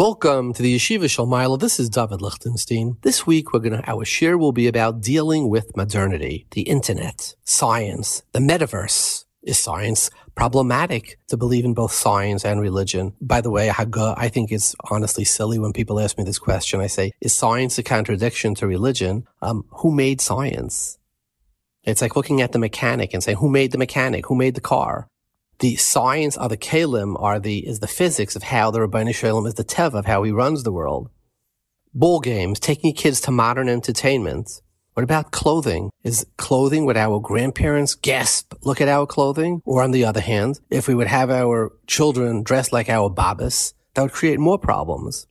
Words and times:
Welcome 0.00 0.54
to 0.54 0.62
the 0.62 0.74
Yeshiva 0.74 1.04
Shalmaila. 1.04 1.60
This 1.60 1.78
is 1.78 1.90
David 1.90 2.22
Lichtenstein. 2.22 2.96
This 3.02 3.26
week, 3.26 3.52
we're 3.52 3.60
gonna, 3.60 3.84
our 3.86 4.06
share 4.06 4.38
will 4.38 4.50
be 4.50 4.66
about 4.66 5.02
dealing 5.02 5.50
with 5.50 5.76
modernity, 5.76 6.46
the 6.52 6.62
internet, 6.62 7.34
science, 7.44 8.22
the 8.32 8.38
metaverse. 8.38 9.26
Is 9.42 9.58
science 9.58 10.08
problematic 10.34 11.18
to 11.28 11.36
believe 11.36 11.66
in 11.66 11.74
both 11.74 11.92
science 11.92 12.46
and 12.46 12.62
religion? 12.62 13.12
By 13.20 13.42
the 13.42 13.50
way, 13.50 13.70
I 13.76 14.30
think 14.30 14.50
it's 14.50 14.74
honestly 14.90 15.24
silly 15.24 15.58
when 15.58 15.74
people 15.74 16.00
ask 16.00 16.16
me 16.16 16.24
this 16.24 16.38
question. 16.38 16.80
I 16.80 16.86
say, 16.86 17.12
is 17.20 17.34
science 17.34 17.76
a 17.76 17.82
contradiction 17.82 18.54
to 18.54 18.66
religion? 18.66 19.26
Um, 19.42 19.66
who 19.68 19.92
made 19.92 20.22
science? 20.22 20.98
It's 21.84 22.00
like 22.00 22.16
looking 22.16 22.40
at 22.40 22.52
the 22.52 22.58
mechanic 22.58 23.12
and 23.12 23.22
saying, 23.22 23.36
who 23.36 23.50
made 23.50 23.72
the 23.72 23.76
mechanic? 23.76 24.28
Who 24.28 24.34
made 24.34 24.54
the 24.54 24.62
car? 24.62 25.09
The 25.60 25.76
science 25.76 26.36
of 26.38 26.50
the 26.50 26.56
kalim 26.56 27.20
are 27.20 27.38
the 27.38 27.66
is 27.66 27.80
the 27.80 27.86
physics 27.86 28.34
of 28.34 28.42
how 28.42 28.70
the 28.70 28.80
Rabbi 28.80 29.10
Shalom 29.12 29.46
is 29.46 29.54
the 29.54 29.64
teva 29.64 30.00
of 30.00 30.06
how 30.06 30.22
he 30.22 30.32
runs 30.32 30.62
the 30.62 30.72
world. 30.72 31.10
Ball 31.92 32.20
games, 32.20 32.58
taking 32.58 32.94
kids 32.94 33.20
to 33.22 33.30
modern 33.30 33.68
entertainment. 33.68 34.62
What 34.94 35.04
about 35.04 35.32
clothing? 35.32 35.90
Is 36.02 36.26
clothing 36.36 36.86
what 36.86 36.96
our 36.96 37.20
grandparents 37.20 37.94
gasp, 37.94 38.54
look 38.62 38.80
at 38.80 38.88
our 38.88 39.06
clothing? 39.06 39.62
Or 39.64 39.82
on 39.82 39.90
the 39.90 40.04
other 40.04 40.20
hand, 40.20 40.60
if 40.70 40.88
we 40.88 40.94
would 40.94 41.06
have 41.06 41.30
our 41.30 41.72
children 41.86 42.42
dressed 42.42 42.72
like 42.72 42.88
our 42.88 43.10
babas, 43.10 43.74
that 43.94 44.02
would 44.02 44.12
create 44.12 44.38
more 44.38 44.58
problems. 44.58 45.26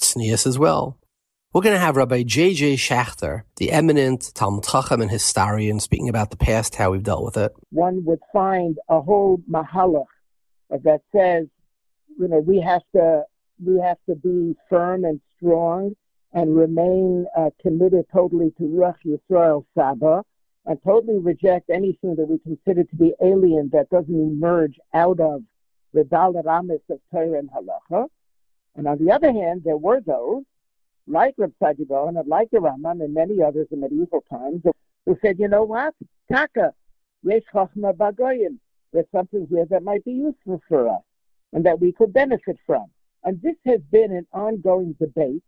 Tznius 0.00 0.46
as 0.46 0.58
well. 0.58 0.98
We're 1.54 1.62
going 1.62 1.76
to 1.76 1.80
have 1.80 1.94
Rabbi 1.94 2.24
J.J. 2.24 2.74
Schacter, 2.74 3.44
the 3.58 3.70
eminent 3.70 4.34
Talmud 4.34 4.64
Chacham 4.64 5.00
and 5.00 5.08
historian, 5.08 5.78
speaking 5.78 6.08
about 6.08 6.30
the 6.30 6.36
past, 6.36 6.74
how 6.74 6.90
we've 6.90 7.04
dealt 7.04 7.24
with 7.24 7.36
it. 7.36 7.52
One 7.70 8.04
would 8.06 8.18
find 8.32 8.76
a 8.88 9.00
whole 9.00 9.40
mahalach 9.48 10.06
that 10.68 11.02
says, 11.14 11.46
you 12.18 12.26
know, 12.26 12.40
we 12.40 12.60
have 12.60 12.82
to 12.96 13.22
we 13.64 13.78
have 13.78 13.98
to 14.08 14.16
be 14.16 14.56
firm 14.68 15.04
and 15.04 15.20
strong 15.36 15.94
and 16.32 16.56
remain 16.56 17.26
uh, 17.38 17.50
committed 17.62 18.06
totally 18.12 18.50
to 18.58 18.64
Ruach 18.64 18.96
Yisrael 19.06 19.64
Saba 19.76 20.24
and 20.66 20.76
totally 20.82 21.18
reject 21.18 21.70
anything 21.70 22.16
that 22.16 22.26
we 22.26 22.40
consider 22.40 22.82
to 22.82 22.96
be 22.96 23.14
alien 23.22 23.70
that 23.72 23.90
doesn't 23.90 24.12
emerge 24.12 24.80
out 24.92 25.20
of 25.20 25.44
the 25.92 26.02
Dalit 26.02 26.46
Amis 26.46 26.80
of 26.90 26.98
Torah 27.12 27.38
and 27.38 27.48
Halacha. 27.48 28.08
And 28.74 28.88
on 28.88 28.98
the 28.98 29.12
other 29.12 29.30
hand, 29.30 29.62
there 29.64 29.76
were 29.76 30.00
those 30.00 30.42
like 31.06 31.34
Reb 31.36 31.52
Sadibo 31.60 32.08
and 32.08 32.18
like 32.26 32.50
the 32.50 32.58
Rambam 32.58 33.02
and 33.02 33.14
many 33.14 33.42
others 33.42 33.68
in 33.70 33.80
medieval 33.80 34.24
times, 34.30 34.62
who 35.06 35.18
said, 35.22 35.38
you 35.38 35.48
know 35.48 35.64
what, 35.64 35.94
Taka, 36.32 36.72
Resh 37.22 37.42
Bagoyim, 37.54 38.58
there's 38.92 39.06
something 39.12 39.46
here 39.50 39.66
that 39.70 39.82
might 39.82 40.04
be 40.04 40.12
useful 40.12 40.60
for 40.68 40.88
us 40.88 41.02
and 41.52 41.64
that 41.66 41.80
we 41.80 41.92
could 41.92 42.12
benefit 42.12 42.56
from. 42.66 42.86
And 43.22 43.40
this 43.42 43.56
has 43.66 43.80
been 43.90 44.12
an 44.12 44.26
ongoing 44.32 44.94
debate. 44.98 45.42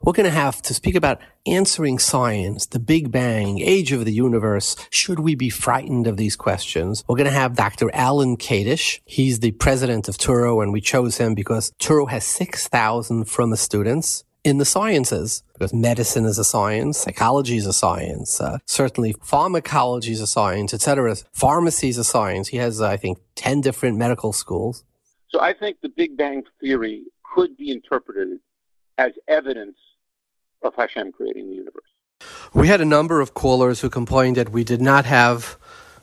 We're 0.00 0.12
going 0.12 0.24
to 0.24 0.30
have 0.30 0.62
to 0.62 0.74
speak 0.74 0.94
about 0.94 1.20
answering 1.44 1.98
science, 1.98 2.66
the 2.66 2.78
Big 2.78 3.10
Bang, 3.10 3.58
age 3.58 3.90
of 3.90 4.04
the 4.04 4.12
universe. 4.12 4.76
Should 4.90 5.18
we 5.18 5.34
be 5.34 5.50
frightened 5.50 6.06
of 6.06 6.16
these 6.16 6.36
questions? 6.36 7.04
We're 7.08 7.16
going 7.16 7.26
to 7.26 7.32
have 7.32 7.56
Dr. 7.56 7.90
Alan 7.92 8.36
Kadish. 8.36 9.00
He's 9.04 9.40
the 9.40 9.50
president 9.50 10.08
of 10.08 10.16
Touro, 10.16 10.62
and 10.62 10.72
we 10.72 10.80
chose 10.80 11.18
him 11.18 11.34
because 11.34 11.72
Touro 11.80 12.08
has 12.08 12.24
6,000 12.24 13.24
from 13.24 13.50
the 13.50 13.56
students 13.56 14.24
in 14.48 14.58
the 14.58 14.64
sciences 14.64 15.42
because 15.52 15.72
medicine 15.74 16.24
is 16.24 16.38
a 16.38 16.44
science, 16.44 16.98
psychology 16.98 17.56
is 17.56 17.66
a 17.66 17.72
science, 17.72 18.40
uh, 18.40 18.58
certainly 18.66 19.14
pharmacology 19.22 20.12
is 20.12 20.20
a 20.20 20.26
science, 20.26 20.72
etc. 20.72 21.16
Pharmacy 21.32 21.88
is 21.88 21.98
a 21.98 22.04
science. 22.04 22.48
He 22.48 22.56
has, 22.56 22.80
uh, 22.80 22.88
I 22.88 22.96
think, 22.96 23.18
10 23.36 23.60
different 23.60 23.98
medical 23.98 24.32
schools. 24.32 24.84
So 25.28 25.40
I 25.40 25.52
think 25.52 25.80
the 25.82 25.90
Big 25.90 26.16
Bang 26.16 26.42
Theory 26.60 27.04
could 27.34 27.56
be 27.56 27.70
interpreted 27.70 28.38
as 28.96 29.12
evidence 29.28 29.76
of 30.62 30.74
Hashem 30.74 31.12
creating 31.12 31.50
the 31.50 31.56
universe. 31.56 31.82
We 32.54 32.66
had 32.66 32.80
a 32.80 32.84
number 32.84 33.20
of 33.20 33.34
callers 33.34 33.80
who 33.80 33.90
complained 33.90 34.36
that 34.36 34.50
we 34.50 34.64
did 34.64 34.80
not 34.80 35.04
have 35.04 35.56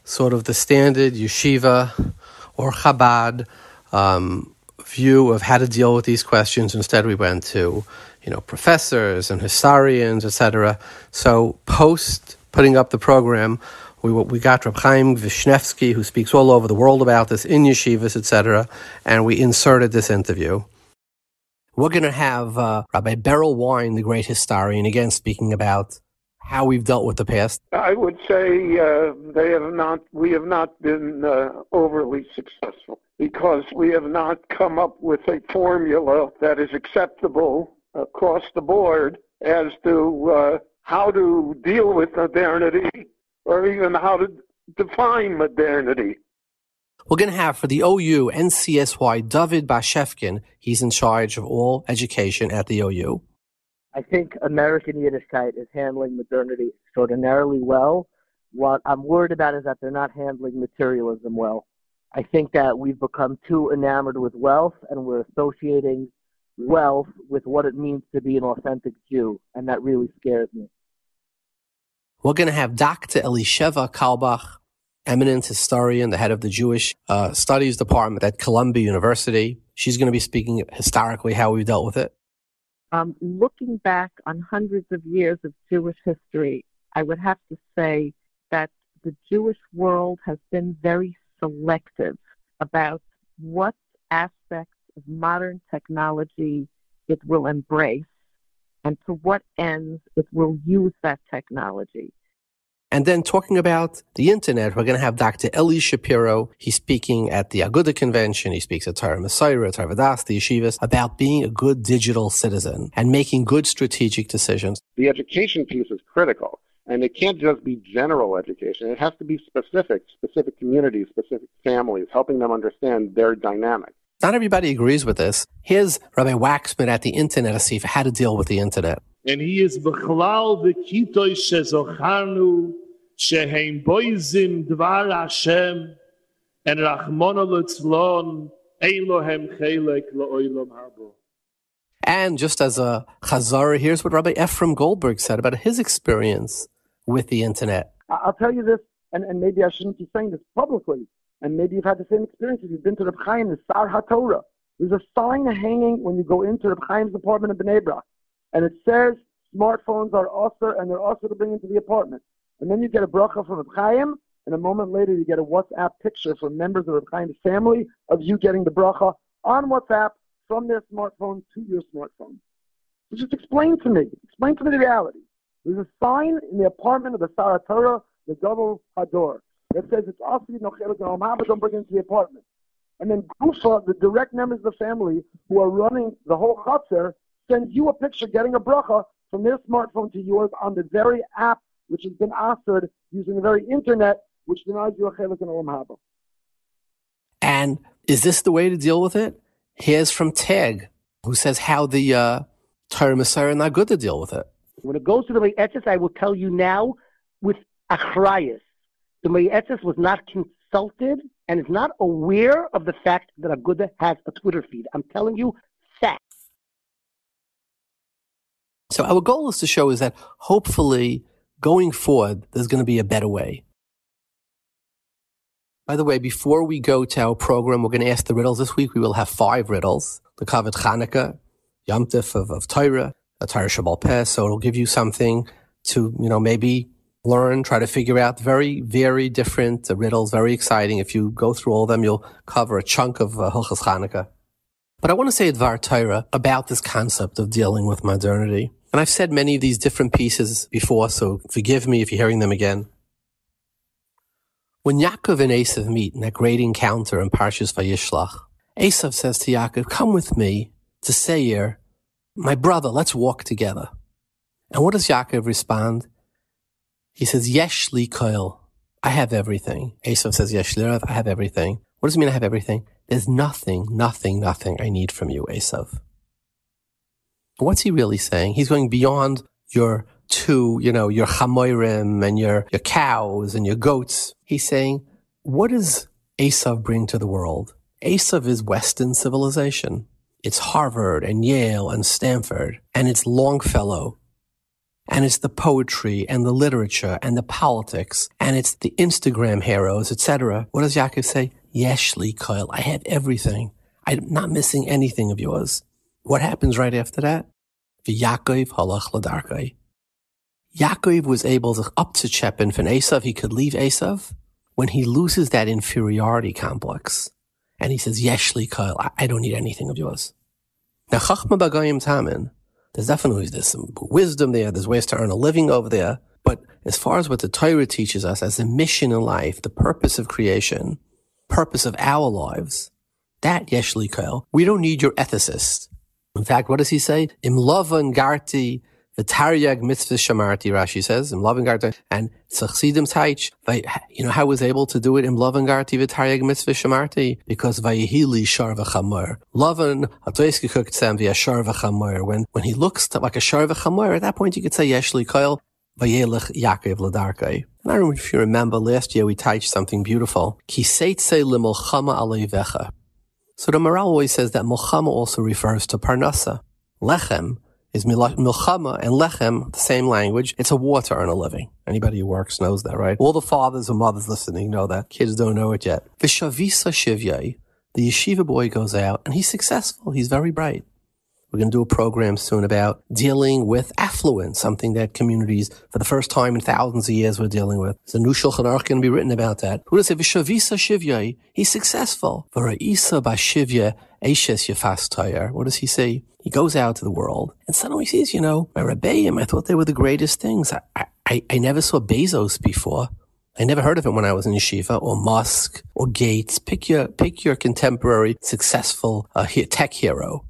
sort 0.03 0.33
of 0.33 0.43
the 0.43 0.53
standard 0.53 1.13
yeshiva 1.13 2.13
or 2.55 2.71
Chabad 2.71 3.47
um, 3.91 4.55
view 4.85 5.31
of 5.31 5.41
how 5.41 5.57
to 5.57 5.67
deal 5.67 5.95
with 5.95 6.05
these 6.05 6.23
questions. 6.23 6.75
Instead, 6.75 7.05
we 7.05 7.15
went 7.15 7.43
to 7.43 7.83
you 8.25 8.31
know, 8.31 8.41
professors 8.41 9.29
and 9.29 9.41
historians, 9.41 10.25
etc. 10.25 10.79
So 11.11 11.59
post 11.65 12.37
putting 12.51 12.75
up 12.75 12.89
the 12.89 12.97
program, 12.97 13.59
we, 14.01 14.11
we 14.11 14.39
got 14.39 14.65
Reb 14.65 14.77
Chaim 14.77 15.15
Vishnevsky, 15.15 15.93
who 15.93 16.03
speaks 16.03 16.33
all 16.33 16.51
over 16.51 16.67
the 16.67 16.75
world 16.75 17.01
about 17.01 17.27
this 17.29 17.45
in 17.45 17.63
yeshivas, 17.63 18.15
etc., 18.17 18.67
and 19.05 19.25
we 19.25 19.39
inserted 19.39 19.91
this 19.91 20.09
interview. 20.09 20.63
We're 21.75 21.89
going 21.89 22.03
to 22.03 22.11
have 22.11 22.57
uh, 22.57 22.83
Rabbi 22.93 23.15
Berel 23.15 23.55
Wein, 23.55 23.95
the 23.95 24.01
great 24.01 24.25
historian, 24.25 24.85
again 24.85 25.11
speaking 25.11 25.53
about 25.53 25.99
how 26.39 26.63
we've 26.65 26.83
dealt 26.83 27.05
with 27.05 27.17
the 27.17 27.25
past. 27.25 27.61
I 27.73 27.93
would 27.93 28.17
say 28.27 28.79
uh, 28.79 29.13
they 29.33 29.49
have 29.51 29.73
not. 29.73 29.99
We 30.13 30.31
have 30.31 30.45
not 30.45 30.81
been 30.81 31.25
uh, 31.25 31.49
overly 31.71 32.25
successful 32.33 33.01
because 33.17 33.63
we 33.73 33.89
have 33.89 34.03
not 34.03 34.47
come 34.49 34.77
up 34.77 35.01
with 35.01 35.27
a 35.27 35.41
formula 35.51 36.29
that 36.41 36.59
is 36.59 36.69
acceptable 36.73 37.74
across 37.95 38.43
the 38.53 38.61
board 38.61 39.17
as 39.41 39.67
to 39.83 40.31
uh, 40.31 40.57
how 40.83 41.11
to 41.11 41.55
deal 41.63 41.93
with 41.93 42.15
modernity 42.15 42.89
or 43.45 43.65
even 43.67 43.93
how 43.93 44.17
to 44.17 44.27
define 44.77 45.37
modernity. 45.37 46.17
We're 47.07 47.17
going 47.17 47.29
to 47.29 47.37
have 47.37 47.57
for 47.57 47.67
the 47.67 47.81
OU 47.81 48.31
NCSY 48.33 49.29
David 49.29 49.67
Bashevkin. 49.67 50.41
He's 50.59 50.81
in 50.81 50.89
charge 50.89 51.37
of 51.37 51.45
all 51.45 51.85
education 51.87 52.51
at 52.51 52.67
the 52.67 52.79
OU. 52.79 53.21
I 53.93 54.01
think 54.01 54.35
American 54.41 54.95
Yiddishkeit 54.95 55.57
is 55.57 55.67
handling 55.71 56.17
modernity 56.17 56.71
extraordinarily 56.85 57.59
well. 57.61 58.07
What 58.51 58.81
I'm 58.85 59.03
worried 59.03 59.31
about 59.31 59.53
is 59.53 59.63
that 59.65 59.77
they're 59.81 59.91
not 59.91 60.11
handling 60.11 60.59
materialism 60.59 61.35
well. 61.35 61.67
I 62.13 62.23
think 62.23 62.51
that 62.53 62.77
we've 62.79 62.99
become 62.99 63.37
too 63.47 63.71
enamored 63.71 64.17
with 64.17 64.33
wealth 64.33 64.73
and 64.89 65.05
we're 65.05 65.25
associating 65.29 66.09
wealth 66.57 67.07
with 67.29 67.45
what 67.45 67.65
it 67.65 67.75
means 67.75 68.03
to 68.13 68.21
be 68.21 68.37
an 68.37 68.43
authentic 68.43 68.93
Jew, 69.11 69.39
and 69.53 69.67
that 69.67 69.81
really 69.81 70.07
scares 70.19 70.49
me. 70.53 70.67
We're 72.23 72.33
going 72.33 72.47
to 72.47 72.53
have 72.53 72.75
Dr. 72.75 73.21
Elisheva 73.21 73.91
Carlebach, 73.91 74.57
eminent 75.05 75.45
historian, 75.45 76.09
the 76.09 76.17
head 76.17 76.31
of 76.31 76.41
the 76.41 76.49
Jewish 76.49 76.95
uh, 77.07 77.33
Studies 77.33 77.77
Department 77.77 78.23
at 78.23 78.39
Columbia 78.39 78.83
University. 78.83 79.59
She's 79.75 79.97
going 79.97 80.07
to 80.07 80.11
be 80.11 80.19
speaking 80.19 80.63
historically 80.73 81.33
how 81.33 81.51
we've 81.51 81.65
dealt 81.65 81.85
with 81.85 81.97
it. 81.97 82.15
Um, 82.91 83.15
looking 83.21 83.77
back 83.77 84.11
on 84.25 84.41
hundreds 84.41 84.85
of 84.91 85.05
years 85.05 85.37
of 85.43 85.53
Jewish 85.69 85.97
history, 86.05 86.65
I 86.93 87.03
would 87.03 87.19
have 87.19 87.37
to 87.49 87.57
say 87.77 88.13
that 88.51 88.69
the 89.03 89.15
Jewish 89.29 89.57
world 89.73 90.19
has 90.25 90.37
been 90.51 90.77
very 90.81 91.17
selective 91.39 92.17
about 92.59 93.01
what 93.37 93.75
aspects 94.09 94.74
of 94.97 95.03
modern 95.07 95.61
technology 95.71 96.67
it 97.07 97.19
will 97.25 97.45
embrace 97.47 98.03
and 98.83 98.97
to 99.05 99.13
what 99.13 99.41
ends 99.57 100.01
it 100.15 100.27
will 100.31 100.57
use 100.65 100.93
that 101.03 101.19
technology. 101.29 102.11
And 102.91 103.05
then 103.05 103.23
talking 103.23 103.57
about 103.57 104.03
the 104.13 104.29
internet, 104.29 104.75
we're 104.75 104.83
going 104.83 104.97
to 104.97 105.03
have 105.03 105.17
Dr. 105.17 105.49
Eli 105.57 105.79
Shapiro. 105.79 106.51
He's 106.57 106.75
speaking 106.75 107.29
at 107.29 107.49
the 107.49 107.61
Aguda 107.61 107.93
convention. 107.95 108.53
He 108.53 108.59
speaks 108.59 108.87
at 108.87 108.95
Torah 108.95 109.19
Umesorah, 109.19 109.67
at 109.67 109.73
Torah 109.73 109.95
the 109.95 110.37
Yeshivas, 110.37 110.77
about 110.81 111.17
being 111.17 111.43
a 111.43 111.49
good 111.49 111.83
digital 111.83 112.29
citizen 112.29 112.91
and 112.95 113.11
making 113.11 113.43
good 113.43 113.67
strategic 113.67 114.29
decisions. 114.29 114.79
The 114.95 115.09
education 115.09 115.65
piece 115.65 115.91
is 115.91 115.99
critical. 116.05 116.61
And 116.87 117.03
it 117.03 117.15
can't 117.15 117.39
just 117.39 117.63
be 117.63 117.77
general 117.77 118.37
education. 118.37 118.91
It 118.91 118.99
has 118.99 119.13
to 119.17 119.25
be 119.25 119.39
specific, 119.45 120.03
specific 120.13 120.57
communities, 120.59 121.07
specific 121.09 121.49
families, 121.63 122.05
helping 122.13 122.37
them 122.37 122.51
understand 122.51 123.15
their 123.15 123.35
dynamic. 123.35 123.95
Not 124.21 124.33
everybody 124.33 124.71
agrees 124.71 125.05
with 125.05 125.17
this. 125.17 125.45
Here's 125.61 125.99
Rabbi 126.15 126.31
Waxman 126.31 126.87
at 126.87 127.01
the 127.01 127.11
Internet 127.11 127.55
Asif 127.55 127.83
how 127.83 128.03
to 128.03 128.11
deal 128.11 128.37
with 128.37 128.47
the 128.47 128.59
Internet. 128.59 128.99
And 129.27 129.41
he 129.41 129.61
is 129.61 129.77
Bechlal 129.79 130.63
v'kitoi 130.63 131.33
shezocharnu 131.33 132.71
shehem 133.17 133.83
boizim 133.85 134.67
dvar 134.67 135.11
Hashem 135.11 135.95
and 136.65 136.79
rachmona 136.79 137.45
letzlon 137.45 138.51
Elohem 138.81 139.59
chelek 139.59 140.03
la'olam 140.15 140.67
habo. 140.69 141.11
And 142.03 142.37
just 142.37 142.61
as 142.61 142.77
a 142.77 143.05
chazara, 143.23 143.79
here's 143.79 144.03
what 144.03 144.13
Rabbi 144.13 144.33
Ephraim 144.37 144.75
Goldberg 144.75 145.19
said 145.19 145.39
about 145.39 145.55
his 145.59 145.79
experience 145.79 146.67
with 147.05 147.27
the 147.27 147.43
Internet. 147.43 147.93
I'll 148.09 148.33
tell 148.33 148.53
you 148.53 148.63
this, 148.63 148.79
and, 149.11 149.23
and 149.23 149.41
maybe 149.41 149.63
I 149.63 149.69
shouldn't 149.69 149.97
be 149.97 150.07
saying 150.15 150.31
this 150.31 150.41
publicly, 150.55 151.07
and 151.45 151.55
maybe 151.55 151.75
you've 151.75 151.85
had 151.85 151.99
the 151.99 152.07
same 152.09 152.23
experience 152.23 152.59
if 152.63 152.71
you've 152.71 152.83
been 152.83 152.95
to 152.95 153.05
Reb 153.05 153.17
Chaim, 153.23 153.49
the 153.49 153.59
Sar 153.71 153.87
HaTorah. 153.87 154.41
There's 154.79 154.91
a 154.91 154.99
sign 155.15 155.45
hanging 155.45 156.01
when 156.01 156.17
you 156.17 156.23
go 156.23 156.41
into 156.41 156.69
Reb 156.69 156.79
Chaim's 156.89 157.13
apartment 157.13 157.51
in 157.51 157.63
Bnei 157.63 157.83
Brak, 157.83 158.03
and 158.53 158.65
it 158.65 158.73
says 158.83 159.13
smartphones 159.55 160.15
are 160.15 160.27
also 160.27 160.73
and 160.79 160.89
they're 160.89 160.99
also 160.99 161.27
to 161.27 161.35
bring 161.35 161.53
into 161.53 161.67
the 161.67 161.75
apartment. 161.75 162.23
And 162.59 162.71
then 162.71 162.81
you 162.81 162.89
get 162.89 163.03
a 163.03 163.07
bracha 163.07 163.45
from 163.45 163.57
Reb 163.57 163.67
Chaim, 163.75 164.15
and 164.47 164.55
a 164.55 164.57
moment 164.57 164.91
later 164.91 165.13
you 165.13 165.23
get 165.23 165.37
a 165.37 165.43
WhatsApp 165.43 165.91
picture 166.01 166.35
from 166.35 166.57
members 166.57 166.87
of 166.87 166.95
Reb 166.95 167.03
Chaim's 167.13 167.37
family 167.43 167.85
of 168.09 168.23
you 168.23 168.39
getting 168.39 168.63
the 168.63 168.71
bracha 168.71 169.13
on 169.43 169.69
WhatsApp 169.69 170.09
from 170.47 170.67
their 170.67 170.81
smartphone 170.91 171.43
to 171.53 171.61
your 171.69 171.83
smartphone. 171.93 172.37
So 173.11 173.17
just 173.17 173.33
explain 173.33 173.77
to 173.81 173.89
me, 173.89 174.05
explain 174.23 174.55
to 174.55 174.63
me 174.63 174.71
the 174.71 174.79
reality. 174.79 175.19
There's 175.63 175.77
a 175.77 175.87
sign 176.03 176.39
in 176.51 176.57
the 176.57 176.65
apartment 176.65 177.13
of 177.13 177.21
the 177.21 177.29
Sar 177.35 177.59
HaTorah, 177.59 178.01
the 178.27 178.33
double 178.41 178.81
Hador, 178.97 179.41
that 179.75 179.89
says 179.89 180.05
it's 180.07 180.19
Asi 180.25 180.53
no 180.61 180.71
but 181.37 181.47
don't 181.47 181.59
bring 181.59 181.73
it 181.73 181.77
into 181.77 181.93
the 181.93 181.99
apartment. 181.99 182.45
And 183.01 183.11
then 183.11 183.23
Gufa, 183.41 183.85
the 183.85 183.93
direct 183.95 184.33
members 184.33 184.59
of 184.59 184.71
the 184.71 184.85
family 184.85 185.21
who 185.49 185.61
are 185.61 185.69
running 185.69 186.15
the 186.25 186.37
whole 186.37 186.63
Chatzar, 186.65 187.11
send 187.51 187.73
you 187.73 187.89
a 187.89 187.93
picture 187.93 188.25
getting 188.25 188.55
a 188.55 188.59
bracha 188.59 189.03
from 189.29 189.43
their 189.43 189.57
smartphone 189.69 190.11
to 190.13 190.21
yours 190.21 190.49
on 190.61 190.75
the 190.75 190.83
very 190.91 191.21
app 191.37 191.59
which 191.87 192.03
has 192.03 192.13
been 192.13 192.31
authored 192.31 192.87
using 193.11 193.35
the 193.35 193.41
very 193.41 193.65
internet 193.69 194.21
which 194.45 194.63
denies 194.63 194.93
you 194.97 195.07
a 195.07 195.11
chelik 195.11 195.41
and 195.41 195.49
olam 195.49 195.65
haba. 195.65 195.97
And 197.41 197.79
is 198.07 198.23
this 198.23 198.43
the 198.43 198.53
way 198.53 198.69
to 198.69 198.77
deal 198.77 199.01
with 199.01 199.15
it? 199.15 199.39
Here's 199.75 200.09
from 200.09 200.31
Tag, 200.31 200.87
who 201.23 201.35
says 201.35 201.57
how 201.59 201.85
the 201.85 202.13
uh, 202.13 202.39
Torah 202.89 203.15
Umesorah 203.15 203.51
are 203.51 203.55
not 203.55 203.73
good 203.73 203.89
to 203.89 203.97
deal 203.97 204.21
with 204.21 204.31
it. 204.31 204.47
When 204.77 204.95
it 204.95 205.03
goes 205.03 205.27
to 205.27 205.33
the 205.33 205.41
Me'etzes, 205.41 205.83
I 205.85 205.97
will 205.97 206.09
tell 206.09 206.33
you 206.33 206.49
now 206.49 206.95
with 207.41 207.57
achrayas. 207.91 208.61
The 209.25 209.31
Me'etzes 209.31 209.79
was 209.81 209.95
not 209.97 210.19
consulted 210.27 211.19
and 211.47 211.59
is 211.59 211.65
not 211.67 211.89
aware 211.99 212.67
of 212.75 212.85
the 212.85 212.93
fact 213.03 213.31
that 213.39 213.49
Aguda 213.49 213.89
has 213.99 214.17
a 214.27 214.31
Twitter 214.31 214.63
feed. 214.71 214.85
I'm 214.93 215.01
telling 215.01 215.35
you 215.35 215.55
facts. 215.99 216.51
So 218.91 219.03
our 219.03 219.21
goal 219.21 219.49
is 219.49 219.57
to 219.57 219.67
show 219.67 219.89
is 219.89 219.99
that 219.99 220.13
hopefully 220.37 221.25
going 221.59 221.91
forward, 221.91 222.45
there's 222.51 222.67
going 222.67 222.81
to 222.81 222.85
be 222.85 222.99
a 222.99 223.03
better 223.03 223.27
way. 223.27 223.63
By 225.87 225.95
the 225.95 226.03
way, 226.03 226.19
before 226.19 226.63
we 226.63 226.79
go 226.79 227.03
to 227.03 227.21
our 227.21 227.33
program, 227.33 227.81
we're 227.81 227.89
going 227.89 228.01
to 228.01 228.09
ask 228.11 228.27
the 228.27 228.35
riddles 228.35 228.59
this 228.59 228.75
week. 228.75 228.93
We 228.93 229.01
will 229.01 229.13
have 229.13 229.27
five 229.27 229.71
riddles. 229.71 230.21
The 230.37 230.45
Kavod 230.45 230.73
Chanukah, 230.73 231.39
Yom 231.87 232.05
Tif 232.05 232.35
of, 232.35 232.51
of 232.51 232.67
Torah, 232.67 233.11
the 233.39 233.47
Torah 233.47 233.69
Shabbal 233.69 233.99
Peh. 233.99 234.25
So 234.25 234.45
it'll 234.45 234.59
give 234.59 234.75
you 234.75 234.85
something 234.85 235.47
to, 235.85 236.15
you 236.19 236.29
know, 236.29 236.39
maybe 236.39 236.91
learn, 237.25 237.63
try 237.63 237.79
to 237.79 237.87
figure 237.87 238.17
out 238.19 238.39
very, 238.39 238.81
very 238.81 239.29
different 239.29 239.89
riddles, 239.89 240.31
very 240.31 240.53
exciting. 240.53 240.99
If 240.99 241.15
you 241.15 241.31
go 241.31 241.53
through 241.53 241.73
all 241.73 241.83
of 241.83 241.89
them, 241.89 242.03
you'll 242.03 242.25
cover 242.45 242.77
a 242.77 242.83
chunk 242.83 243.19
of 243.19 243.39
uh, 243.39 243.51
Hilchas 243.51 243.79
Chanukah. 243.79 244.27
But 245.01 245.11
I 245.11 245.13
want 245.13 245.27
to 245.27 245.35
say 245.35 245.51
Dvar 245.51 245.81
Torah 245.81 246.25
about 246.33 246.67
this 246.67 246.81
concept 246.81 247.37
of 247.39 247.49
dealing 247.49 247.85
with 247.85 248.03
modernity. 248.03 248.71
And 248.91 248.99
I've 248.99 249.09
said 249.09 249.31
many 249.31 249.55
of 249.55 249.61
these 249.61 249.77
different 249.77 250.13
pieces 250.13 250.67
before, 250.71 251.09
so 251.09 251.41
forgive 251.51 251.87
me 251.87 252.01
if 252.01 252.11
you're 252.11 252.17
hearing 252.17 252.39
them 252.39 252.51
again. 252.51 252.87
When 254.83 254.99
Yaakov 254.99 255.39
and 255.39 255.51
Esav 255.51 255.87
meet 255.87 256.13
in 256.13 256.21
that 256.21 256.33
great 256.33 256.59
encounter 256.59 257.19
in 257.19 257.29
Parshas 257.29 257.73
Vayishlach, 257.73 258.39
Esav 258.79 259.13
says 259.13 259.37
to 259.39 259.51
Yaakov, 259.51 259.89
come 259.89 260.13
with 260.13 260.37
me 260.37 260.71
to 261.01 261.11
Seir, 261.11 261.79
my 262.35 262.55
brother, 262.55 262.89
let's 262.89 263.15
walk 263.15 263.43
together. 263.43 263.89
And 264.71 264.83
what 264.83 264.93
does 264.93 265.07
Yaakov 265.07 265.45
respond? 265.45 266.07
He 267.15 267.25
says, 267.25 267.49
Yesh 267.49 267.91
li 267.91 268.07
koil. 268.07 268.59
I 269.01 269.09
have 269.09 269.33
everything. 269.33 269.93
Esav 270.05 270.33
says, 270.33 270.53
Yesh 270.53 270.77
li 270.77 270.85
I 270.85 271.11
have 271.11 271.27
everything. 271.27 271.79
What 271.99 272.09
does 272.09 272.17
it 272.17 272.19
mean 272.19 272.29
I 272.29 272.33
have 272.33 272.43
everything? 272.43 272.85
There's 273.07 273.27
nothing, 273.27 273.87
nothing, 273.89 274.39
nothing 274.39 274.77
I 274.79 274.89
need 274.89 275.11
from 275.11 275.29
you, 275.29 275.45
Esav. 275.49 275.99
What's 277.57 277.81
he 277.81 277.91
really 277.91 278.17
saying? 278.17 278.55
He's 278.55 278.69
going 278.69 278.89
beyond 278.89 279.43
your 279.69 280.05
two, 280.27 280.79
you 280.81 280.91
know, 280.91 281.07
your 281.07 281.25
chamoirim 281.25 282.25
and 282.25 282.37
your, 282.37 282.65
your 282.71 282.79
cows 282.79 283.55
and 283.55 283.65
your 283.65 283.75
goats. 283.75 284.33
He's 284.43 284.67
saying, 284.67 285.05
what 285.43 285.71
does 285.71 286.07
Esav 286.37 286.83
bring 286.83 287.07
to 287.07 287.17
the 287.17 287.27
world? 287.27 287.73
Esav 288.03 288.45
is 288.45 288.61
Western 288.61 289.13
civilization. 289.13 290.07
It's 290.43 290.59
Harvard 290.59 291.23
and 291.23 291.45
Yale 291.45 291.89
and 291.89 292.05
Stanford 292.05 292.81
and 292.93 293.07
it's 293.07 293.25
Longfellow 293.25 294.19
and 295.07 295.25
it's 295.25 295.37
the 295.37 295.49
poetry 295.49 296.27
and 296.27 296.45
the 296.45 296.51
literature 296.51 297.19
and 297.21 297.37
the 297.37 297.43
politics 297.43 298.29
and 298.39 298.55
it's 298.57 298.75
the 298.75 298.93
Instagram 298.97 299.63
heroes, 299.63 300.11
etc. 300.11 300.67
What 300.71 300.81
does 300.81 300.95
Yaakov 300.95 301.25
say? 301.25 301.51
Yeshli 301.73 302.37
Kyle, 302.37 302.69
I 302.71 302.81
have 302.81 303.03
everything. 303.05 303.71
I'm 304.07 304.31
not 304.31 304.49
missing 304.49 304.87
anything 304.87 305.31
of 305.31 305.39
yours. 305.39 305.83
What 306.23 306.41
happens 306.41 306.77
right 306.77 306.93
after 306.93 307.21
that? 307.21 307.47
Yaakov 308.07 308.69
halach 308.69 309.11
ladarkai. 309.11 309.75
Yaakov 310.77 311.23
was 311.23 311.45
able 311.45 311.73
to 311.75 311.91
up 311.97 312.13
to 312.15 312.27
Chepin 312.27 312.73
from 312.73 312.85
Esav. 312.85 313.23
He 313.23 313.33
could 313.33 313.53
leave 313.53 313.73
Esav 313.73 314.33
when 314.75 314.89
he 314.89 315.05
loses 315.05 315.49
that 315.49 315.67
inferiority 315.67 316.53
complex. 316.53 317.31
And 317.79 317.91
he 317.91 317.97
says, 317.97 318.21
Yeshli 318.21 318.69
Kyle, 318.69 318.97
I 319.17 319.27
don't 319.27 319.41
need 319.41 319.55
anything 319.55 319.89
of 319.89 319.97
yours. 319.97 320.33
Now, 321.11 321.19
Chachma 321.19 321.57
Bagayim 321.57 322.03
Tamin, 322.03 322.51
there's 322.95 323.07
definitely 323.07 323.47
there's 323.47 323.67
some 323.67 323.89
wisdom 324.01 324.53
there. 324.53 324.71
There's 324.71 324.87
ways 324.87 325.05
to 325.07 325.17
earn 325.17 325.29
a 325.29 325.35
living 325.35 325.69
over 325.69 325.89
there. 325.89 326.19
But 326.45 326.61
as 326.85 326.97
far 326.97 327.17
as 327.17 327.27
what 327.27 327.39
the 327.39 327.49
Torah 327.49 327.85
teaches 327.85 328.23
us 328.23 328.41
as 328.41 328.57
a 328.57 328.65
mission 328.65 329.11
in 329.11 329.19
life, 329.19 329.61
the 329.61 329.69
purpose 329.69 330.17
of 330.17 330.29
creation, 330.29 330.97
purpose 331.49 331.85
of 331.85 331.95
our 331.99 332.29
lives, 332.29 332.91
that 333.41 333.67
Kael, 333.67 334.45
we 334.53 334.63
don't 334.63 334.79
need 334.79 335.01
your 335.01 335.11
ethicist. 335.11 335.89
In 336.37 336.45
fact, 336.45 336.69
what 336.69 336.77
does 336.77 336.89
he 336.89 336.99
say? 336.99 337.27
Im 337.43 337.57
garti 337.57 338.81
v'taryag 339.19 339.81
mitzvah 339.81 340.15
shamarti, 340.15 340.71
Rashi 340.71 341.03
says, 341.03 341.31
im 341.31 341.39
lovan 341.39 341.65
garti, 341.65 341.97
and 342.11 342.29
tzachsidim 342.51 343.11
taich, 343.11 343.51
you 344.09 344.23
know 344.23 344.31
how 344.31 344.45
he 344.45 344.49
was 344.49 344.61
able 344.61 344.85
to 344.87 344.99
do 344.99 345.17
it? 345.17 345.25
in 345.25 345.35
lovan 345.35 345.65
garti 345.65 345.97
v'taryag 345.99 346.41
mitzvah 346.41 346.71
shamarti? 346.71 347.37
Because 347.47 347.79
vayihili 347.79 348.47
shar 348.47 348.75
v'chamor. 348.75 349.37
Lovan, 349.53 350.05
atoiski 350.27 350.93
sam 350.93 351.17
v'ya 351.17 351.33
shar 351.33 351.63
v'chamor. 351.63 352.25
When, 352.25 352.45
when 352.51 352.63
he 352.63 352.73
looks 352.73 353.13
like 353.15 353.35
a 353.35 353.39
shar 353.39 353.67
v'chamor, 353.67 354.15
at 354.15 354.21
that 354.21 354.35
point 354.35 354.55
you 354.55 354.61
could 354.61 354.73
say 354.73 354.87
yeshli 354.87 355.25
koil, 355.25 355.59
vayelech 355.99 356.51
Yaakov 356.51 356.97
ladarkai. 356.97 357.63
And 357.83 357.91
I 357.91 357.97
don't 357.97 358.05
know 358.05 358.11
if 358.11 358.33
you 358.33 358.39
remember 358.39 358.77
last 358.77 359.15
year 359.15 359.25
we 359.25 359.35
taught 359.35 359.63
something 359.63 360.03
beautiful. 360.03 360.59
Kiseitse 360.67 361.43
limolchama 361.43 362.17
alevecha. 362.17 362.91
So 363.57 363.71
the 363.71 363.79
Maharal 363.79 364.05
always 364.05 364.33
says 364.33 364.51
that 364.51 364.65
Milchama 364.65 365.07
also 365.07 365.41
refers 365.41 365.87
to 365.87 365.97
Parnasa. 365.97 366.59
Lechem 367.01 367.57
is 367.95 368.03
Milchama 368.03 368.99
and 368.99 369.11
Lechem, 369.11 369.71
the 369.71 369.79
same 369.79 370.07
language. 370.07 370.53
It's 370.57 370.69
a 370.69 370.75
war 370.75 371.01
to 371.03 371.15
earn 371.15 371.29
a 371.29 371.33
living. 371.33 371.69
Anybody 371.87 372.19
who 372.19 372.25
works 372.25 372.59
knows 372.59 372.83
that, 372.83 372.97
right? 372.97 373.15
All 373.19 373.31
the 373.31 373.41
fathers 373.41 373.87
and 373.87 373.97
mothers 373.97 374.27
listening 374.27 374.69
know 374.69 374.85
that. 374.87 375.09
Kids 375.09 375.33
don't 375.35 375.55
know 375.55 375.71
it 375.71 375.85
yet. 375.85 376.05
Vishavisa 376.19 377.55
the 377.93 378.09
yeshiva 378.09 378.45
boy 378.45 378.67
goes 378.67 378.93
out 378.93 379.21
and 379.23 379.33
he's 379.33 379.47
successful. 379.47 380.11
He's 380.11 380.27
very 380.27 380.51
bright. 380.51 380.83
We're 381.55 381.59
going 381.59 381.71
to 381.71 381.77
do 381.77 381.83
a 381.83 381.85
program 381.85 382.35
soon 382.35 382.65
about 382.65 383.01
dealing 383.13 383.65
with 383.65 383.93
affluence, 383.97 384.59
something 384.59 384.91
that 384.95 385.13
communities, 385.13 385.69
for 385.89 385.99
the 385.99 386.03
first 386.03 386.29
time 386.29 386.53
in 386.53 386.59
thousands 386.59 387.07
of 387.07 387.15
years, 387.15 387.39
were 387.39 387.47
dealing 387.47 387.79
with. 387.79 387.95
There's 388.05 388.15
a 388.15 388.19
new 388.19 388.33
Shulchan 388.33 388.65
Aruch 388.65 388.83
going 388.83 389.01
to 389.01 389.05
be 389.05 389.07
written 389.07 389.31
about 389.31 389.59
that. 389.59 389.81
Who 389.85 389.95
does 389.95 390.11
it? 390.11 390.17
Vishavisa. 390.17 391.37
He's 391.53 391.69
successful. 391.69 392.49
What 392.51 392.73
does 395.63 395.75
he 395.75 395.85
say? 395.87 396.23
He 396.43 396.49
goes 396.49 396.75
out 396.75 396.97
to 396.97 397.05
the 397.05 397.11
world 397.11 397.53
and 397.67 397.73
suddenly 397.73 398.03
sees, 398.03 398.33
you 398.33 398.41
know, 398.41 398.69
my 398.75 398.81
Rebbeim, 398.81 399.41
I 399.41 399.45
thought 399.45 399.67
they 399.67 399.75
were 399.75 399.85
the 399.85 399.93
greatest 399.93 400.41
things. 400.41 400.73
I, 400.73 401.05
I, 401.25 401.41
I 401.49 401.57
never 401.57 401.81
saw 401.81 402.01
Bezos 402.01 402.61
before. 402.61 403.07
I 403.57 403.63
never 403.63 403.81
heard 403.81 403.97
of 403.97 404.05
him 404.05 404.15
when 404.15 404.25
I 404.25 404.33
was 404.33 404.45
in 404.45 404.51
yeshiva, 404.51 405.01
or 405.01 405.15
Musk, 405.15 405.83
or 405.93 406.07
Gates. 406.07 406.59
Pick 406.59 406.89
your 406.89 407.07
pick 407.07 407.45
your 407.45 407.55
contemporary 407.55 408.35
successful 408.41 409.29
uh, 409.33 409.45
tech 409.45 409.93
hero. 409.93 410.45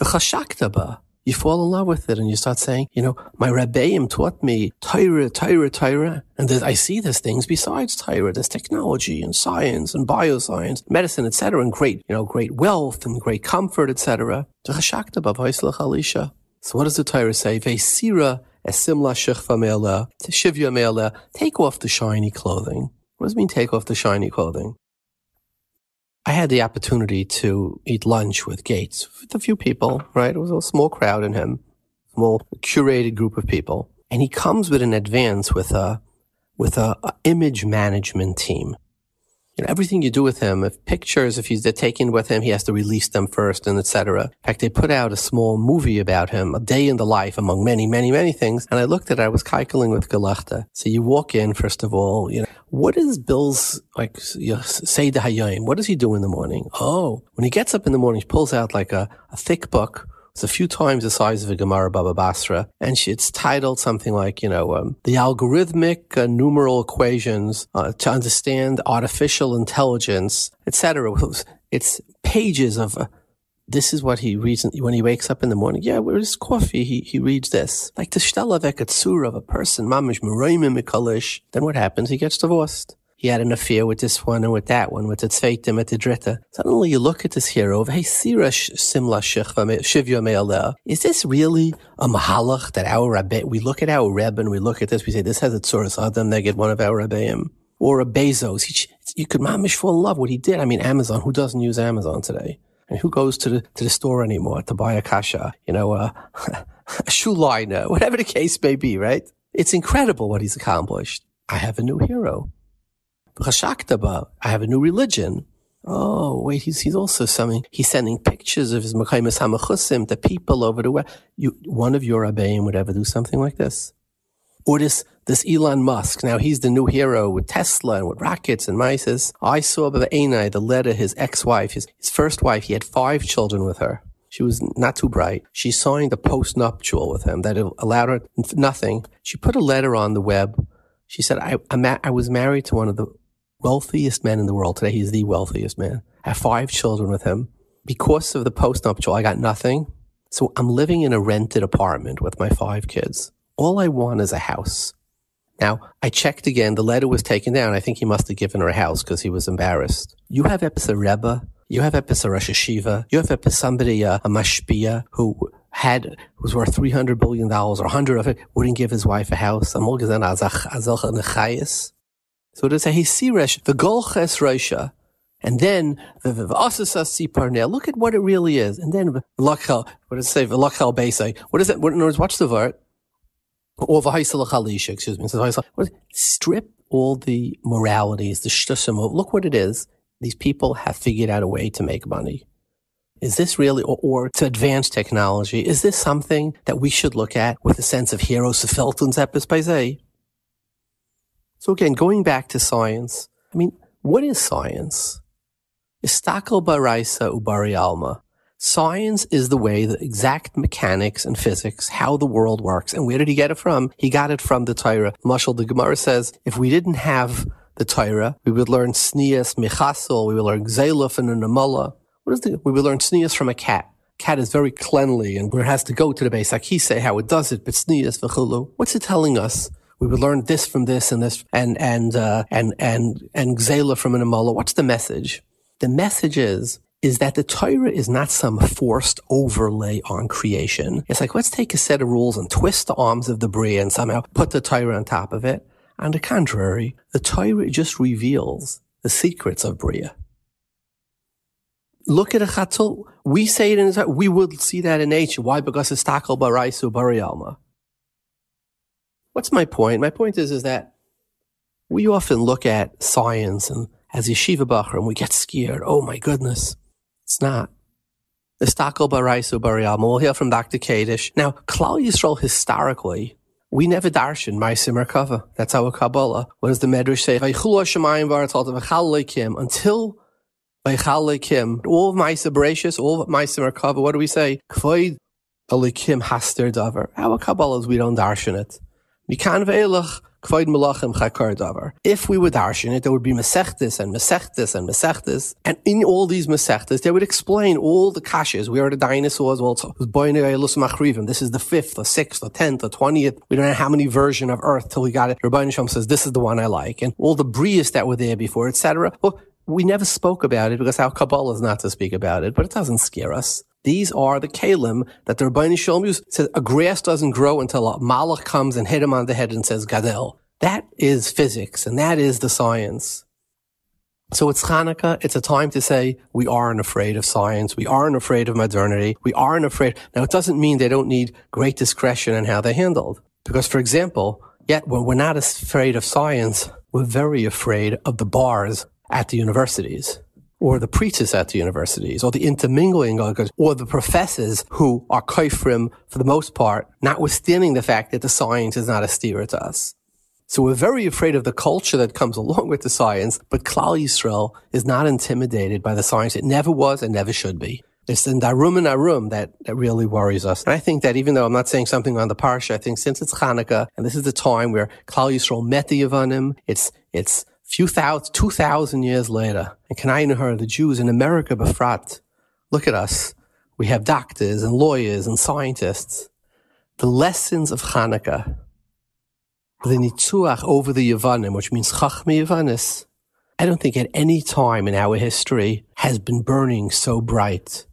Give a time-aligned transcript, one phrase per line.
[0.00, 4.08] The You fall in love with it and you start saying, you know, my Rebbeim
[4.08, 6.22] taught me Torah, Torah, Torah.
[6.38, 8.32] And I see there's things besides Torah.
[8.32, 11.60] There's technology and science and bioscience, medicine, etc.
[11.60, 14.46] and great, you know, great wealth and great comfort, etc.
[14.64, 14.72] So
[16.72, 17.60] what does the Torah say?
[17.60, 22.88] Ve'sira esimla shechva me'ela, shivya me'ela, take off the shiny clothing.
[23.18, 24.76] What does it mean take off the shiny clothing?
[26.26, 30.34] I had the opportunity to eat lunch with Gates with a few people, right?
[30.34, 31.60] It was a small crowd in him,
[32.14, 33.90] small curated group of people.
[34.10, 36.02] And he comes with an advance with a,
[36.58, 38.76] with a, a image management team.
[39.56, 42.42] You know, everything you do with him, if pictures, if he's they're taken with him,
[42.42, 44.24] he has to release them first and etc.
[44.24, 47.36] In fact, they put out a small movie about him, a day in the life
[47.36, 48.66] among many, many, many things.
[48.70, 50.64] And I looked at it, I was kikeling with Galachta.
[50.72, 55.20] So you walk in, first of all, you know, what is Bill's, like, say the
[55.20, 55.66] Hayayim?
[55.66, 56.68] What does he do in the morning?
[56.80, 59.70] Oh, when he gets up in the morning, he pulls out like a, a thick
[59.70, 60.08] book
[60.42, 63.78] it's a few times the size of a Gemara Baba Basra, and she, it's titled
[63.78, 70.50] something like, you know, um, the algorithmic uh, numeral equations uh, to understand artificial intelligence,
[70.66, 71.12] etc.
[71.70, 72.96] It's pages of.
[72.96, 73.08] Uh,
[73.68, 75.82] this is what he reads when he wakes up in the morning.
[75.84, 76.82] Yeah, where's his coffee?
[76.82, 77.92] He, he reads this.
[77.96, 78.80] Like the shtalavek
[79.28, 81.42] of a person, mamish mikalish.
[81.52, 82.10] Then what happens?
[82.10, 85.18] He gets divorced he had an affair with this one and with that one, with
[85.18, 86.38] the tzveitim at the drita.
[86.52, 87.84] Suddenly you look at this hero.
[87.84, 88.22] Is
[91.02, 94.80] this really a mahalach that our rabbi, we look at our reb and we look
[94.80, 97.50] at this, we say, this has a tzuras adam neged one of our rabbeim.
[97.78, 98.62] Or a Bezos.
[98.62, 98.86] He,
[99.16, 100.58] you could mamish fall in love what he did.
[100.58, 102.58] I mean, Amazon, who doesn't use Amazon today?
[102.88, 105.92] And who goes to the, to the store anymore to buy a kasha, you know,
[105.92, 106.14] a
[107.10, 109.28] shoe liner, whatever the case may be, right?
[109.52, 111.22] It's incredible what he's accomplished.
[111.50, 112.50] I have a new hero.
[113.38, 115.46] I have a new religion.
[115.84, 117.64] Oh, wait, he's, he's also something.
[117.70, 121.08] He's sending pictures of his Mekaimus Hamachusim to people over the web.
[121.36, 123.94] You, one of your Abayim would ever do something like this.
[124.66, 126.22] Or this, this Elon Musk.
[126.22, 129.32] Now he's the new hero with Tesla and with rockets and mices.
[129.40, 132.84] I saw by the Einai, the letter, his ex-wife, his, his first wife, he had
[132.84, 134.02] five children with her.
[134.28, 135.44] She was not too bright.
[135.50, 138.20] She signed a post-nuptial with him that allowed her
[138.54, 139.06] nothing.
[139.22, 140.68] She put a letter on the web.
[141.06, 141.56] She said, I,
[142.04, 143.06] I was married to one of the
[143.62, 144.76] wealthiest man in the world.
[144.76, 146.02] Today, he's the wealthiest man.
[146.24, 147.48] I have five children with him.
[147.86, 149.86] Because of the postnuptial, I got nothing.
[150.30, 153.32] So I'm living in a rented apartment with my five kids.
[153.56, 154.92] All I want is a house.
[155.60, 156.74] Now, I checked again.
[156.74, 157.74] The letter was taken down.
[157.74, 160.16] I think he must have given her a house because he was embarrassed.
[160.28, 161.46] You have Epis Rebbe.
[161.68, 163.04] You have Epis Rosh Hashiva.
[163.10, 168.18] You have Epis somebody, uh, a mashpia, who had, was worth $300 billion or 100
[168.18, 169.74] of it, wouldn't give his wife a house.
[172.54, 174.92] So is a hisiresh, the golches reisha,
[175.40, 177.70] and then the v'asasas siparnel.
[177.70, 179.86] Look at what it really is, and then v'lachel.
[180.08, 180.46] What does it say?
[180.46, 181.38] V'lachel beisai.
[181.50, 181.80] What is it?
[181.80, 182.74] What, in other words, watch the vart.
[183.78, 184.90] Or v'haisalachalisha.
[184.90, 185.28] Excuse me.
[186.12, 188.98] Strip all the moralities, the shtusim.
[189.14, 189.86] Look what it is.
[190.20, 192.46] These people have figured out a way to make money.
[193.22, 197.36] Is this really, or, or, to advance technology, is this something that we should look
[197.36, 199.98] at with a sense of heroes of Felton's epispise?
[201.60, 205.20] So again, going back to science, I mean, what is science?
[206.02, 208.22] Istakel baraisa ubari alma.
[208.56, 212.94] Science is the way, the exact mechanics and physics, how the world works.
[212.94, 213.92] And where did he get it from?
[213.98, 215.12] He got it from the Torah.
[215.22, 220.28] Mushal, the Gemara says, if we didn't have the Torah, we would learn sneas michasol,
[220.28, 221.92] we would learn gzeluf and an amala.
[222.24, 223.86] What is the, we would learn sneas from a cat.
[224.16, 226.54] Cat is very cleanly and it has to go to the base.
[226.82, 228.72] Say how it does it, but sneas v'chulu.
[228.76, 229.70] What's it telling us?
[230.00, 233.96] We would learn this from this and this and and uh, and and and Gzela
[233.96, 234.54] from an Amala.
[234.54, 235.42] What's the message?
[235.78, 241.04] The message is is that the Torah is not some forced overlay on creation.
[241.06, 243.82] It's like let's take a set of rules and twist the arms of the Bria
[243.82, 245.66] and somehow put the Torah on top of it.
[245.98, 250.14] On the contrary, the Torah just reveals the secrets of Bria.
[252.06, 253.04] Look at a chatzol.
[253.24, 255.42] We say it in We would see that in nature.
[255.42, 255.60] Why?
[255.60, 257.58] Because it's takel baraisu barialma.
[259.32, 260.00] What's my point?
[260.00, 260.94] My point is, is that
[261.88, 265.82] we often look at science and as yeshiva bacher and we get scared.
[265.84, 266.76] Oh my goodness.
[267.24, 267.70] It's not.
[268.58, 269.98] The Stakel Baraisu Barial.
[269.98, 270.78] We'll hear from Dr.
[270.78, 271.30] Kadish.
[271.36, 273.38] Now, Klal Yisrael historically,
[273.70, 275.44] we never darshan Maisim Merkava.
[275.56, 276.48] That's our Kabbalah.
[276.58, 277.36] What does the Medrash say?
[277.36, 277.74] Until
[280.86, 284.60] Vaychal all of Maisa Bereshis, all of Maisa Merkava, what do we say?
[284.70, 285.16] Kvoid
[285.70, 287.08] Alikim Haster Davar.
[287.16, 288.78] Our Kabbalah is we don't darshan it.
[292.04, 295.54] If we would darshan it, there would be Masechtis and Masechtis and Masechtis.
[295.64, 298.68] And in all these Masechtis, they would explain all the kashas.
[298.68, 299.94] We are the dinosaurs also.
[299.98, 303.38] This is the fifth or sixth or tenth or twentieth.
[303.50, 305.38] We don't know how many version of Earth till we got it.
[305.42, 307.02] Rabbi Shem says, this is the one I like.
[307.02, 309.12] And all the Brias that were there before, etc.
[309.20, 312.54] Well, we never spoke about it because our Kabbalah is not to speak about it,
[312.54, 313.62] but it doesn't scare us.
[313.84, 316.24] These are the kalim that the Rabbi Shalom used.
[316.32, 319.52] Says a grass doesn't grow until a malach comes and hit him on the head
[319.52, 320.36] and says gadel.
[320.60, 323.24] That is physics and that is the science.
[324.32, 325.24] So it's Hanukkah.
[325.24, 327.76] It's a time to say we aren't afraid of science.
[327.76, 329.16] We aren't afraid of modernity.
[329.24, 329.98] We aren't afraid.
[330.14, 333.20] Now it doesn't mean they don't need great discretion in how they're handled.
[333.44, 338.26] Because for example, yet when we're not afraid of science, we're very afraid of the
[338.26, 340.20] bars at the universities
[340.60, 345.22] or the preachers at the universities, or the intermingling, of or the professors who are
[345.22, 349.44] kaifrim for the most part, notwithstanding the fact that the science is not a steer
[349.46, 349.94] to us.
[350.46, 354.00] So we're very afraid of the culture that comes along with the science, but Klal
[354.00, 356.36] Yisrael is not intimidated by the science.
[356.36, 357.82] It never was and never should be.
[358.08, 360.64] It's the darum and arum that, that really worries us.
[360.64, 362.98] And I think that even though I'm not saying something on the parsha, I think
[362.98, 366.90] since it's Hanukkah and this is the time where Klal Yisrael met the Yavanim, it's,
[367.12, 371.54] it's few thousand, two thousand years later, and can I Kanainaher, the Jews in America,
[371.54, 372.20] befrat,
[372.72, 373.34] look at us.
[373.78, 376.28] We have doctors and lawyers and scientists.
[376.98, 378.58] The lessons of Hanukkah,
[379.84, 383.06] the nitzuach over the Yavanim, which means Chachmi Yavanis,
[383.58, 387.86] I don't think at any time in our history has been burning so bright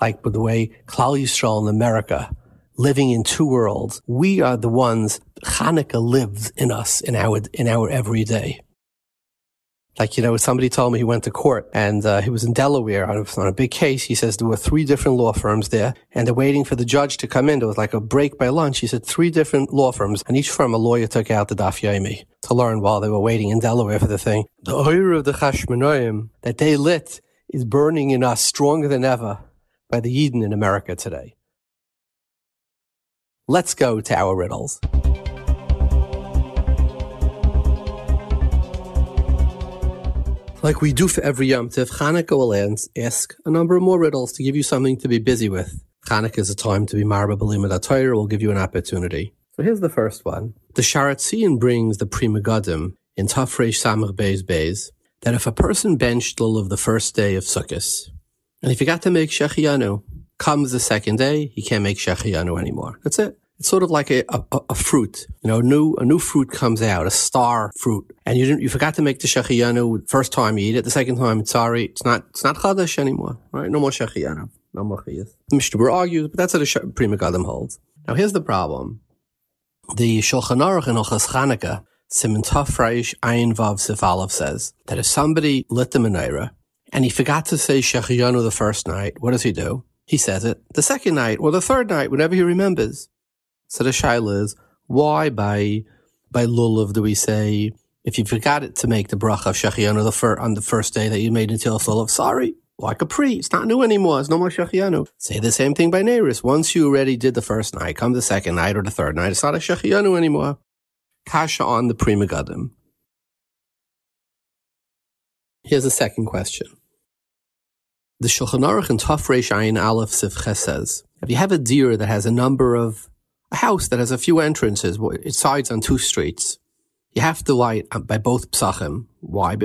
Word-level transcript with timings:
like 0.00 0.22
with 0.24 0.34
the 0.34 0.40
way 0.40 0.70
Klal 0.86 1.20
Yisrael 1.20 1.62
in 1.62 1.74
America, 1.74 2.36
living 2.76 3.10
in 3.10 3.24
two 3.24 3.48
worlds. 3.48 4.02
We 4.06 4.42
are 4.42 4.58
the 4.58 4.68
ones 4.68 5.20
Hanukkah 5.42 6.02
lives 6.02 6.50
in 6.50 6.70
us 6.70 7.00
in 7.00 7.16
our 7.16 7.40
in 7.54 7.66
our 7.66 7.88
everyday. 7.88 8.60
Like, 9.98 10.18
you 10.18 10.22
know, 10.22 10.36
somebody 10.36 10.68
told 10.68 10.92
me 10.92 10.98
he 10.98 11.04
went 11.04 11.24
to 11.24 11.30
court 11.30 11.70
and 11.72 12.04
uh, 12.04 12.20
he 12.20 12.28
was 12.28 12.44
in 12.44 12.52
Delaware 12.52 13.08
on 13.08 13.16
a, 13.16 13.40
on 13.40 13.46
a, 13.46 13.52
big 13.52 13.70
case. 13.70 14.04
He 14.04 14.14
says 14.14 14.36
there 14.36 14.46
were 14.46 14.56
three 14.56 14.84
different 14.84 15.16
law 15.16 15.32
firms 15.32 15.70
there 15.70 15.94
and 16.12 16.26
they're 16.26 16.34
waiting 16.34 16.64
for 16.64 16.76
the 16.76 16.84
judge 16.84 17.16
to 17.18 17.26
come 17.26 17.48
in. 17.48 17.60
There 17.60 17.68
was 17.68 17.78
like 17.78 17.94
a 17.94 18.00
break 18.00 18.36
by 18.36 18.48
lunch. 18.48 18.80
He 18.80 18.86
said 18.86 19.06
three 19.06 19.30
different 19.30 19.72
law 19.72 19.92
firms 19.92 20.22
and 20.28 20.36
each 20.36 20.50
firm 20.50 20.74
a 20.74 20.76
lawyer 20.76 21.06
took 21.06 21.30
out 21.30 21.48
the 21.48 21.56
Daf 21.56 21.80
to 22.42 22.54
learn 22.54 22.82
while 22.82 23.00
they 23.00 23.08
were 23.08 23.20
waiting 23.20 23.48
in 23.48 23.58
Delaware 23.58 23.98
for 23.98 24.06
the 24.06 24.18
thing. 24.18 24.44
The 24.64 24.74
oil 24.74 25.16
of 25.16 25.24
the 25.24 25.32
Chashmonoim 25.32 26.28
that 26.42 26.58
they 26.58 26.76
lit 26.76 27.22
is 27.48 27.64
burning 27.64 28.10
in 28.10 28.22
us 28.22 28.42
stronger 28.42 28.88
than 28.88 29.04
ever 29.04 29.38
by 29.88 30.00
the 30.00 30.12
Eden 30.12 30.42
in 30.42 30.52
America 30.52 30.94
today. 30.94 31.36
Let's 33.48 33.74
go 33.74 34.00
to 34.00 34.14
our 34.14 34.34
riddles. 34.34 34.80
Like 40.62 40.80
we 40.80 40.92
do 40.92 41.06
for 41.06 41.20
every 41.22 41.46
Yom 41.48 41.68
Tiv, 41.68 41.90
Chanukah 41.90 42.36
will 42.36 42.52
end, 42.52 42.78
ask 42.96 43.34
a 43.44 43.50
number 43.50 43.76
of 43.76 43.82
more 43.82 44.00
riddles 44.00 44.32
to 44.32 44.42
give 44.42 44.56
you 44.56 44.62
something 44.62 44.96
to 44.98 45.08
be 45.08 45.18
busy 45.18 45.48
with. 45.48 45.84
Chanukah 46.06 46.38
is 46.38 46.50
a 46.50 46.56
time 46.56 46.86
to 46.86 46.96
be 46.96 47.04
marba 47.04 47.38
b'limud 47.38 47.82
Torah. 47.82 48.16
will 48.16 48.26
give 48.26 48.42
you 48.42 48.50
an 48.50 48.56
opportunity. 48.56 49.34
So 49.52 49.62
here's 49.62 49.80
the 49.80 49.88
first 49.88 50.24
one. 50.24 50.54
The 50.74 50.82
Sharatzian 50.82 51.60
brings 51.60 51.98
the 51.98 52.06
Pri 52.06 52.28
Megadim 52.28 52.94
in 53.16 53.26
Tafresh 53.26 53.80
Samach 53.80 54.12
Beis 54.12 54.42
Beis 54.42 54.90
that 55.22 55.34
if 55.34 55.46
a 55.46 55.52
person 55.52 55.96
benched 55.96 56.40
of 56.40 56.68
the 56.68 56.76
first 56.76 57.14
day 57.14 57.36
of 57.36 57.44
Sukkot, 57.44 58.08
and 58.62 58.72
if 58.72 58.78
he 58.78 58.84
forgot 58.84 59.02
to 59.02 59.10
make 59.10 59.30
Shechianu, 59.30 60.02
comes 60.38 60.72
the 60.72 60.80
second 60.80 61.16
day, 61.16 61.46
he 61.54 61.62
can't 61.62 61.82
make 61.82 61.98
Shechianu 61.98 62.58
anymore. 62.60 62.98
That's 63.02 63.18
it. 63.18 63.38
It's 63.58 63.68
sort 63.68 63.82
of 63.82 63.90
like 63.90 64.10
a, 64.10 64.22
a, 64.28 64.42
a, 64.68 64.74
fruit. 64.74 65.26
You 65.42 65.48
know, 65.48 65.58
a 65.60 65.62
new, 65.62 65.94
a 65.94 66.04
new 66.04 66.18
fruit 66.18 66.50
comes 66.50 66.82
out, 66.82 67.06
a 67.06 67.10
star 67.10 67.72
fruit. 67.80 68.14
And 68.26 68.38
you 68.38 68.44
didn't, 68.44 68.60
you 68.60 68.68
forgot 68.68 68.94
to 68.96 69.02
make 69.02 69.20
the 69.20 69.28
shechiyanu 69.28 70.08
first 70.08 70.30
time 70.32 70.58
you 70.58 70.68
eat 70.68 70.76
it. 70.76 70.84
The 70.84 70.90
second 70.90 71.16
time, 71.16 71.40
it's 71.40 71.52
sorry, 71.52 71.86
it's 71.86 72.04
not, 72.04 72.26
it's 72.30 72.44
not 72.44 72.56
chadash 72.56 72.98
anymore, 72.98 73.38
right? 73.52 73.70
No 73.70 73.80
more 73.80 73.90
shechiyanu. 73.90 74.50
No 74.74 74.84
more 74.84 75.02
chiyas. 75.02 75.30
Mishnah 75.50 75.90
argues, 75.90 76.28
but 76.28 76.36
that's 76.36 76.52
what 76.52 76.60
the 76.60 76.92
Pri 76.94 77.06
Megadim 77.06 77.46
holds. 77.46 77.80
Now 78.06 78.14
here's 78.14 78.34
the 78.34 78.42
problem. 78.42 79.00
The 79.96 80.18
Shulchan 80.18 80.60
Aruch 80.60 80.86
in 80.86 80.96
Ochas 80.96 81.28
Chanukah, 81.28 81.84
Simon 82.08 82.42
Tafresh 82.42 83.14
Ayin 83.22 83.54
Vav 83.54 83.80
Sif 83.80 84.02
Aleph 84.02 84.32
says 84.32 84.74
that 84.86 84.98
if 84.98 85.06
somebody 85.06 85.64
lit 85.70 85.92
the 85.92 85.98
menorah 85.98 86.50
and 86.92 87.04
he 87.04 87.10
forgot 87.10 87.46
to 87.46 87.58
say 87.58 87.78
shechiyanu 87.78 88.42
the 88.42 88.50
first 88.50 88.86
night, 88.86 89.14
what 89.20 89.30
does 89.30 89.42
he 89.42 89.52
do? 89.52 89.84
He 90.04 90.18
says 90.18 90.44
it 90.44 90.62
the 90.74 90.82
second 90.82 91.14
night 91.14 91.38
or 91.40 91.50
the 91.50 91.62
third 91.62 91.88
night, 91.88 92.10
whenever 92.10 92.34
he 92.34 92.42
remembers. 92.42 93.08
So 93.68 93.84
the 93.84 93.90
shaila 93.90 94.42
is, 94.42 94.56
why 94.86 95.30
by 95.30 95.84
by 96.30 96.46
lulav 96.46 96.92
do 96.92 97.02
we 97.02 97.14
say 97.14 97.72
if 98.04 98.18
you 98.18 98.24
forgot 98.24 98.62
it 98.62 98.76
to 98.76 98.86
make 98.86 99.08
the 99.08 99.16
bracha 99.16 99.46
of 99.46 99.56
shechianu 99.56 100.04
the 100.04 100.12
fir- 100.12 100.38
on 100.38 100.54
the 100.54 100.60
first 100.60 100.94
day 100.94 101.08
that 101.08 101.20
you 101.20 101.32
made 101.32 101.50
until 101.50 101.78
lulav, 101.78 102.10
sorry, 102.10 102.54
like 102.78 103.02
a 103.02 103.06
pre, 103.06 103.34
it's 103.34 103.52
not 103.52 103.66
new 103.66 103.82
anymore. 103.82 104.20
It's 104.20 104.28
no 104.28 104.38
more 104.38 104.50
shechianu. 104.50 105.08
Say 105.18 105.40
the 105.40 105.52
same 105.52 105.74
thing 105.74 105.90
by 105.90 106.02
neiris. 106.02 106.44
Once 106.44 106.74
you 106.74 106.86
already 106.86 107.16
did 107.16 107.34
the 107.34 107.42
first 107.42 107.74
night, 107.74 107.96
come 107.96 108.12
the 108.12 108.22
second 108.22 108.54
night 108.54 108.76
or 108.76 108.82
the 108.82 108.90
third 108.90 109.16
night, 109.16 109.32
it's 109.32 109.42
not 109.42 109.54
a 109.54 109.58
shechianu 109.58 110.16
anymore. 110.16 110.58
Kasha 111.26 111.64
on 111.64 111.88
the 111.88 111.94
Pri 111.94 112.14
Megadim. 112.14 112.70
Here's 115.64 115.84
a 115.84 115.90
second 115.90 116.26
question. 116.26 116.68
The 118.20 118.28
Shulchan 118.28 118.60
Aruch 118.60 118.88
in 118.88 118.98
Reish 118.98 119.50
Ayin 119.50 119.82
Aleph 119.82 120.10
Sivche 120.10 120.56
says, 120.56 121.02
if 121.20 121.28
you 121.28 121.36
have 121.36 121.50
a 121.50 121.58
deer 121.58 121.96
that 121.96 122.06
has 122.06 122.24
a 122.24 122.30
number 122.30 122.76
of 122.76 123.10
a 123.50 123.56
house 123.56 123.88
that 123.88 123.98
has 123.98 124.10
a 124.10 124.18
few 124.18 124.40
entrances, 124.40 124.98
it 125.24 125.34
sides 125.34 125.70
on 125.70 125.80
two 125.80 125.98
streets. 125.98 126.58
You 127.14 127.22
have 127.22 127.42
to 127.44 127.54
light 127.54 127.86
by 128.02 128.18
both 128.18 128.50
psachim. 128.50 129.06
Why? 129.20 129.56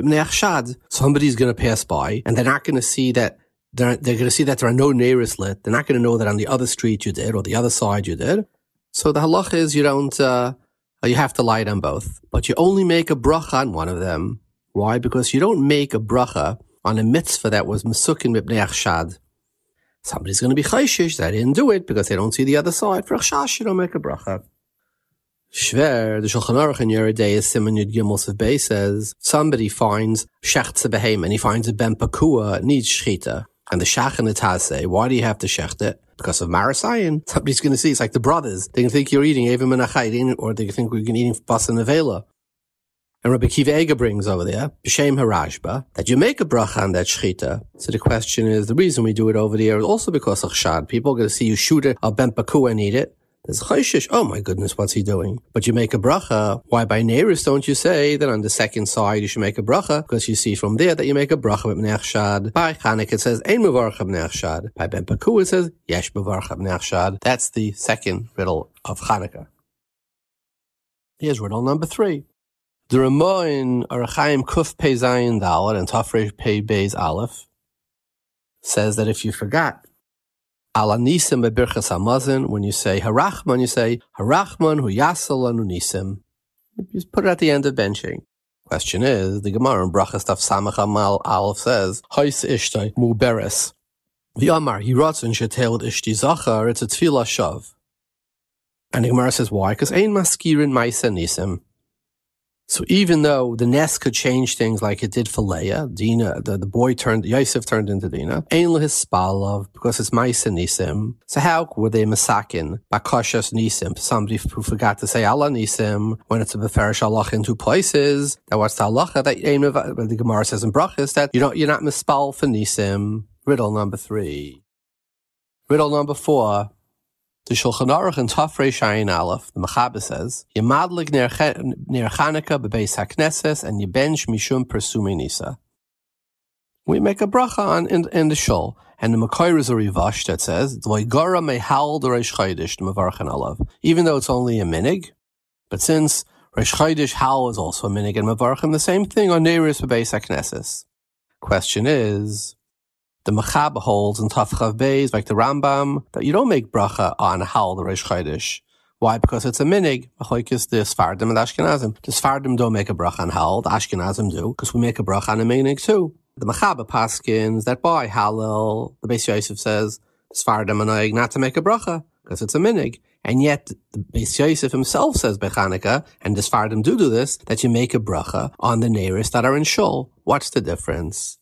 Somebody's 0.90 1.36
going 1.36 1.54
to 1.54 1.62
pass 1.62 1.84
by 1.84 2.22
and 2.26 2.38
they're 2.38 2.46
not 2.46 2.64
going 2.64 2.78
to 2.78 2.82
see 2.82 3.12
that 3.14 3.38
they're, 3.74 3.98
they're 3.98 4.16
going 4.16 4.26
to 4.26 4.32
see 4.32 4.44
that 4.44 4.60
there 4.60 4.70
are 4.70 4.74
no 4.74 4.92
nearest 4.92 5.40
lit. 5.40 5.64
They're 5.64 5.74
not 5.74 5.88
going 5.88 5.98
to 5.98 6.04
know 6.04 6.18
that 6.18 6.28
on 6.28 6.38
the 6.38 6.48
other 6.48 6.68
street 6.68 7.06
you 7.06 7.12
did 7.12 7.36
or 7.36 7.44
the 7.44 7.56
other 7.56 7.70
side 7.70 8.08
you 8.08 8.16
did. 8.16 8.46
So 8.92 9.12
the 9.12 9.22
halach 9.22 9.54
is 9.54 9.76
you 9.76 9.84
don't, 9.84 10.18
uh, 10.20 10.54
you 11.04 11.16
have 11.16 11.34
to 11.34 11.44
light 11.44 11.68
on 11.68 11.80
both, 11.80 12.20
but 12.32 12.48
you 12.48 12.56
only 12.58 12.84
make 12.84 13.10
a 13.10 13.16
bracha 13.16 13.54
on 13.54 13.74
one 13.74 13.90
of 13.90 14.00
them. 14.00 14.42
Why? 14.74 15.00
Because 15.00 15.34
you 15.34 15.40
don't 15.40 15.66
make 15.68 15.94
a 15.94 16.00
bracha 16.00 16.60
on 16.84 16.98
a 16.98 17.04
mitzvah 17.04 17.50
that 17.50 17.68
was 17.68 17.84
mesukin 17.84 18.36
mibnei 18.36 18.66
achshad. 18.66 19.20
Somebody's 20.04 20.40
going 20.40 20.50
to 20.50 20.56
be 20.56 20.64
chayshish 20.64 21.18
that 21.18 21.32
didn't 21.32 21.54
do 21.54 21.70
it 21.72 21.86
because 21.86 22.08
they 22.08 22.16
don't 22.16 22.34
see 22.34 22.44
the 22.44 22.58
other 22.58 22.72
side. 22.72 23.06
For 23.08 23.18
chash, 23.18 23.60
you 23.60 23.66
don't 23.66 23.78
make 23.78 23.96
a 23.96 24.00
bracha. 24.00 24.44
Shver, 25.54 26.22
the 26.22 26.28
Shulchan 26.28 26.56
Aruch 26.56 26.80
in 26.80 26.88
Yeridei 26.88 27.32
is 27.32 27.46
Simon 27.46 27.76
Yud 27.76 27.94
Gimel 27.94 28.38
Bay 28.38 28.58
says 28.58 29.14
somebody 29.20 29.68
finds 29.68 30.26
shechtze 30.42 31.24
and 31.24 31.32
he 31.32 31.38
finds 31.38 31.68
a 31.68 31.74
ben 31.74 31.96
pakua 31.96 32.64
needs 32.64 32.88
shchita. 32.88 33.46
And 33.70 33.80
the 33.82 33.86
shach 33.86 34.18
and 34.18 34.28
the 34.28 34.58
say, 34.60 34.86
why 34.86 35.10
do 35.10 35.16
you 35.16 35.24
have 35.24 35.38
to 35.40 35.48
shecht 35.48 35.82
it? 35.82 36.02
Because 36.18 36.42
of 36.42 36.50
marasayan. 36.50 37.28
Somebody's 37.28 37.60
going 37.60 37.72
to 37.72 37.78
see. 37.78 37.92
It's 37.92 38.00
like 38.00 38.14
the 38.14 38.20
brothers. 38.20 38.70
They 38.70 38.82
can 38.82 38.90
think 38.90 39.12
you're 39.12 39.24
eating 39.24 39.48
Eva 39.48 39.66
Menachai, 39.66 40.36
or 40.38 40.54
they 40.54 40.66
can 40.66 40.74
think 40.74 40.92
we're 40.92 41.00
eating 41.00 41.34
Nevela. 41.34 42.24
And 43.24 43.32
Rabbi 43.32 43.48
Kiva 43.48 43.80
Eger 43.80 43.94
brings 43.94 44.28
over 44.28 44.44
there, 44.44 44.72
B'Shem 44.84 45.16
Harashba, 45.20 45.86
that 45.94 46.10
you 46.10 46.18
make 46.18 46.42
a 46.42 46.46
bracha 46.46 46.82
on 46.82 46.94
that 46.94 47.06
shchita. 47.06 47.62
So 47.78 47.92
the 47.92 48.00
question 48.00 48.48
is, 48.48 48.66
the 48.66 48.74
reason 48.74 49.04
we 49.04 49.14
do 49.14 49.30
it 49.30 49.36
over 49.36 49.58
there 49.58 49.78
is 49.78 49.84
also 49.84 50.10
because 50.10 50.44
of 50.44 50.56
shad. 50.56 50.88
People 50.88 51.14
are 51.14 51.18
going 51.18 51.30
to 51.30 51.34
see 51.34 51.46
you 51.46 51.56
shoot 51.56 51.86
it, 51.86 51.98
al 52.02 52.14
ben 52.14 52.34
and 52.36 52.80
eat 52.82 52.96
it. 52.96 53.16
There's 53.46 53.62
chayshish. 53.62 54.08
Oh 54.12 54.24
my 54.24 54.40
goodness, 54.40 54.78
what's 54.78 54.94
he 54.94 55.04
doing? 55.04 55.40
But 55.54 55.66
you 55.66 55.74
make 55.74 55.94
a 55.96 56.00
bracha. 56.00 56.62
Why 56.66 56.86
by 56.86 57.02
neiris 57.02 57.44
don't 57.44 57.68
you 57.68 57.74
say 57.74 58.16
that 58.16 58.30
on 58.30 58.42
the 58.42 58.52
second 58.52 58.88
side 58.88 59.22
you 59.22 59.28
should 59.28 59.40
make 59.40 59.58
a 59.58 59.64
bracha? 59.64 60.04
Because 60.04 60.28
you 60.28 60.36
see 60.36 60.54
from 60.54 60.78
there 60.78 60.94
that 60.94 61.06
you 61.06 61.16
make 61.16 61.32
a 61.32 61.38
bracha 61.38 61.66
with 61.66 62.04
shad. 62.04 62.54
By 62.54 62.74
Chanuk 62.74 63.12
it 63.12 63.20
says 63.20 63.42
ein 63.46 63.62
mevarcha 63.62 64.32
shad. 64.32 64.72
By 64.76 64.86
ben 64.88 65.06
paku 65.06 65.42
it 65.42 65.48
says 65.48 65.72
yesh 65.88 66.14
mevarcha 66.14 66.82
shad. 66.82 67.18
That's 67.22 67.50
the 67.50 67.72
second 67.74 68.30
riddle 68.36 68.72
of 68.86 69.00
Chanukah. 69.00 69.48
Here's 71.18 71.40
riddle 71.40 71.64
number 71.64 71.88
three. 71.88 72.26
The 72.92 73.00
Ramah 73.00 73.48
in 73.48 73.84
Orach 73.84 74.16
Chaim 74.16 74.44
Kuf 74.44 74.78
Pei 74.78 74.96
Zayin 74.96 75.40
Dalet 75.40 75.80
and 75.80 75.88
Tafresh 75.88 76.36
Pei 76.36 76.62
Beis 76.62 76.94
Aleph 76.94 77.48
says 78.64 78.98
that 78.98 79.08
if 79.08 79.24
you 79.24 79.32
forgot 79.32 79.86
Ala 80.76 80.98
Nisim 80.98 81.42
Bebirchas 81.42 81.90
Hamazon, 81.90 82.50
when 82.50 82.64
you 82.64 82.74
say 82.74 83.00
Harachman, 83.00 83.62
you 83.62 83.68
say 83.68 84.02
Harachman 84.20 84.82
Hu 84.82 84.90
Yasalanu 84.90 85.62
Nisim. 85.62 86.20
You 86.76 86.86
just 86.92 87.14
put 87.14 87.26
it 87.26 87.30
at 87.30 87.40
the 87.40 87.50
end 87.50 87.66
of 87.66 87.76
benching. 87.76 88.26
Question 88.66 89.04
is, 89.04 89.42
the 89.42 89.52
Gemara 89.52 89.86
in 89.86 89.94
Brachas 89.94 90.26
Taf 90.26 90.42
Samach 90.46 90.78
Amal 90.78 91.22
Aleph 91.24 91.60
says, 91.60 92.02
Hais 92.12 92.44
Ishtai 92.44 92.92
Mu 92.98 93.14
Beres. 93.14 93.72
V'amar, 94.38 94.86
Yiratzin 94.86 95.32
Shetel 95.32 95.82
Ishti 95.82 96.14
Zachar, 96.14 96.68
it's 96.68 96.82
a 96.82 96.88
Tfilah 96.88 97.24
Shav. 97.24 97.74
And 98.92 99.06
the 99.06 99.10
Gemara 99.12 99.32
says, 99.32 99.50
why? 99.50 99.72
Because 99.72 99.94
Ein 99.94 100.10
Maskirin 100.10 100.72
Maisa 100.72 101.10
Nisim. 101.10 101.62
So 102.72 102.86
even 102.88 103.24
though 103.24 103.58
the 103.58 103.68
nest 103.68 104.00
could 104.00 104.14
change 104.14 104.56
things 104.56 104.82
like 104.82 105.04
it 105.04 105.12
did 105.12 105.28
for 105.28 105.42
Leah, 105.42 105.90
Dina, 105.94 106.40
the, 106.40 106.58
the 106.58 106.66
boy 106.66 106.94
turned, 106.94 107.26
Yosef 107.26 107.66
turned 107.66 107.90
into 107.90 108.08
Dina, 108.08 108.46
Ein 108.50 108.70
Spalov, 108.88 109.68
because 109.74 110.00
it's 110.00 110.12
Maisa 110.12 110.50
Nisim. 110.50 111.16
So 111.28 111.42
how 111.42 111.68
were 111.76 111.90
they 111.90 112.06
masakin, 112.06 112.80
Bakoshas 112.90 113.52
Nisim, 113.52 114.00
somebody 114.00 114.38
who 114.38 114.64
forgot 114.64 115.00
to 115.00 115.08
say 115.08 115.26
Allah 115.26 115.50
Nisim, 115.50 116.18
when 116.28 116.40
it's 116.40 116.56
a 116.56 116.58
Beferish 116.58 117.04
Allah 117.04 117.26
in 117.34 117.44
two 117.44 117.58
places, 117.58 118.38
that 118.48 118.58
what's 118.58 118.76
the 118.76 118.86
Allah 118.86 119.12
that 119.16 119.26
the 119.26 120.16
Gemara 120.18 120.46
says 120.46 120.64
in 120.64 120.72
Brachas, 120.72 121.14
that 121.16 121.32
you 121.34 121.42
don't, 121.42 121.58
you're 121.58 121.68
not 121.68 121.82
mispal 121.82 122.34
for 122.34 122.48
Nisim. 122.48 123.26
Riddle 123.46 123.74
number 123.74 123.98
three. 123.98 124.64
Riddle 125.70 125.90
number 125.90 126.14
four. 126.14 126.70
The 127.48 127.56
Shulchan 127.56 127.88
Aruch 127.88 128.18
in 128.18 128.28
Tafrei 128.28 128.70
Shayin 128.70 129.12
Aleph, 129.12 129.52
the 129.54 129.62
Mechaber 129.62 130.02
says, 130.02 130.46
Yemadlik 130.56 131.12
ner 131.12 131.28
Chanukah 131.28 132.64
bebeis 132.64 132.96
hakneses 132.96 133.64
and 133.64 133.82
yebench 133.82 134.28
mishum 134.28 134.64
persumi 134.64 135.16
nisa. 135.16 135.58
We 136.86 137.00
make 137.00 137.22
a 137.22 137.28
bracha 137.28 137.60
on 137.60 137.88
in, 137.88 138.08
in 138.10 138.28
the 138.28 138.36
shul, 138.36 138.78
and 139.00 139.14
the 139.14 139.18
Makor 139.18 139.58
is 139.58 139.70
a 139.70 139.74
rivash 139.74 140.26
that 140.28 140.40
says, 140.40 140.78
Dvoigara 140.78 141.42
mehal 141.42 142.00
Reish 142.02 142.36
Chaydish 142.36 142.78
the 142.78 142.86
Mevarchan 142.86 143.30
Alav, 143.30 143.68
even 143.82 144.06
though 144.06 144.18
it's 144.18 144.30
only 144.30 144.60
a 144.60 144.64
minig, 144.64 145.12
but 145.70 145.82
since 145.82 146.24
Reish 146.56 146.76
Chaydish 146.76 147.14
hal 147.14 147.50
is 147.50 147.58
also 147.58 147.88
a 147.88 147.90
minig 147.90 148.18
and 148.18 148.28
Mevarchan, 148.28 148.72
the 148.72 148.80
same 148.80 149.06
thing 149.06 149.32
on 149.32 149.44
Neiris 149.44 149.82
bebeis 149.82 150.18
hakneses. 150.18 150.86
Question 151.40 151.88
is, 151.88 152.56
the 153.24 153.32
Machab 153.32 153.80
holds 153.82 154.20
in 154.20 154.30
Tafchav 154.30 154.74
Beis, 154.74 155.14
like 155.14 155.26
the 155.26 155.36
Rambam, 155.36 156.04
that 156.14 156.24
you 156.24 156.34
don't 156.34 156.50
make 156.50 156.72
bracha 156.72 157.14
on 157.20 157.42
Hal 157.42 157.76
the 157.76 157.84
Rosh 157.84 158.04
Chodesh. 158.04 158.62
Why? 159.00 159.18
Because 159.18 159.46
it's 159.46 159.60
a 159.60 159.64
minig. 159.64 160.10
Machlokes 160.20 160.70
the 160.70 160.78
Sfardim 160.78 161.24
and 161.24 161.38
Ashkenazim. 161.38 162.00
The 162.04 162.12
Sfardim 162.12 162.56
don't 162.58 162.74
make 162.74 162.90
a 162.90 162.94
bracha 162.94 163.20
on 163.20 163.30
Hal. 163.30 163.62
The 163.62 163.70
Ashkenazim 163.70 164.32
do, 164.32 164.50
because 164.50 164.74
we 164.74 164.82
make 164.82 165.00
a 165.00 165.04
bracha 165.04 165.30
on 165.30 165.42
a 165.42 165.46
minig 165.46 165.82
too. 165.82 166.16
The 166.38 166.46
Machaba 166.46 166.88
paskins 166.88 167.66
that 167.66 167.82
by 167.82 168.08
Hallel, 168.08 168.96
the 169.02 169.08
Beis 169.08 169.28
Yosef 169.28 169.60
says, 169.60 170.00
Sfardim 170.36 170.82
and 170.82 171.14
not 171.14 171.32
to 171.32 171.40
make 171.40 171.58
a 171.58 171.62
bracha, 171.62 172.04
because 172.24 172.42
it's 172.42 172.56
a 172.56 172.60
minig. 172.60 173.00
And 173.24 173.44
yet, 173.44 173.72
the 173.92 174.00
Beis 174.00 174.40
Yosef 174.40 174.72
himself 174.72 175.18
says 175.18 175.38
Bechanika, 175.38 176.06
and 176.22 176.36
the 176.36 176.42
Sfardim 176.42 176.82
do 176.82 176.98
do 176.98 177.10
this, 177.10 177.38
that 177.38 177.64
you 177.64 177.70
make 177.70 177.94
a 177.94 178.00
bracha 178.00 178.54
on 178.60 178.80
the 178.80 178.90
nearest 178.90 179.34
that 179.34 179.46
are 179.46 179.58
in 179.58 179.64
Shul. 179.64 180.12
What's 180.24 180.50
the 180.50 180.62
difference? 180.62 181.38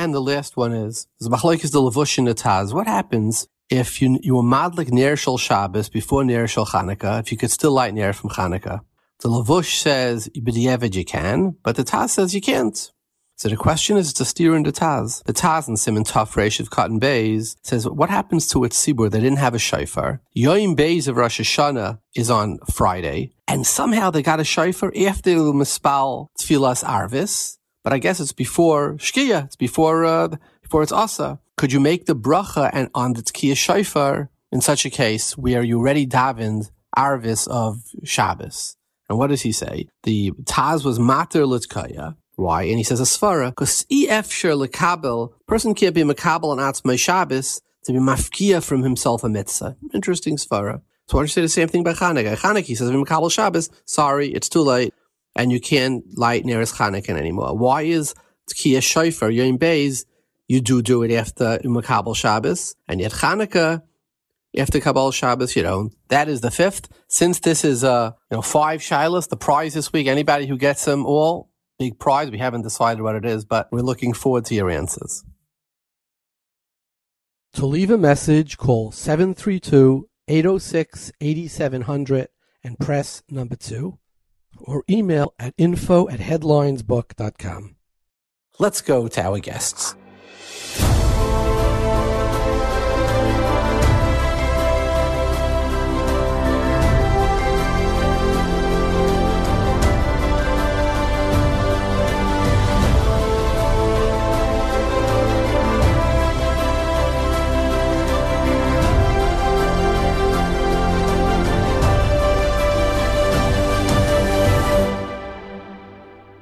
And 0.00 0.14
the 0.14 0.22
last 0.22 0.56
one 0.56 0.72
is 0.72 1.06
Zbachlekes 1.22 1.72
the 1.72 1.82
Levush 1.82 2.16
in 2.16 2.24
the 2.24 2.34
Taz. 2.34 2.72
What 2.72 2.86
happens 2.86 3.46
if 3.68 4.00
you 4.00 4.18
you 4.22 4.36
were 4.36 4.42
madlik 4.42 4.90
Ner 4.90 5.14
Shal 5.14 5.36
Shabbos 5.36 5.90
before 5.90 6.24
Ner 6.24 6.46
Shal 6.46 6.64
Chanukah, 6.64 7.20
if 7.20 7.30
you 7.30 7.36
could 7.36 7.50
still 7.50 7.72
light 7.72 7.92
Ner 7.92 8.14
from 8.14 8.30
Chanukah? 8.30 8.80
The 9.18 9.28
Levush 9.28 9.78
says 9.78 10.30
B'diavad 10.30 10.94
you 10.94 11.04
can, 11.04 11.56
but 11.62 11.76
the 11.76 11.84
Taz 11.84 12.08
says 12.16 12.34
you 12.34 12.40
can't. 12.40 12.90
So 13.36 13.50
the 13.50 13.56
question 13.56 13.98
is 13.98 14.14
to 14.14 14.24
steer 14.24 14.56
in 14.56 14.62
the 14.62 14.72
Taz. 14.72 15.22
The 15.24 15.34
Taz 15.34 15.68
in 15.68 15.76
Simon 15.76 16.04
Tuf 16.04 16.32
Reish 16.32 16.60
of 16.60 16.70
Cotton 16.70 16.98
Bays 16.98 17.56
says, 17.62 17.86
what 17.86 18.08
happens 18.08 18.46
to 18.48 18.64
its 18.64 18.82
Sibur? 18.82 19.10
They 19.10 19.20
didn't 19.20 19.38
have 19.38 19.54
a 19.54 19.58
shofar. 19.58 20.22
Yoim 20.34 20.76
Bays 20.76 21.08
of 21.08 21.16
Rosh 21.16 21.40
Hashanah 21.40 21.98
is 22.14 22.30
on 22.30 22.58
Friday, 22.72 23.32
and 23.46 23.66
somehow 23.66 24.10
they 24.10 24.22
got 24.22 24.40
a 24.40 24.44
shofar 24.44 24.92
after 25.08 25.34
the 25.34 25.52
Mispal 25.52 26.28
Tfilas 26.38 26.82
Arvis, 26.84 27.58
but 27.82 27.92
I 27.92 27.98
guess 27.98 28.20
it's 28.20 28.32
before 28.32 28.94
Shkia. 28.94 29.46
It's 29.46 29.56
before 29.56 30.04
uh, 30.04 30.28
before 30.62 30.82
it's 30.82 30.92
Asa. 30.92 31.40
Could 31.56 31.72
you 31.72 31.80
make 31.80 32.06
the 32.06 32.16
bracha 32.16 32.70
and 32.72 32.88
on 32.94 33.14
the 33.14 33.22
Tkiya 33.22 33.56
Shofar 33.56 34.30
in 34.50 34.60
such 34.60 34.86
a 34.86 34.90
case 34.90 35.36
where 35.36 35.62
you 35.62 35.78
already 35.78 36.06
davened 36.06 36.70
Arvis 36.96 37.46
of 37.48 37.82
Shabbos? 38.04 38.76
And 39.08 39.18
what 39.18 39.28
does 39.28 39.42
he 39.42 39.52
say? 39.52 39.88
The 40.04 40.30
Taz 40.44 40.84
was 40.84 40.98
Mater 40.98 41.42
Litkaya. 41.42 42.16
Why? 42.36 42.62
And 42.62 42.78
he 42.78 42.84
says 42.84 43.00
a 43.00 43.04
svara 43.04 43.50
because 43.50 43.84
ef 43.90 44.30
sure 44.30 44.54
lekabel 44.54 45.32
person 45.46 45.74
can't 45.74 45.94
be 45.94 46.02
makabel 46.02 46.44
on 46.44 46.58
atzmai 46.58 46.98
Shabbos 46.98 47.60
to 47.84 47.92
be 47.92 47.98
mafkia 47.98 48.64
from 48.64 48.82
himself 48.82 49.24
a 49.24 49.28
mitzvah. 49.28 49.76
Interesting 49.92 50.36
svara. 50.36 50.80
So 51.06 51.16
why 51.16 51.20
don't 51.20 51.24
you 51.24 51.28
say 51.28 51.40
the 51.42 51.48
same 51.48 51.68
thing 51.68 51.82
by 51.82 51.92
Chanukah? 51.92 52.38
Chanukah 52.38 52.64
he 52.64 52.74
says 52.74 52.90
makabel 52.90 53.30
Shabbos. 53.30 53.68
Sorry, 53.84 54.28
it's 54.28 54.48
too 54.48 54.62
late 54.62 54.94
and 55.36 55.52
you 55.52 55.60
can't 55.60 56.04
light 56.16 56.44
Neres 56.44 56.74
Chanukah 56.74 57.16
anymore. 57.16 57.56
Why 57.56 57.82
is 57.82 58.14
Tkiyah 58.50 58.82
Shofar, 58.82 59.30
Yom 59.30 59.58
Beis, 59.58 60.04
you 60.48 60.60
do 60.60 60.82
do 60.82 61.02
it 61.02 61.12
after 61.12 61.58
Umakabal 61.58 62.16
Shabbos, 62.16 62.74
and 62.88 63.00
yet 63.00 63.12
Chanukah, 63.12 63.82
after 64.58 64.80
Kabbalah 64.80 65.12
Shabbos, 65.12 65.54
you 65.54 65.62
don't. 65.62 65.92
That 66.08 66.28
is 66.28 66.40
the 66.40 66.50
fifth. 66.50 66.88
Since 67.06 67.40
this 67.40 67.64
is, 67.64 67.84
uh, 67.84 68.12
you 68.30 68.36
know, 68.36 68.42
five 68.42 68.80
Shilas, 68.80 69.28
the 69.28 69.36
prize 69.36 69.74
this 69.74 69.92
week, 69.92 70.08
anybody 70.08 70.46
who 70.46 70.56
gets 70.56 70.84
them 70.84 71.06
all, 71.06 71.50
big 71.78 71.98
prize. 72.00 72.30
We 72.30 72.38
haven't 72.38 72.62
decided 72.62 73.02
what 73.02 73.14
it 73.14 73.24
is, 73.24 73.44
but 73.44 73.68
we're 73.70 73.82
looking 73.82 74.12
forward 74.12 74.44
to 74.46 74.54
your 74.54 74.68
answers. 74.70 75.24
To 77.54 77.66
leave 77.66 77.90
a 77.90 77.98
message, 77.98 78.58
call 78.58 78.90
732 78.90 80.08
806 80.28 81.12
8700 81.20 82.28
and 82.62 82.78
press 82.78 83.22
number 83.28 83.56
two 83.56 83.98
or 84.64 84.84
email 84.88 85.34
at 85.38 85.54
info 85.58 86.08
at 86.08 86.20
headlinesbook.com. 86.20 87.76
Let's 88.58 88.80
go 88.82 89.08
to 89.08 89.22
our 89.22 89.38
guests. 89.38 89.94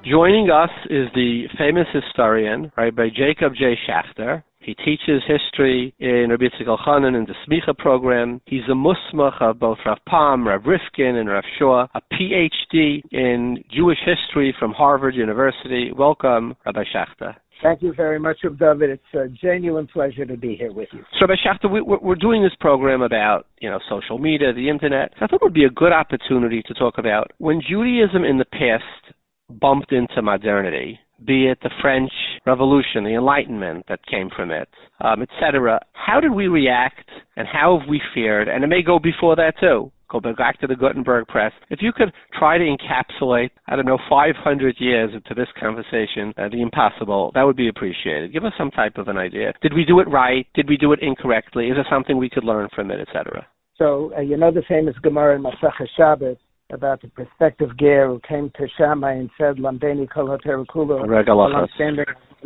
Joining 0.09 0.49
us 0.49 0.71
is 0.89 1.09
the 1.15 1.45
famous 1.59 1.87
historian, 1.93 2.73
Rabbi 2.79 3.09
Jacob 3.15 3.53
J. 3.55 3.77
Schacter. 3.87 4.43
He 4.59 4.75
teaches 4.75 5.23
history 5.27 5.95
in 5.99 6.29
Rabbi 6.31 6.45
Yitzchak 6.45 6.67
Elchanan 6.67 7.15
in 7.15 7.27
the 7.27 7.35
Smicha 7.47 7.77
program. 7.77 8.41
He's 8.47 8.63
a 8.71 8.75
musmach 8.75 9.43
of 9.43 9.59
both 9.59 9.77
Rav 9.85 9.99
Pam, 10.09 10.49
Rav 10.49 10.63
Rifkin, 10.65 11.17
and 11.17 11.29
Rav 11.29 11.45
Shua, 11.59 11.91
a 11.95 12.01
PhD 12.13 13.03
in 13.11 13.63
Jewish 13.71 13.99
history 14.07 14.55
from 14.59 14.73
Harvard 14.73 15.15
University. 15.15 15.91
Welcome, 15.93 16.55
Rabbi 16.65 16.85
Schacter. 16.95 17.35
Thank 17.63 17.83
you 17.83 17.93
very 17.93 18.19
much, 18.19 18.39
David. 18.43 18.91
It's 18.91 19.15
a 19.15 19.29
genuine 19.29 19.89
pleasure 19.89 20.25
to 20.25 20.37
be 20.37 20.55
here 20.55 20.73
with 20.73 20.89
you. 20.93 21.01
So, 21.19 21.27
Rabbi 21.27 21.35
Schacter, 21.45 21.71
we, 21.71 21.83
we're 21.83 22.15
doing 22.15 22.43
this 22.43 22.55
program 22.61 23.03
about, 23.03 23.47
you 23.61 23.69
know, 23.69 23.81
social 23.91 24.17
media, 24.17 24.55
the 24.55 24.71
internet. 24.71 25.13
I 25.17 25.27
thought 25.27 25.35
it 25.35 25.43
would 25.43 25.53
be 25.53 25.65
a 25.65 25.71
good 25.71 25.93
opportunity 25.93 26.63
to 26.63 26.75
talk 26.75 26.97
about 26.97 27.33
when 27.39 27.61
Judaism 27.61 28.25
in 28.25 28.39
the 28.39 28.47
past 28.47 29.15
bumped 29.51 29.93
into 29.93 30.23
modernity, 30.23 30.99
be 31.25 31.49
it 31.49 31.59
the 31.63 31.71
French 31.81 32.13
Revolution, 32.47 33.05
the 33.05 33.15
Enlightenment 33.15 33.87
that 33.89 34.07
came 34.07 34.31
from 34.35 34.51
it, 34.51 34.69
um, 35.01 35.23
etc. 35.23 35.81
How 35.93 36.21
did 36.21 36.33
we 36.33 36.49
react, 36.49 37.09
and 37.37 37.47
how 37.49 37.79
have 37.79 37.89
we 37.89 38.01
fared? 38.15 38.49
And 38.49 38.63
it 38.63 38.69
may 38.69 38.83
go 38.83 38.99
before 38.99 39.37
that 39.37 39.55
too. 39.59 39.91
Go 40.11 40.21
back 40.21 40.59
to 40.61 40.67
the 40.67 40.75
Gutenberg 40.75 41.27
press. 41.27 41.53
If 41.69 41.83
you 41.83 41.93
could 41.93 42.13
try 42.39 42.57
to 42.57 42.65
encapsulate, 42.65 43.51
I 43.67 43.77
don't 43.77 43.85
know, 43.85 43.99
500 44.09 44.77
years 44.79 45.11
into 45.13 45.35
this 45.35 45.49
conversation, 45.61 46.33
uh, 46.39 46.49
the 46.49 46.63
impossible, 46.63 47.31
that 47.35 47.43
would 47.43 47.57
be 47.57 47.69
appreciated. 47.69 48.33
Give 48.33 48.45
us 48.45 48.55
some 48.57 48.71
type 48.71 48.97
of 48.97 49.09
an 49.09 49.19
idea. 49.19 49.53
Did 49.61 49.75
we 49.75 49.85
do 49.85 50.01
it 50.01 50.09
right? 50.09 50.47
Did 50.55 50.67
we 50.67 50.79
do 50.79 50.93
it 50.93 51.01
incorrectly? 51.03 51.67
Is 51.67 51.77
there 51.77 51.87
something 51.91 52.17
we 52.17 52.31
could 52.31 52.45
learn 52.45 52.69
from 52.75 52.91
it, 52.91 53.01
etc.? 53.01 53.47
So, 53.77 54.13
uh, 54.17 54.23
you 54.23 54.39
know 54.39 54.51
the 54.51 54.63
famous 54.67 54.97
Gemara 55.03 55.37
in 55.37 55.43
Masach 55.43 55.75
Shabbos 55.95 56.39
about 56.71 57.03
the 57.03 57.09
prospective 57.09 57.77
ger 57.79 58.09
who 58.09 58.21
came 58.27 58.51
to 58.57 58.67
Shammai 58.77 59.15
and 59.15 59.31
said, 59.39 59.57
"Lambeni 59.57 60.09
kol 60.09 60.27
haterakula." 60.27 61.07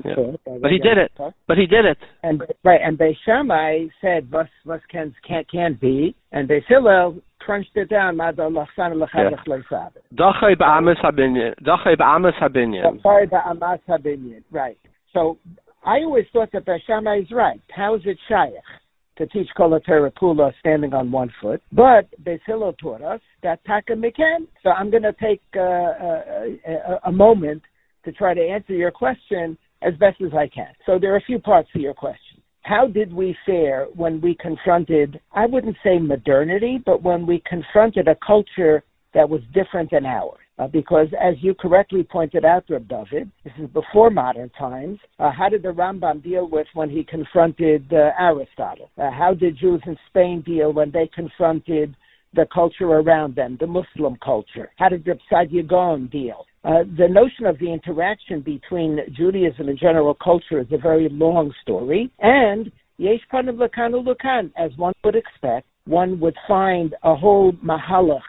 Yeah. 0.05 0.15
But 0.61 0.71
he 0.71 0.79
did 0.79 0.97
it. 0.97 1.13
But 1.47 1.59
he 1.59 1.67
did 1.67 1.85
it. 1.85 1.99
And 2.23 2.43
right, 2.65 2.81
and 2.83 2.99
Beis 2.99 3.17
Shammai 3.27 3.89
said, 4.01 4.31
"Was 4.33 4.47
was 4.65 4.81
can 4.91 5.15
can't 5.27 5.47
can 5.51 5.79
be," 5.81 6.15
and 6.33 6.49
Beis 6.49 6.65
Hillel 6.67 7.17
crunched 7.41 7.77
it 7.77 7.91
down. 7.91 8.17
Dachay 8.17 8.39
ba'amas 10.57 10.97
habinyan. 11.03 11.55
Dachay 11.63 11.97
ba'amas 11.97 12.35
habinyan. 12.41 13.03
Dachay 13.03 13.29
ba'amas 13.29 13.81
habinyan. 13.89 14.43
Right. 14.51 14.79
So 15.13 15.39
I 15.85 15.99
always 15.99 16.25
thought 16.33 16.53
that 16.53 16.65
Beis 16.65 16.81
Shammai 16.87 17.19
is 17.19 17.31
right. 17.31 17.61
How 17.75 17.95
is 17.95 18.03
it 18.07 18.17
shaykh? 18.29 18.55
To 19.19 19.27
teach 19.27 19.49
Kol 19.57 19.79
Kula 19.79 20.53
standing 20.61 20.95
on 20.95 21.11
one 21.11 21.33
foot. 21.41 21.63
But 21.73 22.09
Beis 22.25 22.41
Hillel 22.47 22.73
taught 22.75 23.03
us 23.03 23.21
that 23.43 23.65
Taka 23.65 23.93
Mikan. 23.93 24.47
So 24.63 24.71
I'm 24.71 24.91
going 24.91 25.03
to 25.03 25.15
take 25.21 25.43
uh, 25.57 25.61
uh, 25.61 26.45
a, 26.67 27.09
a 27.09 27.13
moment 27.13 27.63
to 28.05 28.13
try 28.13 28.35
to 28.35 28.41
answer 28.41 28.73
your 28.73 28.91
question 28.91 29.57
as 29.83 29.95
best 29.95 30.21
as 30.21 30.33
I 30.33 30.49
can. 30.49 30.73
So 30.87 30.99
there 30.99 31.13
are 31.13 31.19
a 31.19 31.23
few 31.23 31.39
parts 31.39 31.69
to 31.73 31.81
your 31.81 31.95
question. 31.95 32.41
How 32.63 32.87
did 32.87 33.13
we 33.13 33.37
fare 33.45 33.87
when 33.95 34.21
we 34.21 34.37
confronted, 34.37 35.21
I 35.33 35.47
wouldn't 35.47 35.77
say 35.83 35.99
modernity, 35.99 36.81
but 36.85 37.03
when 37.03 37.27
we 37.27 37.43
confronted 37.47 38.07
a 38.07 38.17
culture 38.25 38.85
that 39.15 39.29
was 39.29 39.41
different 39.53 39.91
than 39.91 40.07
ours. 40.07 40.39
Uh, 40.59 40.67
because, 40.67 41.09
as 41.21 41.35
you 41.41 41.55
correctly 41.55 42.03
pointed 42.03 42.45
out, 42.45 42.65
Reb 42.69 42.87
David, 42.87 43.31
this 43.43 43.53
is 43.59 43.71
before 43.71 44.11
modern 44.11 44.51
times. 44.51 44.99
Uh, 45.19 45.31
how 45.31 45.49
did 45.49 45.63
the 45.63 45.71
Rambam 45.71 46.23
deal 46.23 46.47
with 46.47 46.67
when 46.75 46.91
he 46.91 47.05
confronted 47.05 47.91
uh, 47.93 48.11
Aristotle? 48.19 48.91
Uh, 48.99 49.11
how 49.11 49.33
did 49.35 49.59
Jews 49.59 49.81
in 49.87 49.97
Spain 50.09 50.43
deal 50.45 50.73
when 50.73 50.91
they 50.91 51.09
confronted 51.15 51.97
the 52.35 52.47
culture 52.53 52.87
around 52.87 53.35
them, 53.35 53.57
the 53.61 53.67
Muslim 53.67 54.17
culture? 54.23 54.71
How 54.77 54.91
did 54.91 55.07
Reb 55.07 55.19
Saadia 55.31 55.67
Gaon 55.67 56.09
deal? 56.09 56.45
Uh, 56.65 56.85
the 56.97 57.09
notion 57.09 57.47
of 57.47 57.59
the 57.59 57.73
interaction 57.73 58.41
between 58.41 58.99
Judaism 59.17 59.69
and 59.69 59.79
general 59.79 60.15
culture 60.15 60.61
is 60.61 60.67
a 60.71 60.79
very 60.79 61.09
long 61.09 61.53
story, 61.63 62.11
and 62.21 62.71
Yesh 62.99 63.21
Panim 63.33 63.57
Lakanu 63.57 64.05
Lukan, 64.07 64.53
as 64.57 64.71
one 64.77 64.93
would 65.03 65.17
expect, 65.17 65.67
one 65.87 66.21
would 66.21 66.37
find 66.47 66.95
a 67.03 67.17
whole 67.17 67.53
mahalach 67.65 68.21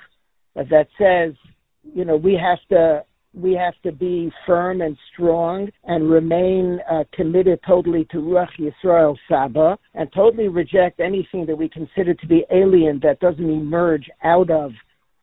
that 0.55 0.87
says, 0.97 1.35
you 1.83 2.05
know, 2.05 2.15
we 2.15 2.33
have 2.33 2.59
to 2.69 3.03
we 3.33 3.53
have 3.53 3.73
to 3.81 3.91
be 3.91 4.31
firm 4.45 4.81
and 4.81 4.95
strong 5.11 5.67
and 5.85 6.09
remain 6.09 6.79
uh, 6.91 7.03
committed 7.13 7.59
totally 7.65 8.05
to 8.11 8.17
Ruach 8.17 8.49
Yisrael 8.59 9.17
Saba 9.27 9.77
and 9.95 10.07
totally 10.13 10.49
reject 10.49 10.99
anything 10.99 11.45
that 11.47 11.57
we 11.57 11.67
consider 11.67 12.13
to 12.13 12.27
be 12.27 12.45
alien 12.51 12.99
that 13.01 13.19
doesn't 13.19 13.49
emerge 13.49 14.07
out 14.23 14.51
of 14.51 14.71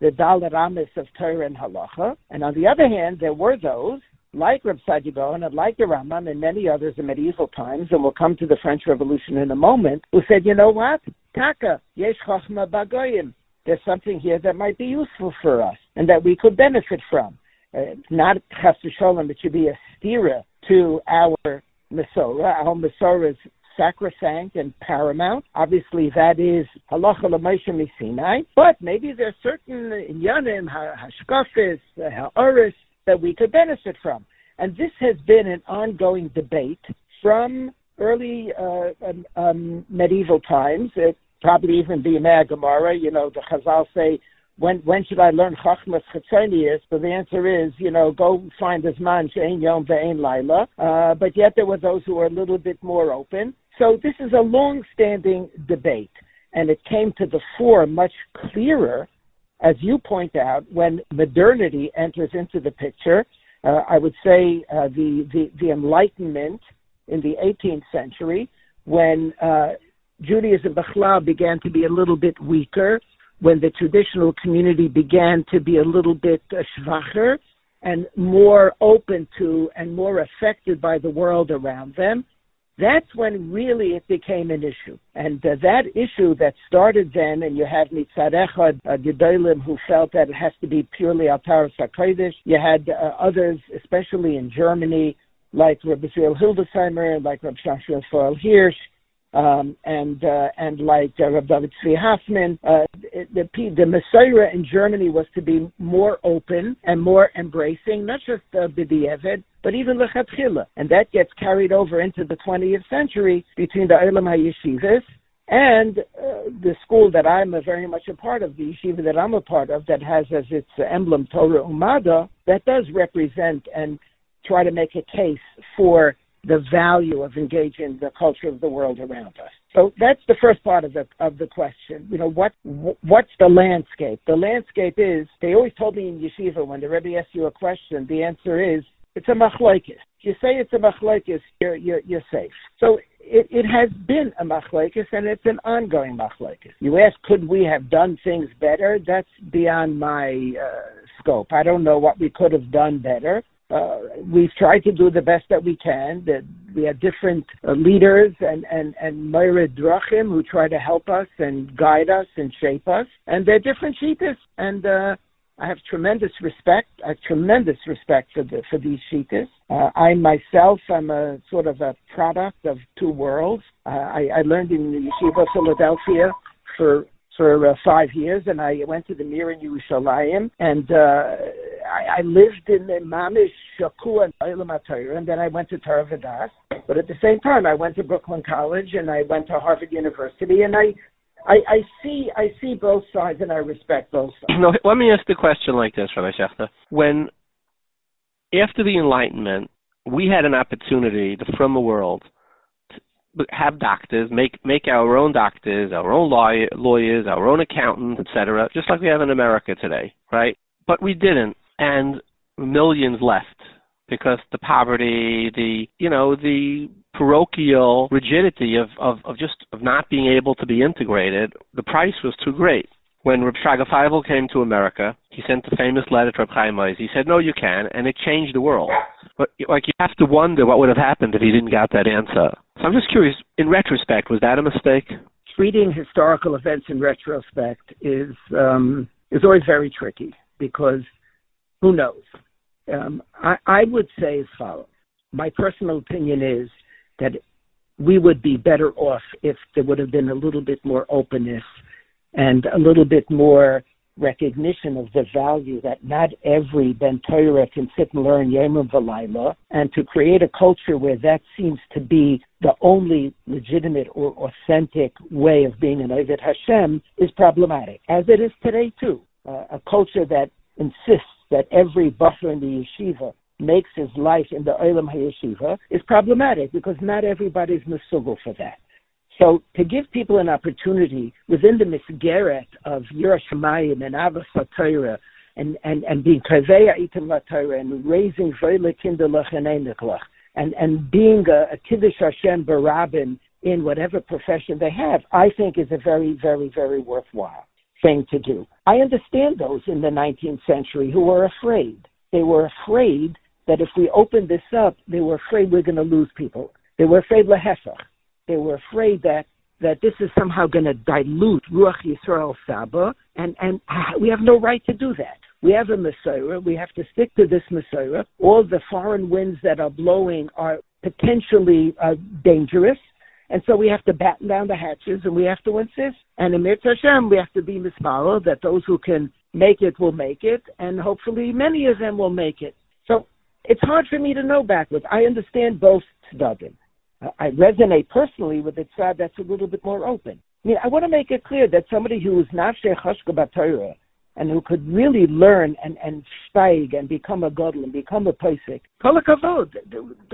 the 0.01 0.09
Dalit 0.09 0.89
of 0.97 1.07
Torah 1.17 1.47
and 1.47 1.57
Halacha. 1.57 2.17
And 2.31 2.43
on 2.43 2.55
the 2.55 2.67
other 2.67 2.89
hand, 2.89 3.19
there 3.21 3.35
were 3.35 3.57
those 3.57 4.01
like 4.33 4.65
Reb 4.65 4.79
Saadia 4.89 5.35
and 5.35 5.55
like 5.55 5.77
the 5.77 5.85
Rambam 5.85 6.29
and 6.29 6.41
many 6.41 6.69
others 6.69 6.95
in 6.97 7.07
medieval 7.07 7.49
times, 7.49 7.89
and 7.91 8.03
we'll 8.03 8.13
come 8.13 8.37
to 8.39 8.47
the 8.47 8.57
French 8.63 8.83
Revolution 8.87 9.37
in 9.37 9.51
a 9.51 9.57
moment, 9.57 10.03
who 10.11 10.21
said, 10.27 10.45
you 10.45 10.55
know 10.55 10.71
what? 10.71 11.01
Taka, 11.35 11.81
yesh 11.95 12.17
chachma 12.27 12.69
bagoyim 12.69 13.35
there's 13.67 13.81
something 13.85 14.19
here 14.19 14.39
that 14.39 14.57
might 14.57 14.79
be 14.79 14.87
useful 14.87 15.33
for 15.43 15.63
us 15.63 15.77
and 16.01 16.09
that 16.09 16.25
we 16.25 16.35
could 16.35 16.57
benefit 16.57 16.99
from. 17.11 17.37
Uh, 17.77 17.95
not 18.09 18.39
chas 18.63 18.75
shalom, 18.99 19.31
it 19.31 19.37
should 19.43 19.53
be 19.53 19.69
a 19.69 19.79
stira 20.03 20.43
to 20.67 20.99
our 21.07 21.63
Masorah. 21.93 22.55
Our 22.65 22.75
Masorah 22.75 23.33
is 23.33 23.37
sacrosanct 23.77 24.57
and 24.57 24.73
paramount. 24.81 25.45
Obviously, 25.55 26.11
that 26.15 26.41
is 26.41 26.67
halacha 26.91 27.25
l'moshe 27.25 27.91
Sinai. 28.01 28.41
But 28.57 28.81
maybe 28.81 29.13
there's 29.15 29.35
certain 29.43 29.91
yanim, 30.25 30.67
hashkafis, 30.71 31.81
ha'oris 31.99 32.75
that 33.07 33.21
we 33.21 33.35
could 33.35 33.53
benefit 33.53 33.97
from. 34.03 34.25
And 34.57 34.75
this 34.79 34.93
has 35.01 35.17
been 35.27 35.47
an 35.47 35.63
ongoing 35.69 36.29
debate 36.35 36.81
from 37.21 37.73
early 37.99 38.49
uh, 38.59 38.93
um, 39.07 39.27
um, 39.37 39.87
medieval 39.91 40.41
times. 40.41 40.93
It 40.97 41.19
probably 41.43 41.79
even 41.79 42.03
the 42.03 42.45
Gemara. 42.49 42.97
You 42.97 43.11
know, 43.11 43.31
the 43.31 43.43
Chazal 43.53 43.85
say, 43.95 44.19
when 44.61 44.77
when 44.85 45.05
should 45.07 45.19
I 45.19 45.31
learn 45.31 45.57
Chachmas 45.65 46.03
Chetzonius? 46.15 46.81
So 46.91 46.99
the 46.99 47.09
answer 47.09 47.65
is, 47.65 47.73
you 47.79 47.91
know, 47.91 48.13
go 48.13 48.47
find 48.61 48.83
this 48.83 48.95
man 49.01 49.31
Shein 49.35 49.61
Yom 49.61 49.87
Ve'ein 49.87 50.21
Laila. 50.21 50.69
Uh, 50.79 51.15
but 51.15 51.35
yet 51.35 51.55
there 51.57 51.65
were 51.65 51.79
those 51.79 52.03
who 52.05 52.17
were 52.17 52.27
a 52.27 52.31
little 52.31 52.59
bit 52.59 52.79
more 52.83 53.11
open. 53.11 53.55
So 53.79 53.99
this 54.03 54.13
is 54.21 54.33
a 54.35 54.41
long-standing 54.41 55.49
debate, 55.67 56.11
and 56.53 56.69
it 56.69 56.79
came 56.85 57.15
to 57.17 57.27
the 57.27 57.41
fore 57.57 57.87
much 57.87 58.13
clearer, 58.53 59.09
as 59.63 59.77
you 59.81 59.97
point 59.97 60.37
out, 60.37 60.67
when 60.71 61.01
modernity 61.11 61.91
enters 61.97 62.31
into 62.35 62.61
the 62.61 62.71
picture. 62.71 63.25
Uh, 63.65 63.81
I 63.89 63.97
would 63.97 64.15
say 64.23 64.63
uh, 64.71 64.89
the, 64.89 65.27
the 65.33 65.51
the 65.59 65.71
Enlightenment 65.71 66.61
in 67.09 67.23
the 67.23 67.35
18th 67.43 67.83
century, 67.91 68.51
when 68.85 69.33
uh, 69.41 69.71
Judaism 70.21 70.75
Bechlal 70.75 71.25
began 71.25 71.59
to 71.61 71.71
be 71.71 71.85
a 71.85 71.89
little 71.89 72.17
bit 72.17 72.39
weaker, 72.41 73.01
when 73.41 73.61
the 73.61 73.71
traditional 73.71 74.35
community 74.43 74.89
began 74.89 75.45
to 75.51 75.61
be 75.61 75.79
a 75.79 75.85
little 75.85 76.15
bit 76.15 76.43
uh, 76.53 76.63
schwacher 76.79 77.39
and 77.83 78.07
more 78.17 78.75
open 78.81 79.27
to 79.39 79.71
and 79.77 79.95
more 79.95 80.21
affected 80.21 80.81
by 80.81 80.99
the 80.99 81.09
world 81.09 81.51
around 81.51 81.95
them, 81.97 82.25
that's 82.79 83.15
when 83.15 83.53
really 83.53 83.89
it 83.89 84.07
became 84.09 84.51
an 84.51 84.63
issue. 84.63 84.99
And 85.15 85.45
uh, 85.45 85.57
that 85.63 85.83
issue 85.95 86.35
that 86.37 86.55
started 86.67 87.13
then, 87.15 87.43
and 87.43 87.57
you 87.57 87.67
have 87.67 87.89
Echad, 87.89 88.35
uh, 88.35 88.97
Gedolim, 88.97 89.63
who 89.63 89.77
felt 89.87 90.13
that 90.13 90.31
it 90.31 90.35
has 90.35 90.53
to 90.63 90.67
be 90.67 90.89
purely 90.97 91.29
Altar 91.29 91.71
HaKodesh. 91.79 92.33
You 92.45 92.59
had 92.59 92.89
uh, 92.89 93.17
others, 93.19 93.59
especially 93.77 94.37
in 94.37 94.51
Germany, 94.55 95.17
like 95.53 95.81
Rabbi 95.85 96.07
Israel 96.07 96.35
Hildesheimer, 96.35 97.23
like 97.23 97.43
Rabbi 97.43 97.59
Shashua 97.65 98.03
Foel 98.13 98.37
Hirsch, 98.41 98.77
um, 99.33 99.77
and 99.85 100.25
uh, 100.25 100.49
and 100.57 100.81
like 100.81 101.13
uh, 101.21 101.31
Rabbi 101.31 101.47
David 101.47 101.73
Tzvi 101.85 101.97
Hoffman, 101.97 102.59
uh, 102.65 102.87
the 103.35 103.49
the 103.55 103.87
Messiah 103.87 104.51
in 104.53 104.67
Germany 104.71 105.09
was 105.09 105.27
to 105.35 105.43
be 105.43 105.71
more 105.79 106.19
open 106.25 106.77
and 106.85 107.01
more 107.01 107.31
embracing, 107.39 108.05
not 108.05 108.21
just 108.27 108.43
uh, 108.55 108.67
B'di'evet, 108.67 109.45
but 109.63 109.75
even 109.75 109.99
lechatchila, 109.99 110.67
and 110.77 110.89
that 110.89 111.13
gets 111.13 111.31
carried 111.39 111.73
over 111.73 112.01
into 112.01 112.25
the 112.25 112.37
20th 112.47 112.89
century 112.89 113.45
between 113.57 113.87
the 113.87 113.95
Olam 113.95 114.25
HaYeshivas 114.25 115.03
and 115.51 115.99
uh, 115.99 116.49
the 116.63 116.75
school 116.85 117.11
that 117.11 117.27
I'm 117.27 117.55
a 117.55 117.61
very 117.61 117.87
much 117.87 118.09
a 118.09 118.15
part 118.15 118.43
of, 118.43 118.57
the 118.57 118.73
yeshiva 118.73 119.03
that 119.05 119.19
I'm 119.19 119.35
a 119.35 119.41
part 119.41 119.69
of, 119.69 119.85
that 119.87 120.01
has 120.01 120.25
as 120.37 120.45
its 120.51 120.71
emblem 120.89 121.27
Torah 121.33 121.65
Umada, 121.65 122.29
that 122.47 122.65
does 122.65 122.85
represent 122.95 123.67
and 123.75 123.99
try 124.47 124.63
to 124.63 124.71
make 124.71 124.95
a 124.95 125.03
case 125.15 125.39
for 125.77 126.17
the 126.45 126.65
value 126.73 127.23
of 127.23 127.37
engaging 127.37 127.99
the 128.01 128.11
culture 128.19 128.49
of 128.49 128.61
the 128.61 128.69
world 128.69 128.99
around 128.99 129.39
us. 129.39 129.51
So 129.75 129.93
that's 129.99 130.21
the 130.27 130.37
first 130.41 130.63
part 130.65 130.85
of 130.85 130.93
the 130.93 131.07
of 131.19 131.39
the 131.39 131.47
question. 131.47 132.09
You 132.11 132.19
know, 132.19 132.31
what 132.31 132.53
what's 132.63 133.31
the 133.39 133.47
landscape? 133.47 134.21
The 134.27 134.37
landscape 134.37 134.95
is 134.97 135.29
they 135.43 135.55
always 135.55 135.73
told 135.79 135.97
me 135.97 136.09
in 136.09 136.19
yeshiva 136.19 136.67
when 136.67 136.81
the 136.81 136.89
Rebbe 136.89 137.17
asks 137.19 137.31
you 137.33 137.47
a 137.47 137.51
question, 137.51 138.07
the 138.09 138.23
answer 138.23 138.63
is 138.63 138.83
it's 139.15 139.29
a 139.29 139.33
machlokes. 139.33 139.89
If 139.89 139.97
you 140.23 140.33
say 140.35 140.55
it's 140.55 140.73
a 140.73 140.77
machlokes, 140.77 141.41
you're, 141.61 141.77
you're 141.77 142.01
you're 142.01 142.25
safe. 142.33 142.53
So 142.79 142.99
it, 143.21 143.47
it 143.51 143.67
has 143.67 143.91
been 144.07 144.33
a 144.41 144.45
machlokes 144.45 145.07
and 145.13 145.27
it's 145.27 145.45
an 145.45 145.61
ongoing 145.65 146.17
machlokes. 146.17 146.71
You 146.81 146.99
ask, 146.99 147.21
could 147.23 147.47
we 147.47 147.65
have 147.65 147.91
done 147.91 148.19
things 148.25 148.49
better? 148.61 148.99
That's 149.07 149.29
beyond 149.53 149.99
my 149.99 150.53
uh, 150.61 151.07
scope. 151.19 151.53
I 151.53 151.63
don't 151.63 151.85
know 151.85 151.99
what 151.99 152.19
we 152.19 152.31
could 152.31 152.53
have 152.53 152.71
done 152.73 152.99
better 152.99 153.43
uh, 153.71 153.99
we've 154.33 154.53
tried 154.59 154.83
to 154.85 154.93
do 154.93 155.11
the 155.11 155.21
best 155.21 155.45
that 155.51 155.63
we 155.63 155.77
can. 155.77 156.25
That 156.27 156.45
we 156.75 156.85
have 156.85 157.01
different 157.01 157.45
uh, 157.67 157.73
leaders 157.73 158.35
and 158.41 158.65
and 158.71 158.95
and 159.01 159.31
Myra 159.31 159.69
Drachim 159.69 160.29
who 160.29 160.43
try 160.43 160.69
to 160.69 160.79
help 160.79 161.09
us 161.09 161.29
and 161.39 161.77
guide 161.77 162.11
us 162.11 162.27
and 162.37 162.53
shape 162.61 162.89
us, 162.89 163.07
and 163.27 163.47
they're 163.47 163.59
different 163.59 163.97
sheetas. 164.03 164.37
And 164.59 164.85
uh, 164.87 165.17
I 165.59 165.69
have 165.69 165.79
tremendous 165.89 166.33
respect, 166.41 166.89
I 167.05 167.09
have 167.09 167.21
tremendous 167.27 167.77
respect 167.87 168.31
for 168.35 168.43
the 168.43 168.63
for 168.71 168.79
these 168.79 168.99
sheetas. 169.13 169.49
Uh, 169.69 169.91
I 169.95 170.15
myself 170.15 170.81
am 170.89 171.11
a 171.11 171.39
sort 171.51 171.67
of 171.67 171.81
a 171.81 171.95
product 172.15 172.65
of 172.65 172.79
two 172.99 173.11
worlds. 173.11 173.63
Uh, 173.87 173.91
I, 173.91 174.29
I 174.39 174.43
learned 174.43 174.73
in 174.73 174.91
the 174.91 174.99
Yeshiva 174.99 175.45
Philadelphia 175.53 176.33
for 176.77 177.07
for 177.41 177.71
uh, 177.71 177.75
five 177.83 178.11
years, 178.13 178.43
and 178.45 178.61
I 178.61 178.81
went 178.87 179.07
to 179.07 179.15
the 179.15 179.25
Mir 179.25 179.51
in 179.51 179.61
Yerushalayim, 179.61 180.51
and 180.59 180.91
uh, 180.91 181.37
I, 181.91 182.19
I 182.19 182.23
lived 182.23 182.69
in 182.69 182.87
the 182.87 182.99
Mamish 183.03 183.49
Shaku 183.79 184.19
and 184.19 184.35
and 184.43 185.27
then 185.27 185.39
I 185.39 185.49
went 185.49 185.71
to 185.71 185.79
Torah. 185.79 186.51
But 186.87 186.99
at 186.99 187.09
the 187.09 187.15
same 187.23 187.41
time, 187.41 187.65
I 187.65 187.73
went 187.73 187.97
to 187.97 188.03
Brooklyn 188.03 188.43
College, 188.47 188.91
and 188.93 189.11
I 189.11 189.23
went 189.23 189.47
to 189.47 189.59
Harvard 189.59 189.91
University, 189.91 190.61
and 190.65 190.77
I 190.77 190.93
I, 191.47 191.55
I 191.67 191.81
see 192.03 192.29
I 192.37 192.49
see 192.61 192.75
both 192.75 193.05
sides 193.11 193.41
and 193.41 193.51
I 193.51 193.57
respect 193.57 194.13
both 194.13 194.33
sides. 194.35 194.61
No, 194.61 194.75
let 194.85 194.97
me 194.97 195.11
ask 195.11 195.27
the 195.27 195.35
question 195.35 195.75
like 195.75 195.95
this, 195.95 196.11
Rabbi 196.15 196.33
Shechter. 196.37 196.69
When 196.91 197.31
after 198.53 198.85
the 198.85 198.99
Enlightenment, 198.99 199.71
we 200.05 200.27
had 200.27 200.45
an 200.45 200.53
opportunity 200.53 201.37
to, 201.37 201.45
from 201.57 201.73
the 201.73 201.81
world 201.81 202.23
have 203.51 203.79
doctors, 203.79 204.31
make 204.31 204.59
make 204.65 204.89
our 204.89 205.17
own 205.17 205.33
doctors, 205.33 205.93
our 205.93 206.13
own 206.13 206.31
lawyer, 206.31 206.69
lawyers, 206.75 207.27
our 207.27 207.49
own 207.49 207.61
accountants, 207.61 208.21
etc., 208.21 208.69
just 208.73 208.89
like 208.91 209.01
we 209.01 209.09
have 209.09 209.21
in 209.21 209.31
America 209.31 209.75
today, 209.75 210.13
right? 210.33 210.57
But 210.87 211.03
we 211.03 211.15
didn't, 211.15 211.57
and 211.79 212.21
millions 212.59 213.19
left 213.21 213.47
because 214.09 214.39
the 214.53 214.59
poverty, 214.59 215.51
the 215.55 215.87
you 215.99 216.11
know, 216.11 216.37
the 216.37 216.89
parochial 217.15 218.09
rigidity 218.11 218.77
of, 218.77 218.89
of, 218.99 219.19
of 219.25 219.39
just 219.39 219.65
of 219.73 219.83
not 219.83 220.09
being 220.11 220.27
able 220.27 220.55
to 220.57 220.67
be 220.67 220.83
integrated, 220.83 221.53
the 221.75 221.83
price 221.83 222.15
was 222.23 222.35
too 222.45 222.53
great. 222.53 222.89
When 223.23 223.45
Reb 223.45 223.55
Feivel 223.63 224.27
came 224.27 224.49
to 224.53 224.63
America, 224.63 225.15
he 225.29 225.43
sent 225.47 225.65
the 225.69 225.77
famous 225.77 226.05
letter 226.11 226.33
to 226.33 226.39
Reb 226.39 226.49
Chaim 226.51 226.79
He 226.97 227.09
said, 227.15 227.27
"No, 227.27 227.39
you 227.39 227.53
can," 227.53 227.87
and 227.93 228.07
it 228.07 228.17
changed 228.17 228.55
the 228.55 228.63
world. 228.63 228.91
But 229.37 229.51
like 229.69 229.87
you 229.87 229.93
have 230.01 230.15
to 230.17 230.25
wonder 230.25 230.65
what 230.67 230.79
would 230.79 230.89
have 230.89 230.97
happened 230.97 231.35
if 231.35 231.43
he 231.43 231.53
didn't 231.53 231.71
get 231.71 231.91
that 231.93 232.07
answer. 232.07 232.57
So 232.81 232.87
I'm 232.87 232.95
just 232.95 233.11
curious. 233.11 233.37
In 233.59 233.69
retrospect, 233.69 234.31
was 234.31 234.41
that 234.41 234.59
a 234.59 234.63
mistake? 234.63 235.05
Treating 235.55 235.93
historical 235.93 236.55
events 236.55 236.87
in 236.89 236.99
retrospect 236.99 237.93
is 238.01 238.35
um, 238.57 239.09
is 239.31 239.45
always 239.45 239.63
very 239.67 239.91
tricky 239.91 240.33
because 240.59 241.01
who 241.83 241.93
knows? 241.93 242.23
Um, 242.91 243.23
I, 243.35 243.57
I 243.67 243.85
would 243.85 244.09
say 244.19 244.41
as 244.41 244.47
follows. 244.59 244.87
My 245.33 245.51
personal 245.57 245.99
opinion 245.99 246.43
is 246.43 246.69
that 247.19 247.33
we 247.99 248.19
would 248.19 248.41
be 248.41 248.57
better 248.57 248.93
off 248.93 249.23
if 249.43 249.57
there 249.75 249.85
would 249.85 249.99
have 249.99 250.11
been 250.11 250.31
a 250.31 250.35
little 250.35 250.63
bit 250.63 250.83
more 250.85 251.07
openness 251.11 251.63
and 252.33 252.65
a 252.67 252.79
little 252.79 253.05
bit 253.05 253.31
more 253.31 253.83
recognition 254.21 254.97
of 254.97 255.07
the 255.13 255.25
value 255.35 255.81
that 255.83 256.05
not 256.05 256.31
every 256.45 256.93
Ben 256.93 257.21
Torah 257.29 257.67
can 257.67 257.91
sit 257.97 258.13
and 258.13 258.23
learn 258.23 258.51
Yomim 258.51 258.91
V'Laila, 258.91 259.55
and 259.71 259.93
to 259.95 260.05
create 260.05 260.43
a 260.43 260.51
culture 260.57 260.99
where 260.99 261.17
that 261.19 261.41
seems 261.57 261.79
to 261.93 262.01
be 262.01 262.43
the 262.61 262.75
only 262.81 263.35
legitimate 263.47 264.09
or 264.13 264.33
authentic 264.33 265.13
way 265.31 265.65
of 265.65 265.79
being 265.81 266.01
an 266.01 266.13
Ovid 266.13 266.41
Hashem 266.41 267.03
is 267.19 267.31
problematic, 267.33 268.01
as 268.09 268.25
it 268.29 268.41
is 268.41 268.53
today 268.63 268.93
too. 269.01 269.21
Uh, 269.49 269.65
a 269.71 269.81
culture 269.89 270.27
that 270.27 270.51
insists 270.77 271.27
that 271.51 271.67
every 271.73 272.11
buffer 272.11 272.53
in 272.53 272.61
the 272.61 272.85
yeshiva 273.01 273.33
makes 273.59 273.91
his 273.95 274.09
life 274.17 274.47
in 274.51 274.65
the 274.65 274.73
Olam 274.73 275.09
HaYeshiva 275.13 275.79
is 275.91 276.01
problematic 276.07 276.73
because 276.73 276.97
not 277.01 277.25
everybody's 277.25 277.83
misugal 277.83 278.37
for 278.43 278.55
that. 278.59 278.79
So 279.41 279.63
to 279.77 279.85
give 279.85 280.05
people 280.13 280.39
an 280.39 280.49
opportunity 280.49 281.33
within 281.49 281.79
the 281.79 281.85
misgeret 281.85 282.67
of 282.85 283.05
Yerushalayim 283.15 284.05
and 284.05 284.15
Avos 284.15 284.45
Torah 284.77 285.19
and, 285.57 285.79
and, 285.83 286.05
and 286.05 286.23
being 286.23 286.41
Kaveya 286.41 286.93
Itim 286.99 287.41
Torah 287.49 287.81
and 287.81 288.05
raising 288.05 288.53
Kinderlach 288.63 289.55
and 289.55 289.67
and, 290.57 290.75
and 290.75 291.11
being 291.11 291.45
a, 291.49 291.75
a 291.75 291.77
Kiddush 291.89 292.15
Hashem 292.19 292.65
Barabin 292.65 293.39
in 293.63 293.85
whatever 293.85 294.21
profession 294.21 294.79
they 294.79 294.91
have, 294.91 295.23
I 295.33 295.49
think 295.57 295.79
is 295.79 295.89
a 295.91 295.99
very, 295.99 296.39
very, 296.41 296.71
very 296.75 297.01
worthwhile 297.01 297.67
thing 298.03 298.27
to 298.31 298.39
do. 298.39 298.67
I 298.87 298.97
understand 298.97 299.59
those 299.59 299.83
in 299.87 300.01
the 300.01 300.09
19th 300.09 300.61
century 300.67 301.11
who 301.11 301.21
were 301.21 301.45
afraid. 301.45 302.07
They 302.33 302.43
were 302.43 302.71
afraid 302.85 303.37
that 303.67 303.81
if 303.81 303.89
we 303.97 304.11
opened 304.11 304.49
this 304.49 304.63
up, 304.77 304.97
they 305.09 305.21
were 305.21 305.41
afraid 305.49 305.71
we're 305.71 305.83
going 305.83 305.97
to 305.97 306.03
lose 306.03 306.31
people. 306.37 306.73
They 306.99 307.05
were 307.05 307.19
afraid 307.19 307.47
lehefach. 307.47 307.97
They 308.51 308.57
were 308.57 308.81
afraid 308.91 309.23
that 309.23 309.47
that 309.81 310.01
this 310.03 310.13
is 310.19 310.29
somehow 310.37 310.67
going 310.67 310.85
to 310.85 310.95
dilute 310.95 311.63
Ruach 311.73 312.05
Yisrael 312.05 312.55
Saba, 312.67 313.15
and, 313.37 313.57
and 313.61 313.81
we 314.21 314.29
have 314.29 314.41
no 314.41 314.59
right 314.59 314.85
to 314.87 314.93
do 314.93 315.15
that. 315.15 315.39
We 315.63 315.71
have 315.73 315.89
a 315.91 315.97
Messiah. 315.97 316.59
We 316.59 316.75
have 316.75 316.91
to 316.95 317.05
stick 317.13 317.33
to 317.37 317.47
this 317.47 317.63
Messiah. 317.71 318.25
All 318.41 318.65
the 318.65 318.81
foreign 318.91 319.31
winds 319.31 319.59
that 319.63 319.79
are 319.79 319.89
blowing 319.89 320.49
are 320.57 320.81
potentially 321.03 321.95
uh, 322.03 322.17
dangerous. 322.45 322.99
And 323.51 323.63
so 323.67 323.77
we 323.77 323.87
have 323.89 324.05
to 324.05 324.13
batten 324.13 324.49
down 324.49 324.67
the 324.67 324.77
hatches 324.77 325.21
and 325.25 325.35
we 325.35 325.45
have 325.45 325.63
to 325.63 325.79
insist. 325.79 326.19
And 326.39 326.53
in 326.53 326.65
Hashem, 326.65 327.31
we 327.31 327.37
have 327.37 327.53
to 327.53 327.63
be 327.63 327.79
mismara 327.79 328.43
that 328.45 328.63
those 328.63 328.83
who 328.87 328.99
can 328.99 329.33
make 329.55 329.81
it 329.81 329.99
will 329.99 330.13
make 330.13 330.43
it, 330.43 330.63
and 330.79 331.01
hopefully 331.01 331.53
many 331.53 331.87
of 331.87 331.99
them 331.99 332.19
will 332.19 332.31
make 332.31 332.63
it. 332.63 332.75
So 333.07 333.27
it's 333.65 333.81
hard 333.83 334.07
for 334.09 334.19
me 334.19 334.35
to 334.35 334.43
know 334.43 334.63
backwards. 334.63 335.05
I 335.11 335.23
understand 335.23 335.81
both 335.81 336.03
tzaddim. 336.35 336.75
I 337.39 337.51
resonate 337.51 338.09
personally 338.09 338.61
with 338.61 338.77
the 338.77 338.87
tzad 338.97 339.19
that's 339.19 339.39
a 339.39 339.43
little 339.43 339.67
bit 339.67 339.85
more 339.85 340.07
open. 340.07 340.41
I 340.65 340.69
mean, 340.69 340.77
I 340.83 340.89
want 340.89 341.05
to 341.05 341.09
make 341.09 341.31
it 341.31 341.45
clear 341.45 341.69
that 341.69 341.85
somebody 341.91 342.21
who 342.21 342.41
is 342.41 342.47
nafshe 342.49 342.95
chashka 343.03 343.33
b'Torah 343.33 343.95
and 344.37 344.51
who 344.51 344.61
could 344.63 344.87
really 344.89 345.27
learn 345.27 345.77
and 345.85 345.99
and 346.03 346.25
steig 346.49 346.97
and 346.97 347.09
become 347.09 347.45
a 347.45 347.51
gadol 347.51 347.85
and 347.85 347.93
become 347.93 348.27
a 348.27 348.33
posek, 348.33 348.81
kol 349.03 349.21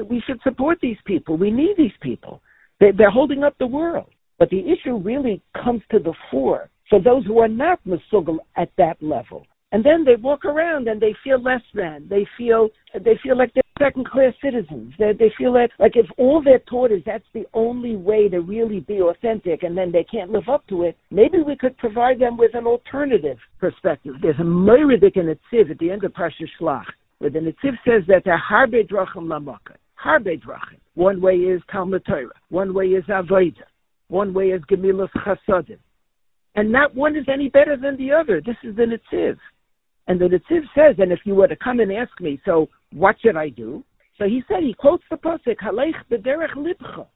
we 0.09 0.22
should 0.27 0.40
support 0.42 0.79
these 0.81 0.99
people. 1.05 1.37
We 1.37 1.51
need 1.51 1.77
these 1.77 1.99
people. 2.01 2.40
They, 2.79 2.92
they're 2.92 3.11
holding 3.11 3.42
up 3.42 3.57
the 3.59 3.66
world. 3.66 4.11
But 4.38 4.51
the 4.51 4.61
issue 4.61 4.96
really 4.99 5.42
comes 5.64 5.83
to 5.90 5.99
the 5.99 6.12
fore 6.31 6.68
for 6.90 7.01
those 7.01 7.25
who 7.25 7.38
are 7.38 7.49
not 7.49 7.81
masugal 7.85 8.38
at 8.57 8.70
that 8.77 9.03
level 9.03 9.46
and 9.72 9.85
then 9.85 10.05
they 10.05 10.16
walk 10.16 10.44
around 10.44 10.88
and 10.88 11.01
they 11.01 11.14
feel 11.25 11.42
less 11.42 11.62
than. 11.75 12.07
They 12.09 12.27
feel 12.38 12.68
they 12.94 13.18
feel 13.22 13.37
like 13.37 13.53
they're 13.55 13.62
second 13.79 14.07
class 14.09 14.33
citizens. 14.43 14.93
They 14.99 15.12
they 15.12 15.33
feel 15.37 15.53
that 15.55 15.71
like 15.79 15.97
if 15.97 16.07
all 16.19 16.43
they're 16.43 16.61
taught 16.61 16.93
is 16.93 17.03
that's 17.05 17.25
the 17.33 17.47
only 17.55 17.97
way 17.97 18.29
to 18.29 18.41
really 18.41 18.81
be 18.81 19.01
authentic, 19.01 19.62
and 19.62 19.77
then 19.77 19.93
they 19.93 20.05
can't 20.05 20.31
live 20.31 20.49
up 20.49 20.67
to 20.69 20.85
it. 20.85 20.97
Maybe 21.11 21.39
we 21.43 21.57
could 21.57 21.77
provide 21.79 22.19
them 22.19 22.37
with 22.37 22.55
an 22.55 22.67
alternative 22.67 23.39
perspective. 23.59 24.15
There's 24.23 24.39
a 24.39 24.43
Meiridik 24.43 25.17
in 25.17 25.27
Tziv 25.53 25.71
at 25.71 25.79
the 25.79 25.91
end 25.91 26.05
of 26.05 26.12
Parsha 26.12 26.47
Shlach, 26.61 26.85
where 27.19 27.31
the 27.31 27.39
Netziv 27.39 27.77
says 27.87 28.03
that 28.09 28.23
there 28.25 28.35
are 28.35 28.67
harbe 28.67 28.89
drachim 28.89 29.27
lamaka. 29.27 29.77
Harbe 30.03 30.41
drachim. 30.43 30.79
One 30.95 31.21
way 31.21 31.35
is 31.35 31.61
Talmud 31.71 32.05
Torah. 32.07 32.29
One 32.49 32.75
way 32.75 32.87
is 32.87 33.05
Avodah. 33.05 33.65
One 34.09 34.33
way 34.33 34.47
is 34.47 34.62
Gemilas 34.71 35.09
Chasadim. 35.17 35.79
And 36.55 36.73
not 36.73 36.95
one 36.95 37.17
is 37.17 37.27
any 37.31 37.49
better 37.49 37.77
than 37.77 37.97
the 37.97 38.12
other. 38.12 38.41
This 38.41 38.57
is 38.62 38.77
the 38.77 38.85
Netziv. 38.85 39.37
And 40.09 40.21
the 40.21 40.27
Netziv 40.27 40.62
says, 40.75 40.97
and 40.99 41.12
if 41.12 41.21
you 41.25 41.35
were 41.35 41.49
to 41.49 41.57
come 41.57 41.81
and 41.81 41.93
ask 41.93 42.19
me, 42.21 42.41
so 42.45 42.69
what 42.92 43.16
should 43.20 43.37
I 43.37 43.49
do? 43.49 43.85
So 44.18 44.25
he 44.25 44.42
said, 44.49 44.62
he 44.62 44.75
quotes 44.75 45.05
the 45.11 45.16
pasuk, 45.16 45.57
Halech 45.62 45.94
b'derech 46.11 46.57
libcha. 46.57 47.07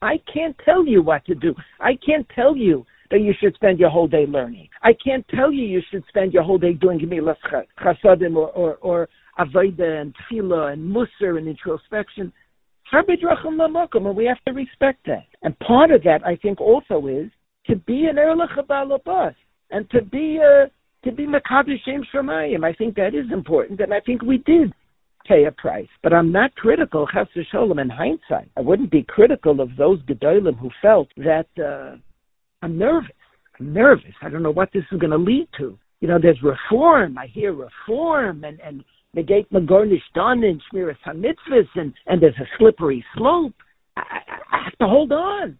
I 0.00 0.18
can't 0.32 0.56
tell 0.64 0.84
you 0.86 1.02
what 1.02 1.24
to 1.26 1.34
do. 1.34 1.54
I 1.80 1.92
can't 2.04 2.26
tell 2.34 2.56
you 2.56 2.84
that 3.10 3.20
you 3.20 3.32
should 3.38 3.54
spend 3.54 3.78
your 3.78 3.90
whole 3.90 4.08
day 4.08 4.26
learning. 4.26 4.68
I 4.82 4.92
can't 5.04 5.24
tell 5.28 5.52
you 5.52 5.64
you 5.64 5.80
should 5.90 6.02
spend 6.08 6.32
your 6.32 6.42
whole 6.42 6.58
day 6.58 6.72
doing 6.72 6.98
gemilas 6.98 7.36
chasadim 7.78 8.34
or, 8.36 8.48
or, 8.50 8.76
or 8.76 9.08
avodah 9.38 10.00
and 10.00 10.14
tefillah 10.14 10.72
and 10.72 10.94
musar 10.94 11.38
and 11.38 11.46
introspection. 11.46 12.32
And 12.90 14.16
we 14.16 14.26
have 14.26 14.44
to 14.46 14.52
respect 14.52 15.06
that. 15.06 15.26
And 15.42 15.58
part 15.60 15.90
of 15.92 16.02
that, 16.02 16.26
I 16.26 16.36
think, 16.36 16.60
also 16.60 17.06
is 17.06 17.30
to 17.66 17.76
be 17.76 18.06
an 18.06 18.16
erlich 18.16 19.34
and 19.70 19.90
to 19.90 20.02
be 20.02 20.38
a 20.38 20.70
to 21.04 21.10
be 21.10 21.26
Makadish 21.26 21.82
Shem 21.84 22.04
Shemayim. 22.14 22.64
I 22.64 22.72
think 22.74 22.94
that 22.94 23.14
is 23.14 23.26
important, 23.32 23.80
and 23.80 23.92
I 23.92 24.00
think 24.00 24.22
we 24.22 24.38
did 24.38 24.72
pay 25.24 25.44
a 25.44 25.52
price. 25.52 25.88
But 26.02 26.12
I'm 26.12 26.32
not 26.32 26.54
critical, 26.54 27.06
Chas 27.12 27.28
Shalom, 27.50 27.78
in 27.78 27.88
hindsight. 27.88 28.50
I 28.56 28.60
wouldn't 28.60 28.90
be 28.90 29.02
critical 29.02 29.60
of 29.60 29.76
those 29.76 30.02
Gedolim 30.02 30.58
who 30.58 30.70
felt 30.80 31.08
that 31.16 31.46
uh, 31.58 31.96
I'm 32.62 32.78
nervous. 32.78 33.10
I'm 33.58 33.72
nervous. 33.72 34.14
I 34.22 34.28
don't 34.28 34.42
know 34.42 34.50
what 34.50 34.70
this 34.72 34.84
is 34.90 34.98
going 34.98 35.10
to 35.10 35.18
lead 35.18 35.48
to. 35.58 35.78
You 36.00 36.08
know, 36.08 36.18
there's 36.20 36.42
reform. 36.42 37.16
I 37.18 37.26
hear 37.26 37.52
reform 37.52 38.44
and, 38.44 38.60
and 38.60 38.84
negate 39.14 39.50
Magornish 39.52 40.00
done 40.14 40.42
and 40.42 40.60
Shmiras 40.72 40.96
HaMitzvahs, 41.06 41.68
and, 41.74 41.92
and 42.06 42.22
there's 42.22 42.38
a 42.40 42.48
slippery 42.58 43.04
slope. 43.16 43.54
I, 43.96 44.00
I, 44.00 44.56
I 44.56 44.64
have 44.64 44.78
to 44.78 44.86
hold 44.86 45.12
on. 45.12 45.58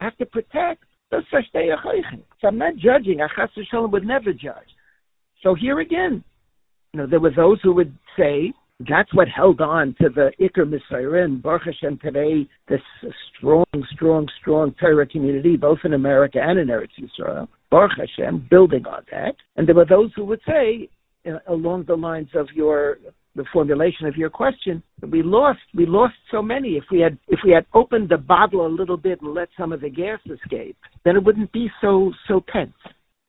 I 0.00 0.04
have 0.04 0.16
to 0.18 0.26
protect. 0.26 0.84
So 1.10 2.48
I'm 2.48 2.58
not 2.58 2.74
judging. 2.76 3.18
Achas 3.18 3.48
Shalom 3.70 3.92
would 3.92 4.04
never 4.04 4.32
judge. 4.32 4.68
So 5.42 5.54
here 5.54 5.78
again, 5.80 6.24
you 6.92 7.00
know, 7.00 7.06
there 7.06 7.20
were 7.20 7.30
those 7.30 7.58
who 7.62 7.72
would 7.74 7.96
say 8.16 8.52
that's 8.80 9.12
what 9.14 9.28
held 9.28 9.60
on 9.60 9.94
to 10.00 10.08
the 10.08 10.32
Iker 10.40 11.24
and 11.24 11.42
Baruch 11.42 11.62
Hashem 11.66 11.98
today, 11.98 12.48
this 12.68 12.80
strong, 13.36 13.64
strong, 13.92 14.28
strong 14.40 14.74
Torah 14.80 15.06
community, 15.06 15.56
both 15.56 15.78
in 15.84 15.94
America 15.94 16.38
and 16.42 16.58
in 16.58 16.68
Eretz 16.68 16.88
Yisrael. 17.00 17.48
Baruch 17.70 17.92
Hashem, 17.96 18.48
building 18.50 18.84
on 18.86 19.02
that. 19.10 19.34
And 19.56 19.66
there 19.66 19.74
were 19.74 19.86
those 19.88 20.10
who 20.16 20.24
would 20.24 20.40
say, 20.46 20.88
uh, 21.26 21.38
along 21.48 21.84
the 21.86 21.96
lines 21.96 22.28
of 22.34 22.48
your 22.54 22.98
the 23.36 23.44
formulation 23.52 24.06
of 24.06 24.16
your 24.16 24.30
question, 24.30 24.80
we 25.10 25.20
lost 25.20 25.58
we 25.74 25.86
lost 25.86 26.14
so 26.30 26.40
many. 26.40 26.76
If 26.76 26.84
we 26.90 27.00
had 27.00 27.18
if 27.26 27.40
we 27.44 27.50
had 27.50 27.66
opened 27.74 28.08
the 28.08 28.18
bottle 28.18 28.64
a 28.64 28.68
little 28.68 28.96
bit 28.96 29.20
and 29.22 29.34
let 29.34 29.48
some 29.58 29.72
of 29.72 29.80
the 29.80 29.90
gas 29.90 30.20
escape, 30.26 30.76
then 31.04 31.16
it 31.16 31.24
wouldn't 31.24 31.50
be 31.50 31.68
so 31.80 32.12
so 32.28 32.44
tense. 32.52 32.72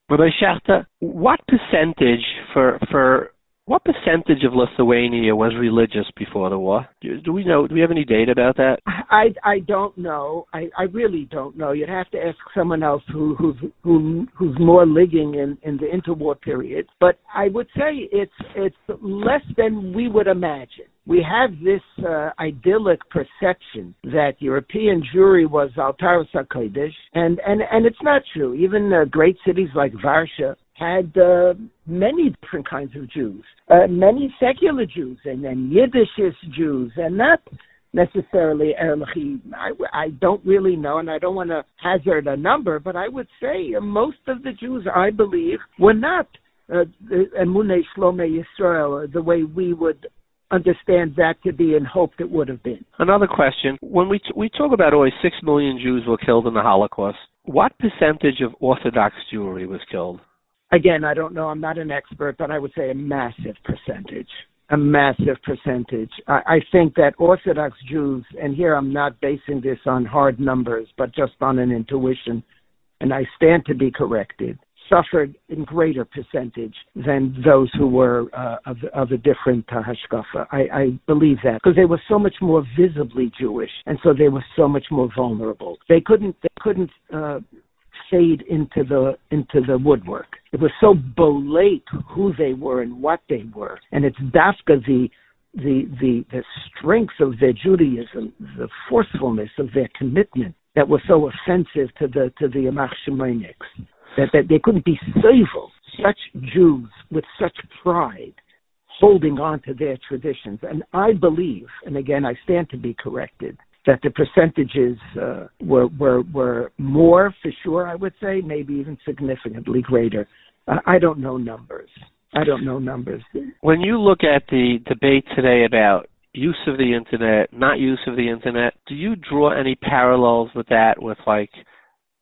Rabbi 0.08 0.30
Schacter, 0.40 0.86
what 1.00 1.40
percentage 1.48 2.24
for 2.54 2.80
for 2.92 3.32
what 3.66 3.84
percentage 3.84 4.44
of 4.44 4.54
Lithuania 4.54 5.36
was 5.36 5.54
religious 5.60 6.06
before 6.16 6.50
the 6.50 6.60
war? 6.60 6.88
Do, 7.02 7.20
do, 7.22 7.34
we 7.34 7.44
know? 7.44 7.68
Do 7.68 7.74
we 7.74 7.82
have 7.82 7.92
any 7.92 8.06
data 8.06 8.32
about 8.32 8.58
that? 8.58 8.78
I 8.86 9.34
I 9.44 9.60
don't 9.60 9.98
know. 9.98 10.46
I, 10.54 10.70
I 10.78 10.84
really 10.84 11.28
don't 11.32 11.58
know. 11.58 11.72
You'd 11.72 11.90
have 11.90 12.10
to 12.12 12.18
ask 12.18 12.38
someone 12.56 12.84
else 12.84 13.04
who 13.12 13.36
who's 13.36 13.56
who, 13.84 14.28
who's 14.38 14.56
more 14.60 14.86
living 14.86 15.36
in 15.36 15.58
in 15.64 15.78
the 15.78 15.88
interwar 15.88 16.40
period. 16.40 16.88
But 17.00 17.20
I 17.34 17.48
would 17.50 17.68
say 17.76 18.08
it's 18.12 18.32
it's 18.56 18.76
less 19.02 19.44
than 19.58 19.94
we 19.94 20.10
would 20.10 20.28
imagine 20.28 20.86
we 21.08 21.24
have 21.24 21.52
this 21.64 21.82
uh, 22.06 22.32
idyllic 22.40 23.00
perception 23.10 23.94
that 24.06 24.34
European 24.40 25.04
Jewry 25.14 25.48
was 25.48 25.70
Altaris 25.78 26.26
HaKodesh, 26.34 26.94
and, 27.14 27.40
and, 27.46 27.62
and 27.72 27.86
it's 27.86 28.02
not 28.02 28.24
true. 28.34 28.56
Even 28.56 28.92
uh, 28.92 29.06
great 29.06 29.38
cities 29.46 29.70
like 29.76 29.94
Varsha 29.94 30.56
had 30.76 31.12
uh, 31.18 31.54
many 31.88 32.36
different 32.42 32.70
kinds 32.70 32.96
of 32.96 33.10
Jews, 33.10 33.44
uh, 33.70 33.88
many 33.88 34.34
secular 34.40 34.86
Jews, 34.86 35.18
and 35.26 35.44
then 35.44 35.74
Yiddishist 35.74 36.54
Jews, 36.54 36.92
and 36.98 37.18
not 37.18 37.40
necessarily 37.94 38.74
Erlichi. 38.82 39.40
I, 39.56 39.72
I 39.94 40.10
don't 40.22 40.46
really 40.46 40.76
know, 40.76 40.98
and 41.00 41.10
I 41.10 41.18
don't 41.18 41.36
want 41.36 41.50
to 41.50 41.64
hazard 41.82 42.28
a 42.28 42.36
number, 42.36 42.80
but 42.80 42.96
I 42.98 43.08
would 43.08 43.28
say 43.42 43.74
most 43.82 44.18
of 44.28 44.44
the 44.44 44.52
Jews, 44.52 44.86
I 44.94 45.12
believe, 45.12 45.60
were 45.80 45.94
not 45.94 46.28
uh, 46.70 46.84
Emunei 47.40 47.82
Shlomei 47.96 48.44
Yisrael, 48.60 49.12
the 49.12 49.22
way 49.22 49.44
we 49.44 49.74
would 49.74 50.08
understand 50.52 51.16
that 51.16 51.36
to 51.44 51.54
be 51.54 51.76
and 51.76 51.88
hoped 51.88 52.20
it 52.20 52.30
would 52.30 52.50
have 52.50 52.62
been. 52.64 52.84
Another 53.00 53.28
question: 53.28 53.78
When 53.82 54.10
we 54.10 54.20
t- 54.20 54.34
we 54.36 54.50
talk 54.50 54.74
about 54.74 54.94
always 54.94 55.14
six 55.22 55.36
million 55.42 55.80
Jews 55.82 56.04
were 56.06 56.18
killed 56.18 56.48
in 56.48 56.54
the 56.54 56.62
Holocaust, 56.62 57.18
what 57.44 57.72
percentage 57.80 58.42
of 58.42 58.54
Orthodox 58.60 59.16
Jewry 59.32 59.68
was 59.68 59.82
killed? 59.90 60.20
Again, 60.72 61.04
I 61.04 61.14
don't 61.14 61.34
know. 61.34 61.48
I'm 61.48 61.62
not 61.62 61.78
an 61.78 61.92
expert, 61.92 62.38
but 62.38 62.52
I 62.52 62.60
would 62.60 62.72
say 62.76 62.92
a 62.92 62.96
massive 62.96 63.56
percentage. 63.64 64.28
A 64.70 64.78
massive 64.78 65.38
percentage. 65.44 66.10
I, 66.28 66.42
I 66.48 66.60
think 66.72 66.96
that 66.96 67.14
Orthodox 67.20 67.78
Jews, 67.88 68.26
and 68.42 68.56
here 68.56 68.74
I'm 68.74 68.92
not 68.92 69.20
basing 69.22 69.62
this 69.62 69.80
on 69.86 70.06
hard 70.06 70.40
numbers, 70.40 70.88
but 70.98 71.14
just 71.14 71.34
on 71.42 71.60
an 71.60 71.72
intuition, 71.72 72.44
and 73.00 73.14
I 73.14 73.26
stand 73.38 73.66
to 73.68 73.76
be 73.76 73.92
corrected 73.92 74.58
suffered 74.90 75.36
in 75.50 75.64
greater 75.64 76.06
percentage 76.06 76.76
than 76.96 77.36
those 77.46 77.70
who 77.78 77.88
were 77.88 78.26
uh, 78.34 78.58
of, 78.66 78.78
of 78.94 79.12
a 79.12 79.18
different 79.18 79.66
uh, 79.72 79.82
hashkafa. 79.82 80.46
I, 80.52 80.62
I 80.74 81.00
believe 81.08 81.38
that 81.44 81.60
because 81.64 81.76
they 81.76 81.86
were 81.86 82.02
so 82.08 82.20
much 82.20 82.36
more 82.42 82.64
visibly 82.78 83.32
Jewish, 83.40 83.72
and 83.86 83.98
so 84.04 84.14
they 84.14 84.30
were 84.30 84.46
so 84.56 84.68
much 84.68 84.86
more 84.92 85.10
vulnerable. 85.16 85.78
They 85.90 86.02
couldn't 86.02 86.36
they 86.42 86.50
couldn't 86.60 86.90
uh, 87.14 87.40
fade 88.10 88.44
into 88.50 88.84
the 88.84 89.18
into 89.32 89.62
the 89.66 89.78
woodwork. 89.78 90.28
It 90.52 90.60
was 90.60 90.72
so 90.80 90.94
bolate 90.94 91.84
who 92.10 92.34
they 92.38 92.54
were 92.54 92.82
and 92.82 93.02
what 93.02 93.22
they 93.30 93.46
were, 93.54 93.80
and 93.92 94.06
it's 94.06 94.18
Dafka 94.18 94.86
the 94.86 95.10
the 95.54 95.90
the 96.00 96.26
the 96.32 96.44
strength 96.68 97.14
of 97.20 97.40
their 97.40 97.54
Judaism, 97.54 98.34
the 98.58 98.68
forcefulness 98.90 99.50
of 99.58 99.70
their 99.74 99.90
commitment 99.98 100.56
that 100.76 100.88
was 100.88 101.02
so 101.08 101.30
offensive 101.30 101.94
to 102.00 102.08
the 102.08 102.32
to 102.40 102.48
the 102.48 102.70
Yamach 102.70 102.90
that, 104.18 104.30
that 104.34 104.48
they 104.50 104.60
couldn't 104.60 104.86
be 104.86 105.00
civil. 105.16 105.72
Such 106.04 106.18
Jews 106.54 106.90
with 107.12 107.24
such 107.40 107.56
pride 107.82 108.34
holding 109.00 109.40
on 109.40 109.62
to 109.62 109.74
their 109.74 109.98
traditions. 110.08 110.60
And 110.62 110.84
I 110.94 111.14
believe, 111.14 111.68
and 111.86 111.98
again, 111.98 112.26
I 112.26 112.34
stand 112.44 112.70
to 112.70 112.78
be 112.78 112.94
corrected, 112.94 113.58
that 113.86 114.00
the 114.04 114.10
percentages 114.10 114.98
uh, 115.22 115.48
were, 115.62 115.88
were, 116.00 116.24
were 116.34 116.72
more 116.78 117.34
for 117.42 117.52
sure, 117.64 117.88
I 117.88 117.96
would 117.96 118.14
say, 118.22 118.42
maybe 118.42 118.74
even 118.74 118.98
significantly 119.06 119.82
greater. 119.82 120.28
Uh, 120.68 120.78
I 120.86 121.00
don't 121.00 121.20
know 121.20 121.38
numbers. 121.38 121.90
I 122.34 122.44
don't 122.44 122.66
know 122.66 122.80
numbers. 122.80 123.22
When 123.62 123.82
you 123.82 124.00
look 124.00 124.20
at 124.24 124.44
the 124.50 124.80
debate 124.88 125.26
today 125.36 125.66
about 125.66 126.08
use 126.34 126.58
of 126.68 126.78
the 126.78 126.94
internet, 126.94 127.54
not 127.54 127.80
use 127.80 128.00
of 128.08 128.18
the 128.18 128.30
internet, 128.30 128.74
do 128.88 128.96
you 128.96 129.16
draw 129.16 129.58
any 129.58 129.76
parallels 129.76 130.50
with 130.54 130.68
that 130.68 130.96
with 131.02 131.18
like 131.26 131.52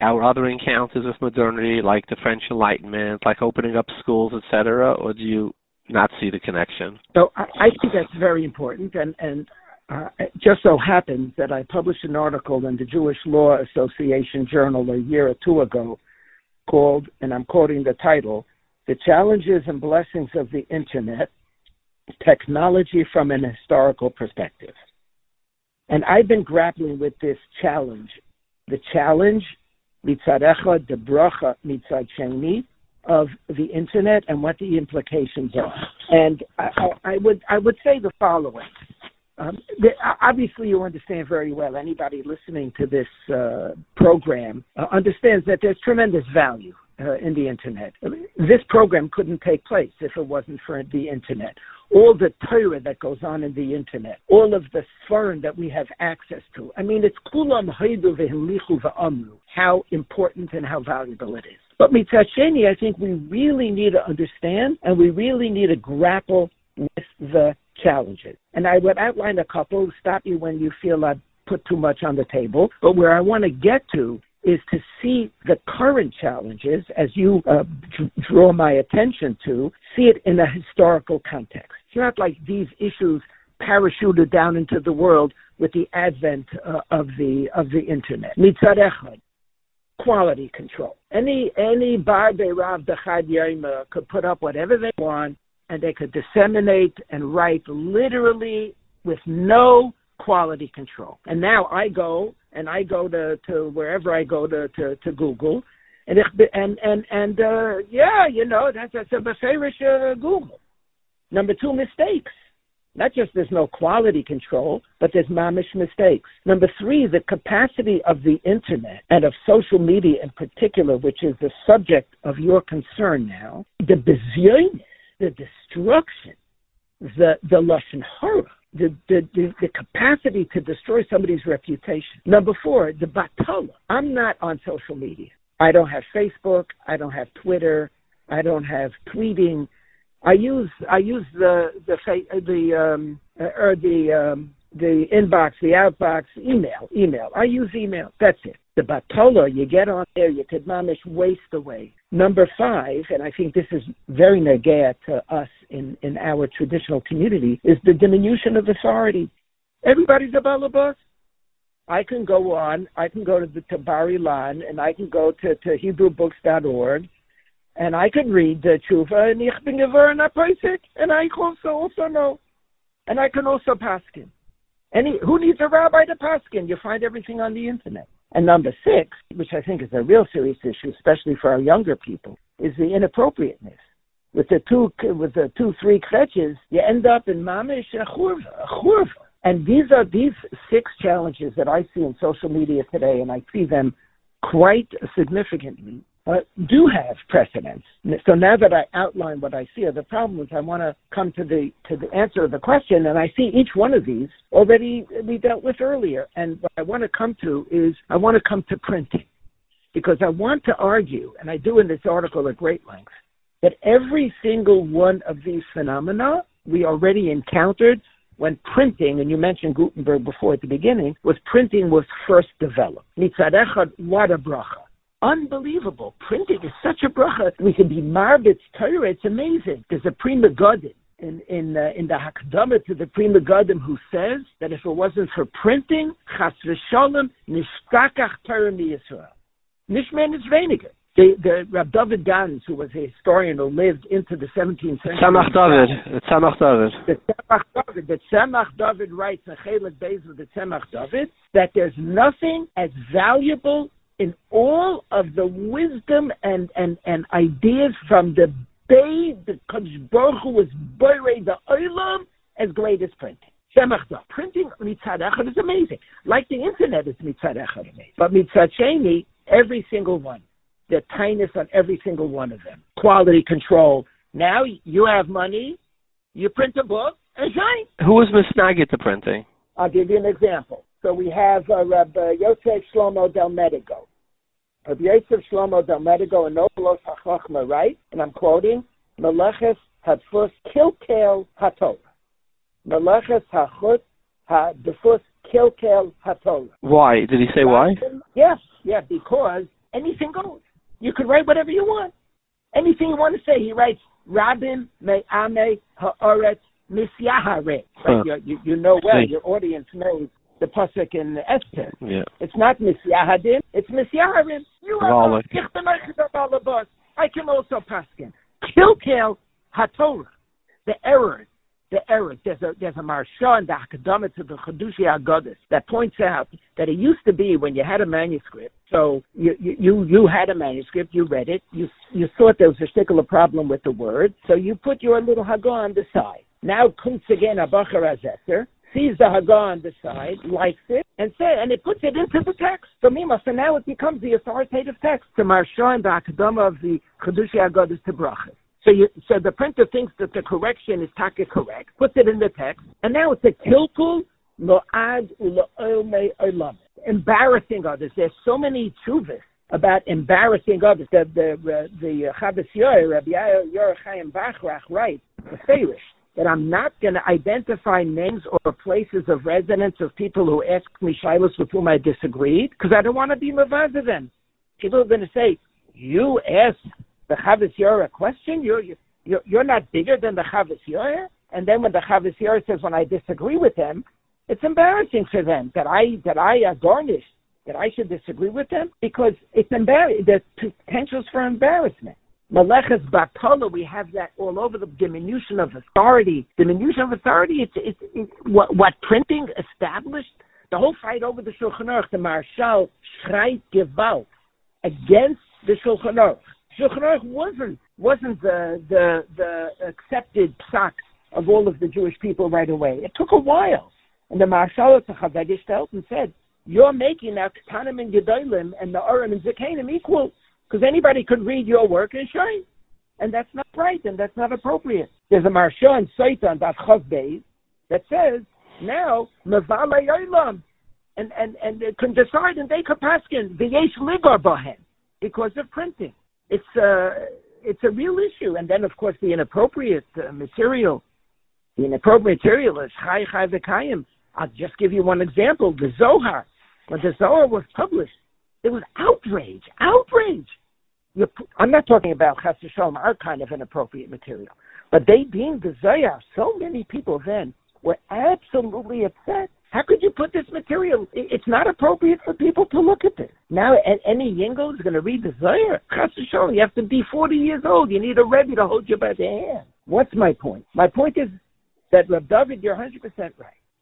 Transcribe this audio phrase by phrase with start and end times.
[0.01, 5.13] our other encounters with modernity, like the French Enlightenment, like opening up schools, etc., or
[5.13, 5.53] do you
[5.89, 6.99] not see the connection?
[7.13, 9.47] So I, I think that's very important, and and
[9.89, 14.47] uh, it just so happens that I published an article in the Jewish Law Association
[14.49, 15.99] Journal a year or two ago
[16.69, 18.45] called, and I'm quoting the title,
[18.87, 21.29] "The Challenges and Blessings of the Internet:
[22.23, 24.73] Technology from an Historical Perspective."
[25.89, 28.09] And I've been grappling with this challenge.
[28.67, 29.43] The challenge
[30.05, 32.63] mitzad echad, the bracha mitzad sheni
[33.05, 35.73] of the internet and what the implications are.
[36.09, 36.69] And I,
[37.03, 38.67] I would I would say the following.
[39.37, 39.89] Um, the,
[40.21, 41.75] obviously, you understand very well.
[41.75, 47.47] Anybody listening to this uh, program uh, understands that there's tremendous value uh, in the
[47.47, 47.93] internet.
[48.37, 51.55] This program couldn't take place if it wasn't for the internet
[51.93, 55.69] all the Torah that goes on in the internet, all of the Sfarim that we
[55.69, 56.71] have access to.
[56.75, 61.59] I mean, it's kulam haidu v'hilichu v'amru, how important and how valuable it is.
[61.77, 66.49] But sheni, I think we really need to understand and we really need to grapple
[66.77, 68.37] with the challenges.
[68.53, 72.03] And I would outline a couple, stop you when you feel I've put too much
[72.03, 76.13] on the table, but where I want to get to is to see the current
[76.19, 77.63] challenges as you uh,
[78.29, 81.71] draw my attention to, see it in a historical context.
[81.87, 83.21] It's not like these issues
[83.61, 88.37] parachuted down into the world with the advent uh, of the of the internet.
[88.37, 89.21] Mitzad echad,
[89.99, 90.97] quality control.
[91.11, 92.33] Any any bar
[93.89, 95.37] could put up whatever they want,
[95.73, 101.17] and they could disseminate and write literally with no quality control.
[101.25, 105.11] And now I go and I go to, to wherever I go to, to, to
[105.11, 105.63] Google,
[106.05, 106.19] and
[106.53, 110.59] and and and uh, yeah, you know that's that's a beferish uh, Google.
[111.31, 112.31] Number two, mistakes.
[112.95, 116.29] Not just there's no quality control, but there's mamish mistakes.
[116.45, 121.33] Number three, the capacity of the internet and of social media in particular, which is
[121.41, 124.79] the subject of your concern now, the bezyon,
[125.23, 126.33] the destruction,
[126.99, 128.43] the the lashon hara
[128.73, 132.21] the, the, the, the, capacity to destroy somebody's reputation.
[132.25, 133.69] Number four, the batala.
[133.89, 135.29] I'm not on social media.
[135.59, 136.65] I don't have Facebook.
[136.87, 137.91] I don't have Twitter.
[138.29, 139.67] I don't have tweeting.
[140.23, 141.97] I use I use the the
[142.31, 147.29] the um, or the um, the inbox, the outbox, email, email.
[147.35, 148.11] I use email.
[148.19, 148.55] That's it.
[148.75, 151.93] The batola, you get on there, you could mamish waste away.
[152.13, 157.01] Number five, and I think this is very negaya to us in, in our traditional
[157.01, 159.31] community, is the diminution of authority.
[159.83, 160.95] Everybody's a.
[161.87, 165.31] I can go on, I can go to the Tabari Lan, and I can go
[165.41, 167.09] to, to HebrewBooks.org,
[167.77, 170.19] and I can read the Tshuva, and ich bin geworden
[170.95, 172.39] and I also, also know.
[173.07, 174.29] And I can also paskin.
[174.93, 176.69] Any who needs a rabbi to paskin?
[176.69, 178.07] You find everything on the internet.
[178.33, 181.95] And number six, which I think is a real serious issue, especially for our younger
[181.95, 183.77] people, is the inappropriateness.
[184.33, 189.05] With the two, with the two, three kvetches, you end up in mamish churva.
[189.43, 190.31] And these are these
[190.71, 193.93] six challenges that I see in social media today, and I see them
[194.41, 196.35] quite significantly uh,
[196.69, 197.83] do have precedence.
[198.25, 201.33] So now that I outline what I see are the problems, I want to come
[201.33, 204.29] to the to the answer of the question, and I see each one of these
[204.51, 206.27] already we dealt with earlier.
[206.35, 209.25] And what I want to come to is I want to come to printing,
[209.93, 213.11] because I want to argue, and I do in this article at great length,
[213.61, 218.01] that every single one of these phenomena we already encountered
[218.37, 223.05] when printing, and you mentioned Gutenberg before at the beginning, was printing was first developed.
[223.17, 223.53] Mitzad
[223.97, 224.82] what a bracha
[225.23, 226.15] unbelievable.
[226.27, 227.51] Printing is such a bracha.
[227.59, 229.09] We can be marbitz Torah.
[229.09, 229.83] It's amazing.
[229.89, 233.97] There's a Pri Megadim in in uh, in the Hakdama to the Pri Megadim who
[234.11, 239.27] says that if it wasn't for printing, chas v'shalom nishtakach Torah Yisrael.
[239.89, 240.91] Nishman is weniger.
[241.15, 245.19] The, the Rab David Gans, who was a historian who lived into the 17th century.
[245.21, 246.23] Tzemach David.
[246.23, 246.91] Tzemach David.
[247.05, 248.07] The Tzemach David.
[248.07, 252.89] The Tzemach David writes in Chelik Beis of the Tzemach David that there's nothing as
[253.13, 258.53] valuable in all of the wisdom and, and, and ideas from the
[258.89, 260.67] Bay, the Kodesh Baruch Hu was
[260.99, 262.25] Boire the Olam
[262.57, 263.49] as great as printing.
[264.29, 265.97] Printing mitzad echad is amazing.
[266.25, 268.11] Like the internet is mitzad echad amazing.
[268.17, 270.43] But mitzad sheni, every single one
[270.89, 272.81] the tightness on every single one of them.
[272.97, 274.05] Quality control.
[274.33, 275.77] Now you have money,
[276.33, 278.05] you print a book, and shine.
[278.05, 279.45] Who was misnagit the printing?
[279.77, 280.85] I'll give you an example.
[281.03, 284.07] So we have uh, Rabbi Yosef Shlomo Del Medigo.
[284.87, 287.99] Rabbi Yosef Shlomo Del Medigo and Nobelos HaChachma, right?
[288.13, 288.85] And I'm quoting,
[289.19, 289.75] Meleches
[290.07, 291.97] Hadfus Kilkel HaTorah.
[292.87, 293.99] Meleches Hachut
[294.49, 295.19] Hadfus
[295.53, 296.69] Kilkel HaTorah.
[296.79, 297.25] Why?
[297.25, 297.95] Did he say why?
[298.33, 300.61] Yes, yeah, because anything goes.
[301.01, 302.13] You could write whatever you want.
[302.75, 303.59] Anything you want to say.
[303.61, 307.65] He writes, Rabin me'ame ha'oretz misyahare.
[307.65, 307.85] Right?
[307.95, 308.23] Huh.
[308.25, 310.29] You, you, you know well, your audience knows
[310.59, 311.91] the pasuk in Esther.
[312.01, 312.23] Yeah.
[312.39, 314.61] It's not misyahadim, it's misyaharim.
[314.81, 315.45] You are Valak.
[315.51, 316.85] Ich bin euch der Balabas.
[317.17, 318.33] I can also paskin.
[318.75, 319.37] Kilkel
[319.77, 320.27] haTorah.
[320.85, 321.47] The errors,
[321.91, 322.37] the errors.
[322.43, 326.49] There's a there's a Maharsha in the Hakadama to the Chedushi Agadis that points out
[326.77, 328.75] that it used to be when you had a manuscript.
[328.91, 332.77] So you you you, had a manuscript, you read it, you you thought there was
[332.81, 336.43] a particular problem with the word, so you put your little Hagah on the side.
[336.61, 341.31] Now comes again a Bachar Azeser, sees the Hagah on the side, likes it, and
[341.37, 342.91] say, and it puts it into the text.
[343.01, 345.27] So Mima, so now it becomes the authoritative text.
[345.37, 348.55] The Maharsha and the Akadama of the Chedushi to Brachas.
[348.83, 352.37] So you, so the printer thinks that the correction is taka correct, puts it in
[352.37, 354.23] the text, and now it's a kilkul
[354.59, 356.77] lo'ad u'lo'olmei olam.
[357.07, 358.11] Embarrassing others.
[358.15, 359.39] There's so many chuvas
[359.69, 361.07] about embarrassing others.
[361.11, 365.99] The the uh, the uh, Chavos Yair, Rabbi Yair Chaim Bachrach writes, the Farish,
[366.35, 370.85] that I'm not going to identify names or places of residence of people who ask
[371.01, 374.31] me shilos with whom I disagreed, because I don't want to be mavaza them.
[374.79, 375.59] People are going to say,
[375.93, 376.85] you asked
[377.29, 381.27] the Chavos Yair a question, you're, you're, you're not bigger than the Chavos Yair?
[381.51, 384.03] And then when the Chavos Yair says, when I disagree with them,
[384.49, 387.25] it's embarrassing for them that I, that I uh, garnished,
[387.67, 390.41] that I should disagree with them, because it's embarrassing, there's
[390.87, 392.17] potentials for embarrassment.
[392.53, 396.47] Maleches Batala, we have that all over the diminution of authority.
[396.55, 400.29] Diminution of authority, it's, it's, it's what, what printing established,
[400.69, 402.89] the whole fight over the Shulchan Aruch, the Maharshal
[403.25, 404.27] schreit Gewalt
[404.83, 406.37] against the Shulchan Aruch.
[406.79, 410.91] Shulchan Aruch wasn't, wasn't the, the, the accepted psak
[411.31, 412.99] of all of the Jewish people right away.
[413.01, 413.91] It took a while.
[414.29, 416.31] And the Maharshal Chavegestelt and said,
[416.65, 420.31] you're making now Ketanim and Gedolim and the Urim and Zakanim equal
[420.73, 422.63] because anybody could read your work and shine.
[423.19, 425.11] And that's not right, and that's not appropriate.
[425.29, 427.43] There's a Maharsha in Saitan, that Chav Beis,
[427.91, 428.41] that says,
[428.81, 430.63] now, Yolam,
[431.15, 434.77] and, and, and they can decide and they can paskin, V'yesh Ligar Bahem,
[435.21, 436.13] because of printing.
[436.49, 437.27] It's a,
[437.61, 438.55] it's a real issue.
[438.55, 441.03] And then, of course, the inappropriate uh, material,
[441.77, 444.05] the inappropriate material is Chai Chai V'kayim.
[444.33, 445.71] I'll just give you one example.
[445.71, 446.47] The Zohar,
[446.87, 448.11] when the Zohar was published,
[448.63, 450.47] there was outrage, outrage.
[451.57, 454.55] I'm not talking about Chas Shalom, our kind of inappropriate material,
[454.91, 456.19] but they deemed the Zohar.
[456.35, 457.53] So many people then
[457.83, 459.49] were absolutely upset.
[459.69, 461.07] How could you put this material?
[461.13, 463.31] It's not appropriate for people to look at this.
[463.49, 463.75] Now,
[464.07, 465.81] any Yingo is going to read the Zohar.
[465.93, 467.91] Chas Shalom, you have to be 40 years old.
[467.91, 469.67] You need a Rebbe to hold you by the hand.
[469.85, 470.65] What's my point?
[470.73, 471.29] My point is
[471.91, 473.33] that, Reb David, you're 100% right.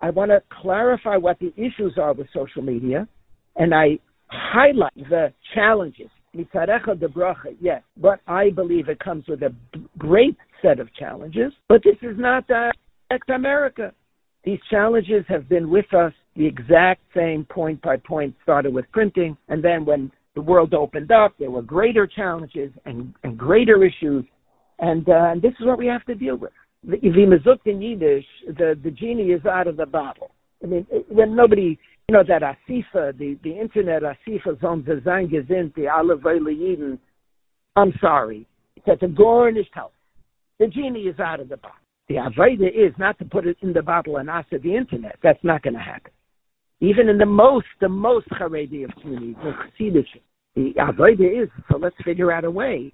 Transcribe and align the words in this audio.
I 0.02 0.10
want 0.10 0.32
to 0.32 0.42
clarify 0.62 1.16
what 1.18 1.40
the 1.40 1.54
issues 1.56 1.98
are 1.98 2.14
with 2.14 2.28
social 2.34 2.62
media, 2.62 3.08
and 3.56 3.74
I 3.74 4.00
highlight 4.28 4.96
the 4.96 5.32
challenges. 5.54 6.10
Mitzarecha 6.36 6.98
de 7.00 7.08
bracha, 7.08 7.56
yes, 7.60 7.82
but 7.98 8.20
I 8.28 8.52
believe 8.52 8.88
it 8.88 9.00
comes 9.00 9.28
with 9.28 9.44
a 9.44 9.54
great 9.98 10.38
set 10.62 10.80
of 10.80 10.94
challenges. 10.94 11.52
But 11.68 11.84
this 11.84 11.98
is 12.02 12.18
not 12.18 12.46
Act 12.50 13.30
America. 13.30 13.94
These 14.44 14.60
challenges 14.70 15.26
have 15.28 15.50
been 15.50 15.70
with 15.70 15.94
us 15.94 16.14
the 16.36 16.46
exact 16.46 17.02
same 17.16 17.46
point 17.46 17.82
by 17.82 17.98
point, 17.98 18.34
started 18.44 18.74
with 18.74 18.86
printing, 18.92 19.38
and 19.50 19.64
then 19.64 19.86
when 19.86 20.12
the 20.34 20.42
world 20.42 20.74
opened 20.74 21.12
up, 21.12 21.34
there 21.38 21.52
were 21.52 21.62
greater 21.62 22.08
challenges 22.08 22.72
and, 22.86 23.14
and 23.24 23.38
greater 23.38 23.84
issues, 23.84 24.24
and, 24.80 25.08
uh, 25.10 25.32
and 25.32 25.42
this 25.42 25.54
is 25.60 25.66
what 25.66 25.78
we 25.78 25.88
have 25.88 26.06
to 26.06 26.16
deal 26.16 26.38
with. 26.38 26.54
The 26.84 26.98
man 27.04 27.40
sagt 27.46 27.68
in 27.68 27.82
Yiddish, 27.82 28.26
the, 28.48 28.80
the 28.82 28.90
genie 28.90 29.32
is 29.32 29.46
out 29.46 29.68
of 29.68 29.78
the 29.78 29.86
bottle. 29.86 30.32
I 30.64 30.68
mean, 30.68 30.88
when 31.10 31.36
nobody, 31.36 31.78
you 32.12 32.18
know, 32.18 32.24
that 32.28 32.42
Asifa, 32.42 33.18
the, 33.18 33.38
the 33.42 33.58
internet 33.58 34.04
Asifa, 34.04 34.60
sie 34.60 35.02
sein 35.06 35.30
gesinnt, 35.30 35.78
alle 35.88 36.18
Weile 36.18 37.00
I'm 37.78 37.94
sorry, 38.02 38.46
that 38.86 39.00
the 39.00 39.08
Gornish 39.08 39.70
help. 39.74 39.94
The 40.60 40.68
genie 40.68 41.04
is 41.04 41.18
out 41.22 41.40
of 41.40 41.48
the 41.48 41.56
bottle. 41.56 41.78
The 42.10 42.16
Aveda 42.16 42.68
is 42.68 42.94
not 43.00 43.18
to 43.20 43.26
put 43.26 43.48
it 43.48 43.56
in 43.62 43.72
the 43.72 43.82
bottle 43.82 44.18
and 44.18 44.30
ask 44.30 44.50
the 44.50 44.76
internet. 44.76 45.16
That's 45.24 45.40
not 45.42 45.62
going 45.62 45.76
to 45.76 45.80
happen. 45.80 46.12
Even 46.82 47.08
in 47.08 47.18
the 47.18 47.26
most, 47.26 47.68
the 47.80 47.88
most 47.88 48.28
Haredi 48.28 48.84
of 48.84 48.92
communities, 49.02 49.38
the 49.80 50.04
the 50.56 50.74
Aveda 50.80 51.44
is, 51.44 51.50
so 51.72 51.78
let's 51.78 51.96
figure 52.04 52.34
out 52.34 52.44
a 52.44 52.52
way 52.52 52.92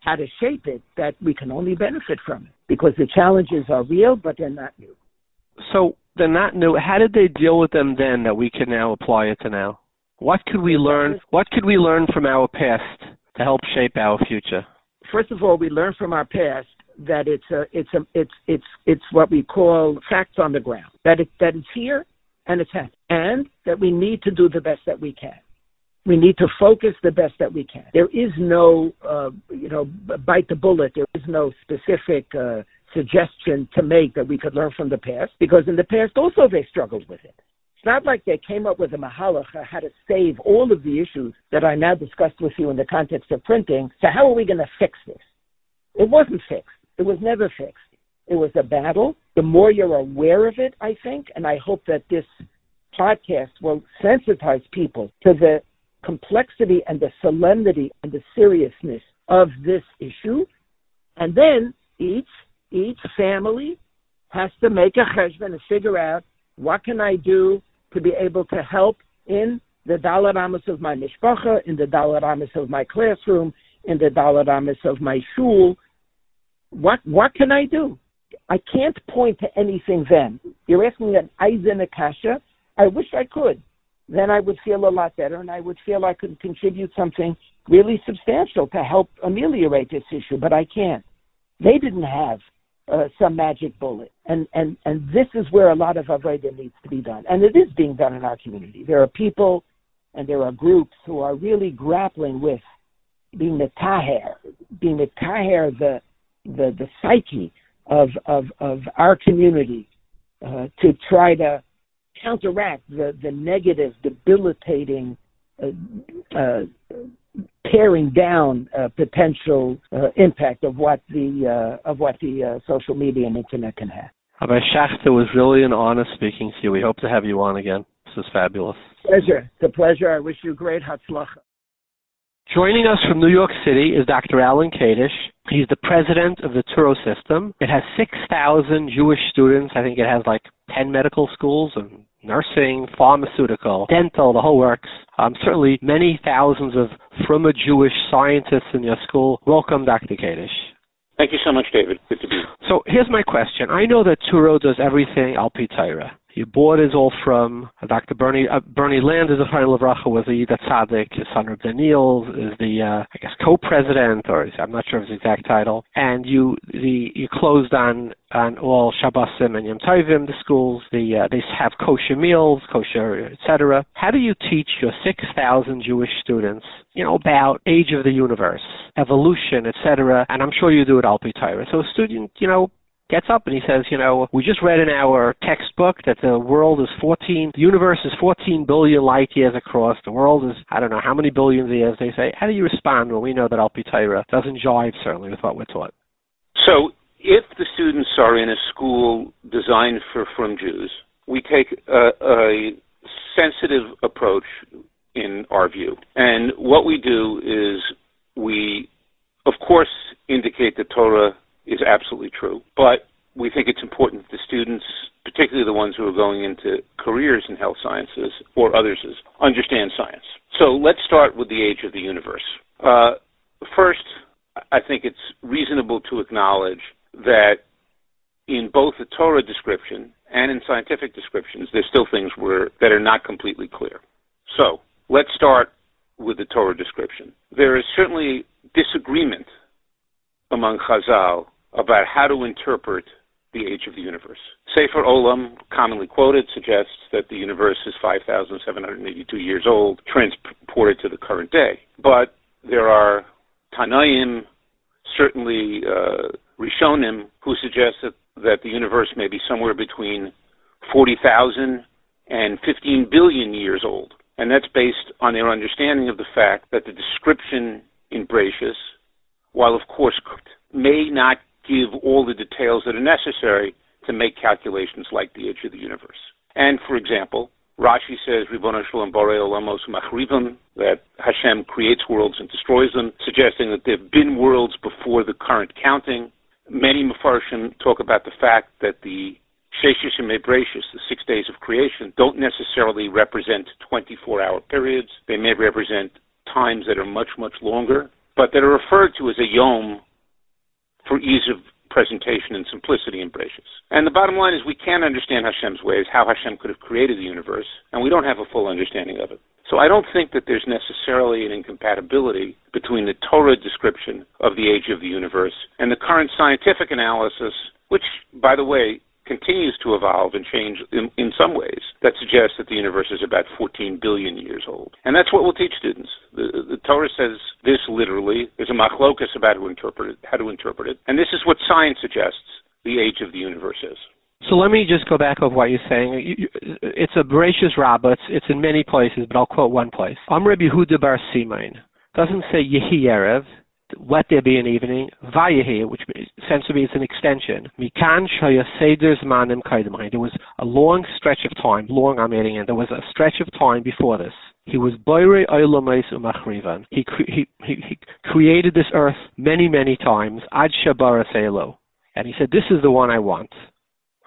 how 0.00 0.14
to 0.14 0.26
shape 0.40 0.66
it 0.66 0.82
that 0.98 1.14
we 1.22 1.32
can 1.32 1.50
only 1.50 1.74
benefit 1.74 2.18
from 2.26 2.44
it. 2.44 2.52
Because 2.68 2.92
the 2.98 3.08
challenges 3.14 3.64
are 3.70 3.84
real, 3.84 4.14
but 4.14 4.36
they're 4.36 4.50
not 4.50 4.74
new. 4.78 4.94
So 5.72 5.96
they're 6.18 6.28
not 6.28 6.54
new. 6.54 6.76
How 6.76 6.98
did 6.98 7.12
they 7.12 7.28
deal 7.28 7.58
with 7.58 7.70
them 7.70 7.94
then 7.96 8.22
that 8.24 8.36
we 8.36 8.50
can 8.50 8.68
now 8.68 8.92
apply 8.92 9.26
it 9.26 9.38
to 9.42 9.50
now? 9.50 9.80
What 10.18 10.44
could 10.46 10.60
we 10.60 10.76
learn? 10.76 11.20
What 11.30 11.48
could 11.50 11.64
we 11.64 11.76
learn 11.76 12.06
from 12.12 12.26
our 12.26 12.48
past 12.48 13.00
to 13.36 13.42
help 13.42 13.60
shape 13.74 13.96
our 13.96 14.18
future? 14.26 14.66
First 15.12 15.30
of 15.30 15.42
all, 15.42 15.56
we 15.56 15.70
learn 15.70 15.94
from 15.96 16.12
our 16.12 16.24
past 16.24 16.66
that 17.06 17.28
it's 17.28 17.44
a, 17.52 17.62
it's 17.72 17.88
a, 17.94 18.00
it's 18.14 18.30
it's 18.46 18.64
it's 18.86 19.02
what 19.12 19.30
we 19.30 19.42
call 19.42 19.98
facts 20.10 20.36
on 20.38 20.52
the 20.52 20.60
ground. 20.60 20.90
That 21.04 21.20
it 21.20 21.30
that 21.40 21.54
it's 21.54 21.66
here 21.74 22.04
and 22.46 22.60
it's 22.60 22.72
happening, 22.72 22.92
and 23.10 23.46
that 23.64 23.78
we 23.78 23.90
need 23.92 24.22
to 24.22 24.30
do 24.30 24.48
the 24.48 24.60
best 24.60 24.80
that 24.86 24.98
we 25.00 25.12
can. 25.12 25.38
We 26.06 26.16
need 26.16 26.38
to 26.38 26.48
focus 26.58 26.94
the 27.02 27.10
best 27.10 27.34
that 27.38 27.52
we 27.52 27.64
can. 27.64 27.84
There 27.92 28.06
is 28.06 28.32
no, 28.38 28.92
uh, 29.06 29.30
you 29.50 29.68
know, 29.68 29.84
bite 29.84 30.48
the 30.48 30.54
bullet. 30.56 30.92
There 30.94 31.04
is 31.14 31.22
no 31.28 31.52
specific 31.62 32.26
uh, 32.34 32.62
suggestion 32.94 33.68
to 33.74 33.82
make 33.82 34.14
that 34.14 34.26
we 34.26 34.38
could 34.38 34.54
learn 34.54 34.72
from 34.76 34.88
the 34.88 34.98
past, 34.98 35.32
because 35.38 35.64
in 35.66 35.76
the 35.76 35.84
past 35.84 36.12
also 36.16 36.48
they 36.50 36.66
struggled 36.70 37.08
with 37.08 37.20
it. 37.24 37.34
It's 37.76 37.84
not 37.84 38.04
like 38.04 38.24
they 38.24 38.40
came 38.46 38.66
up 38.66 38.78
with 38.78 38.92
a 38.92 38.96
mahalach 38.96 39.54
uh, 39.54 39.62
how 39.62 39.80
to 39.80 39.90
save 40.08 40.40
all 40.40 40.72
of 40.72 40.82
the 40.82 41.00
issues 41.00 41.32
that 41.52 41.64
I 41.64 41.76
now 41.76 41.94
discussed 41.94 42.40
with 42.40 42.52
you 42.58 42.70
in 42.70 42.76
the 42.76 42.84
context 42.84 43.30
of 43.30 43.44
printing. 43.44 43.90
So 44.00 44.08
how 44.12 44.28
are 44.28 44.34
we 44.34 44.44
going 44.44 44.58
to 44.58 44.70
fix 44.80 44.98
this? 45.06 45.16
It 45.94 46.08
wasn't 46.08 46.42
fixed. 46.48 46.68
It 46.98 47.02
was 47.02 47.18
never 47.20 47.52
fixed. 47.56 47.78
It 48.26 48.34
was 48.34 48.50
a 48.56 48.62
battle. 48.64 49.14
The 49.36 49.42
more 49.42 49.70
you're 49.70 49.94
aware 49.94 50.48
of 50.48 50.54
it, 50.58 50.74
I 50.80 50.96
think, 51.02 51.28
and 51.36 51.46
I 51.46 51.58
hope 51.64 51.82
that 51.86 52.02
this 52.10 52.24
podcast 52.98 53.52
will 53.62 53.82
sensitize 54.02 54.62
people 54.72 55.12
to 55.22 55.32
the 55.32 55.62
complexity 56.04 56.80
and 56.88 56.98
the 56.98 57.12
solemnity 57.22 57.92
and 58.02 58.10
the 58.10 58.22
seriousness 58.34 59.02
of 59.28 59.48
this 59.64 59.82
issue. 60.00 60.44
And 61.16 61.34
then 61.34 61.74
each 61.98 62.28
each 62.70 62.98
family 63.16 63.78
has 64.28 64.50
to 64.60 64.70
make 64.70 64.96
a 64.96 65.04
cheshbon 65.16 65.52
and 65.52 65.60
figure 65.68 65.98
out 65.98 66.24
what 66.56 66.84
can 66.84 67.00
I 67.00 67.16
do 67.16 67.62
to 67.94 68.00
be 68.00 68.12
able 68.18 68.44
to 68.46 68.62
help 68.62 68.98
in 69.26 69.60
the 69.86 69.94
dalaramas 69.94 70.66
of 70.68 70.80
my 70.80 70.94
mishpacha, 70.94 71.60
in 71.66 71.76
the 71.76 71.84
dalaramas 71.84 72.54
of 72.54 72.68
my 72.68 72.84
classroom, 72.84 73.54
in 73.84 73.96
the 73.96 74.10
dalaramas 74.10 74.76
of 74.84 75.00
my 75.00 75.18
shul. 75.34 75.76
What 76.70 77.00
what 77.04 77.34
can 77.34 77.50
I 77.50 77.64
do? 77.64 77.98
I 78.50 78.58
can't 78.72 78.96
point 79.08 79.38
to 79.40 79.46
anything 79.58 80.04
then. 80.10 80.40
You're 80.66 80.86
asking 80.86 81.16
an 81.16 81.30
Eisen 81.38 81.80
Akasha. 81.80 82.40
I 82.76 82.86
wish 82.86 83.06
I 83.14 83.24
could. 83.24 83.62
Then 84.08 84.30
I 84.30 84.40
would 84.40 84.58
feel 84.64 84.88
a 84.88 84.90
lot 84.90 85.16
better 85.16 85.40
and 85.40 85.50
I 85.50 85.60
would 85.60 85.78
feel 85.84 86.04
I 86.04 86.14
could 86.14 86.38
contribute 86.40 86.90
something 86.96 87.36
really 87.68 88.00
substantial 88.06 88.66
to 88.68 88.82
help 88.82 89.10
ameliorate 89.22 89.90
this 89.90 90.04
issue, 90.10 90.38
but 90.38 90.52
I 90.52 90.66
can't. 90.66 91.04
They 91.60 91.78
didn't 91.78 92.04
have 92.04 92.40
uh, 92.92 93.08
some 93.18 93.36
magic 93.36 93.78
bullet. 93.78 94.12
And, 94.26 94.46
and, 94.54 94.76
and 94.84 95.08
this 95.08 95.26
is 95.34 95.46
where 95.50 95.70
a 95.70 95.74
lot 95.74 95.96
of 95.96 96.06
avodah 96.06 96.56
needs 96.56 96.74
to 96.82 96.88
be 96.88 97.00
done. 97.00 97.24
And 97.28 97.42
it 97.42 97.56
is 97.56 97.72
being 97.76 97.96
done 97.96 98.14
in 98.14 98.24
our 98.24 98.36
community. 98.36 98.84
There 98.84 99.02
are 99.02 99.06
people 99.06 99.64
and 100.14 100.26
there 100.28 100.42
are 100.42 100.52
groups 100.52 100.94
who 101.06 101.20
are 101.20 101.34
really 101.34 101.70
grappling 101.70 102.40
with 102.40 102.60
being 103.36 103.58
the 103.58 103.70
taher, 103.80 104.34
being 104.80 104.96
the 104.96 105.10
taher, 105.20 105.70
the, 105.78 106.00
the, 106.44 106.74
the 106.78 106.88
psyche 107.02 107.52
of, 107.86 108.08
of, 108.26 108.46
of 108.58 108.80
our 108.96 109.16
community 109.16 109.88
uh, 110.44 110.68
to 110.80 110.92
try 111.08 111.34
to 111.34 111.62
counteract 112.22 112.88
the, 112.88 113.16
the 113.22 113.30
negative, 113.30 113.92
debilitating, 114.02 115.16
uh, 115.62 116.62
tearing 117.70 118.10
down 118.10 118.68
uh, 118.78 118.88
potential 118.88 119.76
uh, 119.92 120.08
impact 120.16 120.64
of 120.64 120.76
what 120.76 121.00
the 121.08 121.78
uh, 121.84 121.88
of 121.88 121.98
what 121.98 122.16
the 122.20 122.44
uh, 122.44 122.58
social 122.66 122.94
media 122.94 123.26
and 123.26 123.36
internet 123.36 123.76
can 123.76 123.88
have. 123.88 124.10
Rabbi 124.40 124.60
Schacter, 124.74 125.06
it 125.06 125.10
was 125.10 125.26
really 125.34 125.64
an 125.64 125.72
honor 125.72 126.04
speaking 126.14 126.52
to 126.52 126.62
you. 126.62 126.70
We 126.70 126.80
hope 126.80 126.96
to 126.98 127.08
have 127.08 127.24
you 127.24 127.40
on 127.42 127.56
again. 127.56 127.84
This 128.06 128.24
is 128.24 128.24
fabulous. 128.32 128.76
Pleasure. 129.04 129.50
It's 129.54 129.62
a 129.62 129.68
pleasure. 129.68 130.10
I 130.10 130.20
wish 130.20 130.36
you 130.44 130.54
great 130.54 130.82
hatzlacha. 130.82 131.42
Joining 132.54 132.86
us 132.86 132.98
from 133.06 133.20
New 133.20 133.28
York 133.28 133.50
City 133.64 133.90
is 133.90 134.06
Dr. 134.06 134.40
Alan 134.40 134.70
Kadish. 134.70 135.12
He's 135.50 135.66
the 135.68 135.76
president 135.82 136.40
of 136.42 136.52
the 136.54 136.62
Touro 136.74 136.94
system. 137.04 137.52
It 137.60 137.68
has 137.68 137.82
6,000 137.98 138.90
Jewish 138.94 139.18
students. 139.30 139.74
I 139.76 139.82
think 139.82 139.98
it 139.98 140.06
has 140.06 140.22
like 140.26 140.40
10 140.76 140.90
medical 140.90 141.28
schools 141.32 141.72
and 141.76 142.04
nursing, 142.22 142.86
pharmaceutical, 142.96 143.86
dental, 143.88 144.32
the 144.32 144.40
whole 144.40 144.58
works. 144.58 144.88
Um, 145.18 145.34
certainly 145.44 145.78
many 145.82 146.20
thousands 146.24 146.74
of 146.76 146.88
from 147.26 147.46
a 147.46 147.52
Jewish 147.52 147.92
scientists 148.10 148.70
in 148.74 148.82
your 148.82 148.96
school. 149.06 149.40
Welcome, 149.46 149.84
Dr. 149.84 150.14
Kadish. 150.14 150.48
Thank 151.16 151.32
you 151.32 151.38
so 151.44 151.52
much, 151.52 151.66
David. 151.72 151.98
Good 152.08 152.20
to 152.20 152.28
be 152.28 152.36
here. 152.36 152.44
So 152.68 152.82
here's 152.86 153.10
my 153.10 153.22
question. 153.22 153.70
I 153.70 153.86
know 153.86 154.04
that 154.04 154.18
Touro 154.32 154.60
does 154.60 154.76
everything 154.80 155.34
al 155.36 155.50
Torah. 155.50 156.16
Your 156.38 156.46
board 156.46 156.78
is 156.78 156.94
all 156.94 157.12
from 157.24 157.68
uh, 157.82 157.86
Dr. 157.88 158.14
Bernie 158.14 158.46
uh, 158.48 158.60
Bernie 158.60 159.00
Land 159.00 159.28
is 159.28 159.40
a 159.40 159.50
final 159.50 159.74
of 159.74 159.80
Racha 159.80 160.06
was 160.06 160.24
the 160.26 160.46
Tzaddik. 160.46 161.12
His 161.18 161.26
son 161.34 161.46
Reb 161.46 161.60
Daniel 161.62 162.28
is 162.28 162.56
the 162.60 162.80
uh, 162.80 163.04
I 163.12 163.18
guess 163.20 163.32
co-president 163.44 164.26
or 164.28 164.46
is, 164.46 164.52
I'm 164.56 164.70
not 164.70 164.84
sure 164.88 165.02
of 165.02 165.08
his 165.08 165.16
exact 165.16 165.48
title. 165.48 165.84
And 165.96 166.24
you 166.24 166.56
the 166.68 167.10
you 167.12 167.26
closed 167.28 167.74
on 167.74 168.14
on 168.30 168.56
all 168.58 168.94
Shabbosim 169.02 169.56
and 169.56 169.66
Yom 169.66 169.80
Tovim 169.80 170.28
the 170.28 170.32
schools. 170.38 170.84
The 170.92 171.24
uh, 171.24 171.28
they 171.28 171.42
have 171.58 171.72
kosher 171.84 172.14
meals, 172.14 172.62
kosher 172.72 173.32
etc. 173.32 173.84
How 173.94 174.12
do 174.12 174.18
you 174.18 174.36
teach 174.48 174.68
your 174.80 174.92
six 175.04 175.24
thousand 175.34 175.82
Jewish 175.82 176.10
students 176.20 176.66
you 176.92 177.02
know 177.02 177.16
about 177.16 177.60
age 177.66 177.90
of 177.92 178.04
the 178.04 178.12
universe, 178.12 178.62
evolution, 178.96 179.66
etc. 179.66 180.24
And 180.28 180.40
I'm 180.40 180.52
sure 180.56 180.70
you 180.70 180.84
do 180.84 181.00
it 181.00 181.04
al 181.04 181.18
Torah. 181.18 181.66
So 181.72 181.80
a 181.80 181.90
student 181.92 182.30
you 182.38 182.46
know 182.46 182.70
gets 183.10 183.26
up 183.30 183.46
and 183.46 183.54
he 183.54 183.60
says, 183.66 183.84
you 183.90 183.98
know, 183.98 184.28
we 184.32 184.42
just 184.42 184.62
read 184.62 184.80
in 184.80 184.88
our 184.88 185.34
textbook 185.42 185.96
that 186.06 186.18
the 186.22 186.38
world 186.38 186.80
is 186.80 186.88
14, 187.00 187.52
the 187.54 187.60
universe 187.60 187.98
is 188.04 188.12
14 188.20 188.64
billion 188.66 189.02
light 189.02 189.30
years 189.34 189.54
across. 189.56 189.96
The 190.04 190.12
world 190.12 190.44
is, 190.44 190.56
I 190.70 190.80
don't 190.80 190.90
know 190.90 191.00
how 191.02 191.14
many 191.14 191.30
billions 191.30 191.70
of 191.70 191.76
years. 191.76 191.96
They 191.98 192.12
say, 192.16 192.32
how 192.38 192.46
do 192.46 192.52
you 192.52 192.64
respond 192.64 193.12
when 193.12 193.22
we 193.22 193.34
know 193.34 193.48
that 193.48 193.58
Al 193.58 193.70
doesn't 193.74 194.60
jive 194.64 194.92
certainly 195.02 195.30
with 195.30 195.40
what 195.40 195.56
we're 195.56 195.64
taught? 195.64 195.94
So 196.66 196.90
if 197.20 197.44
the 197.56 197.66
students 197.74 198.10
are 198.18 198.38
in 198.38 198.50
a 198.50 198.56
school 198.70 199.32
designed 199.50 200.00
for 200.12 200.26
from 200.36 200.56
Jews, 200.58 200.90
we 201.26 201.40
take 201.42 201.78
a, 201.88 202.10
a 202.20 202.70
sensitive 203.36 203.96
approach 204.02 204.44
in 205.14 205.44
our 205.50 205.68
view. 205.68 205.96
And 206.16 206.52
what 206.56 206.84
we 206.84 206.98
do 206.98 207.38
is 207.38 207.82
we, 208.36 208.88
of 209.46 209.54
course, 209.66 209.88
indicate 210.28 210.76
that 210.76 210.90
Torah 210.94 211.32
is 211.68 211.80
absolutely 211.86 212.30
true. 212.38 212.60
But 212.76 213.06
we 213.36 213.50
think 213.50 213.68
it's 213.68 213.82
important 213.82 214.22
that 214.22 214.32
the 214.32 214.38
students, 214.46 214.84
particularly 215.24 215.64
the 215.64 215.72
ones 215.72 215.94
who 215.96 216.06
are 216.08 216.12
going 216.12 216.44
into 216.44 216.82
careers 216.98 217.44
in 217.48 217.56
health 217.56 217.76
sciences 217.82 218.32
or 218.56 218.74
others, 218.74 218.98
understand 219.40 219.92
science. 219.96 220.24
So 220.58 220.72
let's 220.72 220.98
start 221.06 221.36
with 221.36 221.48
the 221.48 221.62
age 221.62 221.84
of 221.84 221.92
the 221.92 222.00
universe. 222.00 222.42
Uh, 222.80 223.12
first, 223.76 224.02
I 224.72 224.80
think 224.86 225.04
it's 225.04 225.16
reasonable 225.42 226.00
to 226.10 226.20
acknowledge 226.20 226.80
that 227.14 227.58
in 228.48 228.70
both 228.72 228.94
the 228.98 229.06
Torah 229.16 229.42
description 229.42 230.12
and 230.32 230.50
in 230.50 230.60
scientific 230.66 231.14
descriptions, 231.14 231.68
there's 231.72 231.86
still 231.90 232.06
things 232.10 232.32
that 232.80 232.92
are 232.92 233.00
not 233.00 233.24
completely 233.24 233.68
clear. 233.72 234.00
So 234.56 234.80
let's 235.08 235.28
start 235.34 235.72
with 236.18 236.38
the 236.38 236.46
Torah 236.46 236.76
description. 236.76 237.32
There 237.54 237.76
is 237.76 237.84
certainly 237.94 238.44
disagreement 238.74 239.46
among 240.50 240.78
Chazal 240.78 241.46
about 241.72 242.04
how 242.12 242.26
to 242.26 242.44
interpret 242.44 243.04
the 243.52 243.66
age 243.66 243.82
of 243.88 243.94
the 243.94 244.00
universe. 244.00 244.38
Seder 244.74 245.04
Olam, 245.04 245.56
commonly 245.72 246.06
quoted, 246.06 246.46
suggests 246.52 246.92
that 247.12 247.28
the 247.30 247.36
universe 247.36 247.78
is 247.86 247.94
5,782 248.02 249.36
years 249.38 249.64
old, 249.66 250.00
transported 250.06 251.00
to 251.00 251.08
the 251.08 251.16
current 251.16 251.50
day. 251.50 251.80
But 252.02 252.34
there 252.68 252.88
are 252.88 253.24
Tanaim, 253.78 254.42
certainly 255.16 255.80
uh, 255.86 256.28
Rishonim, 256.60 257.28
who 257.40 257.54
suggest 257.62 257.96
that, 258.02 258.12
that 258.36 258.58
the 258.62 258.68
universe 258.68 259.08
may 259.16 259.28
be 259.28 259.38
somewhere 259.48 259.74
between 259.74 260.32
40,000 260.92 261.84
and 262.28 262.58
15 262.64 263.08
billion 263.10 263.54
years 263.54 263.82
old. 263.84 264.12
And 264.36 264.50
that's 264.50 264.68
based 264.74 265.12
on 265.20 265.32
their 265.32 265.50
understanding 265.50 266.08
of 266.08 266.16
the 266.16 266.26
fact 266.34 266.66
that 266.70 266.84
the 266.84 266.92
description 266.92 267.82
in 268.10 268.26
Bereshis, 268.26 268.76
while 269.52 269.74
of 269.74 269.82
course 269.88 270.20
may 270.72 271.08
not 271.10 271.38
give 271.68 271.94
all 272.02 272.24
the 272.24 272.34
details 272.34 272.82
that 272.86 272.96
are 272.96 273.00
necessary 273.00 273.74
to 274.06 274.12
make 274.12 274.40
calculations 274.40 275.06
like 275.12 275.32
the 275.34 275.48
age 275.48 275.58
of 275.64 275.72
the 275.72 275.78
universe. 275.78 276.16
And 276.56 276.78
for 276.88 276.96
example, 276.96 277.50
Rashi 277.78 278.16
says, 278.26 278.48
that 280.76 280.98
Hashem 281.18 281.64
creates 281.64 282.02
worlds 282.08 282.36
and 282.40 282.48
destroys 282.48 282.92
them, 282.92 283.12
suggesting 283.24 283.70
that 283.70 283.82
there 283.84 283.98
have 283.98 284.10
been 284.10 284.36
worlds 284.36 284.74
before 284.82 285.24
the 285.24 285.34
current 285.34 285.72
counting. 285.80 286.32
Many 286.68 287.04
Mefarshim 287.04 287.78
talk 287.78 288.00
about 288.00 288.24
the 288.24 288.32
fact 288.40 288.70
that 288.80 288.96
the 289.02 289.36
Sheshish 289.82 290.18
and 290.18 290.28
Mebrashis, 290.28 290.90
the 290.92 291.00
six 291.08 291.22
days 291.26 291.44
of 291.48 291.60
creation, 291.60 292.12
don't 292.16 292.38
necessarily 292.38 293.08
represent 293.08 293.68
24-hour 293.92 294.62
periods. 294.62 295.08
They 295.28 295.36
may 295.36 295.54
represent 295.54 296.10
times 296.52 296.86
that 296.88 296.98
are 296.98 297.04
much, 297.04 297.28
much 297.38 297.54
longer, 297.62 298.10
but 298.36 298.50
that 298.52 298.64
are 298.64 298.78
referred 298.78 299.12
to 299.18 299.30
as 299.30 299.38
a 299.38 299.46
yom 299.46 300.00
for 301.08 301.18
ease 301.18 301.48
of 301.50 301.58
presentation 301.90 302.54
and 302.54 302.66
simplicity 302.70 303.20
in 303.20 303.30
Bereshis. 303.30 303.66
And 303.90 304.06
the 304.06 304.12
bottom 304.12 304.36
line 304.36 304.54
is 304.54 304.60
we 304.66 304.76
can't 304.76 305.02
understand 305.02 305.46
Hashem's 305.46 305.82
ways, 305.82 306.04
how 306.12 306.26
Hashem 306.28 306.58
could 306.58 306.70
have 306.70 306.80
created 306.80 307.18
the 307.18 307.22
universe, 307.22 307.66
and 307.92 308.02
we 308.02 308.10
don't 308.10 308.24
have 308.24 308.38
a 308.38 308.44
full 308.52 308.68
understanding 308.68 309.18
of 309.20 309.30
it. 309.30 309.40
So 309.70 309.78
I 309.78 309.88
don't 309.88 310.06
think 310.12 310.32
that 310.32 310.44
there's 310.46 310.64
necessarily 310.66 311.44
an 311.44 311.52
incompatibility 311.52 312.56
between 312.72 313.04
the 313.04 313.14
Torah 313.28 313.56
description 313.56 314.24
of 314.40 314.56
the 314.56 314.70
age 314.70 314.92
of 314.92 315.00
the 315.00 315.08
universe 315.08 315.52
and 315.78 315.90
the 315.90 315.96
current 315.96 316.30
scientific 316.38 316.90
analysis, 316.90 317.52
which, 317.88 318.04
by 318.40 318.56
the 318.56 318.64
way, 318.64 319.00
continues 319.28 319.78
to 319.84 319.94
evolve 319.94 320.32
and 320.34 320.44
change 320.44 320.78
in, 320.90 321.10
in 321.16 321.30
some 321.36 321.54
ways 321.54 321.84
that 322.02 322.14
suggests 322.18 322.56
that 322.56 322.66
the 322.68 322.74
universe 322.74 323.12
is 323.12 323.20
about 323.22 323.44
14 323.56 323.98
billion 324.00 324.36
years 324.38 324.64
old. 324.66 324.94
And 325.04 325.14
that's 325.14 325.32
what 325.32 325.44
we'll 325.44 325.52
teach 325.52 325.74
students. 325.78 326.08
The, 326.34 326.64
the 326.68 326.80
Torah 326.88 327.08
says 327.16 327.36
this 327.64 327.78
literally. 327.88 328.48
There's 328.56 328.70
a 328.70 328.72
machlokas 328.72 329.36
about 329.36 329.56
how 329.56 329.62
to 329.62 329.68
interpret 329.68 330.10
it, 330.10 330.18
how 330.24 330.38
to 330.38 330.48
interpret 330.48 330.88
it. 330.88 330.98
And 331.06 331.18
this 331.18 331.28
is 331.32 331.44
what 331.44 331.58
science 331.68 331.98
suggests 332.00 332.48
the 332.84 332.98
age 332.98 333.20
of 333.20 333.32
the 333.32 333.38
universe 333.38 333.78
is. 333.82 333.98
So 334.48 334.54
let 334.54 334.70
me 334.70 334.86
just 334.88 335.08
go 335.08 335.18
back 335.18 335.38
of 335.42 335.52
what 335.52 335.66
you're 335.66 335.80
saying. 335.88 336.46
It's 336.82 337.12
a 337.16 337.24
Bereshis 337.24 337.76
Rabbah. 337.76 338.12
It's, 338.12 338.22
it's 338.30 338.46
in 338.48 338.60
many 338.60 338.84
places, 338.84 339.26
but 339.28 339.36
I'll 339.36 339.46
quote 339.46 339.72
one 339.72 339.90
place. 339.90 340.16
Amr 340.28 340.56
Yehuda 340.56 341.00
Bar 341.00 341.18
Simain. 341.34 341.74
Doesn't 342.14 342.44
say 342.52 342.58
Yehi 342.58 343.02
Erev. 343.02 343.44
Let 343.98 344.26
there 344.30 344.42
be 344.42 344.58
an 344.58 344.66
evening. 344.66 345.08
Vayehi, 345.34 345.88
which 345.88 346.02
essentially 346.42 346.74
means 346.74 346.90
an 346.94 347.02
extension. 347.02 347.70
Mikan 347.78 348.26
Shaya 348.40 348.64
Seder's 348.80 349.18
Manim 349.24 349.60
There 350.10 350.20
was 350.20 350.36
a 350.58 350.64
long 350.64 351.06
stretch 351.16 351.40
of 351.44 351.62
time, 351.62 351.86
long 351.88 352.18
I'm 352.18 352.32
adding 352.32 352.56
in, 352.56 352.66
there 352.66 352.74
was 352.74 352.90
a 352.90 353.02
stretch 353.10 353.40
of 353.40 353.48
time 353.58 353.82
before 353.82 354.18
this. 354.18 354.32
He 354.66 354.76
was 354.76 354.92
Boire 355.06 355.46
Olamais 355.46 356.04
Umachrivan. 356.12 356.84
He, 356.90 357.04
he, 357.26 357.48
he, 357.64 357.98
created 358.24 358.74
this 358.74 358.90
earth 358.92 359.16
many, 359.38 359.68
many 359.68 359.96
times. 359.96 360.42
Ad 360.52 360.70
Shabara 360.84 361.24
Selo. 361.32 361.78
And 362.14 362.26
he 362.26 362.34
said, 362.38 362.50
This 362.50 362.64
is 362.70 362.82
the 362.82 362.90
one 362.90 363.10
I 363.10 363.18
want 363.18 363.50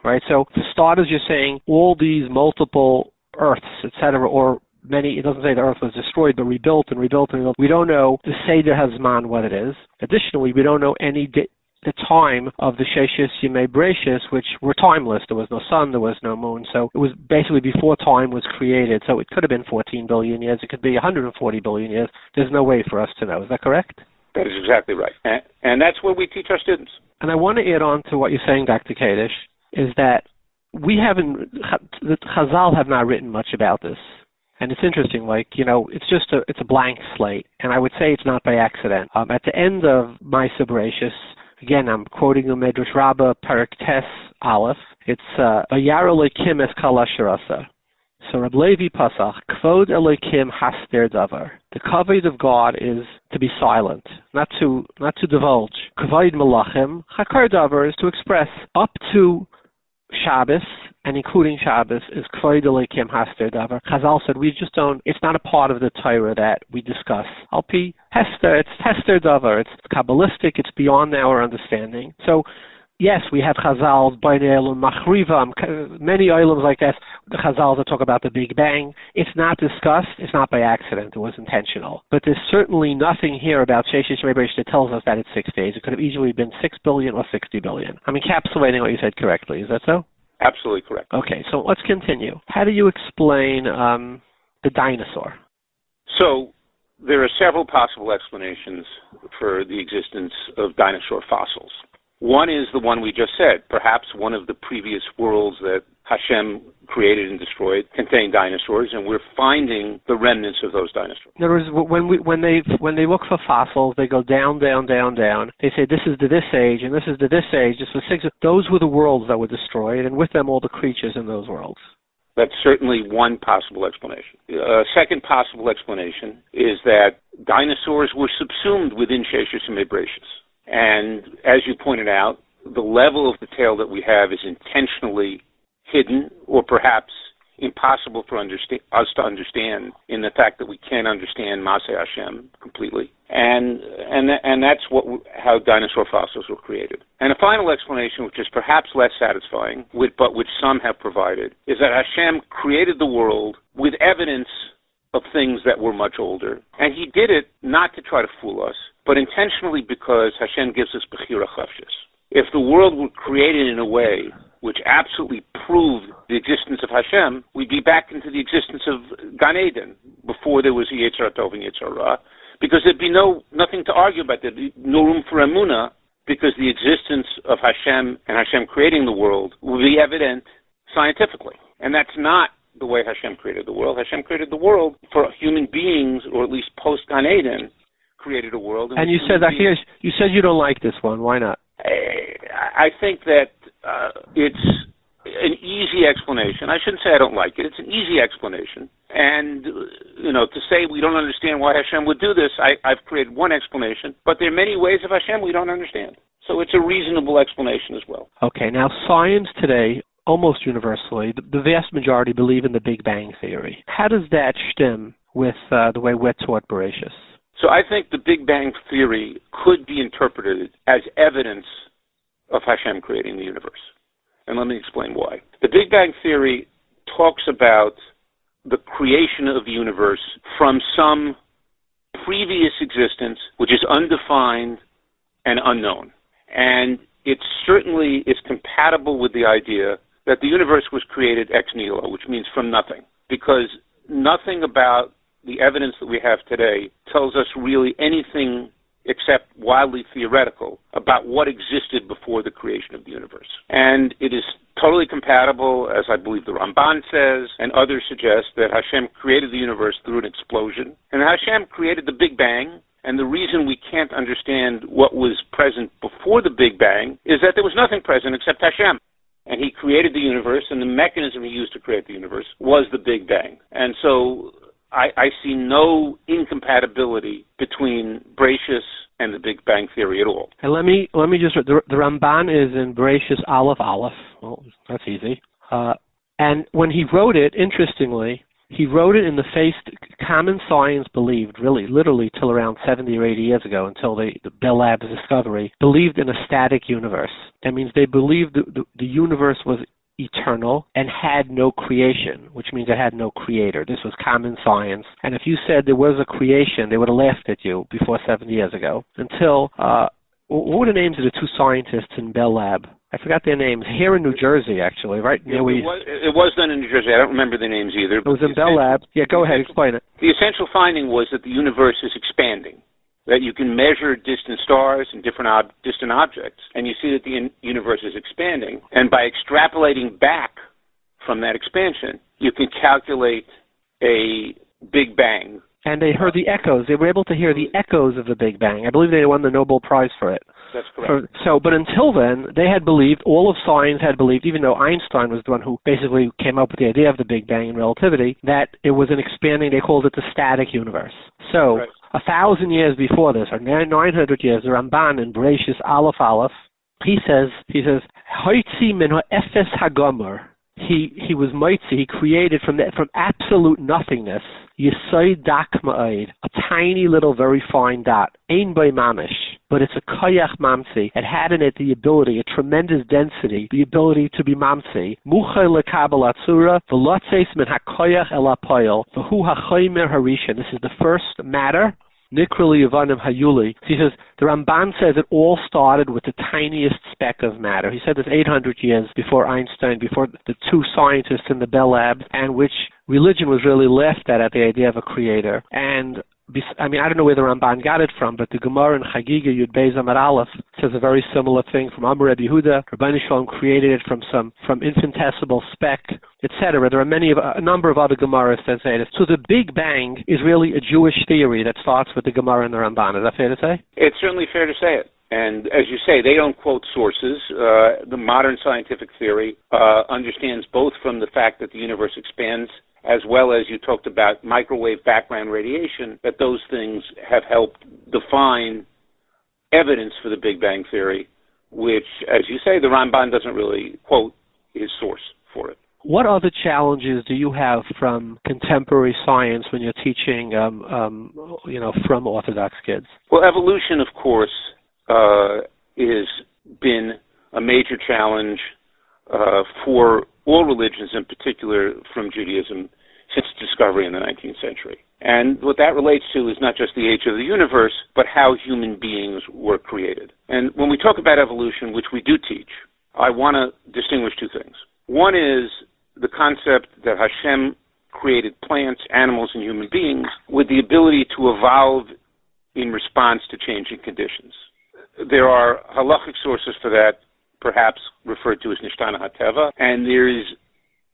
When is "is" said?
9.53-9.75, 23.41-23.49, 24.47-24.53, 29.73-29.89, 52.75-53.03, 57.89-57.95, 62.11-62.25, 89.61-89.69, 102.49-102.67, 116.05-116.17, 117.07-117.17, 126.53-126.79, 134.31-134.39, 148.39-148.47, 151.67-151.77, 233.71-233.83, 238.27-238.37, 254.33-254.43, 267.25-267.41, 282.49-282.75, 322.03-322.11, 328.03-328.13, 380.73-380.79, 410.27-410.39, 413.17-413.23, 456.49-456.57, 465.35-465.69, 480.27-480.45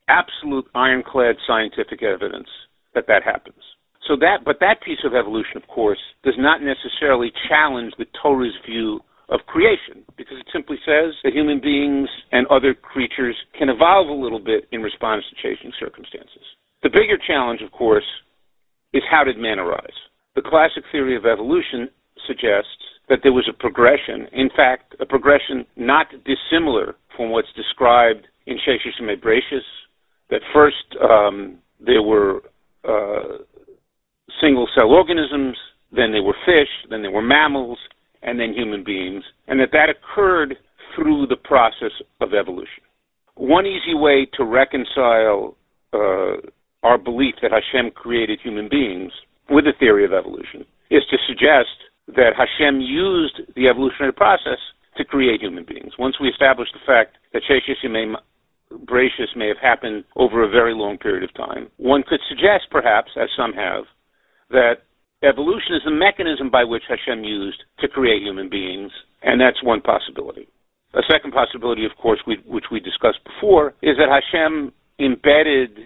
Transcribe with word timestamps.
absolute 0.07 0.65
ironclad 0.73 1.35
scientific 1.45 2.01
evidence 2.01 2.47
that 2.95 3.05
that 3.07 3.23
happens. 3.23 3.61
So 4.07 4.15
that, 4.17 4.45
but 4.45 4.57
that 4.61 4.81
piece 4.81 5.03
of 5.03 5.13
evolution, 5.13 5.57
of 5.57 5.67
course, 5.67 5.99
does 6.23 6.35
not 6.37 6.61
necessarily 6.63 7.31
challenge 7.49 7.93
the 7.97 8.05
Torah's 8.21 8.55
view 8.65 9.01
of 9.29 9.41
creation, 9.45 10.05
because 10.15 10.37
it 10.39 10.47
simply 10.53 10.77
says 10.85 11.13
that 11.23 11.33
human 11.33 11.59
beings 11.59 12.07
and 12.31 12.47
other 12.47 12.73
creatures 12.73 13.35
can 13.59 13.67
evolve 13.67 14.07
a 14.07 14.13
little 14.13 14.39
bit 14.39 14.65
in 14.71 14.81
response 14.81 15.25
to 15.29 15.35
changing 15.43 15.73
circumstances. 15.77 16.43
The 16.81 16.89
bigger 16.89 17.17
challenge, 17.27 17.61
of 17.61 17.71
course, 17.73 18.05
is 18.93 19.03
how 19.11 19.25
did 19.25 19.37
man 19.37 19.59
arise? 19.59 19.99
The 20.35 20.41
classic 20.41 20.83
theory 20.93 21.17
of 21.17 21.25
evolution 21.25 21.89
suggests 22.25 22.83
that 23.09 23.19
there 23.23 23.33
was 23.33 23.47
a 23.49 23.53
progression, 23.53 24.27
in 24.33 24.49
fact, 24.55 24.95
a 24.99 25.05
progression 25.05 25.65
not 25.75 26.07
dissimilar 26.25 26.95
from 27.15 27.31
what's 27.31 27.51
described 27.55 28.27
in 28.45 28.57
Sheshis 28.57 28.99
and 28.99 29.21
Bereshis, 29.21 29.61
that 30.29 30.41
first 30.53 30.85
um, 31.01 31.57
there 31.79 32.01
were 32.01 32.41
uh, 32.87 33.37
single 34.41 34.67
cell 34.75 34.89
organisms, 34.91 35.57
then 35.91 36.11
there 36.11 36.23
were 36.23 36.35
fish, 36.45 36.69
then 36.89 37.01
there 37.01 37.11
were 37.11 37.21
mammals, 37.21 37.77
and 38.23 38.39
then 38.39 38.53
human 38.53 38.83
beings, 38.83 39.23
and 39.47 39.59
that 39.59 39.71
that 39.71 39.89
occurred 39.89 40.57
through 40.95 41.27
the 41.27 41.35
process 41.35 41.91
of 42.21 42.33
evolution. 42.33 42.83
One 43.35 43.65
easy 43.65 43.93
way 43.93 44.27
to 44.33 44.43
reconcile 44.43 45.55
uh, 45.93 46.37
our 46.83 46.97
belief 46.97 47.35
that 47.41 47.51
Hashem 47.51 47.91
created 47.91 48.39
human 48.43 48.67
beings 48.69 49.11
with 49.49 49.65
the 49.65 49.73
theory 49.79 50.03
of 50.03 50.13
evolution 50.13 50.65
is 50.89 51.03
to 51.09 51.17
suggest 51.27 51.69
that 52.15 52.33
Hashem 52.37 52.81
used 52.81 53.41
the 53.55 53.67
evolutionary 53.67 54.13
process 54.13 54.59
to 54.97 55.05
create 55.05 55.41
human 55.41 55.65
beings. 55.65 55.93
Once 55.99 56.15
we 56.19 56.29
establish 56.29 56.69
the 56.73 56.79
fact 56.85 57.17
that 57.33 57.43
Sheshis 57.43 58.15
Bereshis 58.85 59.35
may 59.35 59.47
have 59.47 59.57
happened 59.61 60.03
over 60.15 60.43
a 60.43 60.49
very 60.49 60.73
long 60.73 60.97
period 60.97 61.23
of 61.23 61.33
time, 61.33 61.69
one 61.77 62.03
could 62.03 62.19
suggest, 62.27 62.67
perhaps, 62.69 63.11
as 63.15 63.29
some 63.37 63.53
have, 63.53 63.85
that 64.49 64.83
evolution 65.23 65.75
is 65.75 65.81
the 65.85 65.91
mechanism 65.91 66.49
by 66.49 66.63
which 66.63 66.83
Hashem 66.87 67.23
used 67.23 67.63
to 67.79 67.87
create 67.87 68.21
human 68.21 68.49
beings, 68.49 68.91
and 69.21 69.39
that's 69.39 69.63
one 69.63 69.81
possibility. 69.81 70.47
A 70.93 71.01
second 71.09 71.31
possibility, 71.31 71.85
of 71.85 71.91
course, 72.01 72.19
we, 72.27 72.37
which 72.45 72.65
we 72.71 72.79
discussed 72.79 73.19
before, 73.23 73.73
is 73.81 73.97
that 73.97 74.09
Hashem 74.09 74.73
embedded 74.99 75.77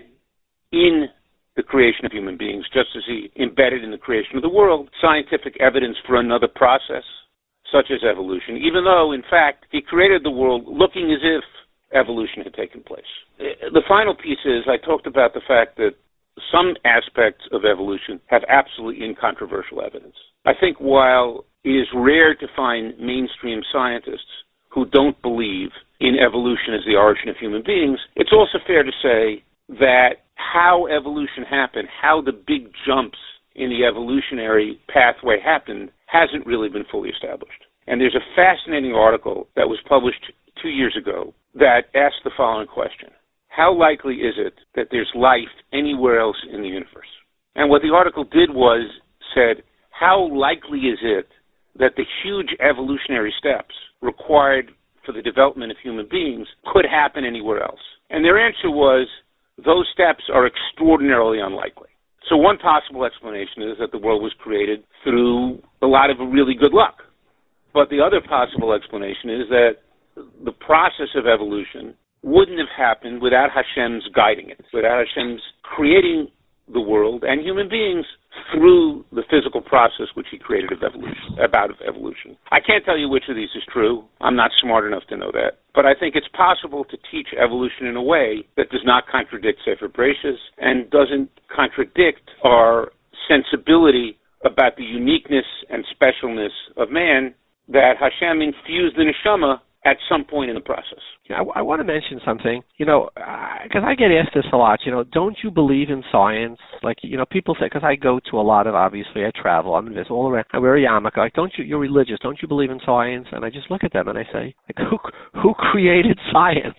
in 0.72 1.08
the 1.56 1.64
creation 1.64 2.06
of 2.06 2.12
human 2.12 2.38
beings, 2.38 2.66
just 2.74 2.90
as 2.96 3.04
he 3.06 3.32
embedded 3.42 3.84
in 3.84 3.92
the 3.92 3.98
creation 3.98 4.36
of 4.38 4.42
the 4.42 4.50
world 4.50 4.90
scientific 5.02 5.60
evidence 5.60 5.98
for 6.08 6.16
another 6.16 6.48
process, 6.48 7.04
such 7.72 7.92
as 7.92 8.04
evolution, 8.04 8.58
even 8.58 8.84
though, 8.84 9.12
in 9.12 9.24
fact, 9.30 9.66
he 9.72 9.82
created 9.82 10.24
the 10.24 10.32
world 10.32 10.64
looking 10.68 11.12
as 11.12 11.20
if 11.24 11.44
evolution 11.94 12.44
had 12.44 12.54
taken 12.54 12.82
place. 12.84 13.12
Uh, 13.40 13.70
the 13.74 13.84
final 13.88 14.16
piece 14.16 14.40
is 14.46 14.64
I 14.68 14.78
talked 14.78 15.08
about 15.08 15.34
the 15.34 15.42
fact 15.48 15.78
that 15.78 15.92
some 16.52 16.76
aspects 16.86 17.44
of 17.52 17.66
evolution 17.66 18.20
have 18.28 18.44
absolutely 18.48 19.06
incontrovertible 19.06 19.84
evidence. 19.86 20.16
I 20.46 20.54
think 20.58 20.78
while 20.80 21.46
it 21.64 21.70
is 21.70 21.88
rare 21.94 22.34
to 22.36 22.48
find 22.56 22.98
mainstream 23.00 23.62
scientists 23.72 24.32
who 24.70 24.86
don't 24.86 25.22
believe 25.22 25.70
in 26.00 26.16
evolution 26.18 26.74
as 26.74 26.82
the 26.86 26.96
origin 26.96 27.30
of 27.30 27.36
human 27.38 27.62
beings, 27.66 28.00
it's 28.16 28.32
also 28.32 28.58
fair 28.66 28.84
to 28.84 28.92
say 29.04 29.44
that 29.80 30.24
how 30.42 30.88
evolution 30.88 31.44
happened, 31.50 31.88
how 32.02 32.22
the 32.22 32.32
big 32.32 32.72
jumps 32.86 33.18
in 33.56 33.70
the 33.70 33.86
evolutionary 33.86 34.80
pathway 34.88 35.38
happened, 35.44 35.92
hasn't 36.06 36.46
really 36.46 36.70
been 36.70 36.86
fully 36.92 37.10
established. 37.10 37.64
And 37.88 38.00
there's 38.00 38.16
a 38.16 38.36
fascinating 38.36 38.94
article 38.94 39.48
that 39.56 39.68
was 39.68 39.80
published 39.88 40.32
two 40.62 40.70
years 40.70 40.96
ago 40.98 41.34
that 41.56 41.92
asked 41.96 42.24
the 42.24 42.32
following 42.36 42.68
question 42.68 43.10
How 43.50 43.74
likely 43.74 44.16
is 44.16 44.36
it 44.38 44.54
that 44.76 44.88
there's 44.92 45.12
life 45.16 45.52
anywhere 45.74 46.20
else 46.20 46.38
in 46.52 46.62
the 46.62 46.68
universe? 46.68 47.12
And 47.56 47.70
what 47.70 47.82
the 47.82 47.94
article 47.94 48.24
did 48.24 48.50
was 48.50 48.90
said, 49.34 49.64
How 49.90 50.30
likely 50.34 50.80
is 50.80 51.00
it 51.02 51.28
that 51.78 51.94
the 51.98 52.06
huge 52.24 52.56
evolutionary 52.60 53.34
steps 53.38 53.76
required 54.02 54.72
for 55.06 55.12
the 55.12 55.22
development 55.22 55.72
of 55.72 55.78
human 55.82 56.08
beings 56.10 56.48
could 56.72 56.86
happen 56.86 57.26
anywhere 57.26 57.64
else? 57.64 57.80
And 58.10 58.24
their 58.24 58.40
answer 58.40 58.70
was, 58.70 59.08
those 59.66 59.88
steps 59.94 60.24
are 60.34 60.48
extraordinarily 60.48 61.40
unlikely. 61.40 61.90
So 62.30 62.38
one 62.38 62.58
possible 62.58 63.04
explanation 63.04 63.64
is 63.64 63.78
that 63.80 63.92
the 63.92 63.98
world 63.98 64.22
was 64.22 64.34
created 64.40 64.84
through 65.04 65.62
a 65.82 65.88
lot 65.88 66.10
of 66.10 66.18
really 66.20 66.54
good 66.54 66.74
luck. 66.74 67.04
But 67.74 67.90
the 67.90 68.02
other 68.02 68.22
possible 68.22 68.74
explanation 68.74 69.30
is 69.30 69.50
that 69.50 69.72
the 70.44 70.52
process 70.52 71.10
of 71.16 71.26
evolution 71.26 71.96
wouldn't 72.24 72.60
have 72.60 72.72
happened 72.76 73.22
without 73.22 73.50
Hashem's 73.50 74.08
guiding 74.14 74.50
it, 74.50 74.64
without 74.74 75.04
Hashem's 75.04 75.42
creating 75.64 76.28
the 76.74 76.82
world 76.82 77.24
and 77.24 77.42
human 77.42 77.70
beings 77.70 78.06
through 78.54 79.06
the 79.12 79.24
physical 79.30 79.62
process 79.62 80.08
which 80.14 80.28
he 80.32 80.38
created 80.38 80.72
of 80.72 80.84
evolution, 80.84 81.40
about 81.44 81.70
of 81.70 81.78
evolution. 81.88 82.38
I 82.52 82.60
can't 82.60 82.84
tell 82.86 82.98
you 82.98 83.10
which 83.10 83.26
of 83.30 83.36
these 83.36 83.50
is 83.56 83.64
true. 83.72 84.04
I'm 84.22 84.36
not 84.36 84.52
smart 84.60 84.86
enough 84.86 85.04
to 85.10 85.18
know 85.18 85.32
that. 85.34 85.60
But 85.74 85.86
I 85.86 85.94
think 85.94 86.16
it's 86.16 86.28
possible 86.30 86.84
to 86.86 86.98
teach 87.12 87.28
evolution 87.38 87.88
in 87.88 87.96
a 87.96 88.02
way 88.02 88.46
that 88.58 88.70
does 88.70 88.84
not 88.84 89.08
contradict 89.08 89.60
Sefer 89.66 89.90
Bereshis 89.90 90.38
and 90.58 90.90
doesn't 90.90 91.30
contradict 91.54 92.30
our 92.44 92.92
sensibility 93.28 94.18
about 94.44 94.76
the 94.76 94.84
uniqueness 94.84 95.46
and 95.70 95.86
specialness 95.96 96.56
of 96.78 96.92
man 96.92 97.34
that 97.70 97.94
Hashem 98.00 98.42
infused 98.42 98.98
in 98.98 99.08
the 99.08 99.14
neshama 99.14 99.60
at 99.86 99.98
some 100.10 100.24
point 100.24 100.50
in 100.50 100.56
the 100.56 100.62
process. 100.62 101.00
I, 101.30 101.44
I 101.56 101.62
want 101.62 101.80
to 101.80 101.84
mention 101.84 102.20
something, 102.26 102.62
you 102.78 102.86
know, 102.86 103.10
because 103.16 103.84
I, 103.84 103.92
I 103.92 103.96
get 103.96 104.12
asked 104.12 104.36
this 104.36 104.46
a 104.54 104.58
lot. 104.58 104.80
You 104.86 104.92
know, 104.92 105.04
don't 105.04 105.38
you 105.44 105.50
believe 105.50 105.90
in 105.90 106.04
science? 106.12 106.60
Like, 106.84 106.98
you 107.02 107.18
know, 107.18 107.26
people 107.26 107.56
say 107.60 107.66
because 107.66 107.84
I 107.84 107.96
go 107.96 108.20
to 108.30 108.40
a 108.40 108.42
lot 108.42 108.68
of 108.68 108.76
obviously 108.76 109.26
I 109.26 109.32
travel. 109.40 109.76
I'm 109.76 109.94
this 109.94 110.08
all 110.10 110.30
around. 110.30 110.46
I 110.54 110.60
wear 110.60 110.78
a 110.78 110.82
yarmulke. 110.82 111.18
Like, 111.18 111.34
don't 111.34 111.52
you? 111.58 111.64
You're 111.64 111.80
religious. 111.80 112.18
Don't 112.22 112.42
you 112.42 112.48
believe 112.48 112.70
in 112.70 112.80
science? 112.86 113.28
And 113.32 113.44
I 113.44 113.50
just 113.50 113.72
look 113.72 113.84
at 113.84 113.94
them 113.94 114.08
and 114.08 114.18
I 114.18 114.24
say, 114.32 114.56
like, 114.68 114.88
who 114.90 114.98
who 115.42 115.54
created 115.56 116.20
science? 116.32 116.76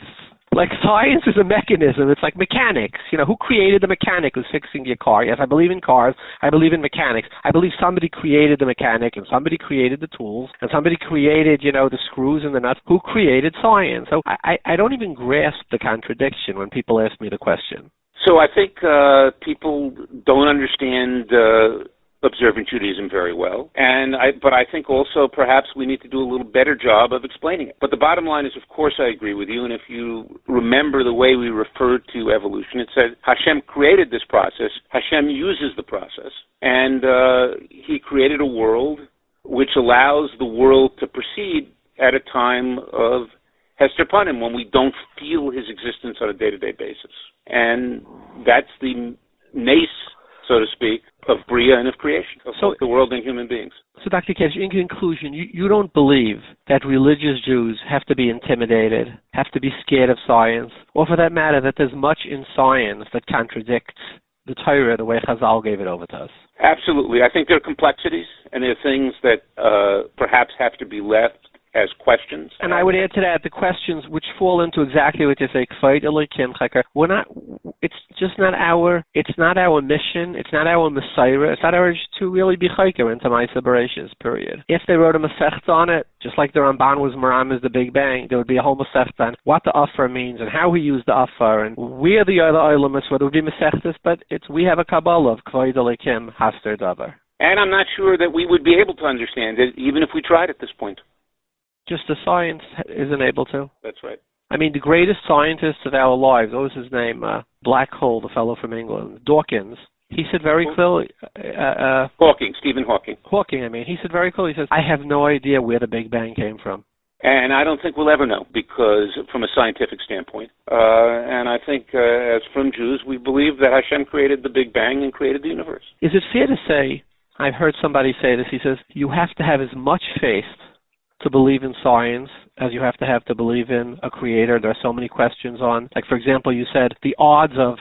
Like 0.54 0.68
science 0.82 1.22
is 1.26 1.36
a 1.40 1.44
mechanism. 1.44 2.10
It's 2.10 2.22
like 2.22 2.36
mechanics. 2.36 3.00
You 3.10 3.18
know, 3.18 3.24
who 3.24 3.36
created 3.36 3.82
the 3.82 3.88
mechanic 3.88 4.34
who's 4.34 4.46
fixing 4.52 4.84
your 4.84 4.96
car? 4.96 5.24
Yes, 5.24 5.38
I 5.40 5.46
believe 5.46 5.70
in 5.70 5.80
cars. 5.80 6.14
I 6.42 6.50
believe 6.50 6.72
in 6.72 6.80
mechanics. 6.80 7.28
I 7.44 7.50
believe 7.50 7.72
somebody 7.80 8.08
created 8.08 8.60
the 8.60 8.66
mechanic 8.66 9.16
and 9.16 9.26
somebody 9.30 9.56
created 9.58 10.00
the 10.00 10.08
tools 10.16 10.50
and 10.60 10.70
somebody 10.72 10.96
created, 11.00 11.60
you 11.62 11.72
know, 11.72 11.88
the 11.88 11.98
screws 12.10 12.42
and 12.44 12.54
the 12.54 12.60
nuts. 12.60 12.80
Who 12.86 12.98
created 13.00 13.54
science? 13.62 14.08
So 14.10 14.22
I, 14.26 14.58
I 14.64 14.76
don't 14.76 14.92
even 14.92 15.14
grasp 15.14 15.64
the 15.70 15.78
contradiction 15.78 16.58
when 16.58 16.70
people 16.70 17.00
ask 17.00 17.20
me 17.20 17.28
the 17.28 17.38
question. 17.38 17.90
So 18.26 18.38
I 18.38 18.46
think 18.54 18.84
uh, 18.84 19.30
people 19.42 19.92
don't 20.24 20.46
understand 20.46 21.32
uh, 21.32 21.84
observant 22.22 22.68
Judaism 22.68 23.08
very 23.10 23.34
well. 23.34 23.70
And 23.74 24.14
I, 24.14 24.32
but 24.40 24.52
I 24.52 24.64
think 24.70 24.88
also 24.88 25.28
perhaps 25.32 25.68
we 25.74 25.86
need 25.86 26.00
to 26.02 26.08
do 26.08 26.18
a 26.18 26.28
little 26.28 26.46
better 26.46 26.76
job 26.76 27.12
of 27.12 27.24
explaining 27.24 27.68
it. 27.68 27.76
But 27.80 27.90
the 27.90 27.96
bottom 27.96 28.24
line 28.24 28.46
is, 28.46 28.52
of 28.56 28.68
course, 28.68 28.94
I 28.98 29.08
agree 29.08 29.34
with 29.34 29.48
you. 29.48 29.64
And 29.64 29.72
if 29.72 29.82
you 29.88 30.40
remember 30.46 31.04
the 31.04 31.12
way 31.12 31.34
we 31.34 31.48
referred 31.48 32.02
to 32.12 32.30
evolution, 32.30 32.80
it 32.80 32.88
said 32.94 33.16
Hashem 33.22 33.62
created 33.66 34.10
this 34.10 34.22
process. 34.28 34.70
Hashem 34.90 35.28
uses 35.28 35.72
the 35.76 35.82
process, 35.82 36.32
and 36.60 37.04
uh, 37.04 37.46
He 37.70 37.98
created 37.98 38.40
a 38.40 38.46
world 38.46 39.00
which 39.44 39.70
allows 39.76 40.30
the 40.38 40.44
world 40.44 40.92
to 41.00 41.06
proceed 41.06 41.72
at 41.98 42.14
a 42.14 42.20
time 42.32 42.78
of 42.92 43.26
Hester 43.76 44.04
Panim 44.04 44.40
when 44.40 44.54
we 44.54 44.68
don't 44.72 44.94
feel 45.18 45.50
His 45.50 45.64
existence 45.68 46.18
on 46.20 46.28
a 46.28 46.32
day-to-day 46.32 46.72
basis. 46.78 47.10
And 47.48 48.06
that's 48.46 48.70
the 48.80 49.16
nace 49.52 49.88
so 50.48 50.58
to 50.58 50.66
speak, 50.72 51.02
of 51.28 51.38
Bria 51.48 51.78
and 51.78 51.88
of 51.88 51.94
creation, 51.94 52.40
of 52.46 52.54
so, 52.60 52.74
the 52.80 52.86
world 52.86 53.12
and 53.12 53.22
human 53.22 53.46
beings. 53.46 53.72
So, 54.02 54.10
Dr. 54.10 54.34
Kedge, 54.34 54.56
in 54.56 54.70
conclusion, 54.70 55.32
you, 55.32 55.46
you 55.52 55.68
don't 55.68 55.92
believe 55.92 56.38
that 56.68 56.84
religious 56.84 57.40
Jews 57.46 57.78
have 57.88 58.04
to 58.06 58.16
be 58.16 58.28
intimidated, 58.28 59.08
have 59.32 59.50
to 59.52 59.60
be 59.60 59.70
scared 59.86 60.10
of 60.10 60.18
science, 60.26 60.72
or 60.94 61.06
for 61.06 61.16
that 61.16 61.32
matter, 61.32 61.60
that 61.60 61.74
there's 61.76 61.94
much 61.94 62.20
in 62.28 62.44
science 62.56 63.04
that 63.12 63.26
contradicts 63.26 63.94
the 64.46 64.54
Torah 64.64 64.96
the 64.96 65.04
way 65.04 65.20
Chazal 65.20 65.62
gave 65.62 65.80
it 65.80 65.86
over 65.86 66.06
to 66.06 66.16
us. 66.16 66.30
Absolutely. 66.60 67.20
I 67.22 67.30
think 67.32 67.48
there 67.48 67.56
are 67.56 67.60
complexities, 67.60 68.26
and 68.52 68.62
there 68.62 68.72
are 68.72 68.82
things 68.82 69.14
that 69.22 69.42
uh, 69.56 70.08
perhaps 70.16 70.50
have 70.58 70.76
to 70.78 70.86
be 70.86 71.00
left 71.00 71.38
as 71.74 71.88
questions. 71.98 72.50
And 72.60 72.74
I 72.74 72.82
would 72.82 72.94
add 72.94 73.12
to 73.14 73.20
that 73.20 73.42
the 73.42 73.50
questions 73.50 74.04
which 74.08 74.24
fall 74.38 74.62
into 74.62 74.82
exactly 74.82 75.26
what 75.26 75.40
you 75.40 75.48
say, 75.52 75.66
we're 76.94 77.06
not 77.06 77.26
it's 77.80 77.94
just 78.18 78.38
not 78.38 78.54
our 78.54 79.04
it's 79.14 79.36
not 79.38 79.58
our 79.58 79.80
mission, 79.80 80.36
it's 80.36 80.52
not 80.52 80.66
our 80.66 80.90
Messiah, 80.90 81.52
it's 81.52 81.62
not 81.62 81.74
ours 81.74 81.98
to 82.18 82.30
really 82.30 82.56
be 82.56 82.68
chayker 82.68 83.12
into 83.12 83.28
my 83.28 83.46
Bereshis, 83.46 84.10
period. 84.20 84.64
If 84.68 84.82
they 84.86 84.94
wrote 84.94 85.16
a 85.16 85.18
Masech 85.18 85.68
on 85.68 85.88
it, 85.88 86.06
just 86.22 86.38
like 86.38 86.52
the 86.52 86.60
Ramban 86.60 86.98
was 86.98 87.14
Maram 87.14 87.54
is 87.54 87.62
the 87.62 87.70
Big 87.70 87.92
Bang, 87.92 88.26
there 88.28 88.38
would 88.38 88.46
be 88.46 88.56
a 88.56 88.62
whole 88.62 88.76
Masech 88.76 89.10
on 89.18 89.34
what 89.44 89.62
the 89.64 89.70
offer 89.70 90.08
means 90.08 90.40
and 90.40 90.48
how 90.50 90.68
we 90.68 90.80
use 90.80 91.02
the 91.06 91.12
offer 91.12 91.64
and 91.64 91.76
we're 91.76 92.24
the 92.24 92.40
other 92.40 92.62
what 93.10 93.22
would 93.22 93.32
be 93.32 93.42
Masechtas, 93.42 93.94
but 94.04 94.18
it's 94.30 94.48
we 94.48 94.64
have 94.64 94.78
a 94.78 94.84
Kabbalah 94.84 95.32
of 95.32 95.38
Kvoid 95.46 95.74
Haster 95.74 96.78
Davar. 96.78 97.14
And 97.40 97.58
I'm 97.58 97.70
not 97.70 97.86
sure 97.96 98.16
that 98.16 98.32
we 98.32 98.46
would 98.46 98.62
be 98.62 98.78
able 98.80 98.94
to 98.94 99.04
understand 99.04 99.58
it, 99.58 99.74
even 99.76 100.02
if 100.02 100.10
we 100.14 100.22
tried 100.22 100.48
at 100.48 100.60
this 100.60 100.70
point. 100.78 101.00
Just 101.92 102.08
the 102.08 102.16
science 102.24 102.62
isn't 102.88 103.20
able 103.20 103.44
to. 103.46 103.70
That's 103.82 103.98
right. 104.02 104.18
I 104.50 104.56
mean, 104.56 104.72
the 104.72 104.78
greatest 104.78 105.18
scientist 105.28 105.80
of 105.84 105.92
our 105.92 106.16
lives, 106.16 106.50
what 106.54 106.62
was 106.62 106.72
his 106.72 106.90
name? 106.90 107.22
Uh, 107.22 107.42
Blackall, 107.62 108.22
the 108.22 108.30
fellow 108.32 108.56
from 108.58 108.72
England, 108.72 109.20
Dawkins. 109.26 109.76
He 110.08 110.24
said 110.32 110.40
very 110.42 110.66
clearly. 110.74 111.10
Uh, 111.36 111.60
uh, 111.60 112.08
Hawking, 112.18 112.54
Stephen 112.60 112.84
Hawking. 112.86 113.16
Hawking, 113.24 113.62
I 113.62 113.68
mean, 113.68 113.84
he 113.84 113.96
said 114.00 114.10
very 114.10 114.32
clearly. 114.32 114.54
He 114.54 114.60
says, 114.60 114.68
"I 114.70 114.80
have 114.80 115.00
no 115.04 115.26
idea 115.26 115.60
where 115.60 115.78
the 115.78 115.86
Big 115.86 116.10
Bang 116.10 116.34
came 116.34 116.56
from." 116.62 116.82
And 117.22 117.52
I 117.52 117.62
don't 117.62 117.80
think 117.82 117.98
we'll 117.98 118.08
ever 118.08 118.26
know 118.26 118.46
because, 118.54 119.10
from 119.30 119.44
a 119.44 119.48
scientific 119.54 120.00
standpoint, 120.00 120.50
uh, 120.70 120.74
and 120.74 121.46
I 121.46 121.58
think, 121.66 121.88
uh, 121.94 122.36
as 122.36 122.42
from 122.54 122.72
Jews, 122.72 123.02
we 123.06 123.18
believe 123.18 123.58
that 123.58 123.70
Hashem 123.70 124.06
created 124.06 124.42
the 124.42 124.48
Big 124.48 124.72
Bang 124.72 125.02
and 125.02 125.12
created 125.12 125.42
the 125.42 125.48
universe. 125.48 125.84
Is 126.00 126.12
it 126.14 126.22
fair 126.32 126.46
to 126.46 126.56
say? 126.66 127.04
I've 127.38 127.54
heard 127.54 127.74
somebody 127.82 128.14
say 128.22 128.34
this. 128.34 128.46
He 128.50 128.60
says 128.62 128.78
you 128.88 129.10
have 129.10 129.34
to 129.36 129.42
have 129.42 129.60
as 129.60 129.74
much 129.76 130.02
faith 130.20 130.44
to 131.22 131.30
believe 131.30 131.62
in 131.62 131.74
science 131.82 132.28
as 132.58 132.72
you 132.72 132.80
have 132.80 132.96
to 132.98 133.06
have 133.06 133.24
to 133.26 133.34
believe 133.34 133.70
in 133.70 133.98
a 134.02 134.10
creator. 134.10 134.58
There 134.60 134.70
are 134.70 134.76
so 134.82 134.92
many 134.92 135.08
questions 135.08 135.60
on, 135.60 135.88
like 135.94 136.06
for 136.06 136.16
example, 136.16 136.52
you 136.52 136.64
said 136.72 136.92
the 137.02 137.14
odds 137.18 137.54
of 137.58 137.76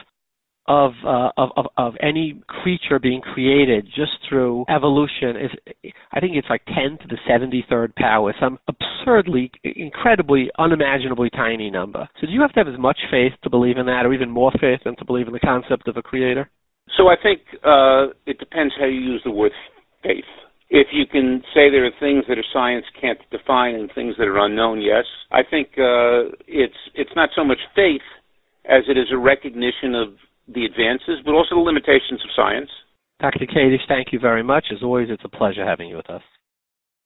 of, 0.68 0.92
uh, 1.04 1.30
of 1.36 1.50
of 1.56 1.66
of 1.76 1.94
any 2.00 2.40
creature 2.46 3.00
being 3.00 3.20
created 3.20 3.84
just 3.86 4.12
through 4.28 4.64
evolution 4.68 5.36
is, 5.36 5.50
I 6.12 6.20
think 6.20 6.36
it's 6.36 6.46
like 6.48 6.64
10 6.66 6.98
to 6.98 7.08
the 7.08 7.18
73rd 7.28 7.96
power, 7.96 8.32
some 8.38 8.60
absurdly, 8.68 9.50
incredibly, 9.64 10.50
unimaginably 10.58 11.30
tiny 11.30 11.68
number. 11.68 12.08
So 12.20 12.28
do 12.28 12.32
you 12.32 12.40
have 12.42 12.52
to 12.52 12.60
have 12.60 12.68
as 12.68 12.78
much 12.78 12.98
faith 13.10 13.32
to 13.42 13.50
believe 13.50 13.76
in 13.76 13.86
that, 13.86 14.06
or 14.06 14.12
even 14.12 14.30
more 14.30 14.52
faith 14.60 14.80
than 14.84 14.94
to 14.96 15.04
believe 15.04 15.26
in 15.26 15.32
the 15.32 15.40
concept 15.40 15.88
of 15.88 15.96
a 15.96 16.02
creator? 16.02 16.48
So 16.96 17.08
I 17.08 17.16
think 17.20 17.40
uh, 17.64 18.14
it 18.26 18.38
depends 18.38 18.72
how 18.78 18.86
you 18.86 19.00
use 19.00 19.20
the 19.24 19.30
word 19.32 19.52
faith 20.02 20.24
if 20.72 20.88
you 20.90 21.04
can 21.04 21.42
say 21.52 21.68
there 21.68 21.84
are 21.84 21.92
things 22.00 22.24
that 22.28 22.38
science 22.50 22.86
can't 22.98 23.18
define 23.30 23.74
and 23.74 23.92
things 23.94 24.14
that 24.16 24.26
are 24.26 24.38
unknown, 24.38 24.80
yes. 24.80 25.04
I 25.30 25.42
think 25.44 25.68
uh, 25.76 26.32
it's 26.48 26.80
it's 26.94 27.12
not 27.14 27.28
so 27.36 27.44
much 27.44 27.58
faith 27.76 28.00
as 28.64 28.84
it 28.88 28.96
is 28.96 29.12
a 29.12 29.18
recognition 29.18 29.94
of 29.94 30.16
the 30.48 30.64
advances, 30.64 31.20
but 31.24 31.34
also 31.34 31.56
the 31.56 31.60
limitations 31.60 32.24
of 32.24 32.30
science. 32.34 32.70
Dr. 33.20 33.46
Kadish, 33.46 33.86
thank 33.86 34.12
you 34.12 34.18
very 34.18 34.42
much. 34.42 34.66
As 34.72 34.82
always, 34.82 35.08
it's 35.10 35.22
a 35.24 35.28
pleasure 35.28 35.64
having 35.64 35.90
you 35.90 35.96
with 35.96 36.08
us. 36.08 36.22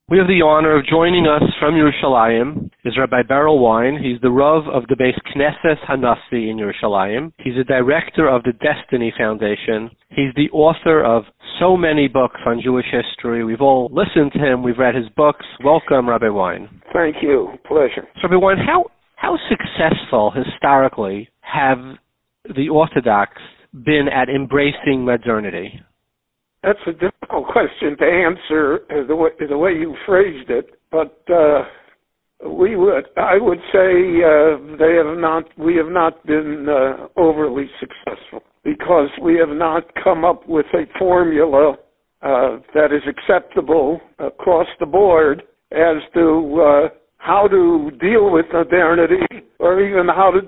We 0.09 0.19
have 0.19 0.29
the 0.29 0.41
honor 0.41 0.79
of 0.79 0.87
joining 0.87 1.27
us 1.27 1.43
from 1.59 1.75
Yerushalayim 1.75 2.71
is 2.85 2.97
Rabbi 2.97 3.23
Berel 3.29 3.59
Wein. 3.59 4.01
He's 4.01 4.21
the 4.21 4.31
Rav 4.31 4.63
of 4.69 4.87
the 4.87 4.95
base 4.95 5.19
Knesset 5.35 5.85
Hanassi 5.85 6.49
in 6.49 6.59
Yerushalayim. 6.59 7.33
He's 7.39 7.59
a 7.61 7.65
director 7.65 8.29
of 8.29 8.45
the 8.45 8.53
Destiny 8.53 9.13
Foundation. 9.19 9.91
He's 10.11 10.33
the 10.37 10.49
author 10.53 11.05
of 11.05 11.25
so 11.59 11.77
many 11.77 12.07
books 12.07 12.39
on 12.47 12.61
Jewish 12.63 12.87
history. 12.87 13.43
We've 13.43 13.61
all 13.61 13.91
listened 13.93 14.31
to 14.35 14.39
him. 14.39 14.63
We've 14.63 14.79
read 14.79 14.95
his 14.95 15.09
books. 15.17 15.45
Welcome, 15.65 16.09
Rabbi 16.09 16.29
Wein. 16.29 16.69
Thank 16.93 17.17
you. 17.21 17.49
Pleasure. 17.67 18.07
So, 18.23 18.29
Rabbi 18.29 18.37
Wein, 18.37 18.59
how, 18.65 18.85
how 19.17 19.37
successful 19.49 20.31
historically 20.31 21.31
have 21.41 21.79
the 22.55 22.69
Orthodox 22.69 23.33
been 23.73 24.07
at 24.07 24.29
embracing 24.29 25.05
modernity? 25.05 25.81
That's 26.67 26.81
a 26.89 26.93
difficult 26.93 27.47
question 27.53 27.97
to 27.97 28.05
answer 28.05 28.81
the 29.07 29.15
way, 29.15 29.31
the 29.49 29.57
way 29.57 29.71
you 29.71 29.95
phrased 30.05 30.51
it, 30.51 30.71
but 30.91 31.23
uh, 31.33 31.63
we 32.51 32.75
would, 32.75 33.07
I 33.17 33.39
would 33.39 33.61
say, 33.73 34.21
uh, 34.21 34.77
they 34.77 34.95
have 34.97 35.17
not. 35.17 35.45
We 35.57 35.77
have 35.77 35.89
not 35.89 36.27
been 36.27 36.67
uh, 36.69 37.07
overly 37.17 37.67
successful 37.81 38.43
because 38.65 39.09
we 39.23 39.37
have 39.39 39.57
not 39.57 39.85
come 40.03 40.25
up 40.25 40.49
with 40.49 40.67
a 40.75 40.85
formula 40.99 41.77
uh, 42.23 42.59
that 42.75 42.93
is 42.93 43.03
acceptable 43.09 44.01
across 44.19 44.67
the 44.81 44.87
board 44.87 45.45
as 45.71 46.03
to 46.15 46.63
uh, 46.63 46.89
how 47.19 47.47
to 47.49 47.91
deal 48.01 48.31
with 48.31 48.47
modernity 48.53 49.25
or 49.61 49.81
even 49.81 50.09
how 50.09 50.33
to 50.33 50.41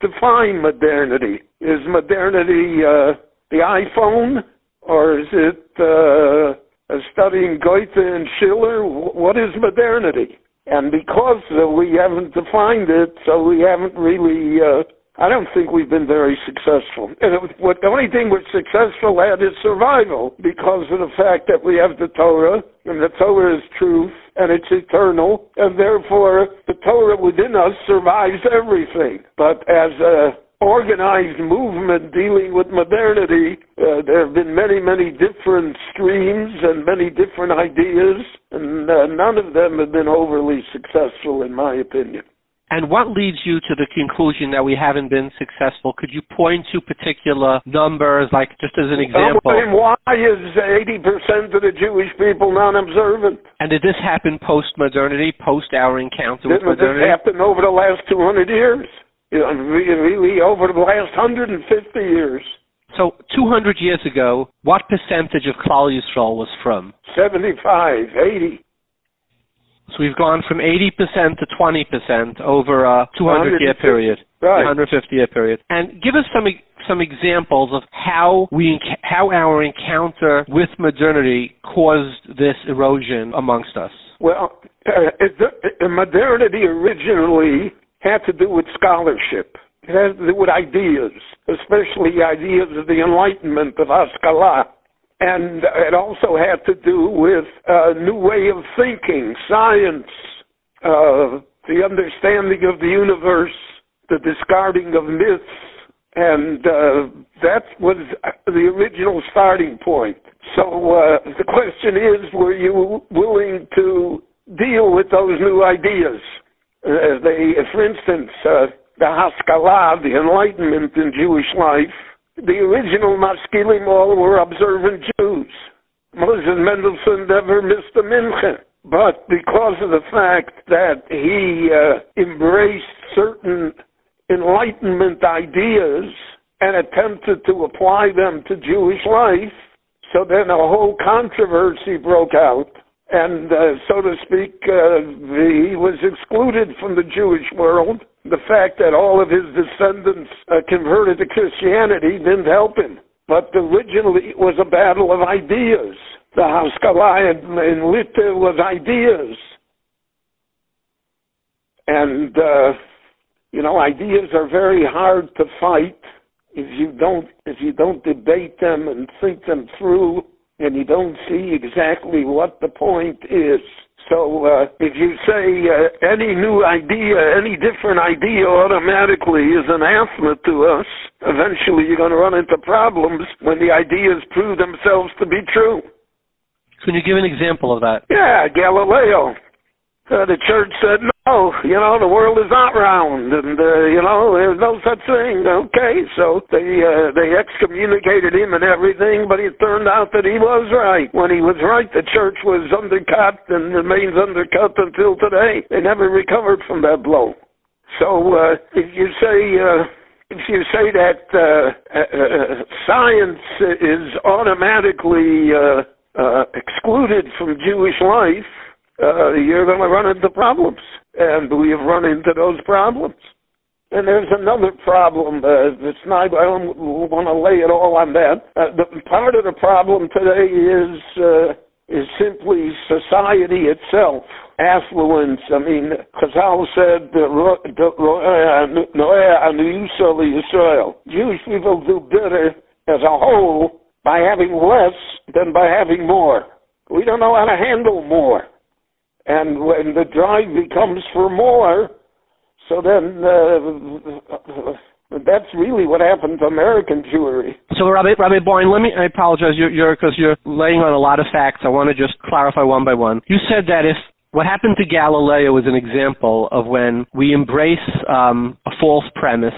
define 0.00 0.60
modernity. 0.62 1.42
Is 1.60 1.80
modernity 1.86 2.82
uh, 2.82 3.20
the 3.50 3.58
iPhone? 3.58 4.42
Or 4.86 5.20
is 5.20 5.26
it 5.32 5.66
uh, 5.78 6.94
studying 7.12 7.58
Goethe 7.62 7.96
and 7.96 8.26
Schiller? 8.38 8.84
What 8.86 9.36
is 9.36 9.50
modernity? 9.58 10.38
And 10.66 10.90
because 10.90 11.42
uh, 11.52 11.68
we 11.68 11.92
haven't 11.92 12.34
defined 12.34 12.90
it, 12.90 13.14
so 13.24 13.42
we 13.42 13.60
haven't 13.60 13.94
really. 13.94 14.60
Uh, 14.60 14.82
I 15.18 15.30
don't 15.30 15.48
think 15.54 15.70
we've 15.70 15.88
been 15.88 16.06
very 16.06 16.36
successful. 16.44 17.08
And 17.22 17.32
it, 17.32 17.40
what, 17.58 17.78
the 17.80 17.86
only 17.86 18.08
thing 18.10 18.28
we're 18.28 18.44
successful 18.52 19.18
at 19.22 19.40
is 19.40 19.56
survival 19.62 20.34
because 20.42 20.84
of 20.90 20.98
the 20.98 21.08
fact 21.16 21.48
that 21.48 21.64
we 21.64 21.76
have 21.76 21.96
the 21.98 22.08
Torah, 22.08 22.62
and 22.84 23.00
the 23.00 23.08
Torah 23.18 23.56
is 23.56 23.62
truth, 23.78 24.12
and 24.36 24.52
it's 24.52 24.66
eternal, 24.70 25.48
and 25.56 25.78
therefore 25.78 26.48
the 26.66 26.74
Torah 26.84 27.16
within 27.16 27.56
us 27.56 27.72
survives 27.86 28.44
everything. 28.52 29.24
But 29.38 29.64
as 29.70 29.92
a 30.00 30.30
organized 30.60 31.38
movement 31.40 32.12
dealing 32.12 32.54
with 32.54 32.68
modernity. 32.68 33.60
Uh, 33.76 34.00
there 34.06 34.24
have 34.24 34.34
been 34.34 34.54
many, 34.54 34.80
many 34.80 35.10
different 35.10 35.76
streams 35.92 36.54
and 36.62 36.84
many 36.84 37.10
different 37.10 37.52
ideas, 37.52 38.24
and 38.52 38.88
uh, 38.88 39.06
none 39.06 39.36
of 39.36 39.52
them 39.52 39.78
have 39.78 39.92
been 39.92 40.08
overly 40.08 40.60
successful, 40.72 41.42
in 41.42 41.54
my 41.54 41.74
opinion. 41.74 42.22
And 42.68 42.90
what 42.90 43.14
leads 43.14 43.38
you 43.44 43.60
to 43.60 43.74
the 43.78 43.86
conclusion 43.94 44.50
that 44.50 44.64
we 44.64 44.74
haven't 44.74 45.08
been 45.08 45.30
successful? 45.38 45.94
Could 45.96 46.10
you 46.10 46.20
point 46.34 46.66
to 46.72 46.80
particular 46.80 47.60
numbers, 47.64 48.26
like 48.32 48.50
just 48.58 48.74
as 48.74 48.90
an 48.90 48.98
example? 48.98 49.54
why 49.70 49.94
is 50.10 50.42
80% 50.58 51.54
of 51.54 51.62
the 51.62 51.70
Jewish 51.78 52.10
people 52.18 52.50
non-observant? 52.50 53.38
And 53.60 53.70
did 53.70 53.82
this 53.82 53.94
happen 54.02 54.40
post-modernity, 54.42 55.34
post 55.38 55.74
our 55.74 56.00
encounter 56.00 56.50
with 56.50 56.66
modernity? 56.66 57.06
Did 57.06 57.06
this 57.06 57.10
happen 57.14 57.40
over 57.40 57.62
the 57.62 57.70
last 57.70 58.02
200 58.10 58.48
years? 58.48 58.86
Really 59.40 60.40
over 60.40 60.68
the 60.72 60.80
last 60.80 61.16
150 61.16 61.98
years. 62.00 62.42
So 62.96 63.12
200 63.34 63.76
years 63.80 64.00
ago, 64.06 64.48
what 64.62 64.82
percentage 64.88 65.46
of 65.46 65.54
Klal 65.66 65.90
Yisrael 65.90 66.36
was 66.36 66.48
frum? 66.62 66.94
75, 67.14 68.06
80. 68.16 68.64
So 69.88 69.94
we've 70.00 70.16
gone 70.16 70.42
from 70.48 70.58
80% 70.58 71.38
to 71.38 71.46
20% 71.60 72.40
over 72.40 72.84
a 72.84 73.08
200 73.18 73.60
year 73.60 73.74
period, 73.74 74.18
right. 74.40 74.64
150 74.64 75.14
year 75.14 75.26
period. 75.26 75.60
And 75.70 76.02
give 76.02 76.14
us 76.14 76.24
some 76.34 76.44
some 76.88 77.00
examples 77.00 77.70
of 77.72 77.82
how 77.90 78.48
we 78.52 78.78
how 79.02 79.30
our 79.30 79.62
encounter 79.62 80.44
with 80.48 80.68
modernity 80.78 81.56
caused 81.62 82.28
this 82.36 82.56
erosion 82.68 83.32
amongst 83.36 83.76
us. 83.76 83.90
Well, 84.20 84.58
uh, 84.86 85.88
modernity 85.88 86.62
originally 86.64 87.72
had 88.06 88.24
to 88.26 88.32
do 88.32 88.48
with 88.48 88.66
scholarship. 88.74 89.56
It 89.82 89.94
has 89.94 90.16
to 90.18 90.26
do 90.32 90.34
with 90.34 90.48
ideas, 90.48 91.12
especially 91.48 92.22
ideas 92.22 92.68
of 92.76 92.86
the 92.86 93.02
Enlightenment 93.04 93.78
of 93.78 93.88
Haskalah. 93.88 94.64
And 95.20 95.62
it 95.64 95.94
also 95.94 96.36
had 96.36 96.64
to 96.66 96.74
do 96.74 97.08
with 97.08 97.44
a 97.66 97.94
new 97.94 98.14
way 98.14 98.50
of 98.50 98.62
thinking, 98.76 99.34
science, 99.48 100.10
uh, 100.84 101.40
the 101.68 101.82
understanding 101.84 102.62
of 102.70 102.80
the 102.80 102.86
universe, 102.86 103.56
the 104.08 104.18
discarding 104.18 104.94
of 104.94 105.04
myths, 105.04 105.44
and 106.16 106.66
uh, 106.66 107.08
that 107.42 107.64
was 107.80 107.96
the 108.46 108.52
original 108.52 109.22
starting 109.30 109.78
point. 109.84 110.16
So 110.54 110.62
uh, 110.62 111.18
the 111.38 111.44
question 111.44 111.96
is, 111.96 112.32
were 112.32 112.54
you 112.54 113.02
willing 113.10 113.66
to 113.74 114.22
deal 114.56 114.92
with 114.92 115.10
those 115.10 115.38
new 115.40 115.64
ideas? 115.64 116.20
They, 116.86 117.52
for 117.72 117.84
instance, 117.84 118.30
uh, 118.44 118.66
the 118.98 119.06
Haskalah, 119.06 120.00
the 120.02 120.16
Enlightenment 120.16 120.92
in 120.96 121.12
Jewish 121.18 121.46
life, 121.58 121.92
the 122.36 122.58
original 122.58 123.18
Maskilim 123.18 123.88
all 123.88 124.16
were 124.16 124.38
observant 124.38 125.02
Jews. 125.18 125.46
Moses 126.14 126.56
Mendelssohn 126.56 127.26
never 127.28 127.60
missed 127.60 127.94
a 127.96 128.02
mincha. 128.02 128.58
But 128.84 129.28
because 129.28 129.74
of 129.82 129.90
the 129.90 130.04
fact 130.12 130.52
that 130.68 131.02
he 131.10 131.68
uh, 131.74 132.22
embraced 132.22 132.84
certain 133.14 133.72
Enlightenment 134.30 135.24
ideas 135.24 136.04
and 136.60 136.76
attempted 136.76 137.44
to 137.46 137.64
apply 137.64 138.10
them 138.14 138.44
to 138.46 138.56
Jewish 138.56 139.04
life, 139.10 139.52
so 140.12 140.24
then 140.28 140.50
a 140.50 140.56
whole 140.56 140.96
controversy 141.04 141.96
broke 141.96 142.34
out 142.34 142.70
and 143.10 143.52
uh, 143.52 143.72
so 143.86 144.02
to 144.02 144.14
speak, 144.22 144.58
uh, 144.64 144.98
he 145.70 145.76
was 145.76 145.94
excluded 146.02 146.74
from 146.80 146.96
the 146.96 147.04
Jewish 147.04 147.46
world. 147.54 148.02
The 148.24 148.42
fact 148.48 148.78
that 148.78 148.94
all 148.94 149.22
of 149.22 149.30
his 149.30 149.44
descendants 149.54 150.30
uh, 150.50 150.56
converted 150.68 151.18
to 151.18 151.26
Christianity 151.26 152.18
didn't 152.18 152.46
help 152.46 152.76
him. 152.76 152.98
But 153.28 153.50
originally 153.54 154.30
it 154.30 154.38
was 154.38 154.54
a 154.60 154.64
battle 154.64 155.12
of 155.12 155.20
ideas. 155.22 155.94
The 156.34 156.42
Haskalah 156.42 157.30
in, 157.30 157.38
in 157.58 157.92
Litta 157.92 158.34
was 158.34 158.58
ideas. 158.60 159.36
And, 161.86 162.36
uh, 162.36 162.72
you 163.52 163.62
know, 163.62 163.78
ideas 163.78 164.30
are 164.34 164.48
very 164.48 164.84
hard 164.84 165.28
to 165.36 165.44
fight 165.60 165.98
if 166.54 166.66
you 166.78 166.90
don't, 166.90 167.28
if 167.44 167.58
you 167.60 167.72
don't 167.72 168.02
debate 168.02 168.58
them 168.60 168.88
and 168.88 169.08
think 169.20 169.44
them 169.46 169.68
through 169.78 170.24
and 170.58 170.74
you 170.74 170.84
don't 170.84 171.16
see 171.28 171.52
exactly 171.52 172.24
what 172.24 172.60
the 172.60 172.68
point 172.68 173.18
is. 173.30 173.60
So 174.08 174.46
uh, 174.46 174.66
if 174.78 174.94
you 174.94 175.16
say 175.26 175.66
uh, 175.66 176.06
any 176.06 176.34
new 176.34 176.64
idea, 176.64 177.36
any 177.36 177.56
different 177.56 177.98
idea 177.98 178.46
automatically 178.46 179.42
is 179.50 179.66
anathema 179.68 180.36
to 180.46 180.64
us, 180.64 180.86
eventually 181.22 181.84
you're 181.88 181.96
going 181.96 182.12
to 182.12 182.16
run 182.16 182.34
into 182.34 182.56
problems 182.62 183.26
when 183.42 183.58
the 183.58 183.72
ideas 183.72 184.22
prove 184.30 184.58
themselves 184.58 185.10
to 185.18 185.26
be 185.26 185.40
true. 185.52 185.82
Can 186.84 186.94
you 186.94 187.02
give 187.02 187.16
an 187.16 187.24
example 187.24 187.74
of 187.74 187.80
that? 187.80 188.04
Yeah, 188.08 188.46
Galileo. 188.48 189.34
Uh, 190.08 190.24
the 190.24 190.38
church 190.46 190.70
said, 190.80 191.00
no, 191.26 191.50
you 191.66 191.74
know, 191.74 191.98
the 191.98 192.06
world 192.06 192.38
is 192.38 192.46
not 192.48 192.78
round, 192.78 193.34
and, 193.34 193.58
uh, 193.58 193.84
you 193.90 193.98
know, 193.98 194.30
there's 194.38 194.62
no 194.62 194.78
such 194.86 195.02
thing. 195.10 195.42
Okay, 195.42 196.06
so 196.14 196.40
they, 196.54 196.62
uh, 196.86 197.10
they 197.18 197.34
excommunicated 197.34 198.30
him 198.30 198.54
and 198.54 198.62
everything, 198.62 199.26
but 199.28 199.42
it 199.42 199.58
turned 199.58 199.90
out 199.90 200.14
that 200.14 200.24
he 200.24 200.38
was 200.38 200.70
right. 200.70 201.10
When 201.10 201.34
he 201.34 201.42
was 201.42 201.58
right, 201.58 201.90
the 201.90 202.06
church 202.14 202.38
was 202.46 202.70
undercut 202.70 203.42
and 203.50 203.74
remains 203.74 204.14
undercut 204.14 204.78
until 204.78 205.18
today. 205.18 205.66
They 205.68 205.82
never 205.82 206.06
recovered 206.08 206.62
from 206.66 206.82
that 206.82 207.02
blow. 207.02 207.34
So, 207.98 208.34
uh, 208.38 208.54
if 208.78 208.86
you 208.94 209.10
say, 209.18 209.58
uh, 209.58 209.82
if 210.30 210.46
you 210.46 210.62
say 210.70 210.94
that 210.94 211.26
uh, 211.34 211.74
uh, 211.90 212.06
uh 212.06 212.64
science 212.86 213.42
is 213.82 214.14
automatically 214.24 215.50
uh, 215.54 215.82
uh, 216.18 216.44
excluded 216.54 217.26
from 217.38 217.58
Jewish 217.64 217.98
life, 218.00 218.46
uh, 219.02 219.34
you're 219.34 219.66
going 219.66 219.80
to 219.80 219.88
run 219.88 220.06
into 220.06 220.30
problems. 220.30 220.78
And 221.18 221.50
we 221.50 221.70
have 221.70 221.80
run 221.80 222.04
into 222.04 222.32
those 222.34 222.60
problems. 222.64 223.14
And 223.92 224.06
there's 224.06 224.28
another 224.30 224.72
problem. 224.84 225.42
Uh, 225.44 225.70
it's 225.88 225.98
not. 226.06 226.34
I 226.34 226.44
don't 226.44 226.76
want 226.76 227.26
to 227.28 227.34
lay 227.34 227.60
it 227.62 227.70
all 227.70 227.96
on 227.96 228.12
that. 228.14 228.44
Uh, 228.56 228.72
the 228.76 229.00
part 229.02 229.36
of 229.36 229.44
the 229.44 229.52
problem 229.52 230.08
today 230.12 230.48
is 230.50 231.00
uh, 231.22 231.54
is 231.88 232.04
simply 232.18 232.72
society 232.88 233.66
itself, 233.70 234.24
affluence. 234.58 235.40
I 235.54 235.58
mean, 235.60 235.92
Chazal 236.18 236.66
said, 236.74 237.14
uh. 237.14 237.28
Jewish 241.06 241.40
people 241.46 241.80
do 241.86 242.00
better 242.10 242.56
as 242.88 243.02
a 243.02 243.08
whole 243.08 243.82
by 244.02 244.18
having 244.18 244.52
less 244.52 244.98
than 245.32 245.52
by 245.52 245.66
having 245.66 246.04
more. 246.06 246.46
We 246.90 247.04
don't 247.04 247.20
know 247.20 247.36
how 247.36 247.44
to 247.44 247.56
handle 247.56 248.02
more. 248.02 248.48
And 249.26 249.64
when 249.64 249.94
the 249.94 250.04
drive 250.12 250.54
becomes 250.54 251.02
for 251.12 251.28
more, 251.28 251.90
so 252.68 252.80
then 252.82 253.22
uh, 253.24 254.72
that's 255.24 255.46
really 255.54 255.86
what 255.86 256.00
happened 256.00 256.38
to 256.40 256.46
American 256.46 257.02
Jewry. 257.12 257.54
So, 257.78 257.88
Rabbi, 257.88 258.14
Rabbi 258.18 258.44
Boyne, 258.44 258.70
let 258.70 258.80
me, 258.80 258.90
I 258.96 259.04
apologize, 259.04 259.54
you're, 259.56 259.70
you're, 259.70 259.96
you're 260.16 260.36
laying 260.44 260.80
on 260.80 260.92
a 260.92 260.98
lot 260.98 261.20
of 261.20 261.26
facts. 261.32 261.60
I 261.64 261.68
want 261.68 261.88
to 261.88 261.94
just 261.94 262.18
clarify 262.20 262.62
one 262.62 262.84
by 262.84 262.94
one. 262.94 263.20
You 263.28 263.36
said 263.48 263.66
that 263.68 263.84
if 263.84 263.96
what 264.32 264.46
happened 264.46 264.76
to 264.78 264.84
Galileo 264.84 265.52
was 265.52 265.64
an 265.66 265.74
example 265.74 266.48
of 266.52 266.66
when 266.66 267.06
we 267.14 267.32
embrace 267.32 267.78
um, 268.08 268.58
a 268.66 268.70
false 268.80 269.04
premise 269.14 269.54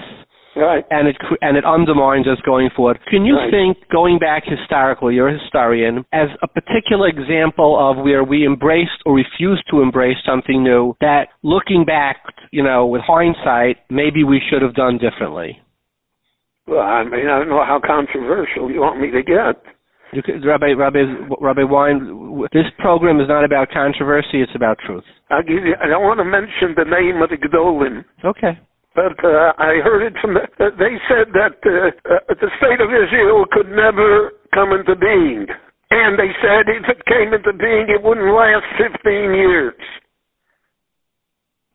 Right. 0.59 0.83
And 0.91 1.07
it 1.07 1.15
and 1.41 1.55
it 1.55 1.63
undermines 1.63 2.27
us 2.27 2.37
going 2.45 2.69
forward. 2.75 2.99
Can 3.07 3.25
you 3.25 3.37
Right. 3.37 3.49
think, 3.49 3.77
going 3.89 4.19
back 4.19 4.43
historically, 4.43 5.15
you're 5.15 5.29
a 5.29 5.39
historian, 5.39 6.05
as 6.11 6.27
a 6.41 6.47
particular 6.47 7.07
example 7.07 7.79
of 7.79 7.97
where 7.97 8.25
we 8.25 8.45
embraced 8.45 9.01
or 9.05 9.13
refused 9.15 9.63
to 9.69 9.81
embrace 9.81 10.17
something 10.25 10.61
new 10.61 10.95
that, 10.99 11.29
looking 11.43 11.85
back, 11.85 12.17
you 12.51 12.61
know, 12.61 12.85
with 12.85 13.01
hindsight, 13.03 13.77
maybe 13.89 14.25
we 14.25 14.41
should 14.49 14.61
have 14.61 14.73
done 14.73 14.97
differently? 14.97 15.61
Well, 16.67 16.81
I 16.81 17.03
mean, 17.03 17.27
I 17.27 17.39
don't 17.39 17.49
know 17.49 17.63
how 17.63 17.79
controversial 17.79 18.69
you 18.69 18.81
want 18.81 18.99
me 18.99 19.11
to 19.11 19.23
get. 19.23 19.63
You 20.11 20.21
could, 20.23 20.43
Rabbi, 20.43 20.73
Rabbi, 20.73 21.03
Rabbi 21.39 21.63
Wein, 21.63 22.47
this 22.51 22.65
program 22.79 23.21
is 23.21 23.27
not 23.27 23.45
about 23.45 23.69
controversy; 23.71 24.41
it's 24.41 24.55
about 24.55 24.77
truth. 24.79 25.05
I'll 25.29 25.43
give 25.43 25.63
you, 25.63 25.75
I 25.81 25.87
don't 25.87 26.03
want 26.03 26.19
to 26.19 26.25
mention 26.25 26.73
the 26.75 26.83
name 26.83 27.21
of 27.21 27.29
the 27.29 27.37
Gedolim. 27.37 28.03
Okay. 28.25 28.59
But 28.99 29.15
uh, 29.23 29.55
I 29.55 29.79
heard 29.79 30.03
it 30.03 30.11
from 30.19 30.35
uh, 30.35 30.43
they 30.59 30.99
said 31.07 31.31
that 31.31 31.55
uh, 31.63 31.87
uh, 32.03 32.35
the 32.35 32.51
state 32.59 32.83
of 32.83 32.91
Israel 32.91 33.45
could 33.49 33.71
never 33.71 34.35
come 34.53 34.73
into 34.75 34.91
being. 34.99 35.47
And 35.89 36.19
they 36.19 36.35
said 36.43 36.67
if 36.67 36.83
it 36.83 36.99
came 37.07 37.31
into 37.31 37.55
being, 37.55 37.87
it 37.87 38.03
wouldn't 38.03 38.27
last 38.35 38.67
15 38.75 38.99
years. 39.39 39.79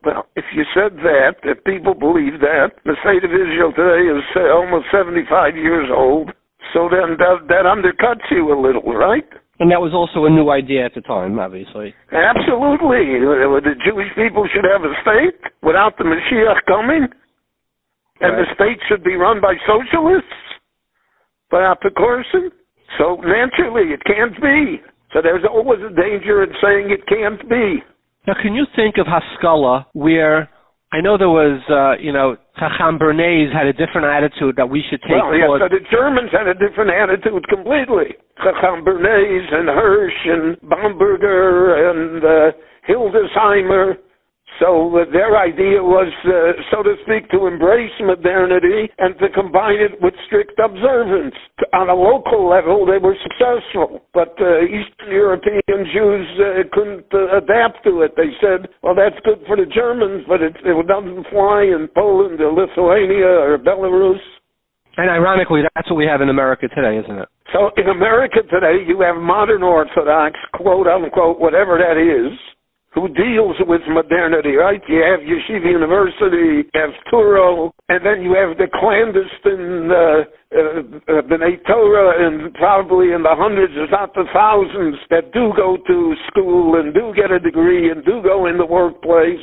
Well, 0.05 0.29
if 0.37 0.45
you 0.53 0.65
said 0.77 1.01
that, 1.01 1.41
if 1.45 1.65
people 1.65 1.95
believe 1.95 2.41
that, 2.45 2.77
the 2.85 2.93
state 3.01 3.25
of 3.25 3.33
Israel 3.33 3.73
today 3.73 4.05
is 4.05 4.25
uh, 4.37 4.53
almost 4.53 4.93
75 4.93 5.57
years 5.57 5.89
old, 5.89 6.29
so 6.75 6.91
then 6.93 7.17
that, 7.17 7.49
that 7.49 7.65
undercuts 7.65 8.29
you 8.31 8.53
a 8.53 8.59
little, 8.61 8.93
right? 8.93 9.25
And 9.61 9.71
that 9.71 9.81
was 9.81 9.95
also 9.95 10.27
a 10.27 10.31
new 10.31 10.51
idea 10.51 10.85
at 10.85 10.95
the 10.95 11.01
time, 11.03 11.39
obviously. 11.39 11.95
Absolutely. 12.11 13.23
The 13.23 13.75
Jewish 13.87 14.09
people 14.17 14.49
should 14.53 14.65
have 14.67 14.83
a 14.83 14.95
state 15.03 15.39
without 15.63 15.97
the 15.97 16.05
Mashiach 16.05 16.65
coming. 16.67 17.07
And 18.21 18.39
the 18.39 18.47
state 18.55 18.79
should 18.89 19.05
be 19.05 19.15
run 19.15 19.41
by 19.41 19.55
socialists, 19.67 20.27
by 21.51 21.59
Apikorsim. 21.59 22.51
So 22.99 23.21
naturally, 23.23 23.93
it 23.93 24.03
can't 24.05 24.35
be. 24.41 24.81
So 25.13 25.23
there's 25.23 25.45
always 25.49 25.81
a 25.81 25.95
danger 25.95 26.43
in 26.43 26.51
saying 26.63 26.91
it 26.91 27.07
can't 27.07 27.49
be. 27.49 27.83
Now, 28.27 28.35
can 28.41 28.55
you 28.55 28.67
think 28.75 28.97
of 28.99 29.07
Haskalah 29.07 29.87
where 29.93 30.49
I 30.95 31.03
know 31.03 31.19
there 31.19 31.27
was, 31.27 31.59
uh, 31.67 31.99
you 31.99 32.15
know, 32.15 32.39
Chacham 32.55 33.03
Bernays 33.03 33.51
had 33.51 33.67
a 33.67 33.75
different 33.75 34.07
attitude 34.07 34.55
that 34.55 34.71
we 34.71 34.79
should 34.87 35.03
take 35.03 35.19
Well, 35.19 35.35
yes, 35.35 35.51
so 35.59 35.67
the 35.67 35.83
Germans 35.91 36.31
had 36.31 36.47
a 36.47 36.55
different 36.55 36.95
attitude 36.95 37.43
completely. 37.51 38.15
Chacham 38.39 38.87
Bernays 38.87 39.43
and 39.51 39.67
Hirsch 39.67 40.21
and 40.23 40.55
Bamberger 40.63 41.91
and 41.91 42.23
uh, 42.23 42.55
Hildesheimer. 42.87 43.99
So 44.61 44.95
uh, 44.95 45.11
their 45.11 45.37
idea 45.37 45.83
was, 45.83 46.13
uh, 46.25 46.55
so 46.71 46.83
to 46.83 46.95
speak, 47.03 47.29
to 47.31 47.47
embrace 47.47 47.93
modernity 48.01 48.89
and 48.99 49.19
to 49.19 49.29
combine 49.31 49.81
it 49.83 50.01
with 50.01 50.15
strict 50.27 50.59
observance. 50.63 51.35
On 51.75 51.91
a 51.91 51.95
local 51.95 52.49
level, 52.49 52.87
they 52.87 52.99
were 52.99 53.17
successful, 53.19 54.07
but 54.15 54.39
uh, 54.39 54.63
Eastern 54.63 55.11
European 55.11 55.81
Jews 55.91 56.27
uh, 56.39 56.63
couldn't 56.73 57.07
uh, 57.13 57.39
adapt 57.39 57.83
to 57.85 58.03
it. 58.03 58.15
They 58.17 58.31
said, 58.41 58.71
well, 58.83 58.95
that's 58.95 59.19
good 59.25 59.43
for 59.47 59.57
the 59.57 59.67
Germans, 59.67 60.25
but 60.29 60.41
it, 60.41 60.55
it 60.63 60.87
doesn't 60.87 61.27
fly 61.35 61.67
in 61.67 61.89
Poland 61.95 62.41
or 62.41 62.55
Lithuania 62.55 63.27
or 63.27 63.59
Belarus. 63.59 64.23
And 64.97 65.11
ironically, 65.11 65.63
that's 65.75 65.91
what 65.91 65.97
we 65.97 66.07
have 66.07 66.21
in 66.21 66.29
America 66.29 66.69
today, 66.69 66.99
isn't 67.03 67.19
it? 67.19 67.29
So 67.53 67.71
in 67.77 67.89
America 67.89 68.43
today, 68.51 68.87
you 68.87 69.01
have 69.01 69.17
modern 69.17 69.63
Orthodox, 69.63 70.39
quote 70.55 70.87
unquote, 70.87 71.41
whatever 71.41 71.79
that 71.79 71.99
is, 71.99 72.39
who 72.95 73.09
deals 73.09 73.57
with 73.67 73.83
modernity, 73.91 74.55
right? 74.55 74.81
You 74.87 75.03
have 75.03 75.21
Yeshiva 75.21 75.67
University, 75.67 76.63
you 76.63 76.79
have 76.79 76.91
Touro, 77.13 77.73
and 77.89 78.07
then 78.07 78.23
you 78.23 78.39
have 78.39 78.57
the 78.57 78.71
clandestine 78.71 79.91
uh, 79.91 80.23
uh, 80.55 81.19
uh, 81.19 81.23
B'nai 81.27 81.59
Torah, 81.67 82.25
and 82.25 82.55
probably 82.55 83.11
in 83.11 83.27
the 83.27 83.35
hundreds, 83.35 83.75
if 83.75 83.91
not 83.91 84.15
the 84.15 84.25
thousands, 84.33 84.95
that 85.11 85.35
do 85.35 85.51
go 85.57 85.77
to 85.77 86.15
school 86.31 86.79
and 86.79 86.95
do 86.95 87.13
get 87.17 87.33
a 87.35 87.41
degree 87.41 87.91
and 87.91 88.05
do 88.05 88.23
go 88.23 88.47
in 88.47 88.59
the 88.59 88.67
workplace. 88.67 89.43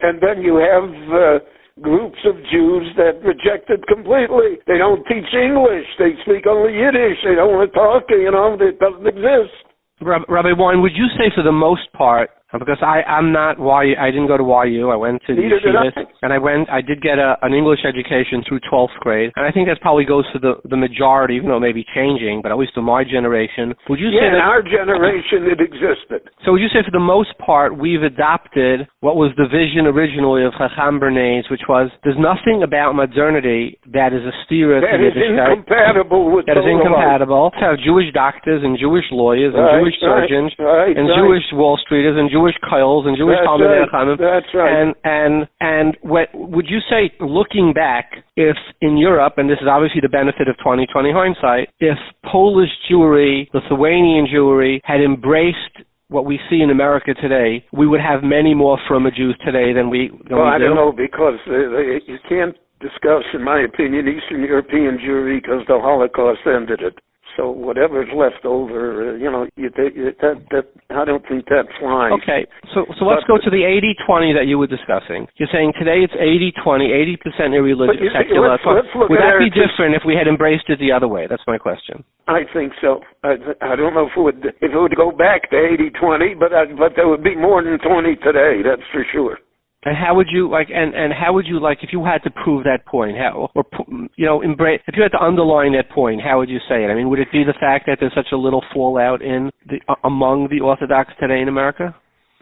And 0.00 0.20
then 0.20 0.44
you 0.44 0.60
have 0.60 0.84
uh, 1.08 1.38
groups 1.80 2.18
of 2.28 2.36
Jews 2.52 2.84
that 3.00 3.24
reject 3.24 3.70
it 3.70 3.80
completely. 3.88 4.60
They 4.66 4.76
don't 4.76 5.00
teach 5.08 5.32
English. 5.32 5.88
They 5.98 6.20
speak 6.20 6.44
only 6.46 6.76
Yiddish. 6.76 7.24
They 7.24 7.34
don't 7.34 7.56
want 7.56 7.72
to 7.72 7.74
talk. 7.74 8.04
You 8.10 8.30
know, 8.30 8.60
it 8.60 8.78
doesn't 8.78 9.06
exist. 9.06 9.56
Rabbi 10.04 10.52
Warren, 10.52 10.82
would 10.82 10.92
you 10.94 11.06
say 11.16 11.32
for 11.34 11.42
the 11.42 11.52
most 11.52 11.90
part, 11.94 12.28
Uh, 12.54 12.58
because 12.58 12.78
I, 12.80 13.02
I'm 13.02 13.32
not 13.32 13.58
YU, 13.58 13.98
I 13.98 14.14
didn't 14.14 14.28
go 14.30 14.38
to 14.38 14.46
YU, 14.46 14.90
I 14.90 14.96
went 14.96 15.20
to 15.26 15.34
the 15.34 15.42
yeshivas, 15.42 15.90
and 16.22 16.32
I 16.32 16.38
went, 16.38 16.70
I 16.70 16.80
did 16.80 17.02
get 17.02 17.18
a, 17.18 17.34
an 17.42 17.52
English 17.52 17.80
education 17.82 18.46
through 18.46 18.60
12th 18.70 18.94
grade, 19.02 19.32
and 19.34 19.44
I 19.44 19.50
think 19.50 19.66
that 19.66 19.80
probably 19.82 20.04
goes 20.04 20.24
to 20.32 20.38
the, 20.38 20.62
the 20.70 20.76
majority, 20.76 21.34
even 21.34 21.50
though 21.50 21.58
it 21.58 21.66
may 21.66 21.72
be 21.74 21.84
changing, 21.94 22.40
but 22.42 22.52
at 22.52 22.58
least 22.58 22.74
to 22.78 22.82
my 22.82 23.02
generation. 23.02 23.74
Would 23.90 23.98
you 23.98 24.14
say 24.14 24.22
Yeah, 24.22 24.38
in 24.38 24.38
that, 24.38 24.46
our 24.46 24.62
generation 24.62 25.50
it 25.50 25.58
existed. 25.58 26.30
so 26.46 26.52
would 26.54 26.62
you 26.62 26.70
say 26.70 26.86
for 26.86 26.94
the 26.94 27.02
most 27.02 27.34
part, 27.42 27.74
we've 27.74 28.02
adopted 28.06 28.86
what 29.00 29.16
was 29.16 29.34
the 29.36 29.50
vision 29.50 29.90
originally 29.90 30.44
of 30.46 30.54
Chacham 30.54 31.00
Bernays, 31.02 31.50
which 31.50 31.66
was, 31.68 31.90
there's 32.06 32.18
nothing 32.22 32.62
about 32.62 32.94
modernity 32.94 33.78
that 33.90 34.14
is 34.14 34.22
a 34.22 34.34
steer 34.46 34.78
That 34.78 35.02
is 35.02 35.16
incompatible 35.16 36.30
with 36.30 36.46
that 36.46 36.60
is 36.60 36.68
incompatible. 36.68 37.50
Have 37.58 37.80
Jewish 37.80 38.12
doctors 38.12 38.62
and 38.62 38.78
Jewish 38.78 39.04
lawyers 39.10 39.54
and 39.56 39.64
Right, 39.64 39.80
Jewish 39.80 39.96
surgeons 39.96 40.52
right, 40.60 40.92
and 40.92 41.08
right. 41.08 41.16
Jewish 41.16 41.46
Wall 41.56 41.80
Streeters 41.80 42.20
and 42.20 42.28
Jewish 42.30 42.43
Kyles 42.68 43.06
and 43.06 43.16
Jewish 43.16 43.38
Talmidei 43.46 43.80
right. 43.80 43.88
Chachamim. 43.88 44.18
That's 44.18 44.52
right. 44.52 44.68
And 44.68 44.94
and 45.04 45.48
and 45.60 45.96
what 46.02 46.28
would 46.34 46.66
you 46.68 46.80
say, 46.90 47.12
looking 47.20 47.72
back, 47.72 48.12
if 48.36 48.56
in 48.80 48.96
Europe, 48.96 49.34
and 49.38 49.48
this 49.48 49.58
is 49.62 49.68
obviously 49.70 50.00
the 50.02 50.08
benefit 50.08 50.48
of 50.48 50.56
2020 50.58 51.12
hindsight, 51.12 51.68
if 51.80 51.96
Polish 52.30 52.70
Jewry, 52.90 53.48
Lithuanian 53.54 54.26
Jewry 54.26 54.80
had 54.84 55.00
embraced 55.00 55.82
what 56.08 56.26
we 56.26 56.38
see 56.50 56.60
in 56.60 56.70
America 56.70 57.14
today, 57.14 57.64
we 57.72 57.86
would 57.86 58.00
have 58.00 58.22
many 58.22 58.54
more 58.54 58.78
from 58.86 59.06
a 59.06 59.10
Jews 59.10 59.36
today 59.44 59.72
than 59.72 59.88
we 59.90 60.08
than 60.28 60.36
Well, 60.36 60.46
we 60.46 60.52
I 60.52 60.58
do. 60.58 60.64
don't 60.66 60.76
know 60.76 60.92
because 60.92 61.38
uh, 61.46 61.50
they- 61.74 62.00
you 62.06 62.18
can't 62.28 62.54
discuss, 62.80 63.24
in 63.32 63.42
my 63.42 63.60
opinion, 63.60 64.06
Eastern 64.08 64.42
European 64.42 64.98
Jewry 64.98 65.40
because 65.40 65.62
the 65.66 65.78
Holocaust 65.80 66.40
ended 66.46 66.82
it. 66.82 66.98
So 67.36 67.50
whatever's 67.50 68.08
left 68.14 68.44
over, 68.46 69.10
uh, 69.10 69.16
you 69.18 69.26
know, 69.30 69.46
you, 69.56 69.70
that 69.74 70.38
that 70.54 70.66
I 70.90 71.04
don't 71.04 71.26
think 71.26 71.46
that 71.50 71.66
flies. 71.80 72.14
Okay, 72.22 72.46
so 72.74 72.86
so 72.98 73.04
let's 73.04 73.26
go 73.26 73.38
to 73.42 73.50
the 73.50 73.66
80-20 74.06 74.38
that 74.38 74.46
you 74.46 74.58
were 74.58 74.70
discussing. 74.70 75.26
You're 75.34 75.50
saying 75.50 75.72
today 75.78 76.06
it's 76.06 76.14
80-20, 76.14 76.94
80% 77.18 77.54
irreligious, 77.54 77.96
But 77.98 78.04
you 78.04 78.10
secular. 78.14 78.50
let's- 78.54 78.62
let's 78.64 78.86
would 78.94 79.18
at 79.18 79.34
that 79.34 79.38
be 79.42 79.50
different 79.50 79.94
if 79.98 80.04
we 80.06 80.14
had 80.14 80.28
embraced 80.28 80.70
it 80.70 80.78
the 80.78 80.92
other 80.92 81.08
way? 81.08 81.26
That's 81.26 81.42
my 81.46 81.58
question. 81.58 82.04
I 82.28 82.44
think 82.54 82.72
so. 82.80 83.00
I, 83.22 83.34
I 83.60 83.74
don't 83.76 83.94
know 83.94 84.06
if 84.06 84.16
it 84.16 84.20
would 84.20 84.44
if 84.62 84.70
it 84.72 84.78
would 84.78 84.94
go 84.94 85.10
back 85.10 85.50
to 85.50 85.56
80-20, 85.56 86.38
but 86.38 86.54
I, 86.54 86.66
but 86.72 86.94
there 86.94 87.08
would 87.08 87.22
be 87.24 87.34
more 87.34 87.62
than 87.62 87.78
20 87.78 88.16
today. 88.22 88.62
That's 88.62 88.86
for 88.92 89.04
sure. 89.12 89.38
And 89.84 89.96
how 89.96 90.14
would 90.14 90.28
you 90.30 90.50
like? 90.50 90.68
And 90.72 90.94
and 90.94 91.12
how 91.12 91.34
would 91.34 91.46
you 91.46 91.60
like 91.60 91.78
if 91.82 91.90
you 91.92 92.04
had 92.04 92.22
to 92.24 92.30
prove 92.30 92.64
that 92.64 92.86
point? 92.86 93.16
How 93.18 93.50
or 93.54 93.64
you 94.16 94.24
know 94.24 94.40
embrace 94.40 94.80
if 94.88 94.96
you 94.96 95.02
had 95.02 95.12
to 95.12 95.22
underline 95.22 95.72
that 95.72 95.90
point? 95.90 96.22
How 96.24 96.38
would 96.38 96.48
you 96.48 96.58
say 96.68 96.84
it? 96.84 96.88
I 96.88 96.94
mean, 96.94 97.10
would 97.10 97.20
it 97.20 97.30
be 97.30 97.44
the 97.44 97.56
fact 97.60 97.84
that 97.86 97.98
there's 98.00 98.14
such 98.14 98.32
a 98.32 98.36
little 98.36 98.64
fallout 98.72 99.20
in 99.20 99.50
the 99.68 99.80
uh, 99.88 99.96
among 100.04 100.48
the 100.48 100.64
Orthodox 100.64 101.12
today 101.20 101.40
in 101.40 101.48
America? 101.48 101.94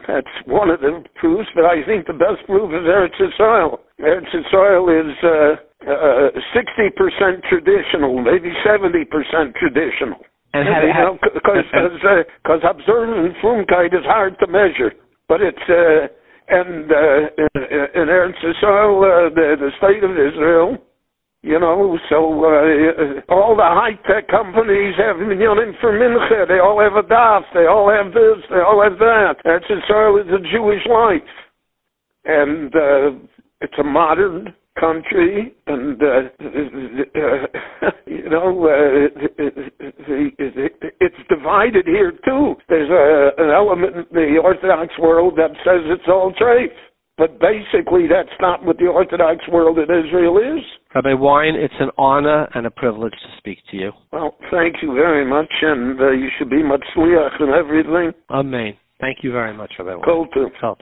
That's 0.07 0.35
one 0.45 0.69
of 0.69 0.79
the 0.81 1.03
proofs, 1.15 1.47
but 1.55 1.63
I 1.63 1.83
think 1.85 2.07
the 2.07 2.15
best 2.15 2.43
proof 2.47 2.71
is 2.71 2.83
Eretz 2.83 3.15
Yisrael. 3.19 3.79
Eretz 3.99 4.31
Yisrael 4.35 4.83
is 4.91 5.15
uh, 5.23 5.55
uh, 5.87 6.29
60% 6.51 7.43
traditional, 7.47 8.19
maybe 8.19 8.51
70% 8.67 9.07
traditional. 9.55 10.19
And 10.53 10.67
how, 10.67 10.81
you 10.83 10.93
know, 10.93 11.17
because 11.33 11.65
because 12.43 12.61
observant 12.67 13.35
Frumkeit 13.41 13.95
is 13.95 14.05
hard 14.05 14.37
to 14.39 14.47
measure, 14.47 14.93
but 15.27 15.41
it's 15.41 15.57
uh, 15.67 16.07
and 16.47 16.91
uh, 16.91 17.29
in, 17.55 18.07
Eretz 18.07 18.39
Yisrael, 18.43 19.03
uh, 19.03 19.33
the, 19.33 19.55
the 19.59 19.71
state 19.77 20.03
of 20.03 20.11
Israel, 20.11 20.77
you 21.41 21.59
know, 21.59 21.97
so 22.09 22.45
uh, 22.45 23.33
all 23.33 23.55
the 23.55 23.63
high 23.63 23.99
tech 24.07 24.29
companies 24.29 24.95
have 24.97 25.17
minyanim 25.17 25.73
for 25.81 25.91
mincha. 25.91 26.47
They 26.47 26.59
all 26.59 26.79
have 26.79 26.93
a 26.93 27.07
daf. 27.07 27.43
They 27.53 27.65
all 27.65 27.89
have 27.91 28.13
this. 28.13 28.43
They 28.49 28.61
all 28.61 28.81
have 28.81 28.97
that. 28.99 29.35
Eretz 29.45 29.69
Yisrael 29.69 30.21
is 30.21 30.31
a 30.33 30.39
Jewish 30.51 30.85
life, 30.87 31.21
and 32.25 32.73
uh, 32.73 33.11
it's 33.59 33.77
a 33.77 33.83
modern 33.83 34.53
country, 34.79 35.53
and 35.67 36.01
uh, 36.01 36.05
uh, 36.39 37.89
you 38.05 38.29
know 38.29 38.65
uh, 38.65 39.07
it's 40.99 41.29
divided 41.29 41.85
here 41.85 42.11
too. 42.25 42.55
There's 42.69 42.89
a, 42.89 43.41
an 43.41 43.49
element 43.49 43.95
in 43.95 44.05
the 44.11 44.39
Orthodox 44.43 44.93
world 44.99 45.35
that 45.37 45.51
says 45.63 45.81
it's 45.85 46.07
all 46.07 46.33
treif, 46.39 46.71
but 47.17 47.39
basically 47.39 48.07
that's 48.07 48.35
not 48.39 48.65
what 48.65 48.77
the 48.77 48.87
Orthodox 48.87 49.47
world 49.51 49.77
in 49.77 49.85
Israel 49.85 50.37
is. 50.37 50.63
Rabbi 50.95 51.13
Wein, 51.13 51.55
it's 51.55 51.73
an 51.79 51.89
honor 51.97 52.47
and 52.53 52.65
a 52.65 52.71
privilege 52.71 53.13
to 53.13 53.37
speak 53.37 53.59
to 53.71 53.77
you. 53.77 53.91
Well, 54.11 54.35
thank 54.51 54.77
you 54.81 54.93
very 54.93 55.25
much, 55.25 55.51
and 55.61 55.99
uh, 55.99 56.11
you 56.11 56.29
should 56.37 56.49
be 56.49 56.63
matzliach 56.63 57.41
and 57.41 57.53
everything. 57.53 58.11
Amen. 58.29 58.73
Thank 58.99 59.17
you 59.23 59.31
very 59.31 59.55
much, 59.55 59.73
Rabbi 59.77 59.95
Wein. 59.95 60.03
Kol. 60.03 60.27
Kol. 60.61 60.75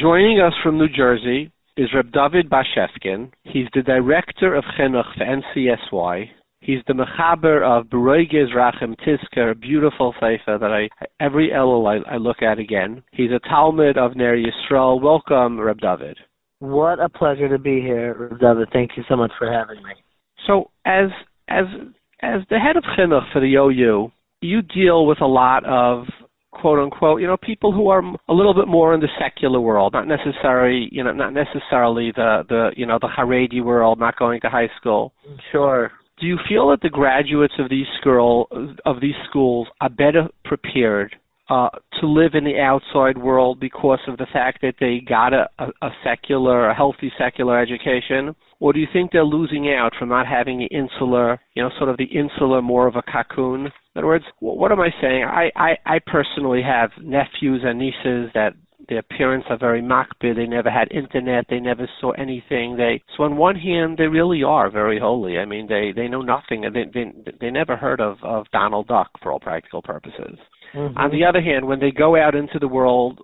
Joining 0.00 0.40
us 0.40 0.52
from 0.62 0.78
New 0.78 0.88
Jersey 0.88 1.52
is 1.76 1.88
Reb 1.94 2.12
David 2.12 2.48
Bashevkin. 2.48 3.32
He's 3.42 3.66
the 3.74 3.82
director 3.82 4.54
of 4.54 4.64
Chinuch 4.78 5.04
for 5.16 5.24
NCSY. 5.24 6.28
He's 6.60 6.80
the 6.86 6.94
mechaber 6.94 7.62
of 7.62 7.90
Beroiges 7.90 8.54
Rachem 8.54 8.96
Tizker, 9.00 9.50
a 9.50 9.54
beautiful 9.54 10.14
sefer 10.14 10.56
that 10.58 10.70
I 10.70 10.88
every 11.22 11.50
Elul 11.50 11.86
I, 11.86 12.14
I, 12.14 12.16
look 12.16 12.42
at 12.42 12.58
again. 12.58 13.02
He's 13.12 13.30
a 13.32 13.40
Talmud 13.40 13.98
of 13.98 14.16
Ner 14.16 14.36
Yisrael. 14.36 15.02
Welcome, 15.02 15.60
Reb 15.60 15.80
David. 15.80 16.16
What 16.60 17.00
a 17.00 17.08
pleasure 17.08 17.48
to 17.48 17.58
be 17.58 17.80
here, 17.80 18.28
Reb 18.30 18.40
David. 18.40 18.68
Thank 18.72 18.92
you 18.96 19.02
so 19.08 19.16
much 19.16 19.32
for 19.38 19.52
having 19.52 19.82
me. 19.82 19.92
So, 20.46 20.70
as 20.86 21.10
as 21.48 21.64
as 22.22 22.40
the 22.48 22.58
head 22.58 22.76
of 22.76 22.84
Chinuch 22.96 23.30
for 23.32 23.40
the 23.40 23.56
OU, 23.56 24.10
you 24.40 24.62
deal 24.62 25.06
with 25.06 25.20
a 25.20 25.26
lot 25.26 25.64
of 25.66 26.06
quote 26.54 26.78
unquote, 26.78 27.20
you 27.20 27.26
know, 27.26 27.36
people 27.36 27.72
who 27.72 27.88
are 27.88 28.02
a 28.28 28.32
little 28.32 28.54
bit 28.54 28.68
more 28.68 28.94
in 28.94 29.00
the 29.00 29.08
secular 29.18 29.60
world, 29.60 29.92
not 29.92 30.06
necessarily, 30.06 30.88
you 30.90 31.04
know, 31.04 31.12
not 31.12 31.32
necessarily 31.32 32.12
the 32.14 32.44
the 32.48 32.70
you 32.76 32.86
know 32.86 32.98
the 33.00 33.08
Haredi 33.08 33.62
world, 33.62 33.98
not 33.98 34.18
going 34.18 34.40
to 34.40 34.48
high 34.48 34.70
school. 34.78 35.12
Sure. 35.52 35.92
Do 36.20 36.26
you 36.26 36.38
feel 36.48 36.70
that 36.70 36.80
the 36.80 36.90
graduates 36.90 37.54
of 37.58 37.68
these 37.68 37.86
school 38.00 38.48
of 38.84 39.00
these 39.00 39.16
schools 39.28 39.68
are 39.80 39.90
better 39.90 40.28
prepared 40.44 41.16
uh, 41.50 41.68
to 42.00 42.06
live 42.06 42.32
in 42.34 42.44
the 42.44 42.58
outside 42.58 43.18
world 43.18 43.60
because 43.60 43.98
of 44.08 44.16
the 44.16 44.26
fact 44.32 44.60
that 44.62 44.74
they 44.80 45.00
got 45.06 45.32
a, 45.32 45.48
a, 45.58 45.90
secular, 46.02 46.70
a 46.70 46.74
healthy 46.74 47.12
secular 47.18 47.60
education, 47.60 48.34
or 48.60 48.72
do 48.72 48.80
you 48.80 48.86
think 48.92 49.12
they're 49.12 49.24
losing 49.24 49.68
out 49.68 49.92
from 49.98 50.08
not 50.08 50.26
having 50.26 50.58
the 50.58 50.66
insular, 50.66 51.38
you 51.54 51.62
know, 51.62 51.70
sort 51.76 51.90
of 51.90 51.98
the 51.98 52.04
insular, 52.04 52.62
more 52.62 52.86
of 52.86 52.96
a 52.96 53.02
cocoon? 53.02 53.66
In 53.66 53.98
other 53.98 54.06
words, 54.06 54.24
what 54.40 54.72
am 54.72 54.80
I 54.80 54.88
saying? 55.00 55.24
I, 55.24 55.50
I, 55.54 55.76
I 55.84 55.98
personally 56.06 56.62
have 56.62 56.90
nephews 57.00 57.62
and 57.64 57.78
nieces 57.78 58.30
that 58.34 58.54
their 58.88 59.02
parents 59.02 59.46
are 59.50 59.58
very 59.58 59.82
makbid. 59.82 60.36
They 60.36 60.46
never 60.46 60.70
had 60.70 60.92
internet. 60.92 61.46
They 61.48 61.60
never 61.60 61.88
saw 62.00 62.10
anything. 62.12 62.76
They 62.76 63.02
so 63.16 63.22
on 63.22 63.36
one 63.36 63.56
hand 63.56 63.96
they 63.96 64.06
really 64.06 64.42
are 64.42 64.70
very 64.70 64.98
holy. 64.98 65.38
I 65.38 65.44
mean 65.44 65.66
they 65.66 65.92
they 65.94 66.08
know 66.08 66.22
nothing. 66.22 66.62
They 66.62 66.84
they 66.92 67.12
they 67.40 67.50
never 67.50 67.76
heard 67.76 68.00
of 68.00 68.18
of 68.22 68.46
Donald 68.52 68.88
Duck 68.88 69.10
for 69.22 69.32
all 69.32 69.40
practical 69.40 69.80
purposes. 69.82 70.38
Mm-hmm. 70.74 70.98
On 70.98 71.10
the 71.10 71.24
other 71.24 71.40
hand, 71.40 71.66
when 71.66 71.80
they 71.80 71.90
go 71.90 72.16
out 72.16 72.34
into 72.34 72.58
the 72.58 72.68
world, 72.68 73.20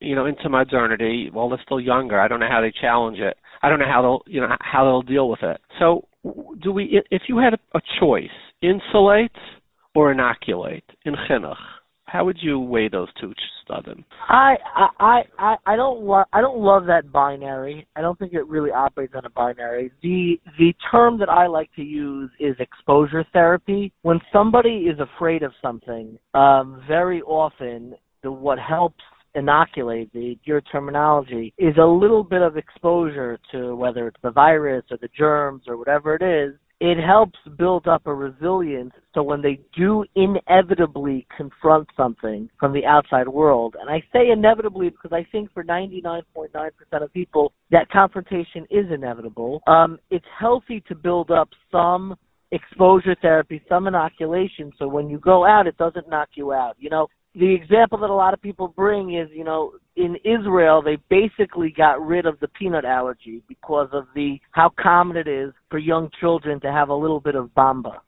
you 0.00 0.14
know, 0.14 0.26
into 0.26 0.48
modernity, 0.48 1.30
well 1.32 1.48
they're 1.48 1.60
still 1.64 1.80
younger. 1.80 2.20
I 2.20 2.28
don't 2.28 2.40
know 2.40 2.48
how 2.50 2.60
they 2.60 2.72
challenge 2.80 3.18
it. 3.18 3.36
I 3.62 3.68
don't 3.68 3.78
know 3.78 3.88
how 3.90 4.02
they'll 4.02 4.22
you 4.26 4.40
know 4.40 4.48
how 4.60 4.84
they'll 4.84 5.02
deal 5.02 5.28
with 5.28 5.42
it. 5.42 5.60
So 5.78 6.06
do 6.62 6.72
we 6.72 7.02
if 7.10 7.22
you 7.28 7.38
had 7.38 7.54
a, 7.54 7.58
a 7.76 7.80
choice, 8.00 8.28
insulate 8.62 9.32
or 9.94 10.12
inoculate 10.12 10.84
in 11.04 11.14
chinuch? 11.28 11.56
How 12.06 12.24
would 12.24 12.38
you 12.40 12.60
weigh 12.60 12.88
those 12.88 13.08
two, 13.20 13.32
Stubin? 13.64 14.04
I 14.28 14.56
I 14.98 15.22
I 15.38 15.56
I 15.66 15.76
don't 15.76 16.02
love 16.02 16.26
I 16.32 16.40
don't 16.40 16.58
love 16.58 16.86
that 16.86 17.10
binary. 17.10 17.86
I 17.96 18.02
don't 18.02 18.18
think 18.18 18.34
it 18.34 18.46
really 18.46 18.70
operates 18.70 19.14
on 19.16 19.24
a 19.24 19.30
binary. 19.30 19.90
The 20.02 20.40
the 20.58 20.74
term 20.90 21.18
that 21.18 21.28
I 21.28 21.46
like 21.46 21.70
to 21.76 21.82
use 21.82 22.30
is 22.38 22.54
exposure 22.58 23.24
therapy. 23.32 23.92
When 24.02 24.20
somebody 24.32 24.86
is 24.90 24.98
afraid 25.00 25.42
of 25.42 25.52
something, 25.62 26.18
um, 26.34 26.82
very 26.86 27.22
often 27.22 27.94
the 28.22 28.30
what 28.30 28.58
helps 28.58 29.02
inoculate 29.34 30.12
the 30.12 30.38
your 30.44 30.60
terminology 30.60 31.52
is 31.58 31.76
a 31.78 31.84
little 31.84 32.22
bit 32.22 32.42
of 32.42 32.56
exposure 32.56 33.38
to 33.50 33.74
whether 33.74 34.06
it's 34.06 34.20
the 34.22 34.30
virus 34.30 34.84
or 34.90 34.98
the 34.98 35.08
germs 35.16 35.62
or 35.66 35.76
whatever 35.76 36.14
it 36.14 36.22
is 36.22 36.54
it 36.80 36.98
helps 36.98 37.38
build 37.56 37.86
up 37.86 38.06
a 38.06 38.14
resilience. 38.14 38.92
So 39.14 39.22
when 39.22 39.42
they 39.42 39.60
do 39.76 40.04
inevitably 40.16 41.26
confront 41.36 41.88
something 41.96 42.50
from 42.58 42.72
the 42.72 42.84
outside 42.84 43.28
world, 43.28 43.76
and 43.80 43.88
I 43.88 44.02
say 44.12 44.30
inevitably 44.30 44.90
because 44.90 45.12
I 45.12 45.26
think 45.30 45.52
for 45.52 45.64
99.9% 45.64 47.02
of 47.02 47.12
people 47.12 47.52
that 47.70 47.88
confrontation 47.90 48.66
is 48.70 48.86
inevitable, 48.92 49.62
um, 49.66 49.98
it's 50.10 50.26
healthy 50.38 50.82
to 50.88 50.94
build 50.94 51.30
up 51.30 51.48
some 51.70 52.16
exposure 52.50 53.16
therapy, 53.20 53.62
some 53.68 53.86
inoculation, 53.86 54.72
so 54.78 54.86
when 54.86 55.08
you 55.08 55.18
go 55.18 55.44
out, 55.46 55.66
it 55.66 55.76
doesn't 55.76 56.08
knock 56.08 56.28
you 56.34 56.52
out. 56.52 56.76
You 56.78 56.90
know, 56.90 57.08
the 57.34 57.52
example 57.52 57.98
that 57.98 58.10
a 58.10 58.14
lot 58.14 58.32
of 58.32 58.40
people 58.40 58.68
bring 58.68 59.14
is, 59.14 59.28
you 59.32 59.44
know, 59.44 59.72
in 59.96 60.16
Israel 60.24 60.82
they 60.82 60.96
basically 61.08 61.72
got 61.76 62.04
rid 62.04 62.26
of 62.26 62.38
the 62.40 62.48
peanut 62.48 62.84
allergy 62.84 63.42
because 63.48 63.88
of 63.92 64.06
the 64.14 64.38
how 64.52 64.70
common 64.80 65.16
it 65.16 65.28
is 65.28 65.52
for 65.70 65.78
young 65.78 66.10
children 66.20 66.60
to 66.60 66.70
have 66.70 66.88
a 66.88 66.94
little 66.94 67.20
bit 67.20 67.34
of 67.34 67.50
bamba. 67.56 67.98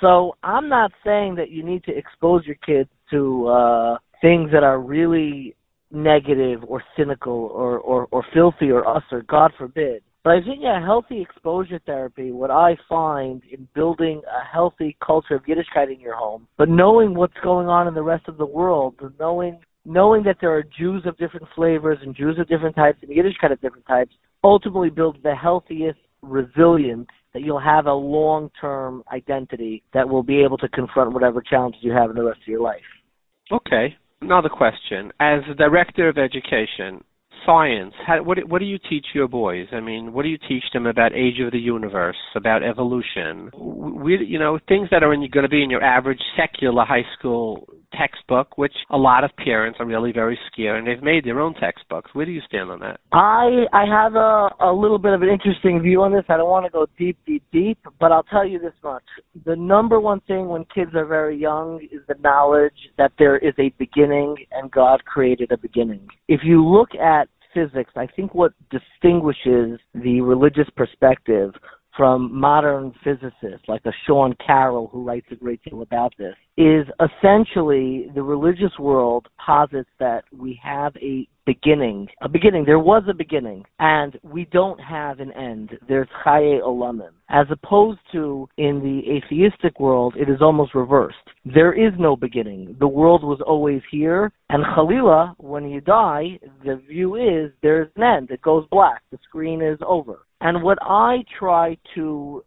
So 0.00 0.36
I'm 0.42 0.68
not 0.68 0.92
saying 1.04 1.36
that 1.36 1.50
you 1.50 1.62
need 1.62 1.84
to 1.84 1.96
expose 1.96 2.44
your 2.44 2.56
kids 2.66 2.90
to 3.10 3.46
uh 3.46 3.98
things 4.20 4.50
that 4.52 4.64
are 4.64 4.80
really 4.80 5.54
negative 5.92 6.64
or 6.66 6.82
cynical 6.96 7.50
or 7.52 7.78
or, 7.78 8.08
or 8.10 8.24
filthy 8.34 8.70
or 8.70 8.86
us 8.88 9.04
or 9.12 9.22
God 9.22 9.52
forbid. 9.56 10.02
But 10.26 10.38
I 10.38 10.40
think 10.40 10.64
a 10.64 10.84
healthy 10.84 11.22
exposure 11.22 11.80
therapy, 11.86 12.32
what 12.32 12.50
I 12.50 12.76
find 12.88 13.42
in 13.48 13.68
building 13.76 14.22
a 14.26 14.44
healthy 14.44 14.96
culture 15.00 15.36
of 15.36 15.44
Yiddishkeit 15.44 15.94
in 15.94 16.00
your 16.00 16.16
home, 16.16 16.48
but 16.58 16.68
knowing 16.68 17.14
what's 17.14 17.38
going 17.44 17.68
on 17.68 17.86
in 17.86 17.94
the 17.94 18.02
rest 18.02 18.26
of 18.26 18.36
the 18.36 18.44
world, 18.44 18.96
knowing 19.20 19.60
knowing 19.84 20.24
that 20.24 20.38
there 20.40 20.50
are 20.50 20.64
Jews 20.64 21.04
of 21.06 21.16
different 21.16 21.46
flavors 21.54 21.98
and 22.02 22.12
Jews 22.12 22.40
of 22.40 22.48
different 22.48 22.74
types 22.74 22.98
and 23.02 23.10
Yiddishkeit 23.12 23.52
of 23.52 23.60
different 23.60 23.86
types, 23.86 24.12
ultimately 24.42 24.90
builds 24.90 25.16
the 25.22 25.32
healthiest 25.32 26.00
resilience 26.22 27.06
that 27.32 27.42
you'll 27.42 27.60
have 27.60 27.86
a 27.86 27.94
long 27.94 28.50
term 28.60 29.04
identity 29.12 29.84
that 29.94 30.08
will 30.08 30.24
be 30.24 30.42
able 30.42 30.58
to 30.58 30.68
confront 30.70 31.12
whatever 31.12 31.40
challenges 31.40 31.84
you 31.84 31.92
have 31.92 32.10
in 32.10 32.16
the 32.16 32.24
rest 32.24 32.40
of 32.40 32.48
your 32.48 32.62
life. 32.62 32.82
Okay. 33.52 33.94
Another 34.20 34.48
question. 34.48 35.12
As 35.20 35.42
the 35.46 35.54
director 35.54 36.08
of 36.08 36.18
education, 36.18 37.04
science, 37.44 37.94
how, 38.06 38.22
what 38.22 38.38
what 38.48 38.58
do 38.58 38.64
you 38.64 38.78
teach 38.88 39.06
your 39.14 39.28
boys? 39.28 39.66
I 39.72 39.80
mean, 39.80 40.12
what 40.12 40.22
do 40.22 40.28
you 40.28 40.38
teach 40.48 40.64
them 40.72 40.86
about 40.86 41.12
age 41.12 41.40
of 41.40 41.52
the 41.52 41.58
universe, 41.58 42.16
about 42.34 42.62
evolution? 42.62 43.50
We, 43.54 44.24
you 44.24 44.38
know, 44.38 44.58
things 44.68 44.88
that 44.90 45.02
are 45.02 45.12
in, 45.12 45.28
going 45.30 45.44
to 45.44 45.48
be 45.48 45.62
in 45.62 45.70
your 45.70 45.82
average 45.82 46.20
secular 46.36 46.84
high 46.84 47.04
school 47.18 47.68
textbook, 47.98 48.58
which 48.58 48.74
a 48.90 48.96
lot 48.96 49.24
of 49.24 49.30
parents 49.36 49.78
are 49.80 49.86
really 49.86 50.12
very 50.12 50.38
scared, 50.50 50.78
and 50.78 50.86
they've 50.86 51.02
made 51.02 51.24
their 51.24 51.40
own 51.40 51.54
textbooks. 51.54 52.10
Where 52.14 52.26
do 52.26 52.32
you 52.32 52.42
stand 52.48 52.70
on 52.70 52.80
that? 52.80 53.00
I 53.12 53.66
I 53.72 53.84
have 53.86 54.14
a 54.14 54.48
a 54.60 54.72
little 54.72 54.98
bit 54.98 55.12
of 55.12 55.22
an 55.22 55.28
interesting 55.28 55.80
view 55.80 56.02
on 56.02 56.12
this. 56.12 56.24
I 56.28 56.36
don't 56.36 56.50
want 56.50 56.66
to 56.66 56.70
go 56.70 56.86
deep, 56.98 57.18
deep, 57.26 57.42
deep, 57.52 57.78
but 58.00 58.12
I'll 58.12 58.24
tell 58.24 58.46
you 58.46 58.58
this 58.58 58.74
much: 58.82 59.04
the 59.44 59.56
number 59.56 60.00
one 60.00 60.20
thing 60.20 60.48
when 60.48 60.64
kids 60.74 60.92
are 60.94 61.06
very 61.06 61.36
young 61.36 61.80
is 61.92 62.00
the 62.08 62.16
knowledge 62.22 62.90
that 62.98 63.12
there 63.18 63.36
is 63.38 63.54
a 63.58 63.70
beginning 63.78 64.36
and 64.52 64.70
God 64.70 65.04
created 65.04 65.52
a 65.52 65.58
beginning. 65.58 66.06
If 66.28 66.40
you 66.44 66.64
look 66.64 66.94
at 66.94 67.28
physics, 67.54 67.92
I 67.96 68.06
think 68.06 68.34
what 68.34 68.52
distinguishes 68.70 69.80
the 69.94 70.20
religious 70.20 70.68
perspective 70.76 71.54
from 71.96 72.32
modern 72.32 72.92
physicists 73.02 73.66
like 73.68 73.84
a 73.86 73.92
Sean 74.06 74.34
Carroll 74.44 74.88
who 74.88 75.02
writes 75.02 75.26
a 75.30 75.36
great 75.36 75.62
deal 75.62 75.82
about 75.82 76.12
this 76.18 76.34
is 76.56 76.86
essentially 77.00 78.06
the 78.14 78.22
religious 78.22 78.72
world 78.78 79.28
posits 79.44 79.90
that 79.98 80.24
we 80.32 80.58
have 80.62 80.94
a 80.96 81.28
beginning. 81.44 82.08
A 82.22 82.28
beginning. 82.28 82.64
There 82.64 82.78
was 82.78 83.04
a 83.08 83.14
beginning, 83.14 83.64
and 83.78 84.18
we 84.22 84.46
don't 84.46 84.80
have 84.80 85.20
an 85.20 85.32
end. 85.32 85.70
There's 85.86 86.08
chaye 86.24 86.60
olamim. 86.60 87.10
As 87.28 87.46
opposed 87.50 88.00
to 88.12 88.48
in 88.56 88.80
the 88.80 89.16
atheistic 89.16 89.78
world, 89.78 90.14
it 90.16 90.28
is 90.28 90.42
almost 90.42 90.74
reversed. 90.74 91.16
There 91.44 91.72
is 91.72 91.92
no 91.98 92.16
beginning. 92.16 92.76
The 92.78 92.88
world 92.88 93.22
was 93.22 93.40
always 93.46 93.82
here, 93.90 94.32
and 94.48 94.64
Khalila, 94.64 95.34
when 95.38 95.68
you 95.68 95.80
die, 95.80 96.38
the 96.64 96.76
view 96.88 97.16
is 97.16 97.52
there's 97.62 97.88
an 97.96 98.02
end. 98.02 98.30
It 98.30 98.42
goes 98.42 98.66
black. 98.70 99.02
The 99.10 99.18
screen 99.28 99.62
is 99.62 99.78
over. 99.86 100.25
And 100.40 100.62
what 100.62 100.78
I 100.82 101.24
try 101.38 101.76
to 101.94 102.44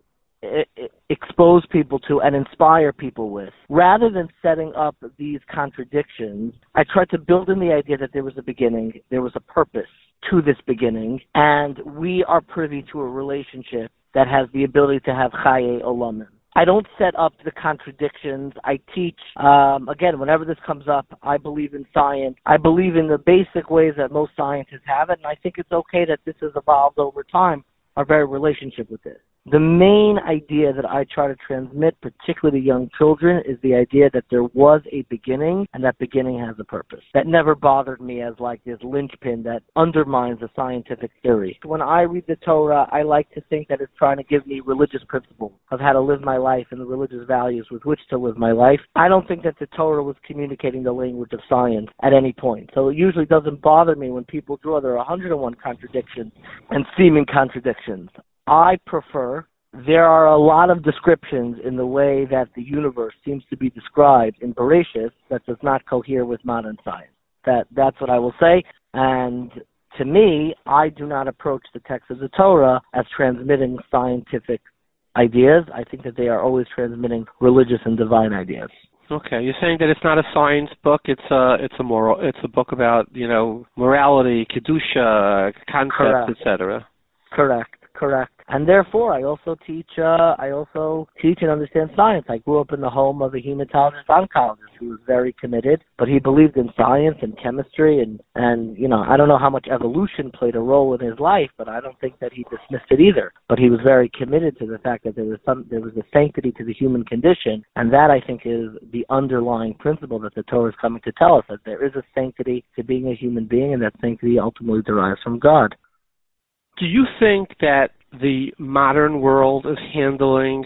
expose 1.10 1.64
people 1.70 1.99
to 1.99 2.22
and 2.22 2.36
inspire 2.36 2.94
people 2.94 3.30
with. 3.30 3.49
Rather 3.68 4.10
than 4.10 4.28
setting 4.41 4.72
up 4.76 4.95
these 5.18 5.40
contradictions, 5.53 6.53
I 6.76 6.84
tried 6.84 7.10
to 7.10 7.18
build 7.18 7.49
in 7.49 7.60
the 7.60 7.74
idea 7.74 7.98
that 7.98 8.11
there 8.14 8.24
was 8.24 8.36
a 8.38 8.41
beginning, 8.41 8.94
there 9.10 9.22
was 9.22 9.34
a 9.36 9.41
purpose 9.41 9.90
to 10.30 10.41
this 10.41 10.57
beginning, 10.66 11.20
and 11.36 11.80
we 11.86 12.24
are 12.26 12.41
privy 12.41 12.86
to 12.91 13.02
a 13.02 13.07
relationship 13.07 13.91
that 14.14 14.28
has 14.28 14.48
the 14.53 14.64
ability 14.64 15.02
to 15.02 15.14
have 15.14 15.32
chaye 15.32 15.82
olamim. 15.84 16.28
I 16.56 16.66
don't 16.66 16.88
set 16.98 17.18
up 17.18 17.34
the 17.45 17.52
contradictions. 17.52 18.53
I 18.64 18.80
teach, 18.95 19.20
um, 19.38 19.88
again, 19.88 20.20
whenever 20.20 20.45
this 20.45 20.57
comes 20.66 20.88
up, 20.88 21.06
I 21.22 21.38
believe 21.38 21.74
in 21.74 21.86
science. 21.94 22.36
I 22.45 22.57
believe 22.57 22.95
in 22.95 23.07
the 23.07 23.20
basic 23.20 23.70
ways 23.70 23.94
that 23.98 24.11
most 24.11 24.32
scientists 24.36 24.82
have 24.86 25.10
it, 25.10 25.20
and 25.20 25.28
I 25.28 25.36
think 25.36 25.56
it's 25.57 25.72
okay 25.72 26.06
that 26.06 26.20
this 26.26 26.36
has 26.41 26.52
evolved 26.56 26.98
over 26.98 27.24
time 27.24 27.64
are 28.00 28.06
very 28.06 28.26
relationship 28.26 28.90
with 28.90 29.04
this. 29.04 29.18
The 29.52 29.60
main 29.60 30.20
idea 30.20 30.72
that 30.74 30.86
I 30.86 31.06
try 31.06 31.28
to 31.28 31.36
transmit, 31.36 32.00
particularly 32.02 32.60
to 32.62 32.66
young 32.66 32.88
children, 32.96 33.42
is 33.48 33.58
the 33.64 33.74
idea 33.74 34.12
that 34.14 34.26
there 34.30 34.44
was 34.44 34.82
a 34.92 35.02
beginning 35.10 35.68
and 35.74 35.84
that 35.84 35.98
beginning 35.98 36.38
has 36.38 36.56
a 36.60 36.64
purpose. 36.64 37.04
That 37.16 37.26
never 37.26 37.56
bothered 37.56 38.00
me 38.00 38.22
as 38.22 38.36
like 38.38 38.64
this 38.64 38.78
linchpin 38.84 39.42
that 39.44 39.64
undermines 39.76 40.44
a 40.44 40.52
scientific 40.56 41.10
theory. 41.24 41.58
When 41.64 41.82
I 41.82 42.02
read 42.02 42.26
the 42.28 42.36
Torah, 42.36 42.88
I 42.92 43.02
like 43.02 43.32
to 43.32 43.42
think 43.50 43.70
that 43.70 43.82
it's 43.82 43.92
trying 43.98 44.18
to 44.18 44.24
give 44.24 44.46
me 44.46 44.60
religious 44.60 45.02
principles 45.08 45.54
of 45.72 45.80
how 45.80 45.94
to 45.94 46.02
live 46.02 46.22
my 46.22 46.38
life 46.38 46.68
and 46.70 46.80
the 46.80 46.86
religious 46.86 47.26
values 47.28 47.68
with 47.72 47.86
which 47.86 48.02
to 48.12 48.20
live 48.20 48.38
my 48.38 48.52
life. 48.52 48.80
I 48.96 49.08
don't 49.08 49.28
think 49.28 49.42
that 49.44 49.58
the 49.60 49.68
Torah 49.68 50.04
was 50.04 50.16
communicating 50.28 50.84
the 50.84 50.94
language 50.94 51.34
of 51.34 51.40
science 51.50 51.88
at 52.04 52.14
any 52.14 52.34
point. 52.34 52.70
So 52.76 52.90
it 52.90 52.98
usually 52.98 53.26
doesn't 53.26 53.64
bother 53.64 53.96
me 53.96 54.12
when 54.12 54.26
people 54.26 54.58
draw 54.58 54.80
there 54.80 54.96
101 54.96 55.56
contradictions 55.56 56.34
and 56.70 56.86
seeming 56.96 57.26
contradictions. 57.26 58.10
I 58.50 58.78
prefer 58.86 59.46
there 59.86 60.06
are 60.06 60.28
a 60.28 60.38
lot 60.38 60.70
of 60.70 60.84
descriptions 60.84 61.58
in 61.64 61.76
the 61.76 61.86
way 61.86 62.26
that 62.32 62.48
the 62.56 62.64
universe 62.64 63.14
seems 63.24 63.44
to 63.52 63.58
be 63.58 63.70
described 63.70 64.38
in 64.42 64.54
Bereshit 64.54 65.12
that 65.30 65.46
does 65.46 65.58
not 65.62 65.86
cohere 65.88 66.26
with 66.26 66.44
modern 66.44 66.78
science. 66.84 67.12
That 67.46 67.68
that's 67.76 68.00
what 68.02 68.10
I 68.10 68.18
will 68.18 68.34
say. 68.40 68.64
And 68.94 69.52
to 69.98 70.06
me, 70.06 70.56
I 70.66 70.90
do 70.90 71.06
not 71.06 71.28
approach 71.28 71.64
the 71.74 71.80
text 71.82 72.10
of 72.10 72.20
the 72.20 72.30
Torah 72.30 72.82
as 72.94 73.06
transmitting 73.16 73.78
scientific 73.92 74.62
ideas. 75.16 75.66
I 75.74 75.84
think 75.84 76.04
that 76.04 76.18
they 76.18 76.28
are 76.28 76.42
always 76.42 76.66
transmitting 76.74 77.26
religious 77.40 77.80
and 77.86 77.98
divine 77.98 78.34
ideas. 78.34 78.70
Okay, 79.12 79.42
you're 79.42 79.56
saying 79.60 79.78
that 79.80 79.90
it's 79.90 80.04
not 80.04 80.20
a 80.20 80.24
science 80.34 80.70
book. 80.84 81.02
It's 81.06 81.22
a 81.32 81.58
it's 81.60 81.74
a 81.80 81.84
moral. 81.84 82.20
It's 82.22 82.38
a 82.44 82.48
book 82.48 82.72
about 82.72 83.08
you 83.14 83.28
know 83.28 83.66
morality, 83.76 84.46
kedusha, 84.46 85.52
concepts, 85.72 86.40
etc. 86.40 86.88
Correct. 87.32 87.78
Correct. 88.00 88.32
And 88.48 88.66
therefore, 88.66 89.14
I 89.14 89.24
also 89.24 89.58
teach. 89.68 89.90
Uh, 89.98 90.34
I 90.40 90.52
also 90.52 91.10
teach 91.22 91.40
and 91.42 91.52
understand 91.52 91.90
science. 91.98 92.26
I 92.30 92.38
grew 92.38 92.62
up 92.62 92.72
in 92.72 92.80
the 92.80 92.90
home 92.90 93.22
of 93.22 93.36
a 93.36 93.40
hematologist 93.40 94.08
oncologist 94.08 94.72
who 94.80 94.88
was 94.92 95.00
very 95.06 95.36
committed, 95.40 95.84
but 95.98 96.08
he 96.08 96.18
believed 96.18 96.56
in 96.56 96.70
science 96.78 97.18
and 97.22 97.38
chemistry, 97.38 98.02
and 98.02 98.22
and 98.36 98.78
you 98.78 98.88
know 98.88 99.04
I 99.06 99.18
don't 99.18 99.28
know 99.28 99.38
how 99.38 99.50
much 99.50 99.68
evolution 99.70 100.32
played 100.32 100.56
a 100.56 100.62
role 100.62 100.94
in 100.96 101.06
his 101.06 101.20
life, 101.20 101.50
but 101.58 101.68
I 101.68 101.82
don't 101.82 102.00
think 102.00 102.18
that 102.20 102.32
he 102.32 102.44
dismissed 102.44 102.90
it 102.90 103.02
either. 103.02 103.34
But 103.50 103.60
he 103.60 103.70
was 103.70 103.82
very 103.84 104.10
committed 104.18 104.58
to 104.60 104.66
the 104.66 104.78
fact 104.78 105.04
that 105.04 105.18
there 105.18 105.26
was 105.26 105.40
some 105.46 105.66
there 105.70 105.82
was 105.82 105.98
a 105.98 106.04
sanctity 106.14 106.54
to 106.54 106.64
the 106.64 106.74
human 106.74 107.04
condition, 107.04 107.66
and 107.76 107.92
that 107.92 108.10
I 108.10 108.22
think 108.26 108.44
is 108.46 108.70
the 108.94 109.06
underlying 109.10 109.74
principle 109.74 110.20
that 110.20 110.36
the 110.36 110.44
Torah 110.44 110.70
is 110.70 110.76
coming 110.82 111.02
to 111.04 111.12
tell 111.12 111.36
us 111.36 111.44
that 111.50 111.66
there 111.66 111.86
is 111.86 111.94
a 111.96 112.04
sanctity 112.16 112.64
to 112.78 112.84
being 112.84 113.10
a 113.10 113.16
human 113.16 113.46
being, 113.46 113.74
and 113.74 113.84
that 113.84 114.00
sanctity 114.00 114.40
ultimately 114.40 114.84
derives 114.84 115.22
from 115.22 115.38
God. 115.38 115.76
Do 116.80 116.85
you 116.85 117.06
think 117.19 117.49
that 117.61 117.89
the 118.22 118.53
modern 118.57 119.22
world 119.22 119.65
is 119.65 119.77
handling 119.93 120.65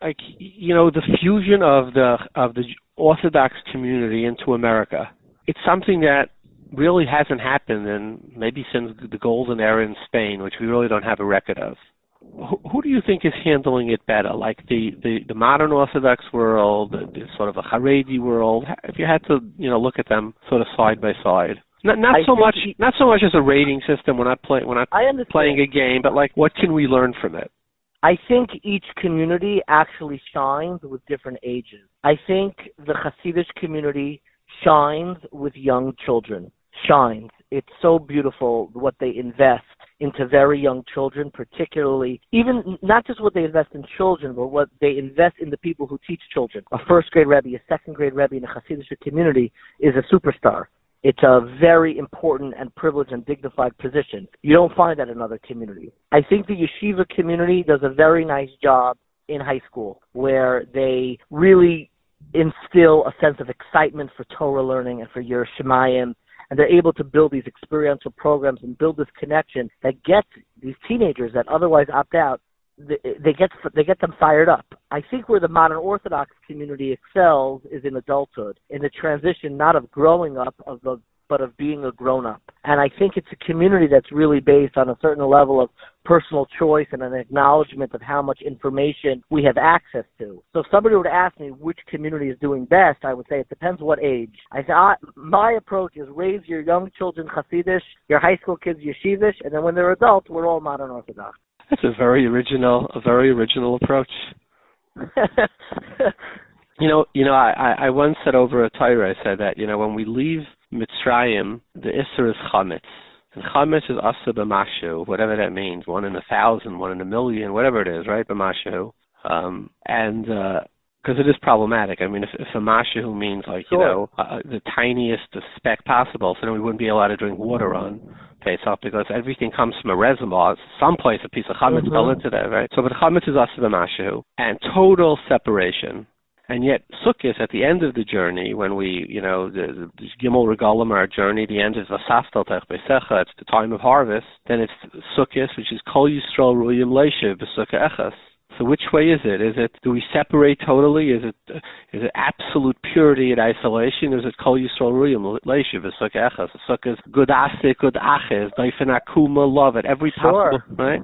like 0.00 0.18
you 0.38 0.74
know 0.74 0.90
the 0.90 1.02
fusion 1.20 1.62
of 1.62 1.94
the 1.94 2.16
of 2.34 2.54
the 2.54 2.62
Orthodox 2.96 3.54
community 3.72 4.24
into 4.24 4.54
America. 4.54 5.10
It's 5.46 5.58
something 5.66 6.00
that 6.00 6.30
really 6.72 7.04
hasn't 7.06 7.40
happened 7.40 7.86
in 7.86 8.32
maybe 8.36 8.64
since 8.72 8.92
the 9.10 9.18
golden 9.18 9.60
era 9.60 9.84
in 9.84 9.96
Spain, 10.06 10.42
which 10.42 10.54
we 10.60 10.66
really 10.66 10.88
don't 10.88 11.02
have 11.02 11.20
a 11.20 11.24
record 11.24 11.58
of. 11.58 11.76
Who, 12.20 12.60
who 12.70 12.82
do 12.82 12.88
you 12.88 13.00
think 13.04 13.24
is 13.24 13.32
handling 13.44 13.90
it 13.90 14.04
better? 14.06 14.32
Like 14.32 14.58
the, 14.68 14.92
the, 15.02 15.18
the 15.28 15.34
modern 15.34 15.72
Orthodox 15.72 16.24
world, 16.32 16.92
the, 16.92 17.06
the 17.12 17.26
sort 17.36 17.50
of 17.50 17.56
a 17.58 17.62
Haredi 17.62 18.18
world. 18.18 18.64
If 18.84 18.98
you 18.98 19.04
had 19.04 19.22
to, 19.26 19.40
you 19.58 19.68
know, 19.68 19.78
look 19.78 19.98
at 19.98 20.08
them 20.08 20.34
sort 20.48 20.62
of 20.62 20.66
side 20.76 21.00
by 21.00 21.12
side. 21.22 21.56
Not 21.84 21.98
not 21.98 22.16
I 22.16 22.24
so 22.24 22.34
much 22.34 22.56
he, 22.64 22.74
not 22.78 22.94
so 22.98 23.06
much 23.06 23.20
as 23.22 23.32
a 23.34 23.42
rating 23.42 23.80
system. 23.86 24.16
when 24.16 24.26
I 24.26 24.30
not 24.30 24.42
playing 24.42 24.66
we're 24.66 24.74
not 24.74 24.88
playing 25.30 25.60
a 25.60 25.66
game, 25.66 26.00
but 26.02 26.14
like 26.14 26.32
what 26.34 26.54
can 26.56 26.72
we 26.72 26.86
learn 26.86 27.14
from 27.20 27.36
it? 27.36 27.50
I 28.02 28.18
think 28.26 28.50
each 28.62 28.84
community 28.96 29.60
actually 29.68 30.20
shines 30.32 30.80
with 30.82 31.04
different 31.06 31.38
ages. 31.42 31.88
I 32.02 32.18
think 32.26 32.54
the 32.78 32.94
Hasidic 32.94 33.46
community 33.56 34.22
shines 34.62 35.18
with 35.32 35.54
young 35.54 35.94
children. 36.04 36.50
Shines. 36.88 37.30
It's 37.50 37.68
so 37.80 37.98
beautiful 37.98 38.70
what 38.72 38.94
they 38.98 39.14
invest 39.16 39.64
into 40.00 40.26
very 40.26 40.60
young 40.60 40.84
children, 40.92 41.30
particularly 41.32 42.20
even 42.32 42.78
not 42.82 43.06
just 43.06 43.22
what 43.22 43.32
they 43.32 43.44
invest 43.44 43.70
in 43.74 43.84
children, 43.96 44.34
but 44.34 44.48
what 44.48 44.68
they 44.80 44.98
invest 44.98 45.36
in 45.40 45.50
the 45.50 45.58
people 45.58 45.86
who 45.86 45.98
teach 46.06 46.20
children. 46.32 46.64
A 46.72 46.78
first 46.88 47.10
grade 47.10 47.26
rebbe, 47.26 47.56
a 47.56 47.62
second 47.68 47.94
grade 47.94 48.14
rebbe 48.14 48.36
in 48.36 48.44
a 48.44 48.48
Hasidic 48.48 49.00
community 49.02 49.52
is 49.80 49.94
a 49.96 50.14
superstar. 50.14 50.64
It's 51.04 51.22
a 51.22 51.40
very 51.60 51.98
important 51.98 52.54
and 52.58 52.74
privileged 52.76 53.12
and 53.12 53.24
dignified 53.26 53.76
position. 53.76 54.26
You 54.40 54.54
don't 54.54 54.74
find 54.74 54.98
that 54.98 55.10
in 55.10 55.20
other 55.20 55.38
communities. 55.46 55.90
I 56.12 56.20
think 56.22 56.46
the 56.46 56.54
yeshiva 56.54 57.06
community 57.10 57.62
does 57.62 57.80
a 57.82 57.90
very 57.90 58.24
nice 58.24 58.48
job 58.62 58.96
in 59.28 59.38
high 59.38 59.60
school 59.70 60.00
where 60.12 60.64
they 60.72 61.18
really 61.30 61.90
instill 62.32 63.04
a 63.06 63.12
sense 63.20 63.36
of 63.38 63.50
excitement 63.50 64.10
for 64.16 64.24
Torah 64.38 64.62
learning 64.62 65.02
and 65.02 65.10
for 65.10 65.20
your 65.20 65.46
Shemayim 65.58 66.14
and 66.50 66.58
they're 66.58 66.74
able 66.74 66.92
to 66.94 67.04
build 67.04 67.32
these 67.32 67.44
experiential 67.46 68.10
programs 68.16 68.60
and 68.62 68.76
build 68.78 68.96
this 68.96 69.06
connection 69.18 69.68
that 69.82 70.02
gets 70.04 70.28
these 70.62 70.74
teenagers 70.88 71.32
that 71.34 71.46
otherwise 71.48 71.86
opt 71.92 72.14
out 72.14 72.40
they 72.78 73.32
get 73.32 73.50
they 73.74 73.84
get 73.84 74.00
them 74.00 74.14
fired 74.18 74.48
up. 74.48 74.66
I 74.90 75.02
think 75.10 75.28
where 75.28 75.40
the 75.40 75.48
modern 75.48 75.78
Orthodox 75.78 76.30
community 76.46 76.92
excels 76.92 77.62
is 77.70 77.84
in 77.84 77.96
adulthood, 77.96 78.58
in 78.70 78.82
the 78.82 78.90
transition 78.90 79.56
not 79.56 79.76
of 79.76 79.90
growing 79.90 80.36
up 80.38 80.54
of 80.66 80.80
the 80.82 81.00
but 81.28 81.40
of 81.40 81.56
being 81.56 81.84
a 81.84 81.92
grown 81.92 82.26
up. 82.26 82.42
And 82.64 82.80
I 82.80 82.90
think 82.98 83.16
it's 83.16 83.26
a 83.32 83.44
community 83.44 83.86
that's 83.90 84.12
really 84.12 84.40
based 84.40 84.76
on 84.76 84.90
a 84.90 84.98
certain 85.00 85.24
level 85.26 85.60
of 85.60 85.70
personal 86.04 86.46
choice 86.58 86.86
and 86.92 87.02
an 87.02 87.14
acknowledgement 87.14 87.94
of 87.94 88.02
how 88.02 88.20
much 88.20 88.40
information 88.42 89.22
we 89.30 89.42
have 89.44 89.56
access 89.56 90.04
to. 90.18 90.42
So 90.52 90.60
if 90.60 90.66
somebody 90.70 90.94
to 90.94 91.08
ask 91.10 91.38
me 91.40 91.48
which 91.48 91.78
community 91.88 92.28
is 92.28 92.38
doing 92.40 92.66
best, 92.66 93.04
I 93.04 93.14
would 93.14 93.26
say 93.28 93.40
it 93.40 93.48
depends 93.48 93.80
what 93.80 94.02
age. 94.02 94.34
I 94.52 94.62
say 94.62 94.72
I, 94.72 94.94
ah, 94.94 94.96
my 95.16 95.52
approach 95.52 95.96
is 95.96 96.08
raise 96.10 96.42
your 96.46 96.60
young 96.60 96.90
children 96.96 97.26
Hasidish, 97.26 97.80
your 98.08 98.20
high 98.20 98.36
school 98.42 98.56
kids 98.56 98.80
Yeshivish, 98.80 99.34
and 99.44 99.52
then 99.52 99.62
when 99.62 99.74
they're 99.74 99.92
adults, 99.92 100.28
we're 100.28 100.46
all 100.46 100.60
modern 100.60 100.90
Orthodox. 100.90 101.38
That's 101.74 101.94
a 101.94 101.98
very 101.98 102.26
original, 102.26 102.86
a 102.94 103.00
very 103.00 103.30
original 103.30 103.76
approach. 103.76 104.10
you 106.78 106.88
know, 106.88 107.04
you 107.14 107.24
know, 107.24 107.32
I, 107.32 107.74
I 107.78 107.90
once 107.90 108.16
said 108.24 108.36
over 108.36 108.64
a 108.64 108.70
Torah, 108.70 109.10
I 109.10 109.24
said 109.24 109.38
that 109.38 109.58
you 109.58 109.66
know 109.66 109.78
when 109.78 109.94
we 109.94 110.04
leave 110.04 110.42
Mitzrayim, 110.72 111.60
the 111.74 111.88
Isser 111.88 112.30
is 112.30 112.36
chametz, 112.52 112.80
and 113.34 113.42
chametz 113.44 113.90
is 113.90 113.96
asa 114.00 114.32
b'mashu, 114.32 115.06
whatever 115.08 115.36
that 115.36 115.52
means, 115.52 115.86
one 115.86 116.04
in 116.04 116.14
a 116.14 116.22
thousand, 116.30 116.78
one 116.78 116.92
in 116.92 117.00
a 117.00 117.04
million, 117.04 117.52
whatever 117.52 117.82
it 117.82 117.88
is, 117.88 118.06
right? 118.06 118.28
B'mashu, 118.28 118.92
um, 119.28 119.70
and 119.86 120.30
uh, 120.30 120.60
because 121.04 121.20
it 121.20 121.28
is 121.28 121.36
problematic. 121.42 122.00
I 122.00 122.06
mean, 122.06 122.22
if, 122.22 122.30
if 122.38 122.48
a 122.54 122.58
mashu 122.58 123.14
means 123.16 123.44
like 123.46 123.66
sure. 123.68 123.78
you 123.78 123.84
know 123.84 124.10
uh, 124.18 124.38
the 124.44 124.60
tiniest 124.74 125.28
speck 125.56 125.84
possible, 125.84 126.36
so 126.40 126.46
then 126.46 126.54
we 126.54 126.60
wouldn't 126.60 126.78
be 126.78 126.88
allowed 126.88 127.08
to 127.08 127.16
drink 127.16 127.38
water 127.38 127.74
on 127.74 128.00
Pesach 128.40 128.80
because 128.82 129.06
everything 129.14 129.50
comes 129.50 129.74
from 129.80 129.90
a 129.90 129.96
reservoir. 129.96 130.56
Someplace 130.80 131.20
a 131.24 131.28
piece 131.28 131.44
of 131.48 131.56
chametz 131.56 131.82
mm-hmm. 131.82 131.92
fell 131.92 132.10
into 132.10 132.30
there, 132.30 132.48
right? 132.48 132.68
So, 132.74 132.82
but 132.82 132.92
chametz 132.92 133.28
is 133.28 133.36
also 133.36 133.60
the 133.60 133.68
mashu 133.68 134.22
and 134.38 134.58
total 134.74 135.18
separation. 135.28 136.06
And 136.46 136.62
yet, 136.62 136.82
Sukkot 137.06 137.40
at 137.40 137.48
the 137.50 137.64
end 137.64 137.82
of 137.82 137.94
the 137.94 138.04
journey, 138.04 138.52
when 138.52 138.76
we, 138.76 139.06
you 139.08 139.22
know, 139.22 139.48
the, 139.48 139.90
the 139.96 140.06
Gimel 140.22 140.54
Regalim, 140.54 140.90
our 140.90 141.06
journey, 141.06 141.46
the 141.46 141.58
end 141.58 141.76
is 141.78 141.86
Vasaftal 141.86 142.44
Tech 142.44 142.68
Besecha, 142.68 143.22
it's 143.22 143.30
the 143.38 143.46
time 143.46 143.72
of 143.72 143.80
harvest. 143.80 144.26
Then 144.46 144.60
it's 144.60 144.72
Sukkot, 145.16 145.56
which 145.56 145.72
is 145.72 145.80
Kol 145.90 146.10
Yisrael 146.10 146.54
Ruyim 146.54 146.88
Leishiv 146.88 147.40
Besukkah 147.40 147.88
Echas. 147.88 148.12
So 148.58 148.64
which 148.64 148.82
way 148.92 149.10
is 149.10 149.20
it? 149.24 149.40
Is 149.40 149.54
it 149.56 149.72
do 149.82 149.90
we 149.90 150.02
separate 150.12 150.58
totally? 150.64 151.10
Is 151.10 151.22
it 151.24 151.34
is 151.92 152.02
it 152.02 152.10
absolute 152.14 152.76
purity 152.92 153.32
and 153.32 153.40
isolation? 153.40 154.12
Is 154.12 154.24
it 154.24 154.34
kol 154.42 154.58
yisrael 154.58 154.92
ruyim 154.92 155.38
leishiv 155.44 155.84
sukkah 156.00 156.30
echas? 156.30 156.48
Sukkah 156.68 156.96
good 157.10 157.28
asik, 157.28 157.76
good 157.78 157.96
aches, 157.96 158.52
daifen 158.58 158.88
akuma, 158.88 159.52
love 159.52 159.76
it 159.76 159.84
every 159.84 160.12
sure. 160.20 160.52
possible 160.52 160.84
right. 160.84 161.00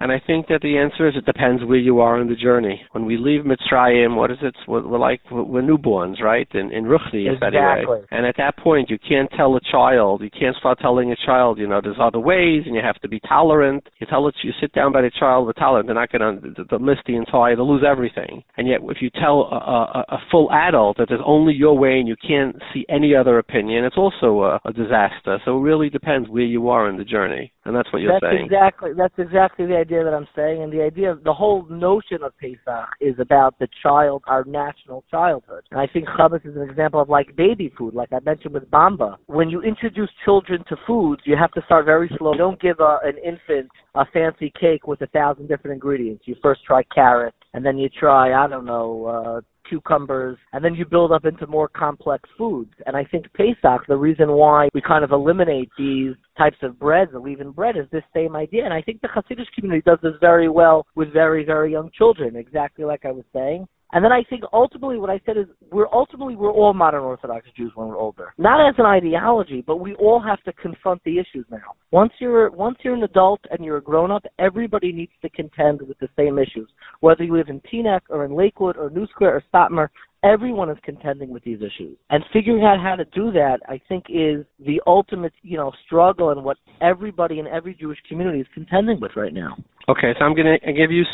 And 0.00 0.10
I 0.10 0.20
think 0.26 0.48
that 0.48 0.62
the 0.62 0.78
answer 0.78 1.06
is 1.06 1.14
it 1.14 1.26
depends 1.26 1.62
where 1.62 1.78
you 1.78 2.00
are 2.00 2.20
in 2.20 2.28
the 2.28 2.34
journey. 2.34 2.80
When 2.92 3.04
we 3.04 3.18
leave 3.18 3.42
Mitzrayim, 3.42 4.16
what 4.16 4.30
is 4.30 4.38
it? 4.40 4.56
We're, 4.66 4.86
we're 4.86 4.98
like 4.98 5.20
we're 5.30 5.62
newborns, 5.62 6.20
right? 6.20 6.48
In 6.54 6.72
in 6.72 6.84
Ruchni, 6.84 7.30
exactly. 7.30 7.60
anyway. 7.60 8.02
And 8.10 8.24
at 8.24 8.36
that 8.38 8.56
point, 8.56 8.88
you 8.88 8.98
can't 8.98 9.30
tell 9.36 9.54
a 9.56 9.60
child, 9.70 10.22
you 10.22 10.30
can't 10.30 10.56
start 10.56 10.78
telling 10.80 11.12
a 11.12 11.16
child, 11.26 11.58
you 11.58 11.66
know, 11.66 11.80
there's 11.82 12.00
other 12.00 12.18
ways, 12.18 12.62
and 12.64 12.74
you 12.74 12.80
have 12.82 12.98
to 13.00 13.08
be 13.08 13.20
tolerant. 13.20 13.86
You 13.98 14.06
tell 14.06 14.26
it, 14.26 14.34
you 14.42 14.52
sit 14.60 14.72
down 14.72 14.92
by 14.92 15.02
the 15.02 15.10
child 15.18 15.46
with 15.46 15.56
tolerant, 15.56 15.86
they're 15.86 15.94
not 15.94 16.10
going 16.10 16.40
to 16.40 16.64
the 16.70 16.78
miss 16.78 16.98
the 17.06 17.16
entire, 17.16 17.54
they'll 17.54 17.70
lose 17.70 17.84
everything. 17.86 18.42
And 18.56 18.66
yet, 18.66 18.80
if 18.84 19.02
you 19.02 19.10
tell 19.10 19.48
a, 19.52 19.56
a, 19.56 20.04
a 20.16 20.18
full 20.30 20.50
adult 20.50 20.96
that 20.96 21.08
there's 21.10 21.20
only 21.26 21.52
your 21.52 21.76
way 21.76 21.98
and 21.98 22.08
you 22.08 22.16
can't 22.26 22.56
see 22.72 22.86
any 22.88 23.14
other 23.14 23.38
opinion, 23.38 23.84
it's 23.84 23.98
also 23.98 24.42
a, 24.42 24.60
a 24.64 24.72
disaster. 24.72 25.38
So 25.44 25.58
it 25.58 25.62
really 25.62 25.90
depends 25.90 26.28
where 26.28 26.42
you 26.44 26.70
are 26.70 26.88
in 26.88 26.96
the 26.96 27.04
journey. 27.04 27.52
And 27.64 27.76
that's 27.76 27.92
what 27.92 28.00
you're 28.00 28.12
that's 28.12 28.32
saying. 28.32 28.46
exactly 28.46 28.90
that's 28.96 29.14
exactly 29.18 29.66
the 29.66 29.76
idea 29.76 30.02
that 30.02 30.14
I'm 30.14 30.28
saying, 30.34 30.62
and 30.62 30.72
the 30.72 30.82
idea 30.82 31.10
of 31.10 31.24
the 31.24 31.32
whole 31.32 31.66
notion 31.68 32.22
of 32.22 32.32
Pesach 32.38 32.88
is 33.00 33.14
about 33.18 33.58
the 33.58 33.68
child, 33.82 34.22
our 34.26 34.44
national 34.44 35.04
childhood. 35.10 35.64
And 35.70 35.78
I 35.78 35.86
think 35.86 36.06
Chabbos 36.16 36.40
is 36.44 36.56
an 36.56 36.62
example 36.62 37.00
of 37.00 37.10
like 37.10 37.36
baby 37.36 37.70
food, 37.76 37.92
like 37.92 38.12
I 38.12 38.20
mentioned 38.20 38.54
with 38.54 38.70
Bamba. 38.70 39.16
When 39.26 39.50
you 39.50 39.60
introduce 39.60 40.10
children 40.24 40.64
to 40.70 40.76
foods, 40.86 41.22
you 41.26 41.36
have 41.36 41.52
to 41.52 41.62
start 41.66 41.84
very 41.84 42.10
slow. 42.16 42.32
You 42.32 42.38
don't 42.38 42.60
give 42.60 42.80
a, 42.80 42.98
an 43.04 43.18
infant 43.18 43.70
a 43.94 44.06
fancy 44.06 44.52
cake 44.58 44.86
with 44.86 45.02
a 45.02 45.06
thousand 45.08 45.48
different 45.48 45.74
ingredients. 45.74 46.24
You 46.26 46.36
first 46.42 46.64
try 46.64 46.82
carrot, 46.94 47.34
and 47.52 47.64
then 47.64 47.76
you 47.76 47.90
try 47.90 48.42
I 48.42 48.48
don't 48.48 48.64
know 48.64 49.04
uh, 49.04 49.40
cucumbers, 49.70 50.36
and 50.52 50.62
then 50.62 50.74
you 50.74 50.84
build 50.84 51.12
up 51.12 51.24
into 51.24 51.46
more 51.46 51.68
complex 51.68 52.28
foods. 52.36 52.74
And 52.86 52.94
I 52.94 53.04
think 53.04 53.24
Pesach, 53.32 53.86
the 53.88 53.96
reason 53.96 54.32
why 54.32 54.68
we 54.74 54.82
kind 54.82 55.04
of 55.04 55.12
eliminate 55.12 55.70
these 55.78 56.14
types 56.36 56.58
of 56.62 56.78
breads, 56.78 57.12
the 57.12 57.18
leavened 57.18 57.54
bread, 57.54 57.76
is 57.78 57.86
this 57.90 58.04
same 58.12 58.36
idea. 58.36 58.64
And 58.64 58.74
I 58.74 58.82
think 58.82 59.00
the 59.00 59.08
Hasidic 59.08 59.46
community 59.54 59.82
does 59.86 59.98
this 60.02 60.14
very 60.20 60.48
well 60.50 60.86
with 60.94 61.12
very, 61.12 61.44
very 61.44 61.72
young 61.72 61.90
children, 61.96 62.36
exactly 62.36 62.84
like 62.84 63.06
I 63.06 63.12
was 63.12 63.24
saying. 63.32 63.66
And 63.92 64.04
then 64.04 64.12
I 64.12 64.22
think 64.28 64.42
ultimately 64.52 64.98
what 64.98 65.10
I 65.10 65.20
said 65.26 65.36
is 65.36 65.46
we're 65.70 65.92
ultimately 65.92 66.36
we're 66.36 66.52
all 66.52 66.74
modern 66.74 67.02
Orthodox 67.02 67.46
Jews 67.56 67.72
when 67.74 67.88
we're 67.88 67.98
older. 67.98 68.34
Not 68.38 68.66
as 68.66 68.74
an 68.78 68.86
ideology, 68.86 69.62
but 69.66 69.78
we 69.78 69.94
all 69.94 70.20
have 70.20 70.42
to 70.44 70.52
confront 70.52 71.02
the 71.04 71.18
issues 71.18 71.46
now. 71.50 71.74
Once 71.90 72.12
you're 72.18 72.50
once 72.50 72.78
you're 72.82 72.94
an 72.94 73.02
adult 73.02 73.40
and 73.50 73.64
you're 73.64 73.78
a 73.78 73.82
grown 73.82 74.10
up, 74.10 74.24
everybody 74.38 74.92
needs 74.92 75.12
to 75.22 75.30
contend 75.30 75.82
with 75.82 75.98
the 75.98 76.08
same 76.16 76.38
issues. 76.38 76.68
Whether 77.00 77.24
you 77.24 77.36
live 77.36 77.48
in 77.48 77.60
Teaneck 77.72 78.02
or 78.08 78.24
in 78.24 78.34
Lakewood 78.34 78.76
or 78.76 78.90
New 78.90 79.06
Square 79.08 79.36
or 79.36 79.42
Satmar, 79.52 79.88
everyone 80.22 80.70
is 80.70 80.78
contending 80.84 81.30
with 81.30 81.42
these 81.44 81.58
issues. 81.58 81.96
And 82.10 82.22
figuring 82.32 82.64
out 82.64 82.78
how 82.80 82.96
to 82.96 83.04
do 83.06 83.32
that, 83.32 83.58
I 83.68 83.80
think, 83.88 84.04
is 84.08 84.44
the 84.64 84.80
ultimate, 84.86 85.32
you 85.42 85.56
know, 85.56 85.72
struggle 85.86 86.30
and 86.30 86.44
what 86.44 86.58
everybody 86.80 87.38
in 87.38 87.46
every 87.46 87.74
Jewish 87.74 87.98
community 88.08 88.40
is 88.40 88.46
contending 88.54 89.00
with 89.00 89.12
right 89.16 89.32
now. 89.32 89.56
Okay, 89.88 90.12
so 90.18 90.24
I'm 90.24 90.34
going 90.34 90.58
to 90.62 90.72
give 90.72 90.90
you 90.90 91.04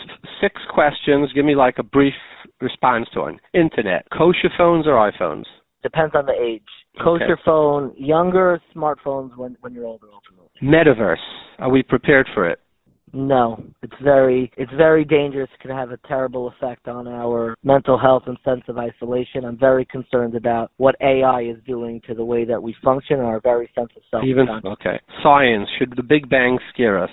six 0.41 0.61
questions. 0.73 1.31
Give 1.35 1.45
me 1.45 1.55
like 1.55 1.77
a 1.79 1.83
brief 1.83 2.15
response 2.61 3.09
to 3.15 3.25
them. 3.25 3.39
Internet, 3.55 4.07
kosher 4.17 4.51
phones 4.57 4.87
or 4.87 4.93
iPhones? 5.11 5.45
Depends 5.83 6.15
on 6.15 6.27
the 6.27 6.33
age. 6.33 6.63
Kosher 7.03 7.33
Okay. 7.33 7.43
phone, 7.45 7.93
younger, 7.97 8.61
smartphones 8.75 9.37
when 9.37 9.57
when 9.61 9.75
you're 9.75 9.85
older. 9.87 10.07
Ultimately. 10.13 10.49
Metaverse, 10.63 11.17
are 11.59 11.69
we 11.69 11.83
prepared 11.83 12.27
for 12.35 12.49
it? 12.49 12.59
No, 13.13 13.63
it's 13.83 13.95
very 14.03 14.51
it's 14.57 14.73
very 14.73 15.05
dangerous. 15.05 15.49
It 15.55 15.61
can 15.61 15.71
have 15.71 15.91
a 15.91 15.97
terrible 16.09 16.49
effect 16.49 16.89
on 16.89 17.07
our 17.07 17.55
mental 17.63 17.97
health 17.99 18.25
and 18.27 18.37
sense 18.45 18.63
of 18.69 18.79
isolation. 18.79 19.45
I'm 19.45 19.57
very 19.59 19.85
concerned 19.85 20.35
about 20.35 20.73
what 20.79 20.97
AI 21.01 21.43
is 21.43 21.57
doing 21.67 22.01
to 22.09 22.15
the 22.15 22.25
way 22.25 22.45
that 22.45 22.63
we 22.63 22.75
function 22.83 23.19
and 23.19 23.27
our 23.27 23.41
very 23.41 23.71
sense 23.75 23.91
of 23.97 24.03
self. 24.11 24.25
Even 24.25 24.49
okay. 24.65 24.99
Science, 25.23 25.69
should 25.79 25.95
the 25.97 26.03
Big 26.03 26.29
Bang 26.29 26.59
scare 26.73 26.99
us? 27.03 27.11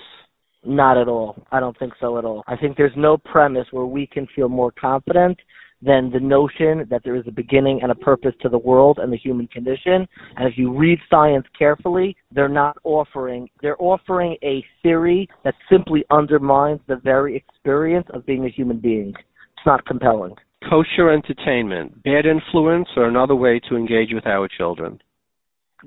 Not 0.64 0.96
at 0.96 1.08
all. 1.08 1.46
I 1.52 1.60
don't 1.60 1.78
think 1.78 1.92
so 2.00 2.18
at 2.18 2.24
all. 2.24 2.42
I 2.46 2.56
think 2.56 2.76
there's 2.76 2.96
no 2.96 3.18
premise 3.18 3.66
where 3.70 3.84
we 3.84 4.06
can 4.06 4.26
feel 4.34 4.48
more 4.48 4.72
confident 4.72 5.38
than 5.82 6.10
the 6.10 6.20
notion 6.20 6.86
that 6.88 7.02
there 7.04 7.16
is 7.16 7.24
a 7.26 7.30
beginning 7.30 7.80
and 7.82 7.92
a 7.92 7.94
purpose 7.94 8.32
to 8.40 8.48
the 8.48 8.58
world 8.58 8.98
and 8.98 9.12
the 9.12 9.18
human 9.18 9.46
condition. 9.48 10.06
And 10.36 10.48
if 10.48 10.56
you 10.56 10.74
read 10.74 10.98
science 11.10 11.44
carefully, 11.58 12.16
they're 12.32 12.48
not 12.48 12.78
offering, 12.84 13.48
they're 13.60 13.80
offering 13.80 14.36
a 14.42 14.64
theory 14.82 15.28
that 15.44 15.54
simply 15.70 16.04
undermines 16.10 16.80
the 16.86 16.96
very 16.96 17.36
experience 17.36 18.06
of 18.14 18.24
being 18.24 18.46
a 18.46 18.50
human 18.50 18.78
being. 18.78 19.10
It's 19.10 19.66
not 19.66 19.84
compelling. 19.84 20.34
Kosher 20.68 21.10
entertainment, 21.10 22.02
bad 22.02 22.24
influence 22.24 22.88
or 22.96 23.06
another 23.06 23.34
way 23.34 23.60
to 23.68 23.76
engage 23.76 24.14
with 24.14 24.26
our 24.26 24.48
children? 24.48 24.98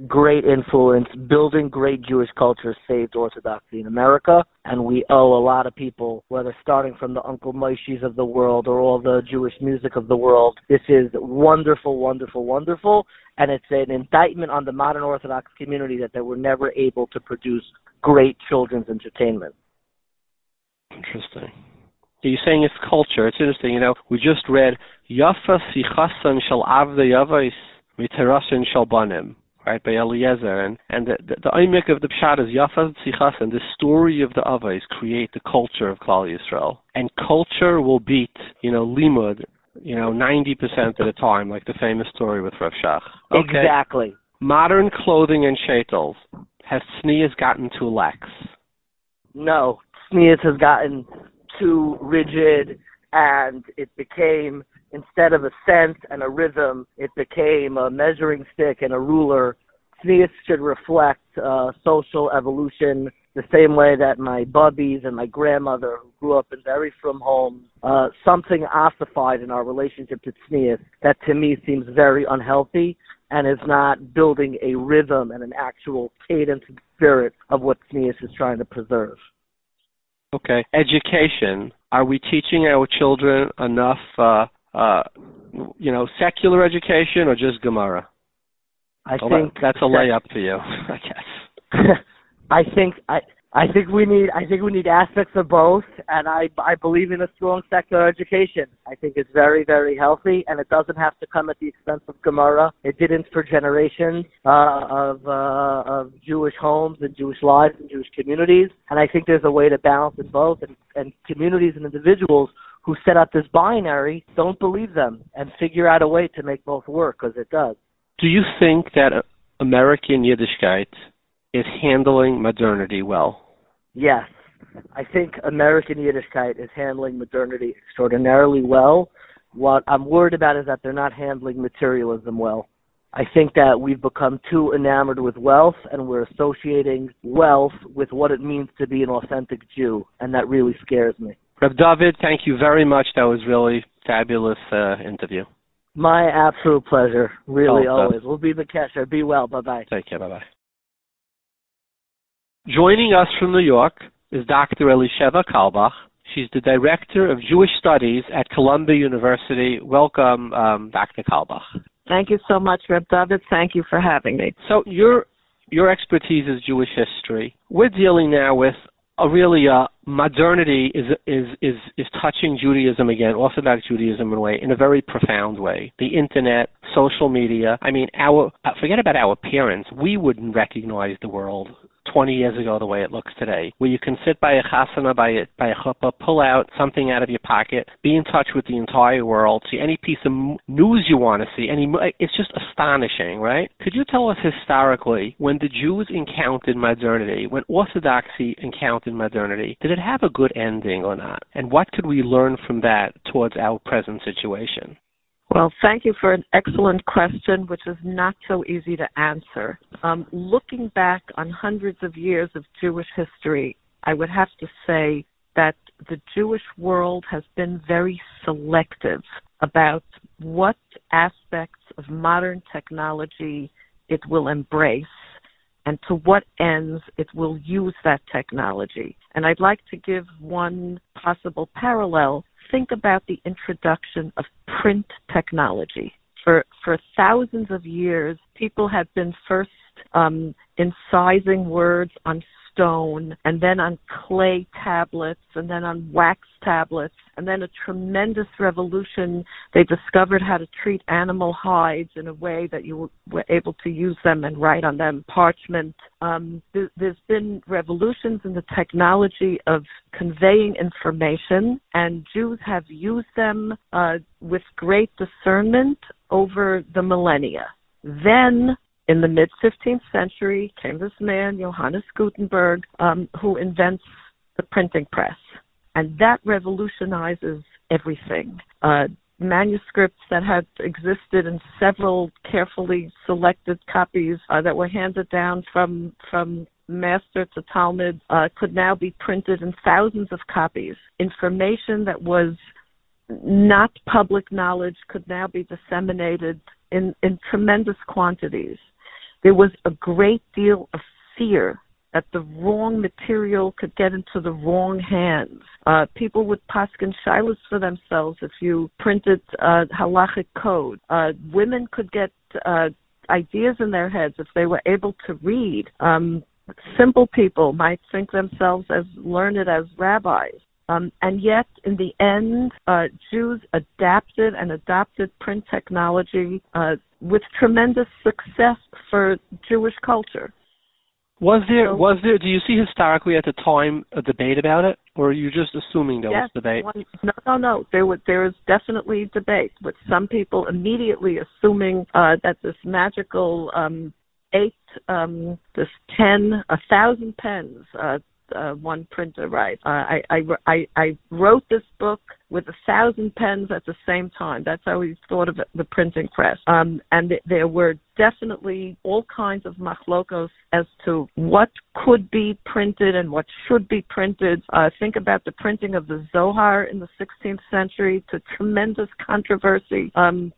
Great 0.05 0.45
influence. 0.45 1.07
Building 1.27 1.69
great 1.69 2.01
Jewish 2.01 2.29
culture 2.37 2.75
saved 2.87 3.15
Orthodoxy 3.15 3.79
in 3.79 3.87
America, 3.87 4.43
and 4.65 4.83
we 4.83 5.03
owe 5.09 5.37
a 5.37 5.43
lot 5.43 5.65
of 5.65 5.75
people, 5.75 6.23
whether 6.27 6.55
starting 6.61 6.95
from 6.99 7.13
the 7.13 7.23
Uncle 7.23 7.53
Moishis 7.53 8.03
of 8.03 8.15
the 8.15 8.25
world 8.25 8.67
or 8.67 8.79
all 8.79 8.99
the 9.01 9.21
Jewish 9.29 9.53
music 9.61 9.95
of 9.95 10.07
the 10.07 10.17
world. 10.17 10.57
This 10.69 10.81
is 10.87 11.09
wonderful, 11.13 11.97
wonderful, 11.97 12.45
wonderful, 12.45 13.07
and 13.37 13.49
it's 13.49 13.65
an 13.69 13.91
indictment 13.91 14.51
on 14.51 14.65
the 14.65 14.71
modern 14.71 15.03
Orthodox 15.03 15.51
community 15.57 15.97
that 15.97 16.11
they 16.13 16.21
were 16.21 16.37
never 16.37 16.71
able 16.73 17.07
to 17.07 17.19
produce 17.19 17.63
great 18.01 18.37
children's 18.49 18.89
entertainment. 18.89 19.55
Interesting. 20.91 21.51
You're 22.23 22.39
saying 22.45 22.63
it's 22.63 22.73
culture. 22.89 23.27
It's 23.27 23.37
interesting. 23.39 23.73
You 23.73 23.79
know, 23.79 23.93
we 24.09 24.17
just 24.17 24.49
read 24.49 24.73
Yafa 25.09 25.59
Sichasan 25.73 26.39
Shal 26.47 26.63
Avda 26.63 26.99
Yavais 26.99 27.51
Miterasin 27.99 28.63
Shal 28.71 28.85
Banim, 28.85 29.35
right, 29.67 29.83
by 29.83 29.91
Eliezer. 29.91 30.61
And, 30.61 30.77
and 30.89 31.07
the, 31.07 31.17
the, 31.27 31.35
the 31.43 31.49
Oimik 31.49 31.93
of 31.93 32.01
the 32.01 32.07
Pshat 32.07 32.39
is 32.39 32.53
Yafa 32.53 33.41
and 33.41 33.51
the 33.51 33.59
story 33.75 34.21
of 34.21 34.33
the 34.33 34.41
Avais 34.41 34.81
create 34.89 35.31
the 35.33 35.39
culture 35.49 35.89
of 35.89 35.99
Klal 35.99 36.27
Yisrael. 36.27 36.79
And 36.95 37.09
culture 37.15 37.81
will 37.81 37.99
beat, 37.99 38.35
you 38.61 38.71
know, 38.71 38.85
Limud, 38.85 39.43
you 39.81 39.95
know, 39.95 40.11
90% 40.11 40.99
of 40.99 41.05
the 41.05 41.13
time, 41.19 41.49
like 41.49 41.65
the 41.65 41.73
famous 41.79 42.07
story 42.15 42.41
with 42.41 42.53
Rav 42.59 42.71
Shach. 42.83 43.01
Okay. 43.31 43.59
Exactly. 43.59 44.15
Modern 44.39 44.89
clothing 45.03 45.45
and 45.45 45.57
shetels. 45.67 46.15
Has 46.63 46.81
Tznius 47.03 47.35
gotten 47.37 47.69
too 47.79 47.89
lax? 47.89 48.27
No, 49.33 49.79
Tznius 50.11 50.43
has 50.43 50.57
gotten 50.57 51.05
too 51.59 51.97
rigid 52.01 52.79
and 53.13 53.63
it 53.77 53.89
became 53.95 54.63
instead 54.91 55.33
of 55.33 55.43
a 55.43 55.51
sense 55.65 55.97
and 56.09 56.23
a 56.23 56.29
rhythm, 56.29 56.87
it 56.97 57.09
became 57.15 57.77
a 57.77 57.89
measuring 57.89 58.45
stick 58.53 58.81
and 58.81 58.93
a 58.93 58.99
ruler. 58.99 59.57
Tznius 60.03 60.29
should 60.45 60.59
reflect 60.59 61.21
uh, 61.43 61.71
social 61.83 62.29
evolution 62.31 63.09
the 63.37 63.43
same 63.53 63.75
way 63.75 63.95
that 63.95 64.17
my 64.17 64.45
bubbies 64.45 65.05
and 65.05 65.15
my 65.15 65.27
grandmother, 65.27 65.97
who 66.01 66.09
grew 66.19 66.37
up 66.37 66.47
in 66.51 66.59
very 66.63 66.91
frum 66.99 67.21
homes, 67.23 67.63
uh, 67.83 68.07
something 68.25 68.65
ossified 68.65 69.41
in 69.41 69.51
our 69.51 69.63
relationship 69.63 70.21
to 70.23 70.33
Tznius 70.49 70.79
that 71.03 71.17
to 71.27 71.35
me 71.35 71.55
seems 71.65 71.85
very 71.93 72.25
unhealthy 72.27 72.97
and 73.29 73.47
is 73.47 73.59
not 73.67 74.13
building 74.13 74.57
a 74.63 74.73
rhythm 74.73 75.31
and 75.31 75.43
an 75.43 75.53
actual 75.55 76.11
cadence 76.27 76.63
and 76.67 76.79
spirit 76.95 77.33
of 77.49 77.61
what 77.61 77.77
Tznius 77.91 78.15
is 78.23 78.29
trying 78.35 78.57
to 78.57 78.65
preserve. 78.65 79.17
Okay. 80.33 80.65
Education. 80.73 81.71
Are 81.91 82.05
we 82.05 82.19
teaching 82.19 82.65
our 82.65 82.87
children 82.87 83.49
enough, 83.59 83.99
uh, 84.17 84.47
uh, 84.77 85.03
you 85.77 85.91
know, 85.91 86.07
secular 86.19 86.63
education 86.63 87.27
or 87.27 87.35
just 87.35 87.61
Gemara? 87.61 88.07
I 89.05 89.17
Well, 89.21 89.29
think 89.29 89.53
that, 89.55 89.73
that's 89.73 89.77
a 89.81 89.85
layup 89.85 90.31
for 90.31 90.39
you, 90.39 90.55
I 90.89 90.97
guess. 90.97 91.97
I 92.51 92.63
think 92.75 92.95
I 93.09 93.19
I 93.53 93.65
think 93.73 93.87
we 93.89 94.05
need 94.05 94.29
I 94.35 94.45
think 94.45 94.61
we 94.61 94.71
need 94.71 94.87
aspects 94.87 95.33
of 95.35 95.47
both, 95.49 95.83
and 96.09 96.27
I 96.27 96.49
I 96.57 96.75
believe 96.75 97.11
in 97.11 97.21
a 97.21 97.27
strong 97.35 97.61
secular 97.69 98.07
education. 98.07 98.65
I 98.85 98.95
think 98.95 99.13
it's 99.15 99.29
very 99.33 99.63
very 99.65 99.97
healthy, 99.97 100.43
and 100.47 100.59
it 100.59 100.69
doesn't 100.69 100.97
have 100.97 101.17
to 101.19 101.27
come 101.27 101.49
at 101.49 101.57
the 101.59 101.67
expense 101.67 102.01
of 102.07 102.21
Gemara. 102.21 102.71
It 102.83 102.99
didn't 102.99 103.25
for 103.33 103.43
generations 103.43 104.25
uh, 104.45 104.81
of 104.89 105.27
uh, 105.27 105.83
of 105.87 106.11
Jewish 106.25 106.55
homes 106.59 106.99
and 107.01 107.15
Jewish 107.17 107.41
lives 107.41 107.75
and 107.79 107.89
Jewish 107.89 108.07
communities, 108.15 108.69
and 108.89 108.99
I 108.99 109.07
think 109.07 109.25
there's 109.25 109.45
a 109.45 109.51
way 109.51 109.69
to 109.69 109.77
balance 109.79 110.15
it 110.19 110.31
both. 110.31 110.61
And, 110.61 110.75
and 110.95 111.13
communities 111.25 111.73
and 111.75 111.85
individuals 111.85 112.49
who 112.87 112.95
set 113.03 113.17
up 113.17 113.33
this 113.33 113.45
binary 113.51 114.25
don't 114.37 114.57
believe 114.59 114.93
them 114.93 115.21
and 115.35 115.51
figure 115.59 115.89
out 115.89 116.01
a 116.01 116.07
way 116.07 116.29
to 116.29 116.41
make 116.41 116.63
both 116.63 116.87
work 116.87 117.17
because 117.19 117.35
it 117.35 117.49
does. 117.49 117.75
Do 118.17 118.27
you 118.27 118.41
think 118.61 118.85
that 118.95 119.11
American 119.59 120.23
Yiddishkeit 120.23 120.87
is 121.53 121.65
handling 121.81 122.41
modernity 122.41 123.01
well? 123.01 123.57
Yes. 123.93 124.23
I 124.93 125.03
think 125.03 125.33
American 125.43 125.97
Yiddishkeit 125.97 126.63
is 126.63 126.69
handling 126.73 127.17
modernity 127.17 127.75
extraordinarily 127.77 128.61
well. 128.61 129.09
What 129.53 129.83
I'm 129.85 130.05
worried 130.05 130.33
about 130.33 130.55
is 130.55 130.65
that 130.67 130.79
they're 130.81 130.93
not 130.93 131.11
handling 131.11 131.61
materialism 131.61 132.39
well. 132.39 132.69
I 133.11 133.23
think 133.33 133.53
that 133.55 133.81
we've 133.81 134.01
become 134.01 134.39
too 134.49 134.71
enamored 134.71 135.19
with 135.19 135.35
wealth 135.35 135.75
and 135.91 136.07
we're 136.07 136.23
associating 136.23 137.09
wealth 137.21 137.73
with 137.93 138.13
what 138.13 138.31
it 138.31 138.39
means 138.39 138.69
to 138.77 138.87
be 138.87 139.03
an 139.03 139.09
authentic 139.09 139.59
Jew, 139.75 140.05
and 140.21 140.33
that 140.33 140.47
really 140.47 140.75
scares 140.83 141.15
me. 141.19 141.35
Reb 141.61 141.75
David, 141.77 142.15
thank 142.21 142.41
you 142.45 142.57
very 142.57 142.85
much. 142.85 143.07
That 143.15 143.23
was 143.23 143.39
really 143.47 143.83
fabulous 144.05 144.57
uh, 144.71 144.97
interview. 144.99 145.43
My 145.95 146.29
absolute 146.29 146.85
pleasure. 146.85 147.31
Really, 147.47 147.87
Oh, 147.87 148.01
always. 148.01 148.21
We'll 148.23 148.37
be 148.37 148.53
Bekesher. 148.53 149.09
Be 149.09 149.23
well. 149.23 149.47
Bye 149.47 149.61
bye. 149.61 149.85
Take 149.91 150.05
care. 150.05 150.19
Bye 150.19 150.29
bye. 150.29 150.43
Joining 152.67 153.13
us 153.13 153.27
from 153.39 153.51
New 153.51 153.59
York 153.59 153.93
is 154.31 154.45
Dr. 154.45 154.85
Elisheva 154.85 155.43
Carlebach. 155.51 155.91
She's 156.35 156.49
the 156.53 156.61
Director 156.61 157.31
of 157.31 157.39
Jewish 157.49 157.69
Studies 157.79 158.23
at 158.35 158.47
Columbia 158.49 158.97
University. 158.97 159.79
Welcome, 159.81 160.53
um, 160.53 160.91
Dr. 160.91 161.23
Carlebach. 161.23 161.61
Thank 162.07 162.29
you 162.29 162.37
so 162.47 162.59
much, 162.59 162.83
Reb 162.89 163.05
David. 163.09 163.41
Thank 163.49 163.73
you 163.73 163.83
for 163.89 163.99
having 163.99 164.37
me. 164.37 164.53
So 164.67 164.83
your 164.85 165.25
your 165.69 165.89
expertise 165.89 166.45
is 166.47 166.61
Jewish 166.65 166.89
history. 166.95 167.55
We're 167.69 167.89
dealing 167.89 168.31
now 168.31 168.55
with 168.55 168.75
really 169.25 169.67
uh, 169.67 169.87
modernity 170.05 170.91
is 170.93 171.05
is 171.25 171.47
is 171.61 171.75
is 171.97 172.05
touching 172.21 172.57
Judaism 172.61 173.09
again, 173.09 173.33
Orthodox 173.33 173.81
Judaism 173.87 174.31
in 174.31 174.37
a 174.37 174.41
way, 174.41 174.59
in 174.61 174.71
a 174.71 174.75
very 174.75 175.01
profound 175.01 175.59
way. 175.59 175.91
The 175.99 176.07
internet, 176.07 176.69
social 176.93 177.29
media. 177.29 177.77
I 177.81 177.91
mean, 177.91 178.07
our 178.15 178.51
uh, 178.63 178.71
forget 178.79 178.99
about 178.99 179.15
our 179.15 179.35
parents. 179.35 179.89
We 179.91 180.17
wouldn't 180.17 180.55
recognize 180.55 181.17
the 181.21 181.29
world 181.29 181.69
20 182.13 182.33
years 182.33 182.57
ago 182.57 182.79
the 182.79 182.85
way 182.85 183.03
it 183.03 183.11
looks 183.11 183.31
today, 183.39 183.73
where 183.77 183.89
you 183.89 183.99
can 183.99 184.17
sit 184.25 184.39
by 184.39 184.53
a 184.53 184.63
chasana, 184.63 185.15
by 185.15 185.29
a, 185.29 185.45
by 185.57 185.67
a 185.67 185.75
chuppah, 185.75 186.11
pull 186.23 186.39
out 186.39 186.69
something 186.77 187.11
out 187.11 187.23
of 187.23 187.29
your 187.29 187.39
pocket, 187.43 187.87
be 188.03 188.15
in 188.15 188.23
touch 188.23 188.49
with 188.55 188.65
the 188.67 188.77
entire 188.77 189.25
world, 189.25 189.63
see 189.69 189.79
any 189.79 189.97
piece 189.97 190.17
of 190.25 190.31
news 190.67 191.05
you 191.09 191.17
want 191.17 191.41
to 191.41 191.47
see. 191.55 191.69
Any, 191.69 191.91
it's 192.19 192.35
just 192.35 192.51
astonishing, 192.69 193.39
right? 193.39 193.71
Could 193.81 193.93
you 193.93 194.03
tell 194.05 194.29
us 194.29 194.37
historically 194.41 195.35
when 195.37 195.57
the 195.59 195.69
Jews 195.69 196.07
encountered 196.09 196.77
modernity, 196.77 197.47
when 197.47 197.63
Orthodoxy 197.67 198.55
encountered 198.59 199.13
modernity, 199.13 199.77
did 199.81 199.91
it 199.91 199.99
have 199.99 200.23
a 200.23 200.29
good 200.29 200.51
ending 200.55 201.03
or 201.03 201.15
not? 201.15 201.43
And 201.53 201.71
what 201.71 201.91
could 201.91 202.05
we 202.05 202.21
learn 202.23 202.57
from 202.65 202.81
that 202.81 203.13
towards 203.31 203.55
our 203.57 203.79
present 203.79 204.21
situation? 204.23 204.97
Well, 205.57 205.73
thank 205.81 206.05
you 206.05 206.13
for 206.21 206.33
an 206.33 206.43
excellent 206.53 207.03
question, 207.05 207.65
which 207.65 207.81
is 207.87 207.97
not 208.03 208.35
so 208.47 208.63
easy 208.65 208.95
to 208.95 209.07
answer. 209.19 209.79
Um, 210.03 210.27
looking 210.31 210.89
back 210.89 211.23
on 211.33 211.49
hundreds 211.49 211.97
of 212.03 212.15
years 212.15 212.51
of 212.53 212.63
Jewish 212.79 213.07
history, 213.15 213.75
I 214.03 214.13
would 214.13 214.29
have 214.29 214.49
to 214.59 214.67
say 214.85 215.25
that 215.55 215.73
the 216.09 216.21
Jewish 216.35 216.61
world 216.77 217.25
has 217.31 217.41
been 217.55 217.81
very 217.87 218.21
selective 218.45 219.23
about 219.61 220.03
what 220.39 220.75
aspects 221.11 221.81
of 221.97 222.07
modern 222.07 222.61
technology 222.71 223.71
it 224.09 224.21
will 224.29 224.49
embrace 224.49 225.05
and 225.87 225.97
to 226.07 226.17
what 226.17 226.43
ends 226.59 227.01
it 227.17 227.33
will 227.33 227.57
use 227.57 227.95
that 228.03 228.21
technology. 228.31 229.17
And 229.33 229.43
I'd 229.43 229.59
like 229.59 229.79
to 229.89 229.97
give 229.97 230.25
one 230.39 230.99
possible 231.15 231.67
parallel 231.73 232.45
think 232.71 232.91
about 232.91 233.23
the 233.27 233.39
introduction 233.45 234.31
of 234.37 234.45
print 234.81 235.05
technology. 235.33 236.13
For, 236.43 236.65
for 236.83 236.97
thousands 237.15 237.67
of 237.71 237.85
years, 237.85 238.37
people 238.55 238.87
have 238.87 239.13
been 239.15 239.33
first 239.47 239.69
um, 240.13 240.55
incising 240.79 241.65
words 241.65 242.11
on 242.25 242.43
stone 242.77 243.35
and 243.43 243.59
then 243.59 243.79
on 243.79 243.97
clay 244.27 244.67
tablets 244.83 245.41
and 245.55 245.69
then 245.69 245.83
on 245.83 246.09
wax 246.13 246.41
tablets 246.63 247.15
and 247.35 247.47
then 247.47 247.63
a 247.63 247.67
tremendous 247.85 248.47
revolution. 248.59 249.43
They 249.73 249.83
discovered 249.83 250.41
how 250.41 250.57
to 250.57 250.67
treat 250.83 251.01
animal 251.07 251.53
hides 251.53 252.11
in 252.15 252.27
a 252.27 252.33
way 252.33 252.69
that 252.71 252.85
you 252.85 253.09
were 253.31 253.45
able 253.49 253.73
to 253.83 253.89
use 253.89 254.17
them 254.23 254.43
and 254.43 254.59
write 254.59 254.83
on 254.83 254.97
them. 254.97 255.25
Parchment. 255.27 255.95
Um, 256.21 256.61
th- 256.73 256.89
there's 256.97 257.17
been 257.27 257.61
revolutions 257.67 258.41
in 258.43 258.53
the 258.53 258.63
technology 258.75 259.59
of 259.67 259.83
conveying 260.13 260.75
information 260.79 261.79
and 261.93 262.25
jews 262.33 262.59
have 262.65 262.83
used 262.87 263.27
them 263.35 263.75
uh, 263.93 264.15
with 264.41 264.63
great 264.75 265.11
discernment 265.17 265.97
over 266.29 266.83
the 266.93 267.01
millennia. 267.01 267.67
Then 268.03 268.77
in 269.07 269.21
the 269.21 269.27
mid 269.27 269.49
15th 269.63 270.01
century 270.11 270.73
came 270.81 270.99
this 270.99 271.11
man, 271.19 271.57
Johannes 271.57 272.03
Gutenberg, 272.15 272.83
um, 272.99 273.29
who 273.41 273.57
invents 273.57 274.03
the 274.57 274.63
printing 274.63 275.07
press. 275.11 275.37
And 275.95 276.17
that 276.19 276.39
revolutionizes 276.45 277.63
everything. 277.89 278.59
Uh, 278.81 279.05
manuscripts 279.39 280.19
that 280.29 280.43
had 280.43 280.65
existed 280.79 281.45
in 281.45 281.59
several 281.79 282.31
carefully 282.51 283.11
selected 283.25 283.79
copies 283.91 284.37
uh, 284.49 284.61
that 284.61 284.75
were 284.75 284.87
handed 284.87 285.29
down 285.29 285.63
from 285.71 286.13
from 286.29 286.65
master 286.87 287.45
to 287.53 287.61
talmid 287.73 288.19
uh, 288.29 288.47
could 288.55 288.73
now 288.73 288.95
be 288.95 289.13
printed 289.19 289.61
in 289.61 289.73
thousands 289.83 290.27
of 290.31 290.39
copies. 290.51 290.95
Information 291.19 292.05
that 292.05 292.21
was 292.21 292.55
not 293.29 293.91
public 294.05 294.51
knowledge 294.51 294.95
could 295.09 295.27
now 295.27 295.47
be 295.47 295.63
disseminated 295.63 296.59
in, 296.91 297.13
in 297.23 297.37
tremendous 297.51 297.97
quantities 298.07 298.77
there 299.43 299.53
was 299.53 299.71
a 299.85 299.91
great 299.91 300.41
deal 300.55 300.89
of 300.93 300.99
fear 301.37 301.79
that 302.13 302.25
the 302.33 302.39
wrong 302.39 302.99
material 302.99 303.75
could 303.77 303.95
get 303.95 304.13
into 304.13 304.41
the 304.41 304.51
wrong 304.51 304.99
hands. 304.99 305.61
Uh, 305.85 306.05
people 306.15 306.45
would 306.45 306.61
paskin 306.67 307.13
shilas 307.25 307.57
for 307.69 307.79
themselves 307.79 308.37
if 308.41 308.51
you 308.61 308.89
printed 308.99 309.41
uh, 309.59 309.85
halachic 309.97 310.47
code. 310.61 310.99
Uh, 311.09 311.29
women 311.53 311.85
could 311.91 312.11
get 312.11 312.31
uh, 312.65 312.89
ideas 313.29 313.75
in 313.79 313.91
their 313.91 314.09
heads 314.09 314.35
if 314.39 314.47
they 314.55 314.65
were 314.65 314.81
able 314.85 315.15
to 315.27 315.33
read. 315.43 315.85
Um, 315.99 316.43
simple 316.97 317.27
people 317.27 317.73
might 317.73 317.99
think 318.11 318.31
themselves 318.31 318.85
as 318.89 319.05
learned 319.15 319.69
as 319.69 319.85
rabbis. 319.97 320.55
Um, 320.89 321.11
and 321.21 321.41
yet, 321.41 321.67
in 321.83 321.97
the 321.97 322.13
end, 322.23 322.71
uh, 322.87 323.05
Jews 323.31 323.61
adapted 323.73 324.53
and 324.53 324.71
adopted 324.71 325.37
print 325.39 325.65
technology 325.69 326.61
uh, 326.73 326.95
with 327.19 327.41
tremendous 327.59 328.07
success 328.23 328.77
for 329.09 329.37
Jewish 329.67 329.95
culture. 330.05 330.53
Was 331.39 331.61
there 331.69 331.95
was 331.95 332.17
there 332.23 332.39
do 332.39 332.47
you 332.47 332.57
see 332.65 332.75
historically 332.79 333.37
at 333.37 333.45
the 333.45 333.53
time 333.63 334.03
a 334.11 334.23
debate 334.23 334.57
about 334.57 334.85
it, 334.85 334.97
or 335.15 335.29
are 335.29 335.33
you 335.33 335.51
just 335.51 335.75
assuming 335.75 336.21
there 336.21 336.31
yes, 336.31 336.43
was 336.43 336.51
debate? 336.55 336.83
One, 336.83 337.05
no, 337.21 337.31
no, 337.45 337.57
no. 337.57 337.87
There 337.91 338.07
was 338.07 338.19
there 338.25 338.47
is 338.47 338.53
definitely 338.65 339.29
debate 339.33 339.71
with 339.83 339.93
some 340.09 340.27
people 340.27 340.65
immediately 340.67 341.37
assuming 341.37 342.07
uh, 342.15 342.37
that 342.41 342.57
this 342.63 342.75
magical 342.83 343.71
um, 343.75 344.13
eight, 344.53 344.73
um, 345.09 345.59
this 345.75 345.87
ten, 346.15 346.63
a 346.69 346.77
thousand 346.89 347.37
pens, 347.37 347.85
uh, 348.01 348.17
uh, 348.55 348.73
one 348.73 349.07
printer 349.11 349.47
right. 349.47 349.79
Uh, 349.85 349.89
I, 349.89 350.21
I, 350.29 350.39
I, 350.65 350.87
I 350.95 351.17
wrote 351.29 351.63
this 351.69 351.83
book 351.99 352.21
with 352.49 352.67
a 352.67 352.73
thousand 352.85 353.35
pens 353.35 353.69
at 353.75 353.85
the 353.85 353.95
same 354.05 354.29
time. 354.37 354.63
That's 354.65 354.81
how 354.85 354.99
we 354.99 355.17
thought 355.27 355.49
of 355.49 355.59
it, 355.59 355.67
the 355.75 355.83
printing 355.83 356.27
press. 356.29 356.57
Um, 356.67 357.01
and 357.11 357.29
th- 357.29 357.41
there 357.45 357.67
were 357.67 357.95
definitely 358.17 358.97
all 359.03 359.25
kinds 359.35 359.65
of 359.65 359.75
machlokos 359.75 360.49
as 360.73 360.85
to 361.05 361.27
what 361.35 361.69
could 362.05 362.29
be 362.31 362.57
printed 362.65 363.15
and 363.15 363.29
what 363.29 363.45
should 363.67 363.87
be 363.87 364.05
printed. 364.09 364.61
Uh, 364.71 364.89
think 364.99 365.15
about 365.15 365.43
the 365.45 365.51
printing 365.53 365.95
of 365.95 366.07
the 366.07 366.25
Zohar 366.31 366.85
in 366.85 366.99
the 366.99 367.09
16th 367.19 367.59
century 367.69 368.23
to 368.31 368.41
tremendous 368.55 369.09
controversy. 369.25 370.11
Um, 370.15 370.53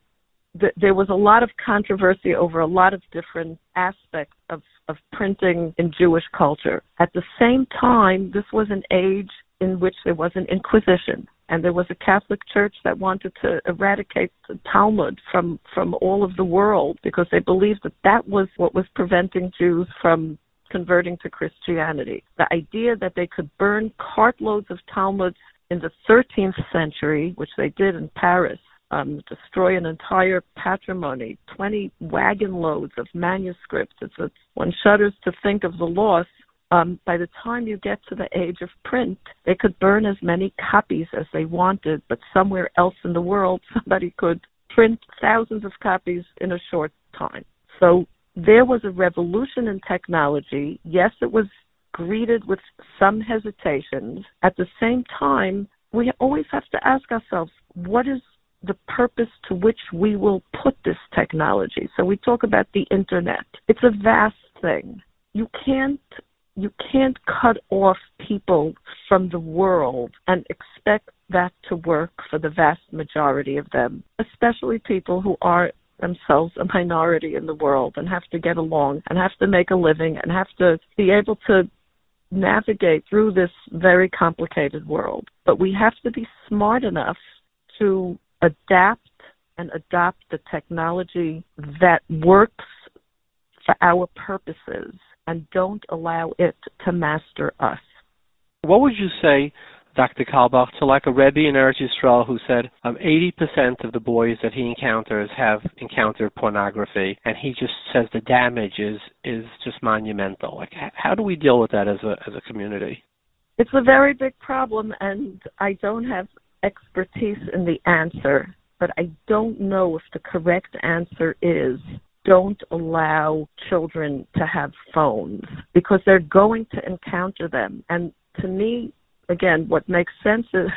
th- 0.60 0.74
there 0.78 0.94
was 0.94 1.10
a 1.10 1.16
lot 1.16 1.44
of 1.44 1.50
controversy 1.64 2.36
over 2.36 2.60
a 2.60 2.68
lot 2.68 2.94
of 2.94 3.02
different 3.12 3.58
aspects 3.76 4.36
of 4.50 4.62
of 4.90 4.98
printing 5.14 5.74
in 5.78 5.94
Jewish 5.98 6.26
culture. 6.38 6.84
At 7.00 7.14
the 7.14 7.24
same 7.40 7.66
time, 7.80 8.32
this 8.34 8.44
was 8.52 8.68
an 8.70 8.84
age 8.92 9.30
in 9.62 9.80
which 9.80 9.96
there 10.04 10.16
was 10.16 10.32
an 10.36 10.46
inquisition 10.46 11.28
and 11.50 11.64
there 11.64 11.74
was 11.74 11.88
a 11.90 11.96
Catholic 11.96 12.40
Church 12.54 12.76
that 12.84 12.98
wanted 12.98 13.34
to 13.42 13.60
eradicate 13.68 14.32
the 14.48 14.60
Talmud 14.72 15.20
from 15.32 15.60
from 15.74 15.96
all 16.02 16.24
of 16.24 16.36
the 16.36 16.44
world 16.44 17.00
because 17.04 17.28
they 17.32 17.40
believed 17.40 17.82
that 17.84 17.94
that 18.04 18.28
was 18.28 18.48
what 18.58 18.76
was 18.76 18.86
preventing 18.96 19.52
Jews 19.58 19.88
from 20.02 20.38
converting 20.70 21.18
to 21.24 21.30
Christianity. 21.30 22.24
The 22.38 22.52
idea 22.54 22.96
that 22.98 23.14
they 23.16 23.28
could 23.28 23.50
burn 23.58 23.92
cartloads 24.00 24.70
of 24.70 24.78
Talmuds 24.94 25.38
in 25.72 25.80
the 25.80 25.92
13th 26.08 26.54
century, 26.72 27.34
which 27.36 27.50
they 27.58 27.70
did 27.70 27.96
in 27.96 28.10
Paris, 28.16 28.60
um, 28.92 29.22
destroy 29.28 29.78
an 29.78 29.86
entire 29.86 30.44
patrimony, 30.56 31.38
20 31.56 31.92
wagon 32.00 32.54
loads 32.54 32.94
of 32.98 33.08
manuscripts. 33.14 33.96
It's 34.02 34.18
a, 34.20 34.32
one 34.56 34.74
shudders 34.84 35.14
to 35.24 35.32
think 35.44 35.64
of 35.64 35.78
the 35.78 35.86
loss. 35.86 36.26
Um, 36.72 37.00
by 37.06 37.18
the 37.18 37.28
time 37.44 37.68
you 37.68 37.78
get 37.78 38.00
to 38.10 38.16
the 38.16 38.30
age 38.38 38.58
of 38.62 38.70
print, 38.86 39.18
they 39.46 39.56
could 39.56 39.78
burn 39.80 40.06
as 40.06 40.18
many 40.22 40.54
copies 40.72 41.08
as 41.18 41.26
they 41.34 41.46
wanted, 41.46 42.02
but 42.10 42.20
somewhere 42.34 42.70
else 42.78 42.96
in 43.04 43.14
the 43.14 43.22
world, 43.22 43.62
somebody 43.74 44.14
could 44.18 44.42
print 44.70 45.00
thousands 45.20 45.66
of 45.66 45.72
copies 45.82 46.24
in 46.42 46.52
a 46.52 46.60
short 46.70 46.92
time. 47.18 47.44
So 47.80 48.06
there 48.36 48.66
was 48.66 48.82
a 48.84 48.92
revolution 48.92 49.68
in 49.68 49.80
technology. 49.88 50.80
Yes, 50.84 51.12
it 51.22 51.32
was 51.32 51.46
greeted 51.92 52.46
with 52.46 52.60
some 53.00 53.20
hesitations. 53.20 54.24
At 54.44 54.56
the 54.58 54.68
same 54.80 55.04
time, 55.18 55.68
we 55.92 56.12
always 56.20 56.46
have 56.52 56.68
to 56.72 56.88
ask 56.88 57.12
ourselves, 57.12 57.52
what 57.74 58.08
is 58.08 58.22
the 58.64 58.76
purpose 58.88 59.30
to 59.48 59.56
which 59.56 59.80
we 59.94 60.16
will 60.16 60.44
put 60.64 60.76
this 60.84 60.98
technology. 61.16 61.90
So 61.96 62.04
we 62.04 62.18
talk 62.18 62.44
about 62.44 62.68
the 62.74 62.86
internet. 62.92 63.46
It's 63.68 63.84
a 63.84 63.92
vast 64.04 64.36
thing. 64.62 65.02
You 65.34 65.50
can't 65.66 66.02
you 66.56 66.72
can't 66.92 67.18
cut 67.26 67.58
off 67.70 67.96
people 68.28 68.74
from 69.08 69.30
the 69.30 69.40
world 69.40 70.12
and 70.28 70.46
expect 70.50 71.10
that 71.30 71.54
to 71.70 71.78
work 71.78 72.12
for 72.30 72.38
the 72.38 72.50
vast 72.50 72.82
majority 72.92 73.56
of 73.56 73.70
them, 73.72 74.04
especially 74.20 74.80
people 74.80 75.22
who 75.22 75.38
are 75.42 75.72
themselves 76.02 76.52
a 76.60 76.66
minority 76.74 77.36
in 77.36 77.46
the 77.46 77.56
world 77.56 77.94
and 77.98 78.10
have 78.10 78.24
to 78.32 78.40
get 78.40 78.58
along 78.58 79.02
and 79.10 79.18
have 79.18 79.36
to 79.40 79.48
make 79.48 79.72
a 79.72 79.76
living 79.76 80.18
and 80.18 80.32
have 80.32 80.48
to 80.58 80.78
be 80.98 81.12
able 81.12 81.38
to 81.48 81.64
navigate 82.32 83.04
through 83.10 83.32
this 83.32 83.52
very 83.72 84.10
complicated 84.10 84.86
world. 84.88 85.28
But 85.46 85.60
we 85.60 85.76
have 85.80 85.94
to 86.04 86.12
be 86.12 86.28
smart 86.48 86.84
enough 86.84 87.18
to 87.80 88.18
adapt 88.42 89.10
and 89.58 89.70
adopt 89.74 90.24
the 90.32 90.40
technology 90.52 91.44
that 91.82 92.02
works 92.10 92.66
for 93.66 93.76
our 93.82 94.08
purposes 94.16 94.94
and 95.28 95.48
don't 95.52 95.84
allow 95.90 96.32
it 96.40 96.56
to 96.86 96.92
master 96.92 97.54
us. 97.60 97.80
What 98.62 98.82
would 98.82 98.94
you 98.98 99.08
say 99.22 99.54
Dr. 99.96 100.24
Carlebach, 100.24 100.70
to 100.80 100.86
like 100.86 101.08
a 101.08 101.12
Rebbe 101.12 101.42
in 101.42 101.56
Eretz 101.56 101.82
Yisrael 101.82 102.26
who 102.26 102.38
said 102.48 102.72
um, 102.84 102.96
80% 103.04 103.84
of 103.84 103.92
the 103.92 104.00
boys 104.00 104.38
that 104.42 104.54
he 104.54 104.62
encounters 104.62 105.30
have 105.36 105.60
encountered 105.78 106.34
pornography, 106.36 107.18
and 107.26 107.36
he 107.36 107.50
just 107.50 107.74
says 107.92 108.06
the 108.14 108.22
damage 108.22 108.80
is 108.80 108.98
is 109.26 109.44
just 109.64 109.82
monumental. 109.84 110.56
Like, 110.56 110.72
how 110.94 111.16
do 111.16 111.24
we 111.24 111.36
deal 111.36 111.60
with 111.60 111.72
that 111.72 111.90
as 111.90 111.98
a 112.04 112.12
as 112.28 112.34
a 112.34 112.42
community? 112.42 113.04
It's 113.58 113.72
a 113.74 113.82
very 113.82 114.14
big 114.14 114.40
problem, 114.40 114.94
and 115.02 115.42
I 115.58 115.74
don't 115.74 116.06
have 116.06 116.28
expertise 116.64 117.38
in 117.54 117.66
the 117.66 117.80
answer, 117.90 118.56
but 118.80 118.92
I 118.98 119.10
don't 119.28 119.60
know 119.60 119.98
if 119.98 120.04
the 120.14 120.20
correct 120.20 120.76
answer 120.84 121.36
is 121.42 121.80
don't 122.26 122.62
allow 122.72 123.48
children 123.70 124.28
to 124.36 124.46
have 124.46 124.72
phones 124.94 125.42
because 125.74 126.00
they're 126.06 126.20
going 126.20 126.66
to 126.74 126.86
encounter 126.86 127.48
them. 127.48 127.84
And 127.90 128.12
to 128.42 128.48
me, 128.48 128.94
again, 129.30 129.68
what 129.68 129.88
makes 129.88 130.14
sense 130.24 130.46
is 130.54 130.70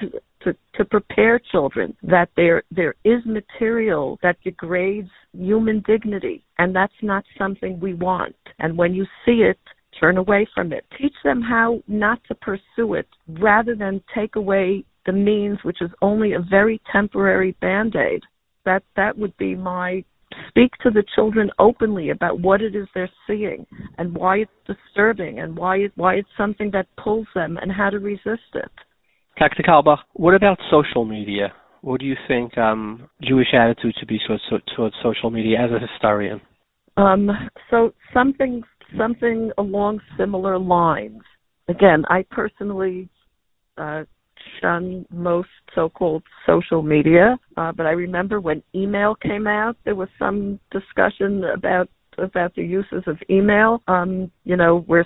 to, 0.42 0.56
to 0.74 0.84
prepare 0.84 1.38
children 1.38 1.96
that 2.02 2.28
there 2.36 2.62
there 2.70 2.94
is 3.04 3.24
material 3.24 4.18
that 4.22 4.36
degrades 4.42 5.10
human 5.32 5.82
dignity, 5.86 6.44
and 6.59 6.74
that's 6.74 6.92
not 7.02 7.24
something 7.38 7.78
we 7.80 7.94
want. 7.94 8.36
And 8.59 8.76
when 8.76 8.94
you 8.94 9.04
see 9.24 9.42
it, 9.42 9.59
turn 9.98 10.16
away 10.16 10.46
from 10.54 10.72
it. 10.72 10.84
Teach 10.98 11.14
them 11.24 11.40
how 11.42 11.82
not 11.86 12.20
to 12.28 12.34
pursue 12.34 12.94
it, 12.94 13.09
rather 13.28 13.74
than 13.74 14.02
take 14.14 14.36
away 14.36 14.84
the 15.06 15.12
means, 15.12 15.58
which 15.62 15.80
is 15.80 15.90
only 16.00 16.32
a 16.32 16.40
very 16.40 16.80
temporary 16.90 17.56
band 17.60 17.96
aid. 17.96 18.22
That 18.64 18.82
that 18.96 19.18
would 19.18 19.36
be 19.36 19.54
my 19.54 20.04
speak 20.48 20.72
to 20.82 20.90
the 20.90 21.04
children 21.14 21.50
openly 21.58 22.10
about 22.10 22.40
what 22.40 22.62
it 22.62 22.74
is 22.74 22.86
they're 22.94 23.10
seeing 23.26 23.66
and 23.98 24.14
why 24.14 24.38
it's 24.38 24.50
disturbing 24.66 25.40
and 25.40 25.56
why 25.56 25.76
it, 25.76 25.92
why 25.96 26.14
it's 26.14 26.28
something 26.36 26.70
that 26.72 26.86
pulls 27.02 27.26
them 27.34 27.58
and 27.60 27.70
how 27.70 27.90
to 27.90 27.98
resist 27.98 28.54
it. 28.54 28.70
Dr. 29.38 29.62
Carlebach, 29.62 29.98
what 30.14 30.34
about 30.34 30.58
social 30.70 31.04
media? 31.04 31.52
What 31.80 32.00
do 32.00 32.06
you 32.06 32.16
think 32.28 32.56
um, 32.56 33.08
Jewish 33.22 33.48
attitude 33.52 33.94
should 33.98 34.08
be 34.08 34.20
towards, 34.26 34.42
towards 34.76 34.94
social 35.02 35.30
media 35.30 35.58
as 35.60 35.70
a 35.70 35.80
historian? 35.80 36.40
Um, 36.96 37.30
so 37.70 37.92
something 38.12 38.62
something 38.98 39.50
along 39.56 40.00
similar 40.18 40.58
lines. 40.58 41.22
Again, 41.68 42.04
I 42.08 42.24
personally 42.30 43.08
uh, 43.78 44.04
shun 44.60 45.06
most 45.10 45.48
so-called 45.74 46.23
social 46.47 46.82
media. 46.82 47.39
Uh, 47.56 47.73
but 47.73 47.86
I 47.86 47.90
remember 47.90 48.40
when 48.40 48.62
email 48.74 49.14
came 49.14 49.47
out, 49.47 49.77
there 49.85 49.94
was 49.94 50.09
some 50.19 50.59
discussion 50.70 51.44
about 51.44 51.89
about 52.18 52.55
the 52.55 52.62
uses 52.62 53.02
of 53.06 53.18
email. 53.30 53.82
Um, 53.89 54.30
you 54.44 54.56
know, 54.56 54.84
we're 54.89 55.05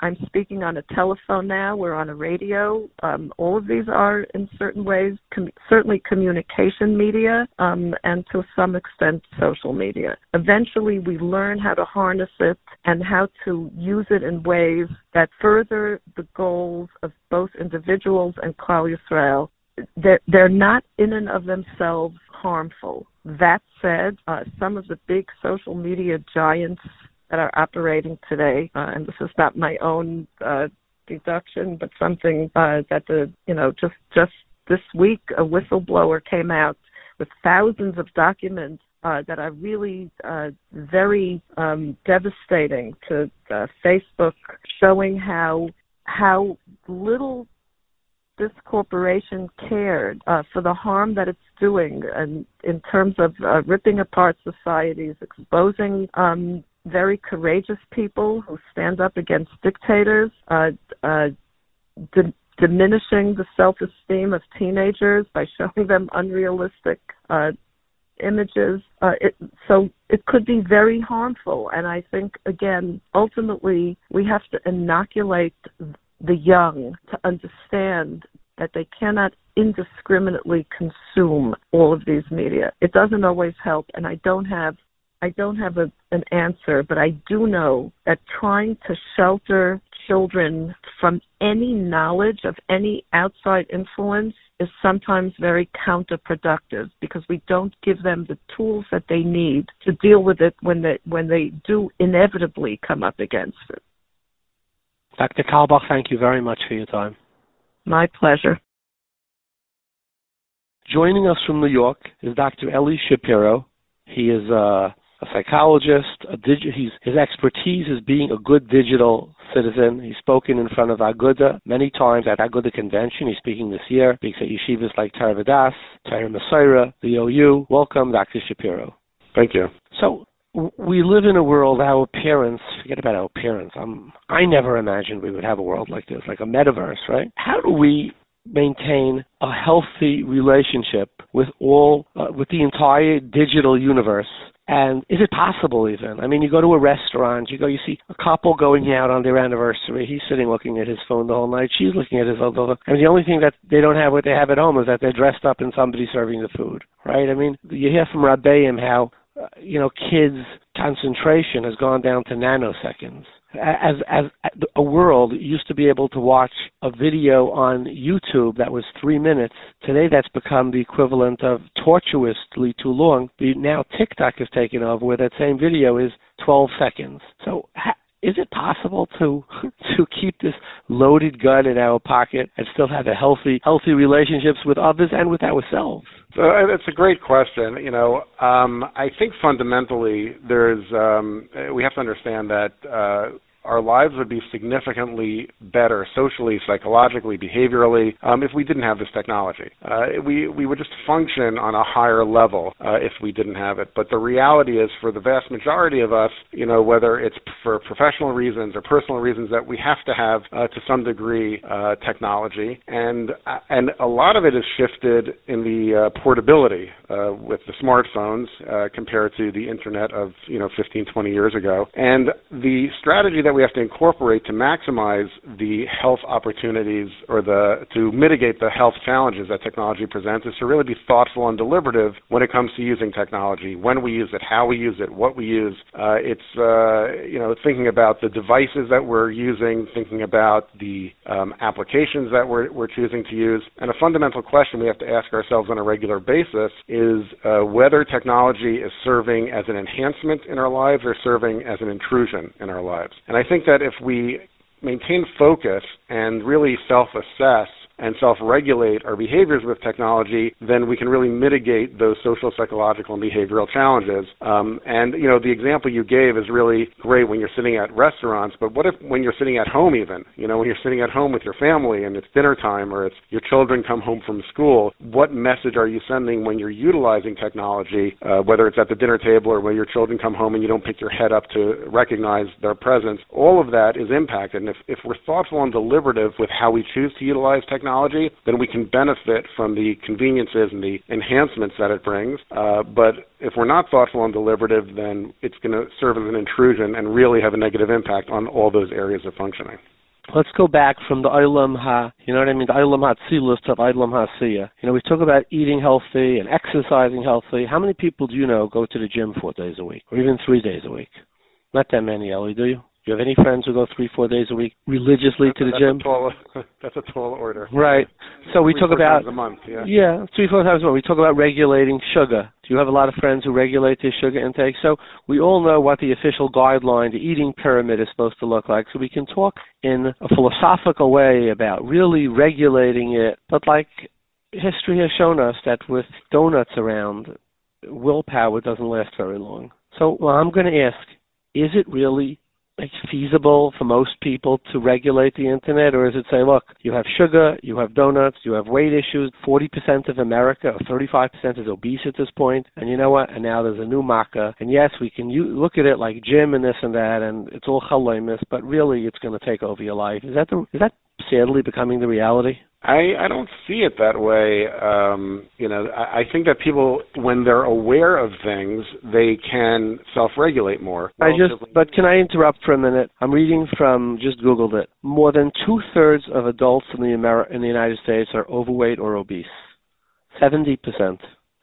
I'm 0.00 0.16
speaking 0.26 0.62
on 0.62 0.76
a 0.78 0.82
telephone 0.94 1.46
now. 1.46 1.76
We're 1.76 1.94
on 1.94 2.08
a 2.08 2.14
radio. 2.14 2.88
Um, 3.02 3.32
all 3.36 3.58
of 3.58 3.66
these 3.66 3.84
are, 3.88 4.22
in 4.34 4.48
certain 4.58 4.84
ways, 4.84 5.14
com- 5.34 5.50
certainly 5.68 6.02
communication 6.08 6.96
media, 6.96 7.46
um, 7.58 7.94
and 8.04 8.24
to 8.32 8.42
some 8.54 8.76
extent, 8.76 9.22
social 9.38 9.72
media. 9.72 10.16
Eventually, 10.34 10.98
we 10.98 11.18
learn 11.18 11.58
how 11.58 11.74
to 11.74 11.84
harness 11.84 12.30
it 12.40 12.58
and 12.84 13.02
how 13.02 13.28
to 13.44 13.70
use 13.76 14.06
it 14.10 14.22
in 14.22 14.42
ways 14.42 14.86
that 15.14 15.28
further 15.40 16.00
the 16.16 16.26
goals 16.34 16.88
of 17.02 17.12
both 17.30 17.50
individuals 17.60 18.34
and 18.42 18.56
Klal 18.56 18.94
Yisrael. 18.94 19.48
They're, 19.96 20.20
they're 20.26 20.48
not 20.48 20.84
in 20.96 21.12
and 21.12 21.28
of 21.28 21.44
themselves 21.44 22.16
harmful. 22.42 23.06
That 23.24 23.62
said, 23.82 24.16
uh, 24.26 24.40
some 24.58 24.76
of 24.76 24.86
the 24.88 24.98
big 25.06 25.26
social 25.42 25.74
media 25.74 26.18
giants 26.32 26.82
that 27.30 27.38
are 27.38 27.50
operating 27.54 28.18
today, 28.28 28.70
uh, 28.74 28.92
and 28.94 29.06
this 29.06 29.14
is 29.20 29.30
not 29.36 29.56
my 29.56 29.76
own 29.78 30.26
uh, 30.44 30.68
deduction, 31.06 31.76
but 31.76 31.90
something 31.98 32.50
uh, 32.54 32.82
that 32.90 33.04
the 33.08 33.30
you 33.46 33.54
know 33.54 33.72
just 33.80 33.94
just 34.14 34.32
this 34.68 34.80
week 34.94 35.20
a 35.38 35.42
whistleblower 35.42 36.20
came 36.24 36.50
out 36.50 36.76
with 37.18 37.28
thousands 37.42 37.98
of 37.98 38.12
documents 38.14 38.82
uh, 39.02 39.22
that 39.26 39.38
are 39.38 39.52
really 39.52 40.10
uh, 40.24 40.50
very 40.72 41.40
um, 41.56 41.96
devastating 42.04 42.94
to 43.08 43.30
uh, 43.50 43.66
Facebook, 43.84 44.34
showing 44.80 45.16
how 45.16 45.68
how 46.04 46.56
little 46.88 47.46
this 48.38 48.50
corporation 48.64 49.48
cared 49.68 50.20
uh, 50.26 50.42
for 50.52 50.62
the 50.62 50.74
harm 50.74 51.14
that 51.14 51.28
it's 51.28 51.38
doing 51.58 52.02
and 52.14 52.46
in 52.64 52.80
terms 52.90 53.14
of 53.18 53.34
uh, 53.42 53.62
ripping 53.62 54.00
apart 54.00 54.36
societies, 54.44 55.14
exposing 55.20 56.08
um, 56.14 56.62
very 56.86 57.18
courageous 57.18 57.78
people 57.90 58.40
who 58.42 58.58
stand 58.72 59.00
up 59.00 59.16
against 59.16 59.50
dictators, 59.62 60.30
uh, 60.48 60.70
uh, 61.02 61.28
di- 62.14 62.32
diminishing 62.58 63.34
the 63.34 63.44
self-esteem 63.56 64.32
of 64.32 64.42
teenagers 64.58 65.26
by 65.34 65.44
showing 65.58 65.86
them 65.86 66.08
unrealistic 66.14 67.00
uh, 67.28 67.50
images. 68.22 68.80
Uh, 69.02 69.12
it, 69.20 69.34
so 69.68 69.88
it 70.08 70.24
could 70.26 70.44
be 70.46 70.62
very 70.66 71.00
harmful. 71.00 71.70
And 71.74 71.86
I 71.86 72.02
think, 72.10 72.36
again, 72.46 73.00
ultimately, 73.14 73.98
we 74.10 74.24
have 74.26 74.42
to 74.52 74.58
inoculate 74.68 75.54
the 76.20 76.36
young 76.36 76.96
to 77.10 77.18
understand 77.24 78.24
that 78.58 78.70
they 78.74 78.88
cannot 78.98 79.32
indiscriminately 79.56 80.66
consume 80.76 81.54
all 81.72 81.92
of 81.92 82.04
these 82.06 82.24
media. 82.30 82.72
It 82.80 82.92
doesn't 82.92 83.24
always 83.24 83.54
help, 83.62 83.86
and 83.94 84.06
I 84.06 84.16
don't 84.16 84.44
have 84.46 84.76
I 85.22 85.30
don't 85.30 85.56
have 85.56 85.78
a, 85.78 85.90
an 86.12 86.22
answer, 86.30 86.82
but 86.82 86.98
I 86.98 87.10
do 87.26 87.46
know 87.46 87.90
that 88.04 88.18
trying 88.38 88.76
to 88.86 88.94
shelter 89.16 89.80
children 90.06 90.74
from 91.00 91.20
any 91.40 91.72
knowledge 91.72 92.40
of 92.44 92.54
any 92.68 93.04
outside 93.14 93.66
influence 93.72 94.34
is 94.60 94.68
sometimes 94.82 95.32
very 95.40 95.68
counterproductive 95.86 96.90
because 97.00 97.22
we 97.28 97.42
don't 97.48 97.74
give 97.82 98.02
them 98.02 98.26
the 98.28 98.38
tools 98.56 98.84
that 98.90 99.04
they 99.08 99.20
need 99.20 99.66
to 99.84 99.92
deal 99.92 100.22
with 100.22 100.40
it 100.40 100.54
when 100.60 100.82
they 100.82 100.98
when 101.04 101.28
they 101.28 101.50
do 101.66 101.90
inevitably 101.98 102.78
come 102.86 103.02
up 103.02 103.18
against 103.18 103.58
it. 103.70 103.82
Dr. 105.18 105.44
Carlebach, 105.44 105.88
thank 105.88 106.10
you 106.10 106.18
very 106.18 106.40
much 106.40 106.60
for 106.68 106.74
your 106.74 106.86
time. 106.86 107.16
My 107.84 108.06
pleasure. 108.18 108.60
Joining 110.92 111.26
us 111.26 111.38
from 111.46 111.60
New 111.60 111.66
York 111.66 111.98
is 112.22 112.34
Dr. 112.34 112.68
Eli 112.70 112.96
Shapiro. 113.08 113.66
He 114.04 114.30
is 114.30 114.48
a, 114.50 114.94
a 115.22 115.26
psychologist. 115.32 116.24
A 116.30 116.36
digi- 116.36 116.72
he's, 116.74 116.90
his 117.02 117.16
expertise 117.16 117.86
is 117.88 118.00
being 118.06 118.30
a 118.30 118.38
good 118.38 118.68
digital 118.68 119.34
citizen. 119.54 120.00
He's 120.02 120.16
spoken 120.18 120.58
in 120.58 120.68
front 120.68 120.90
of 120.90 120.98
Aguda 120.98 121.60
many 121.64 121.90
times 121.90 122.26
at 122.30 122.38
Aguda 122.38 122.72
convention. 122.72 123.26
He's 123.26 123.38
speaking 123.38 123.70
this 123.70 123.80
year. 123.88 124.14
Speaks 124.16 124.38
at 124.40 124.48
yeshivas 124.48 124.96
like 124.96 125.12
Torah 125.14 125.34
Vodaas, 125.34 125.72
Torah 126.08 126.28
Umesorah, 126.28 126.92
the 127.02 127.16
OU. 127.16 127.66
Welcome, 127.70 128.12
Dr. 128.12 128.40
Shapiro. 128.46 128.94
Thank 129.34 129.54
you. 129.54 129.66
So 130.00 130.26
we 130.78 131.02
live 131.02 131.24
in 131.24 131.36
a 131.36 131.42
world 131.42 131.80
our 131.80 132.06
parents 132.06 132.62
forget 132.82 132.98
about 132.98 133.14
our 133.14 133.28
parents 133.28 133.74
i'm 133.78 134.12
i 134.28 134.44
never 134.44 134.78
imagined 134.78 135.22
we 135.22 135.30
would 135.30 135.44
have 135.44 135.58
a 135.58 135.62
world 135.62 135.88
like 135.90 136.06
this 136.06 136.22
like 136.26 136.40
a 136.40 136.44
metaverse 136.44 136.96
right? 137.08 137.30
How 137.36 137.60
do 137.60 137.70
we 137.70 138.12
maintain 138.44 139.24
a 139.40 139.52
healthy 139.52 140.22
relationship 140.22 141.10
with 141.32 141.48
all 141.60 142.06
uh, 142.16 142.26
with 142.30 142.48
the 142.48 142.62
entire 142.62 143.20
digital 143.20 143.80
universe? 143.80 144.26
And 144.68 145.04
is 145.08 145.20
it 145.20 145.30
possible 145.30 145.88
even? 145.88 146.18
I 146.18 146.26
mean 146.26 146.42
you 146.42 146.50
go 146.50 146.60
to 146.60 146.74
a 146.74 146.78
restaurant 146.78 147.50
you 147.50 147.58
go 147.58 147.66
you 147.66 147.78
see 147.86 147.98
a 148.08 148.14
couple 148.14 148.54
going 148.54 148.92
out 148.92 149.10
on 149.10 149.22
their 149.22 149.38
anniversary 149.38 150.06
he's 150.06 150.22
sitting 150.28 150.48
looking 150.48 150.78
at 150.78 150.88
his 150.88 150.98
phone 151.08 151.28
the 151.28 151.34
whole 151.34 151.50
night 151.50 151.70
she's 151.76 151.94
looking 151.94 152.18
at 152.18 152.26
his 152.26 152.38
phone 152.38 152.54
the 152.54 152.60
whole 152.60 152.76
and 152.86 153.00
the 153.00 153.06
only 153.06 153.22
thing 153.22 153.40
that 153.40 153.54
they 153.70 153.80
don't 153.80 153.94
have 153.94 154.12
what 154.12 154.24
they 154.24 154.30
have 154.30 154.50
at 154.50 154.58
home 154.58 154.78
is 154.80 154.86
that 154.86 155.00
they're 155.00 155.12
dressed 155.12 155.44
up 155.44 155.60
and 155.60 155.72
somebody 155.76 156.08
serving 156.12 156.42
the 156.42 156.48
food 156.56 156.82
right? 157.04 157.28
I 157.28 157.34
mean 157.34 157.56
you 157.70 157.90
hear 157.90 158.06
from 158.10 158.22
rabbeim 158.22 158.80
how 158.80 159.10
Uh, 159.40 159.46
you 159.60 159.78
know, 159.78 159.90
kids' 160.10 160.46
concentration 160.76 161.64
has 161.64 161.74
gone 161.76 162.00
down 162.00 162.24
to 162.24 162.34
nanoseconds. 162.34 163.24
As 163.54 163.96
as 164.08 164.24
a 164.74 164.82
world 164.82 165.32
used 165.32 165.66
to 165.68 165.74
be 165.74 165.88
able 165.88 166.08
to 166.10 166.20
watch 166.20 166.52
a 166.82 166.90
video 166.90 167.50
on 167.50 167.84
YouTube 167.84 168.56
that 168.58 168.70
was 168.70 168.84
three 169.00 169.18
minutes, 169.18 169.54
today 169.82 170.08
that's 170.10 170.28
become 170.28 170.70
the 170.70 170.80
equivalent 170.80 171.42
of 171.42 171.60
tortuously 171.82 172.74
too 172.82 172.90
long. 172.90 173.30
Now 173.40 173.84
TikTok 173.96 174.34
has 174.38 174.48
taken 174.50 174.82
over, 174.82 175.04
where 175.04 175.16
that 175.16 175.32
same 175.38 175.58
video 175.58 175.96
is 175.96 176.12
12 176.44 176.70
seconds. 176.78 177.20
So 177.44 177.68
is 178.26 178.34
it 178.36 178.50
possible 178.50 179.08
to 179.18 179.44
to 179.96 180.06
keep 180.20 180.38
this 180.40 180.54
loaded 180.88 181.40
gun 181.40 181.66
in 181.66 181.78
our 181.78 181.98
pocket 182.00 182.50
and 182.56 182.66
still 182.74 182.88
have 182.88 183.06
a 183.06 183.14
healthy 183.14 183.60
healthy 183.62 183.92
relationships 183.92 184.58
with 184.66 184.78
others 184.78 185.10
and 185.12 185.30
with 185.30 185.42
ourselves? 185.42 186.06
So 186.34 186.42
uh, 186.42 186.74
it's 186.74 186.84
a 186.88 186.92
great 186.92 187.22
question. 187.22 187.76
You 187.82 187.92
know, 187.92 188.24
um, 188.40 188.84
I 188.96 189.08
think 189.18 189.32
fundamentally 189.40 190.34
there's 190.46 190.84
um, 190.92 191.48
we 191.72 191.82
have 191.84 191.94
to 191.94 192.00
understand 192.00 192.50
that 192.50 192.72
uh, 192.84 193.38
our 193.66 193.82
lives 193.82 194.14
would 194.16 194.28
be 194.28 194.40
significantly 194.52 195.48
better 195.60 196.06
socially, 196.14 196.58
psychologically, 196.66 197.36
behaviorally 197.36 198.14
um, 198.22 198.42
if 198.42 198.50
we 198.54 198.64
didn't 198.64 198.82
have 198.82 198.98
this 198.98 199.08
technology. 199.12 199.70
Uh, 199.82 200.22
we 200.24 200.48
we 200.48 200.66
would 200.66 200.78
just 200.78 200.90
function 201.06 201.58
on 201.58 201.74
a 201.74 201.82
higher 201.84 202.24
level 202.24 202.72
uh, 202.80 202.94
if 202.96 203.12
we 203.22 203.32
didn't 203.32 203.54
have 203.54 203.78
it. 203.78 203.92
But 203.94 204.08
the 204.10 204.18
reality 204.18 204.80
is, 204.80 204.90
for 205.00 205.12
the 205.12 205.20
vast 205.20 205.50
majority 205.50 206.00
of 206.00 206.12
us, 206.12 206.30
you 206.52 206.66
know, 206.66 206.82
whether 206.82 207.18
it's 207.18 207.36
for 207.62 207.78
professional 207.80 208.32
reasons 208.32 208.74
or 208.74 208.82
personal 208.82 209.20
reasons, 209.20 209.50
that 209.50 209.66
we 209.66 209.78
have 209.82 209.98
to 210.06 210.14
have 210.14 210.42
uh, 210.52 210.68
to 210.68 210.80
some 210.86 211.04
degree 211.04 211.62
uh, 211.68 211.96
technology, 211.96 212.80
and 212.86 213.30
uh, 213.46 213.58
and 213.68 213.90
a 214.00 214.06
lot 214.06 214.36
of 214.36 214.44
it 214.44 214.54
is 214.54 214.64
shifted 214.76 215.34
in 215.48 215.62
the 215.62 216.06
uh, 216.06 216.20
portability 216.22 216.88
with 217.08 217.60
the 217.66 217.72
smartphones 217.82 218.46
compared 218.94 219.32
to 219.36 219.52
the 219.52 219.68
internet 219.68 220.12
of 220.12 220.32
you 220.46 220.58
know 220.58 220.68
15, 220.76 221.06
20 221.12 221.30
years 221.30 221.54
ago, 221.54 221.86
and 221.94 222.28
the 222.50 222.86
strategy 223.00 223.40
that 223.42 223.54
we 223.56 223.62
have 223.62 223.72
to 223.72 223.80
incorporate 223.80 224.44
to 224.44 224.52
maximize 224.52 225.28
the 225.58 225.84
health 226.00 226.20
opportunities 226.28 227.08
or 227.26 227.40
the 227.40 227.86
to 227.94 228.12
mitigate 228.12 228.60
the 228.60 228.68
health 228.68 228.94
challenges 229.04 229.48
that 229.48 229.62
technology 229.62 230.04
presents 230.04 230.44
is 230.44 230.52
to 230.58 230.66
really 230.66 230.84
be 230.84 230.94
thoughtful 231.06 231.48
and 231.48 231.56
deliberative 231.56 232.12
when 232.28 232.42
it 232.42 232.52
comes 232.52 232.70
to 232.76 232.82
using 232.82 233.10
technology, 233.10 233.74
when 233.74 234.02
we 234.02 234.12
use 234.12 234.28
it, 234.34 234.42
how 234.46 234.66
we 234.66 234.76
use 234.76 234.96
it, 235.00 235.10
what 235.10 235.36
we 235.36 235.46
use. 235.46 235.74
Uh, 235.94 236.16
it's 236.20 236.40
uh, 236.58 237.24
you 237.26 237.38
know 237.38 237.54
thinking 237.64 237.88
about 237.88 238.20
the 238.20 238.28
devices 238.28 238.88
that 238.90 239.02
we're 239.02 239.30
using, 239.30 239.86
thinking 239.94 240.22
about 240.22 240.68
the 240.78 241.08
um, 241.24 241.54
applications 241.60 242.30
that 242.30 242.46
we're, 242.46 242.70
we're 242.70 242.86
choosing 242.86 243.24
to 243.24 243.34
use, 243.34 243.62
and 243.78 243.90
a 243.90 243.94
fundamental 243.98 244.42
question 244.42 244.80
we 244.80 244.86
have 244.86 244.98
to 244.98 245.08
ask 245.08 245.32
ourselves 245.32 245.70
on 245.70 245.78
a 245.78 245.82
regular 245.82 246.20
basis 246.20 246.70
is 246.88 247.22
uh, 247.44 247.64
whether 247.64 248.04
technology 248.04 248.76
is 248.84 248.92
serving 249.02 249.48
as 249.48 249.64
an 249.68 249.76
enhancement 249.76 250.42
in 250.46 250.58
our 250.58 250.68
lives 250.68 251.02
or 251.06 251.16
serving 251.24 251.62
as 251.62 251.78
an 251.80 251.88
intrusion 251.88 252.52
in 252.60 252.68
our 252.68 252.82
lives. 252.82 253.14
And 253.28 253.36
I 253.36 253.42
think 253.48 253.64
that 253.66 253.82
if 253.82 253.94
we 254.04 254.40
maintain 254.82 255.24
focus 255.38 255.82
and 256.08 256.44
really 256.46 256.76
self 256.88 257.08
assess 257.14 257.68
and 257.98 258.14
self-regulate 258.20 259.04
our 259.04 259.16
behaviors 259.16 259.62
with 259.64 259.80
technology, 259.82 260.54
then 260.60 260.88
we 260.88 260.96
can 260.96 261.08
really 261.08 261.28
mitigate 261.28 261.98
those 261.98 262.16
social, 262.22 262.52
psychological, 262.56 263.14
and 263.14 263.22
behavioral 263.22 263.66
challenges. 263.72 264.26
Um, 264.40 264.80
and 264.86 265.14
you 265.14 265.28
know, 265.28 265.38
the 265.38 265.50
example 265.50 265.90
you 265.90 266.04
gave 266.04 266.36
is 266.36 266.44
really 266.50 266.88
great 267.00 267.28
when 267.28 267.40
you're 267.40 267.50
sitting 267.56 267.76
at 267.76 267.94
restaurants. 267.96 268.56
But 268.60 268.74
what 268.74 268.86
if 268.86 268.94
when 269.00 269.22
you're 269.22 269.34
sitting 269.38 269.58
at 269.58 269.68
home, 269.68 269.94
even 269.94 270.24
you 270.36 270.46
know, 270.46 270.58
when 270.58 270.66
you're 270.66 270.76
sitting 270.82 271.00
at 271.00 271.10
home 271.10 271.32
with 271.32 271.42
your 271.42 271.54
family 271.54 272.04
and 272.04 272.16
it's 272.16 272.26
dinner 272.34 272.54
time 272.54 272.92
or 272.92 273.06
it's 273.06 273.16
your 273.30 273.40
children 273.48 273.82
come 273.86 274.00
home 274.00 274.22
from 274.26 274.42
school, 274.52 274.92
what 275.00 275.32
message 275.32 275.76
are 275.76 275.88
you 275.88 276.00
sending 276.08 276.44
when 276.44 276.58
you're 276.58 276.70
utilizing 276.70 277.34
technology, 277.34 278.16
uh, 278.22 278.38
whether 278.38 278.66
it's 278.66 278.78
at 278.78 278.88
the 278.88 278.94
dinner 278.94 279.18
table 279.18 279.50
or 279.50 279.60
when 279.60 279.74
your 279.74 279.86
children 279.86 280.18
come 280.18 280.34
home 280.34 280.54
and 280.54 280.62
you 280.62 280.68
don't 280.68 280.84
pick 280.84 281.00
your 281.00 281.10
head 281.10 281.32
up 281.32 281.44
to 281.50 281.84
recognize 281.88 282.46
their 282.62 282.74
presence? 282.74 283.20
All 283.30 283.60
of 283.60 283.70
that 283.70 283.94
is 283.96 284.08
impacted. 284.14 284.62
And 284.62 284.68
if, 284.68 284.76
if 284.88 284.98
we're 285.04 285.16
thoughtful 285.24 285.62
and 285.62 285.72
deliberative 285.72 286.32
with 286.38 286.50
how 286.50 286.70
we 286.70 286.84
choose 286.94 287.12
to 287.18 287.24
utilize 287.24 287.62
technology, 287.68 287.85
technology, 287.86 288.30
then 288.44 288.58
we 288.58 288.66
can 288.66 288.84
benefit 288.86 289.46
from 289.54 289.74
the 289.74 289.94
conveniences 290.04 290.70
and 290.72 290.82
the 290.82 290.98
enhancements 291.08 291.74
that 291.78 291.90
it 291.90 292.02
brings. 292.02 292.40
Uh, 292.50 292.82
but 292.82 293.30
if 293.38 293.52
we're 293.56 293.64
not 293.64 293.88
thoughtful 293.90 294.24
and 294.24 294.32
deliberative, 294.32 294.96
then 294.96 295.32
it's 295.42 295.54
going 295.62 295.72
to 295.72 295.86
serve 296.00 296.16
as 296.16 296.24
an 296.28 296.34
intrusion 296.34 296.96
and 296.96 297.14
really 297.14 297.40
have 297.40 297.54
a 297.54 297.56
negative 297.56 297.90
impact 297.90 298.28
on 298.28 298.48
all 298.48 298.70
those 298.70 298.90
areas 298.92 299.22
of 299.24 299.34
functioning. 299.34 299.78
Let's 300.34 300.48
go 300.56 300.66
back 300.66 300.96
from 301.06 301.22
the 301.22 301.28
Olam 301.28 301.78
Ha, 301.78 302.12
you 302.26 302.34
know 302.34 302.40
what 302.40 302.48
I 302.48 302.52
mean, 302.52 302.66
the 302.66 302.72
Olam 302.72 303.14
HaTzilus 303.30 303.60
to 303.66 303.76
Olam 303.76 304.10
HaSiyah. 304.10 304.70
You 304.82 304.86
know, 304.86 304.92
we 304.92 305.00
talk 305.08 305.20
about 305.20 305.44
eating 305.52 305.80
healthy 305.80 306.40
and 306.40 306.48
exercising 306.48 307.22
healthy. 307.22 307.64
How 307.70 307.78
many 307.78 307.94
people 307.94 308.26
do 308.26 308.34
you 308.34 308.48
know 308.48 308.66
go 308.66 308.86
to 308.86 308.98
the 308.98 309.06
gym 309.06 309.34
four 309.40 309.52
days 309.52 309.76
a 309.78 309.84
week, 309.84 310.02
or 310.10 310.18
even 310.18 310.36
three 310.44 310.60
days 310.60 310.82
a 310.84 310.90
week? 310.90 311.10
Not 311.72 311.86
that 311.92 312.00
many, 312.00 312.32
Ellie, 312.32 312.54
do 312.54 312.64
you? 312.64 312.82
Do 313.06 313.12
you 313.12 313.18
have 313.18 313.24
any 313.24 313.36
friends 313.36 313.64
who 313.64 313.72
go 313.72 313.86
three, 313.94 314.10
four 314.16 314.26
days 314.26 314.48
a 314.50 314.54
week 314.56 314.74
religiously 314.88 315.46
that's, 315.46 315.58
to 315.58 315.64
the 315.66 315.70
that's 315.70 315.80
gym? 315.80 316.00
A 316.00 316.02
tall, 316.02 316.32
that's 316.82 316.96
a 316.96 317.12
tall 317.12 317.34
order. 317.34 317.68
Right. 317.72 318.08
So 318.52 318.62
we 318.62 318.72
three, 318.72 318.80
talk 318.80 318.90
about 318.90 319.28
a 319.28 319.30
month. 319.30 319.60
Yeah. 319.68 319.84
Yeah, 319.86 320.26
three, 320.34 320.48
four 320.48 320.64
times 320.64 320.82
a 320.82 320.86
month. 320.86 320.94
We 320.94 321.02
talk 321.02 321.16
about 321.16 321.36
regulating 321.36 322.00
sugar. 322.12 322.50
Do 322.66 322.74
you 322.74 322.76
have 322.78 322.88
a 322.88 322.90
lot 322.90 323.08
of 323.08 323.14
friends 323.14 323.44
who 323.44 323.52
regulate 323.52 324.00
their 324.02 324.12
sugar 324.20 324.44
intake? 324.44 324.74
So 324.82 324.96
we 325.28 325.38
all 325.38 325.64
know 325.64 325.80
what 325.80 326.00
the 326.00 326.10
official 326.10 326.50
guideline, 326.50 327.12
the 327.12 327.18
eating 327.18 327.52
pyramid, 327.52 328.00
is 328.00 328.08
supposed 328.10 328.40
to 328.40 328.46
look 328.46 328.68
like. 328.68 328.86
So 328.92 328.98
we 328.98 329.08
can 329.08 329.24
talk 329.26 329.54
in 329.84 330.12
a 330.20 330.28
philosophical 330.34 331.12
way 331.12 331.50
about 331.50 331.84
really 331.84 332.26
regulating 332.26 333.14
it. 333.14 333.38
But 333.48 333.68
like 333.68 333.86
history 334.50 334.98
has 334.98 335.10
shown 335.16 335.38
us 335.38 335.54
that 335.64 335.78
with 335.88 336.06
donuts 336.32 336.72
around, 336.76 337.28
willpower 337.84 338.60
doesn't 338.60 338.84
last 338.84 339.10
very 339.16 339.38
long. 339.38 339.70
So 339.96 340.16
well, 340.18 340.34
I'm 340.34 340.50
going 340.50 340.66
to 340.66 340.82
ask: 340.82 341.08
Is 341.54 341.70
it 341.72 341.88
really 341.88 342.40
it's 342.78 342.94
feasible 343.10 343.72
for 343.78 343.84
most 343.84 344.20
people 344.20 344.60
to 344.72 344.78
regulate 344.78 345.34
the 345.34 345.48
internet, 345.48 345.94
or 345.94 346.08
is 346.08 346.14
it 346.14 346.26
say, 346.30 346.42
look, 346.42 346.64
you 346.82 346.92
have 346.92 347.06
sugar, 347.16 347.56
you 347.62 347.78
have 347.78 347.94
donuts, 347.94 348.36
you 348.44 348.52
have 348.52 348.66
weight 348.66 348.92
issues. 348.92 349.32
Forty 349.44 349.68
percent 349.68 350.08
of 350.08 350.18
America, 350.18 350.68
or 350.68 350.78
thirty-five 350.88 351.30
percent, 351.32 351.58
is 351.58 351.68
obese 351.68 352.00
at 352.06 352.16
this 352.18 352.30
point, 352.36 352.66
and 352.76 352.88
you 352.88 352.96
know 352.96 353.10
what? 353.10 353.32
And 353.32 353.42
now 353.42 353.62
there's 353.62 353.80
a 353.80 353.84
new 353.84 354.02
makkah, 354.02 354.54
and 354.60 354.70
yes, 354.70 354.90
we 355.00 355.10
can 355.10 355.30
u- 355.30 355.58
look 355.58 355.78
at 355.78 355.86
it 355.86 355.98
like 355.98 356.22
gym 356.22 356.54
and 356.54 356.64
this 356.64 356.76
and 356.82 356.94
that, 356.94 357.22
and 357.22 357.48
it's 357.48 357.68
all 357.68 357.82
chalemus, 357.90 358.42
but 358.50 358.62
really, 358.62 359.06
it's 359.06 359.18
going 359.18 359.38
to 359.38 359.46
take 359.46 359.62
over 359.62 359.82
your 359.82 359.94
life. 359.94 360.22
Is 360.24 360.34
that 360.34 360.48
the 360.50 360.66
is 360.72 360.80
that 360.80 360.92
sadly 361.30 361.62
becoming 361.62 362.00
the 362.00 362.06
reality? 362.06 362.58
I, 362.86 363.24
I 363.24 363.28
don't 363.28 363.48
see 363.66 363.80
it 363.80 363.94
that 363.98 364.18
way. 364.18 364.66
Um, 364.80 365.48
you 365.58 365.68
know, 365.68 365.86
I, 365.86 366.20
I 366.20 366.22
think 366.30 366.46
that 366.46 366.60
people, 366.60 367.02
when 367.16 367.42
they're 367.42 367.64
aware 367.64 368.16
of 368.16 368.30
things, 368.44 368.84
they 369.02 369.36
can 369.50 369.98
self-regulate 370.14 370.80
more. 370.80 371.12
I 371.20 371.30
just, 371.30 371.54
but 371.74 371.92
can 371.92 372.04
I 372.04 372.16
interrupt 372.18 372.62
for 372.64 372.74
a 372.74 372.78
minute? 372.78 373.10
I'm 373.20 373.32
reading 373.32 373.66
from, 373.76 374.18
just 374.22 374.40
Googled 374.40 374.74
it. 374.74 374.88
More 375.02 375.32
than 375.32 375.50
two 375.66 375.80
thirds 375.94 376.24
of 376.32 376.46
adults 376.46 376.86
in 376.96 377.02
the 377.02 377.12
Amer- 377.12 377.52
in 377.52 377.60
the 377.60 377.66
United 377.66 377.98
States 378.04 378.30
are 378.34 378.46
overweight 378.48 379.00
or 379.00 379.16
obese. 379.16 379.46
Seventy 380.38 380.76
percent. 380.76 381.20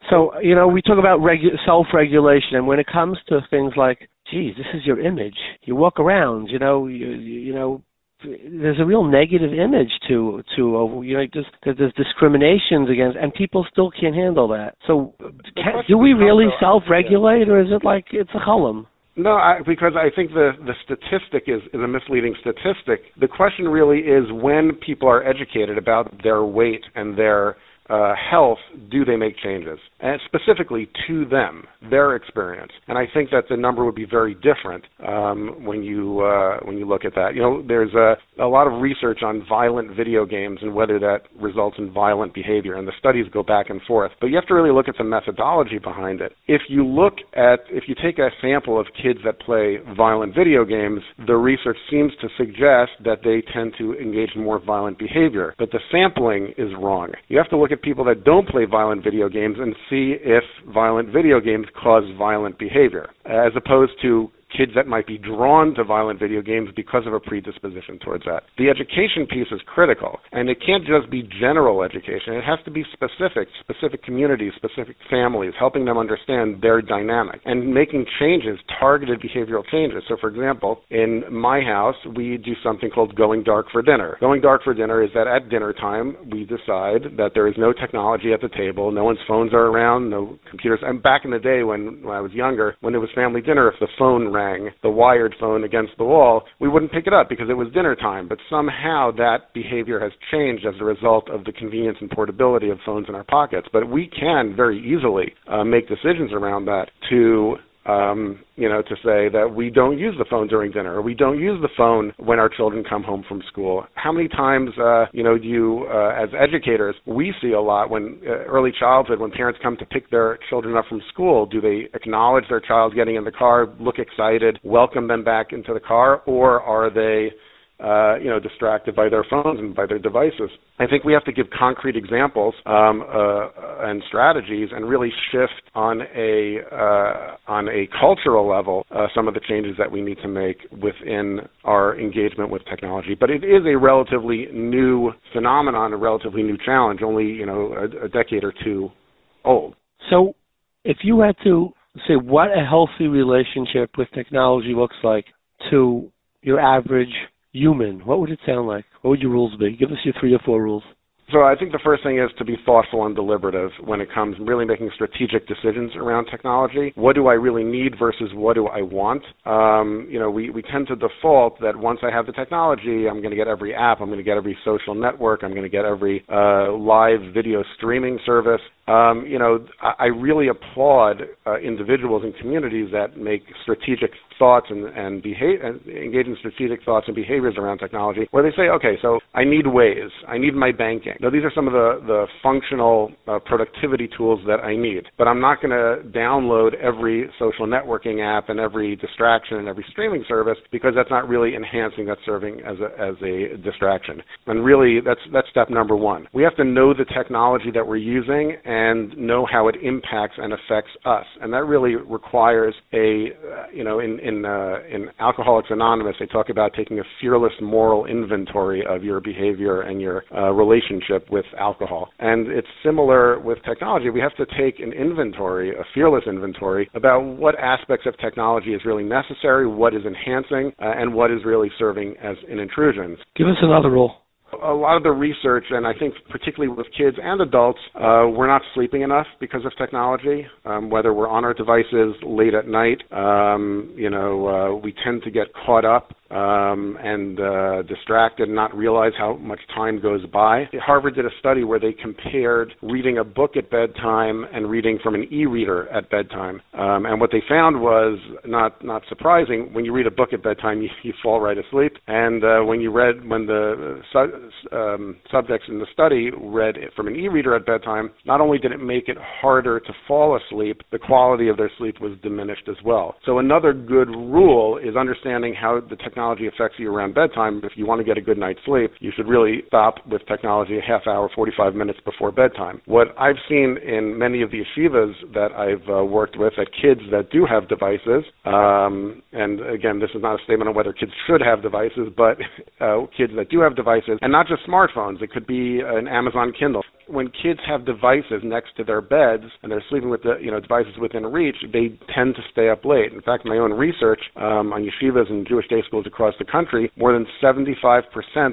So 0.10 0.38
you 0.41 0.56
know, 0.56 0.68
we 0.68 0.82
talk 0.82 1.00
about 1.00 1.20
regu- 1.20 1.58
self-regulation, 1.66 2.56
and 2.56 2.68
when 2.68 2.80
it 2.80 2.88
comes 2.91 3.18
to 3.30 3.40
things 3.50 3.74
like, 3.78 4.10
geez, 4.30 4.56
this 4.58 4.66
is 4.74 4.86
your 4.86 5.00
image. 5.00 5.38
You 5.62 5.76
walk 5.76 6.00
around, 6.00 6.50
you 6.50 6.60
know, 6.60 6.88
you, 6.88 7.12
you 7.12 7.54
know, 7.54 7.82
there's 8.24 8.80
a 8.80 8.86
real 8.86 9.04
negative 9.04 9.54
image 9.54 9.91
to 10.08 10.44
to 10.56 11.02
you 11.06 11.18
know 11.18 11.26
just 11.34 11.50
there's 11.64 11.94
discriminations 11.94 12.90
against 12.90 13.18
and 13.18 13.34
people 13.34 13.66
still 13.72 13.91
can't 13.91 14.16
handle 14.16 14.48
that. 14.50 14.76
So 14.88 15.14
can, 15.56 15.84
do 15.88 15.98
we 15.98 16.14
really 16.14 16.48
self-regulate 16.60 17.50
or 17.50 17.60
is 17.60 17.68
it 17.72 17.84
like 17.84 18.06
it's 18.12 18.32
a 18.34 18.44
column? 18.44 18.88
No, 19.16 19.34
I, 19.34 19.60
because 19.66 19.94
I 19.95 20.10
think 20.16 20.32
the, 20.32 20.54
the 20.66 20.74
statistic 20.84 21.44
is, 21.45 21.62
is 21.72 21.80
a 21.80 21.88
misleading 21.88 22.36
statistic. 22.41 23.02
The 23.20 23.28
question 23.28 23.68
really 23.68 24.00
is 24.00 24.24
when 24.32 24.72
people 24.84 25.08
are 25.08 25.24
educated 25.24 25.78
about 25.78 26.24
their 26.24 26.44
weight 26.44 26.84
and 26.95 27.16
their 27.16 27.58
uh, 27.90 28.16
health 28.16 28.58
do 28.91 29.06
they 29.06 29.16
make 29.16 29.38
changes, 29.38 29.78
and 30.03 30.19
specifically 30.25 30.89
to 31.07 31.25
them, 31.25 31.63
their 31.89 32.15
experience. 32.15 32.71
And 32.88 32.97
I 32.97 33.05
think 33.11 33.30
that 33.31 33.45
the 33.49 33.55
number 33.55 33.85
would 33.85 33.95
be 33.95 34.05
very 34.05 34.35
different 34.35 34.84
um, 35.07 35.63
when 35.65 35.81
you 35.81 36.19
uh, 36.19 36.59
when 36.65 36.77
you 36.77 36.85
look 36.85 37.05
at 37.05 37.15
that. 37.15 37.31
You 37.34 37.41
know, 37.41 37.63
there's 37.65 37.93
a, 37.93 38.15
a 38.41 38.45
lot 38.45 38.67
of 38.67 38.81
research 38.81 39.19
on 39.23 39.45
violent 39.47 39.95
video 39.95 40.25
games 40.25 40.59
and 40.61 40.75
whether 40.75 40.99
that 40.99 41.21
results 41.39 41.77
in 41.80 41.91
violent 41.91 42.34
behavior, 42.34 42.75
and 42.75 42.88
the 42.88 42.91
studies 42.99 43.25
go 43.31 43.43
back 43.43 43.69
and 43.69 43.81
forth. 43.84 44.11
But 44.19 44.27
you 44.27 44.35
have 44.35 44.47
to 44.47 44.53
really 44.53 44.71
look 44.71 44.89
at 44.89 44.95
the 44.97 45.05
methodology 45.05 45.80
behind 45.80 46.19
it. 46.19 46.34
If 46.47 46.63
you 46.67 46.85
look 46.85 47.15
at 47.34 47.59
if 47.69 47.85
you 47.88 47.95
take 47.95 48.19
a 48.19 48.30
sample 48.41 48.80
of 48.80 48.88
kids 49.01 49.19
that 49.23 49.39
play 49.39 49.77
violent 49.95 50.35
video 50.35 50.65
games, 50.65 50.99
the 51.25 51.35
research 51.35 51.77
seems 51.89 52.11
to 52.19 52.27
suggest 52.38 52.91
that 53.05 53.19
they 53.23 53.41
tend 53.53 53.73
to 53.77 53.93
engage 53.93 54.31
in 54.35 54.43
more 54.43 54.59
violent 54.59 54.99
behavior. 54.99 55.55
But 55.57 55.71
the 55.71 55.80
sampling 55.91 56.53
is 56.57 56.71
wrong. 56.77 57.11
You 57.30 57.38
have 57.38 57.49
to 57.49 57.57
look 57.57 57.71
at 57.71 57.81
people 57.81 58.03
that 58.05 58.25
don't 58.25 58.49
play 58.49 58.65
violent 58.65 59.01
video 59.01 59.30
games 59.30 59.55
and 59.59 59.73
see 59.94 60.15
if 60.24 60.44
violent 60.74 61.10
video 61.10 61.40
games 61.40 61.68
cause 61.82 62.03
violent 62.18 62.57
behavior, 62.57 63.10
as 63.26 63.52
opposed 63.56 63.94
to 64.02 64.32
kids 64.55 64.71
that 64.75 64.88
might 64.88 65.07
be 65.07 65.17
drawn 65.17 65.73
to 65.75 65.84
violent 65.84 66.19
video 66.19 66.41
games 66.41 66.69
because 66.75 67.05
of 67.07 67.13
a 67.13 67.19
predisposition 67.19 67.99
towards 67.99 68.25
that. 68.25 68.43
The 68.57 68.69
education 68.69 69.27
piece 69.27 69.47
is 69.51 69.61
critical, 69.65 70.19
and 70.31 70.49
it 70.49 70.57
can't 70.65 70.85
just 70.85 71.09
be 71.09 71.23
general 71.39 71.84
education. 71.84 72.34
It 72.34 72.43
has 72.43 72.59
to 72.65 72.71
be 72.71 72.84
specific, 72.93 73.47
specific 73.59 74.03
communities, 74.03 74.53
specific 74.55 74.95
families, 75.09 75.53
helping 75.57 75.85
them 75.85 75.97
understand 75.97 76.61
their 76.61 76.81
dynamic 76.81 77.41
and 77.45 77.73
making 77.73 78.05
changes, 78.19 78.59
targeted 78.80 79.21
behavioral 79.21 79.63
changes. 79.71 80.03
So, 80.07 80.17
for 80.19 80.30
example, 80.30 80.81
in 80.89 81.23
my 81.31 81.61
house, 81.61 81.95
we 82.15 82.38
do 82.38 82.53
something 82.63 82.89
called 82.89 83.15
going 83.15 83.43
dark 83.43 83.67
for 83.71 83.81
dinner. 83.81 84.17
Going 84.19 84.41
dark 84.41 84.63
for 84.63 84.73
dinner 84.73 85.03
is 85.03 85.09
that 85.13 85.27
at 85.27 85.49
dinner 85.49 85.73
time, 85.73 86.15
we 86.31 86.45
decide 86.45 87.17
that 87.17 87.31
there 87.34 87.47
is 87.47 87.55
no 87.57 87.73
technology 87.73 88.34
at 88.34 88.41
the 88.41 88.49
table, 88.49 88.91
no 88.91 89.03
one's 89.03 89.19
phones 89.27 89.53
are 89.53 89.67
around, 89.67 90.09
no 90.09 90.38
computers. 90.49 90.80
And 90.84 91.01
back 91.01 91.25
in 91.25 91.31
the 91.31 91.39
day 91.39 91.63
when, 91.63 92.03
when 92.03 92.15
I 92.15 92.21
was 92.21 92.31
younger, 92.31 92.75
when 92.81 92.95
it 92.95 92.99
was 92.99 93.09
family 93.15 93.41
dinner, 93.41 93.69
if 93.69 93.80
the 93.80 93.88
phone 93.97 94.31
rang, 94.31 94.43
the 94.82 94.90
wired 94.90 95.36
phone 95.40 95.64
against 95.64 95.94
the 95.98 96.03
wall, 96.03 96.44
we 96.60 96.70
wouldn't 96.70 96.91
pick 96.91 97.07
it 97.07 97.14
up 97.14 97.30
because 97.30 97.49
it 97.49 97.53
was 97.53 97.72
dinner 97.74 97.95
time. 97.95 98.28
But 98.28 98.40
somehow 98.49 99.11
that 99.18 99.53
behavior 99.53 99.99
has 99.99 100.11
changed 100.32 100.65
as 100.65 100.76
a 100.80 100.86
result 100.86 101.30
of 101.30 101.44
the 101.45 101.52
convenience 101.52 101.98
and 102.02 102.10
portability 102.10 102.70
of 102.70 102.78
phones 102.86 103.07
in 103.10 103.15
our 103.15 103.24
pockets. 103.24 103.68
But 103.72 103.90
we 103.90 104.07
can 104.07 104.56
very 104.56 104.80
easily 104.80 105.34
uh, 105.48 105.64
make 105.64 105.88
decisions 105.88 106.32
around 106.32 106.65
that 106.65 106.90
to 107.10 107.57
um, 107.85 108.39
you 108.55 108.69
know, 108.69 108.81
to 108.81 108.95
say 108.97 109.30
that 109.30 109.51
we 109.53 109.69
don't 109.69 109.97
use 109.97 110.15
the 110.18 110.26
phone 110.30 110.47
during 110.47 110.72
dinner 110.72 110.95
or 110.95 111.01
we 111.01 111.14
don't 111.14 111.39
use 111.39 111.60
the 111.61 111.69
phone 111.76 112.14
when 112.18 112.39
our 112.39 112.49
children 112.49 112.84
come 112.88 113.03
home 113.03 113.23
from 113.27 113.41
school. 113.47 113.85
How 113.95 114.11
many 114.11 114.27
times, 114.27 114.69
uh, 114.77 115.05
you 115.11 115.23
know, 115.23 115.38
do 115.38 115.47
you, 115.47 115.88
uh, 115.91 116.14
as 116.22 116.30
educators, 116.39 116.95
we 117.05 117.34
see 117.41 117.51
a 117.51 117.61
lot 117.61 117.89
when 117.89 118.22
uh, 118.26 118.45
early 118.45 118.72
childhood, 118.80 119.19
when 119.19 119.31
parents 119.31 119.60
come 119.61 119.76
to 119.77 119.85
pick 119.85 120.10
their 120.10 120.39
children 120.49 120.77
up 120.77 120.85
from 120.88 121.01
school, 121.11 121.45
do 121.45 121.60
they 121.60 121.89
acknowledge 121.93 122.45
their 122.49 122.61
child 122.61 122.95
getting 122.95 123.15
in 123.15 123.23
the 123.23 123.31
car, 123.31 123.68
look 123.80 123.99
excited, 123.99 124.60
welcome 124.64 125.07
them 125.07 125.23
back 125.23 125.47
into 125.51 125.73
the 125.73 125.80
car, 125.80 126.22
or 126.26 126.61
are 126.61 126.89
they 126.89 127.35
uh, 127.84 128.15
you 128.15 128.30
know, 128.30 128.39
distracted 128.39 128.95
by 128.95 129.10
their 129.10 129.26
phones 129.30 129.60
and 129.60 129.76
by 129.76 129.85
their 129.85 129.99
devices. 129.99 130.49
I 130.80 130.88
think 130.88 131.03
we 131.03 131.11
have 131.14 131.26
to 131.26 131.34
give 131.34 131.47
concrete 131.57 131.97
examples 131.97 132.55
um, 132.65 133.01
uh, 133.01 133.47
and 133.81 134.01
strategies, 134.07 134.69
and 134.72 134.88
really 134.88 135.11
shift 135.31 135.69
on 135.76 136.01
a 136.15 136.60
uh, 136.72 137.35
on 137.51 137.68
a 137.68 137.88
cultural 137.99 138.47
level 138.47 138.85
uh, 138.91 139.07
some 139.14 139.27
of 139.27 139.34
the 139.34 139.41
changes 139.47 139.76
that 139.77 139.91
we 139.91 140.01
need 140.01 140.18
to 140.22 140.27
make 140.27 140.60
within 140.81 141.41
our 141.65 141.99
engagement 141.99 142.49
with 142.49 142.64
technology. 142.65 143.15
But 143.19 143.30
it 143.30 143.43
is 143.43 143.65
a 143.65 143.77
relatively 143.77 144.47
new 144.53 145.11
phenomenon, 145.34 145.91
a 145.91 145.97
relatively 145.97 146.43
new 146.43 146.57
challenge, 146.64 147.01
only 147.03 147.26
you 147.26 147.45
know 147.45 147.73
a, 147.73 148.05
a 148.05 148.07
decade 148.07 148.43
or 148.43 148.53
two 148.64 148.89
old. 149.43 149.76
So, 150.10 150.35
if 150.85 150.97
you 151.03 151.19
had 151.19 151.35
to 151.43 151.73
say 152.07 152.15
what 152.15 152.47
a 152.57 152.65
healthy 152.65 153.07
relationship 153.07 153.91
with 153.97 154.07
technology 154.14 154.73
looks 154.73 154.95
like 155.03 155.26
to 155.69 156.10
your 156.41 156.60
average 156.60 157.14
human, 157.53 158.05
what 158.05 158.19
would 158.19 158.31
it 158.31 158.39
sound 158.45 158.67
like? 158.67 158.85
What 159.01 159.11
would 159.11 159.21
your 159.21 159.31
rules 159.31 159.55
be? 159.57 159.77
Give 159.77 159.91
us 159.91 159.97
your 160.03 160.13
three 160.19 160.34
or 160.34 160.39
four 160.45 160.61
rules. 160.61 160.84
So 161.31 161.41
I 161.41 161.55
think 161.55 161.71
the 161.71 161.80
first 161.84 162.03
thing 162.03 162.19
is 162.19 162.30
to 162.38 162.43
be 162.43 162.57
thoughtful 162.65 163.05
and 163.05 163.15
deliberative 163.15 163.71
when 163.84 164.01
it 164.01 164.09
comes 164.13 164.38
to 164.38 164.43
really 164.43 164.65
making 164.65 164.91
strategic 164.93 165.47
decisions 165.47 165.93
around 165.95 166.25
technology. 166.25 166.91
What 166.95 167.15
do 167.15 167.27
I 167.27 167.34
really 167.34 167.63
need 167.63 167.97
versus 167.97 168.30
what 168.34 168.55
do 168.55 168.67
I 168.67 168.81
want? 168.81 169.23
Um, 169.45 170.07
you 170.11 170.19
know, 170.19 170.30
we, 170.30 170.49
we 170.49 170.61
tend 170.61 170.88
to 170.88 170.95
default 170.95 171.59
that 171.61 171.77
once 171.77 171.99
I 172.03 172.11
have 172.11 172.25
the 172.25 172.34
technology, 172.34 173.07
I'm 173.07 173.21
going 173.21 173.31
to 173.31 173.38
get 173.38 173.47
every 173.47 173.73
app, 173.73 174.01
I'm 174.01 174.07
going 174.07 174.17
to 174.17 174.23
get 174.23 174.38
every 174.38 174.57
social 174.65 174.93
network, 174.93 175.43
I'm 175.43 175.51
going 175.51 175.63
to 175.63 175.69
get 175.69 175.85
every 175.85 176.25
uh, 176.30 176.73
live 176.73 177.21
video 177.34 177.63
streaming 177.77 178.19
service. 178.25 178.61
Um, 178.88 179.26
you 179.27 179.39
know, 179.39 179.65
I, 179.81 179.93
I 179.99 180.05
really 180.05 180.47
applaud 180.49 181.22
uh, 181.45 181.57
individuals 181.60 182.23
and 182.23 182.35
communities 182.35 182.89
that 182.91 183.18
make 183.18 183.43
strategic 183.61 184.11
thoughts 184.38 184.68
and, 184.69 184.85
and, 184.85 185.23
behavior, 185.23 185.61
and 185.61 185.80
engage 185.88 186.27
in 186.27 186.35
strategic 186.39 186.84
thoughts 186.84 187.05
and 187.07 187.15
behaviors 187.15 187.55
around 187.57 187.77
technology, 187.77 188.27
where 188.31 188.43
they 188.43 188.55
say, 188.55 188.64
okay, 188.64 188.95
so 189.01 189.19
I 189.34 189.43
need 189.43 189.68
ways, 189.68 190.10
I 190.27 190.38
need 190.38 190.53
my 190.53 190.72
banking. 190.72 191.14
Now, 191.22 191.30
these 191.30 191.43
are 191.43 191.51
some 191.53 191.68
of 191.68 191.73
the, 191.73 192.01
the 192.05 192.26
functional 192.41 193.11
uh, 193.27 193.39
productivity 193.45 194.10
tools 194.18 194.41
that 194.47 194.60
I 194.60 194.76
need, 194.76 195.05
but 195.18 195.27
I'm 195.27 195.39
not 195.39 195.61
going 195.61 195.72
to 195.72 196.10
download 196.18 196.76
every 196.76 197.30
social 197.39 197.68
networking 197.68 198.22
app 198.22 198.49
and 198.49 198.60
every 198.60 198.95
distraction 198.95 199.57
and 199.57 199.68
every 199.68 199.85
streaming 199.91 200.26
service 200.27 200.57
because 200.72 200.93
that's 200.95 201.10
not 201.10 201.30
really 201.30 201.55
enhancing, 201.55 202.05
that's 202.05 202.22
serving 202.26 202.60
as 202.61 202.77
a, 202.80 203.01
as 203.01 203.15
a 203.22 203.57
distraction. 203.64 204.22
And 204.47 204.65
really, 204.65 204.99
that's, 204.99 205.22
that's 205.31 205.47
step 205.49 205.69
number 205.69 205.95
one. 205.95 206.27
We 206.34 206.43
have 206.43 206.55
to 206.57 206.64
know 206.64 206.93
the 206.93 207.05
technology 207.05 207.72
that 207.73 207.85
we're 207.85 207.97
using 207.97 208.57
know 209.18 209.45
how 209.50 209.68
it 209.68 209.76
impacts 209.82 210.36
and 210.38 210.54
affects 210.54 210.91
us. 211.06 211.26
And 211.41 211.54
that 211.54 211.66
really 211.66 211.95
requires 211.95 212.74
a, 212.94 213.28
uh, 213.28 213.68
you 213.74 213.84
know, 213.84 214.00
in, 214.00 214.20
in, 214.20 214.45
uh, 214.45 214.78
in 214.90 215.10
Alcoholics 215.20 215.70
Anonymous, 215.70 216.16
they 216.20 216.26
talk 216.26 216.50
about 216.50 216.74
taking 216.76 217.00
a 217.00 217.04
fearless 217.20 217.54
moral 217.62 218.06
inventory 218.06 218.84
of 218.86 219.04
your 219.04 219.20
behavior 219.20 219.82
and 219.82 220.02
your 220.02 220.24
uh, 220.36 220.52
relationship 220.52 221.30
with 221.30 221.45
alcohol. 221.60 222.10
And 222.20 222.48
it's 222.48 222.68
similar 222.84 223.40
with 223.40 223.58
technology. 223.66 224.10
We 224.10 224.22
have 224.22 224.36
to 224.38 224.45
take 224.58 224.80
an 224.80 224.94
inventory, 224.94 225.72
a 225.72 225.84
fearless 225.94 226.24
inventory, 226.28 226.90
about 226.94 227.22
what 227.22 227.58
aspects 227.60 228.06
of 228.06 228.18
technology 228.20 228.74
is 228.74 228.82
really 228.86 229.04
necessary, 229.04 229.68
what 229.68 229.94
is 229.94 230.04
enhancing, 230.06 230.72
uh, 230.82 230.94
and 230.98 231.14
what 231.14 231.32
is 231.32 231.40
really 231.45 231.70
serving 231.78 232.16
as 232.22 232.36
an 232.50 232.60
intrusion. 232.60 233.18
Give 233.36 233.48
us 233.48 233.58
another 233.62 233.90
rule 233.90 234.23
a 234.61 234.73
lot 234.73 234.97
of 234.97 235.03
the 235.03 235.11
research, 235.11 235.65
and 235.69 235.85
I 235.88 235.93
think 235.97 236.13
particularly 236.30 236.73
with 236.73 236.88
kids 236.97 237.17
and 237.21 237.41
adults, 237.41 237.80
uh, 237.95 238.27
we're 238.27 238.47
not 238.47 238.61
sleeping 238.73 239.01
enough 239.01 239.27
because 239.39 239.65
of 239.65 239.71
technology. 239.77 240.45
Um, 240.65 240.89
whether 240.89 241.13
we're 241.13 241.30
on 241.30 241.45
our 241.45 241.53
devices 241.53 242.15
late 242.23 242.53
at 242.53 242.67
night, 242.67 243.01
um, 243.11 243.93
you 243.95 244.09
know, 244.09 244.47
uh, 244.47 244.75
we 244.75 244.93
tend 245.03 245.23
to 245.23 245.31
get 245.31 245.47
caught 245.65 245.85
up 245.85 246.11
um, 246.34 246.97
and 247.01 247.39
uh, 247.39 247.81
distracted 247.84 248.47
and 248.47 248.55
not 248.55 248.75
realize 248.75 249.11
how 249.17 249.35
much 249.38 249.59
time 249.75 250.01
goes 250.01 250.25
by. 250.27 250.67
Harvard 250.81 251.15
did 251.15 251.25
a 251.25 251.30
study 251.39 251.63
where 251.63 251.80
they 251.80 251.93
compared 251.93 252.73
reading 252.81 253.19
a 253.19 253.23
book 253.23 253.55
at 253.55 253.69
bedtime 253.69 254.45
and 254.51 254.69
reading 254.69 254.97
from 255.03 255.15
an 255.15 255.27
e-reader 255.31 255.88
at 255.89 256.09
bedtime, 256.09 256.61
um, 256.73 257.05
and 257.05 257.21
what 257.21 257.31
they 257.31 257.41
found 257.47 257.80
was 257.80 258.17
not 258.45 258.84
not 258.84 259.03
surprising. 259.09 259.71
When 259.73 259.85
you 259.85 259.93
read 259.93 260.07
a 260.07 260.11
book 260.11 260.34
at 260.34 260.43
bedtime, 260.43 260.81
you, 260.84 260.89
you 261.03 261.13
fall 261.21 261.39
right 261.39 261.57
asleep, 261.57 261.93
and 262.07 262.43
uh, 262.43 262.61
when 262.61 262.81
you 262.81 262.91
read 262.91 263.27
when 263.27 263.45
the 263.45 264.01
su- 264.11 264.43
um, 264.72 265.18
subjects 265.32 265.68
in 265.70 265.80
the 265.80 265.88
study 265.94 266.32
read 266.40 266.76
from 266.95 267.07
an 267.07 267.15
e-reader 267.15 267.56
at 267.56 267.65
bedtime, 267.65 268.11
not 268.26 268.41
only 268.41 268.57
did 268.57 268.72
it 268.72 268.82
make 268.82 269.07
it 269.07 269.18
harder 269.41 269.80
to 269.80 269.94
fall 270.07 270.38
asleep, 270.38 270.82
the 270.91 270.99
quality 270.99 271.48
of 271.48 271.57
their 271.57 271.72
sleep 271.78 271.99
was 272.02 272.18
diminished 272.22 272.68
as 272.70 272.78
well. 272.84 273.15
So 273.26 273.40
another 273.40 273.74
good 273.74 274.10
rule 274.10 274.78
is 274.78 274.95
understanding 274.95 275.53
how 275.53 275.82
the 275.88 275.95
technology 275.95 276.48
affects 276.48 276.80
you 276.80 276.94
around 276.94 277.15
bedtime, 277.15 277.61
if 277.64 277.74
you 277.76 277.86
want 277.86 277.99
to 277.99 278.06
get 278.06 278.18
a 278.18 278.22
good 278.22 278.38
night's 278.38 278.60
sleep, 278.65 278.91
you 278.99 279.11
should 279.15 279.28
really 279.28 279.64
stop 279.68 279.95
with 280.07 280.26
technology 280.28 280.78
a 280.78 280.82
half 280.82 281.07
hour, 281.07 281.30
45 281.34 281.76
minutes 281.76 281.99
before 282.03 282.32
bedtime. 282.32 282.82
What 282.86 283.07
I've 283.18 283.38
seen 283.48 283.78
in 283.86 284.18
many 284.18 284.41
of 284.41 284.52
the 284.52 284.64
yeshivas 284.64 285.14
that 285.34 285.52
I've 285.52 285.88
uh, 285.90 286.03
worked 286.03 286.38
with, 286.38 286.53
at 286.60 286.68
kids 286.82 287.02
that 287.11 287.30
do 287.32 287.45
have 287.45 287.70
devices, 287.70 288.24
um, 288.45 289.22
and 289.32 289.61
again, 289.61 289.99
this 289.99 290.10
is 290.15 290.22
not 290.22 290.40
a 290.40 290.44
statement 290.44 290.70
on 290.70 290.76
whether 290.76 290.94
kids 290.94 291.11
should 291.28 291.41
have 291.41 291.61
devices, 291.61 292.10
but 292.15 292.38
uh, 292.82 293.06
kids 293.15 293.34
that 293.36 293.49
do 293.49 293.61
have 293.61 293.76
devices, 293.76 294.20
and 294.22 294.32
not 294.34 294.47
just 294.47 294.64
smartphones, 294.68 295.22
it 295.22 295.31
could 295.31 295.45
be 295.45 295.80
an 295.85 296.07
Amazon 296.07 296.51
Kindle 296.60 296.84
when 297.07 297.30
kids 297.30 297.59
have 297.67 297.85
devices 297.85 298.41
next 298.43 298.75
to 298.77 298.84
their 298.84 299.01
beds 299.01 299.43
and 299.61 299.71
they're 299.71 299.84
sleeping 299.89 300.09
with 300.09 300.23
the 300.23 300.35
you 300.41 300.51
know 300.51 300.59
devices 300.59 300.93
within 300.99 301.25
reach, 301.25 301.55
they 301.71 301.97
tend 302.13 302.35
to 302.35 302.41
stay 302.51 302.69
up 302.69 302.85
late. 302.85 303.13
In 303.13 303.21
fact, 303.21 303.45
my 303.45 303.57
own 303.57 303.73
research 303.73 304.21
um, 304.35 304.73
on 304.73 304.84
yeshivas 304.84 305.30
and 305.30 305.47
Jewish 305.47 305.67
day 305.67 305.81
schools 305.85 306.05
across 306.07 306.34
the 306.39 306.45
country, 306.45 306.91
more 306.97 307.13
than 307.13 307.25
75% 307.41 308.03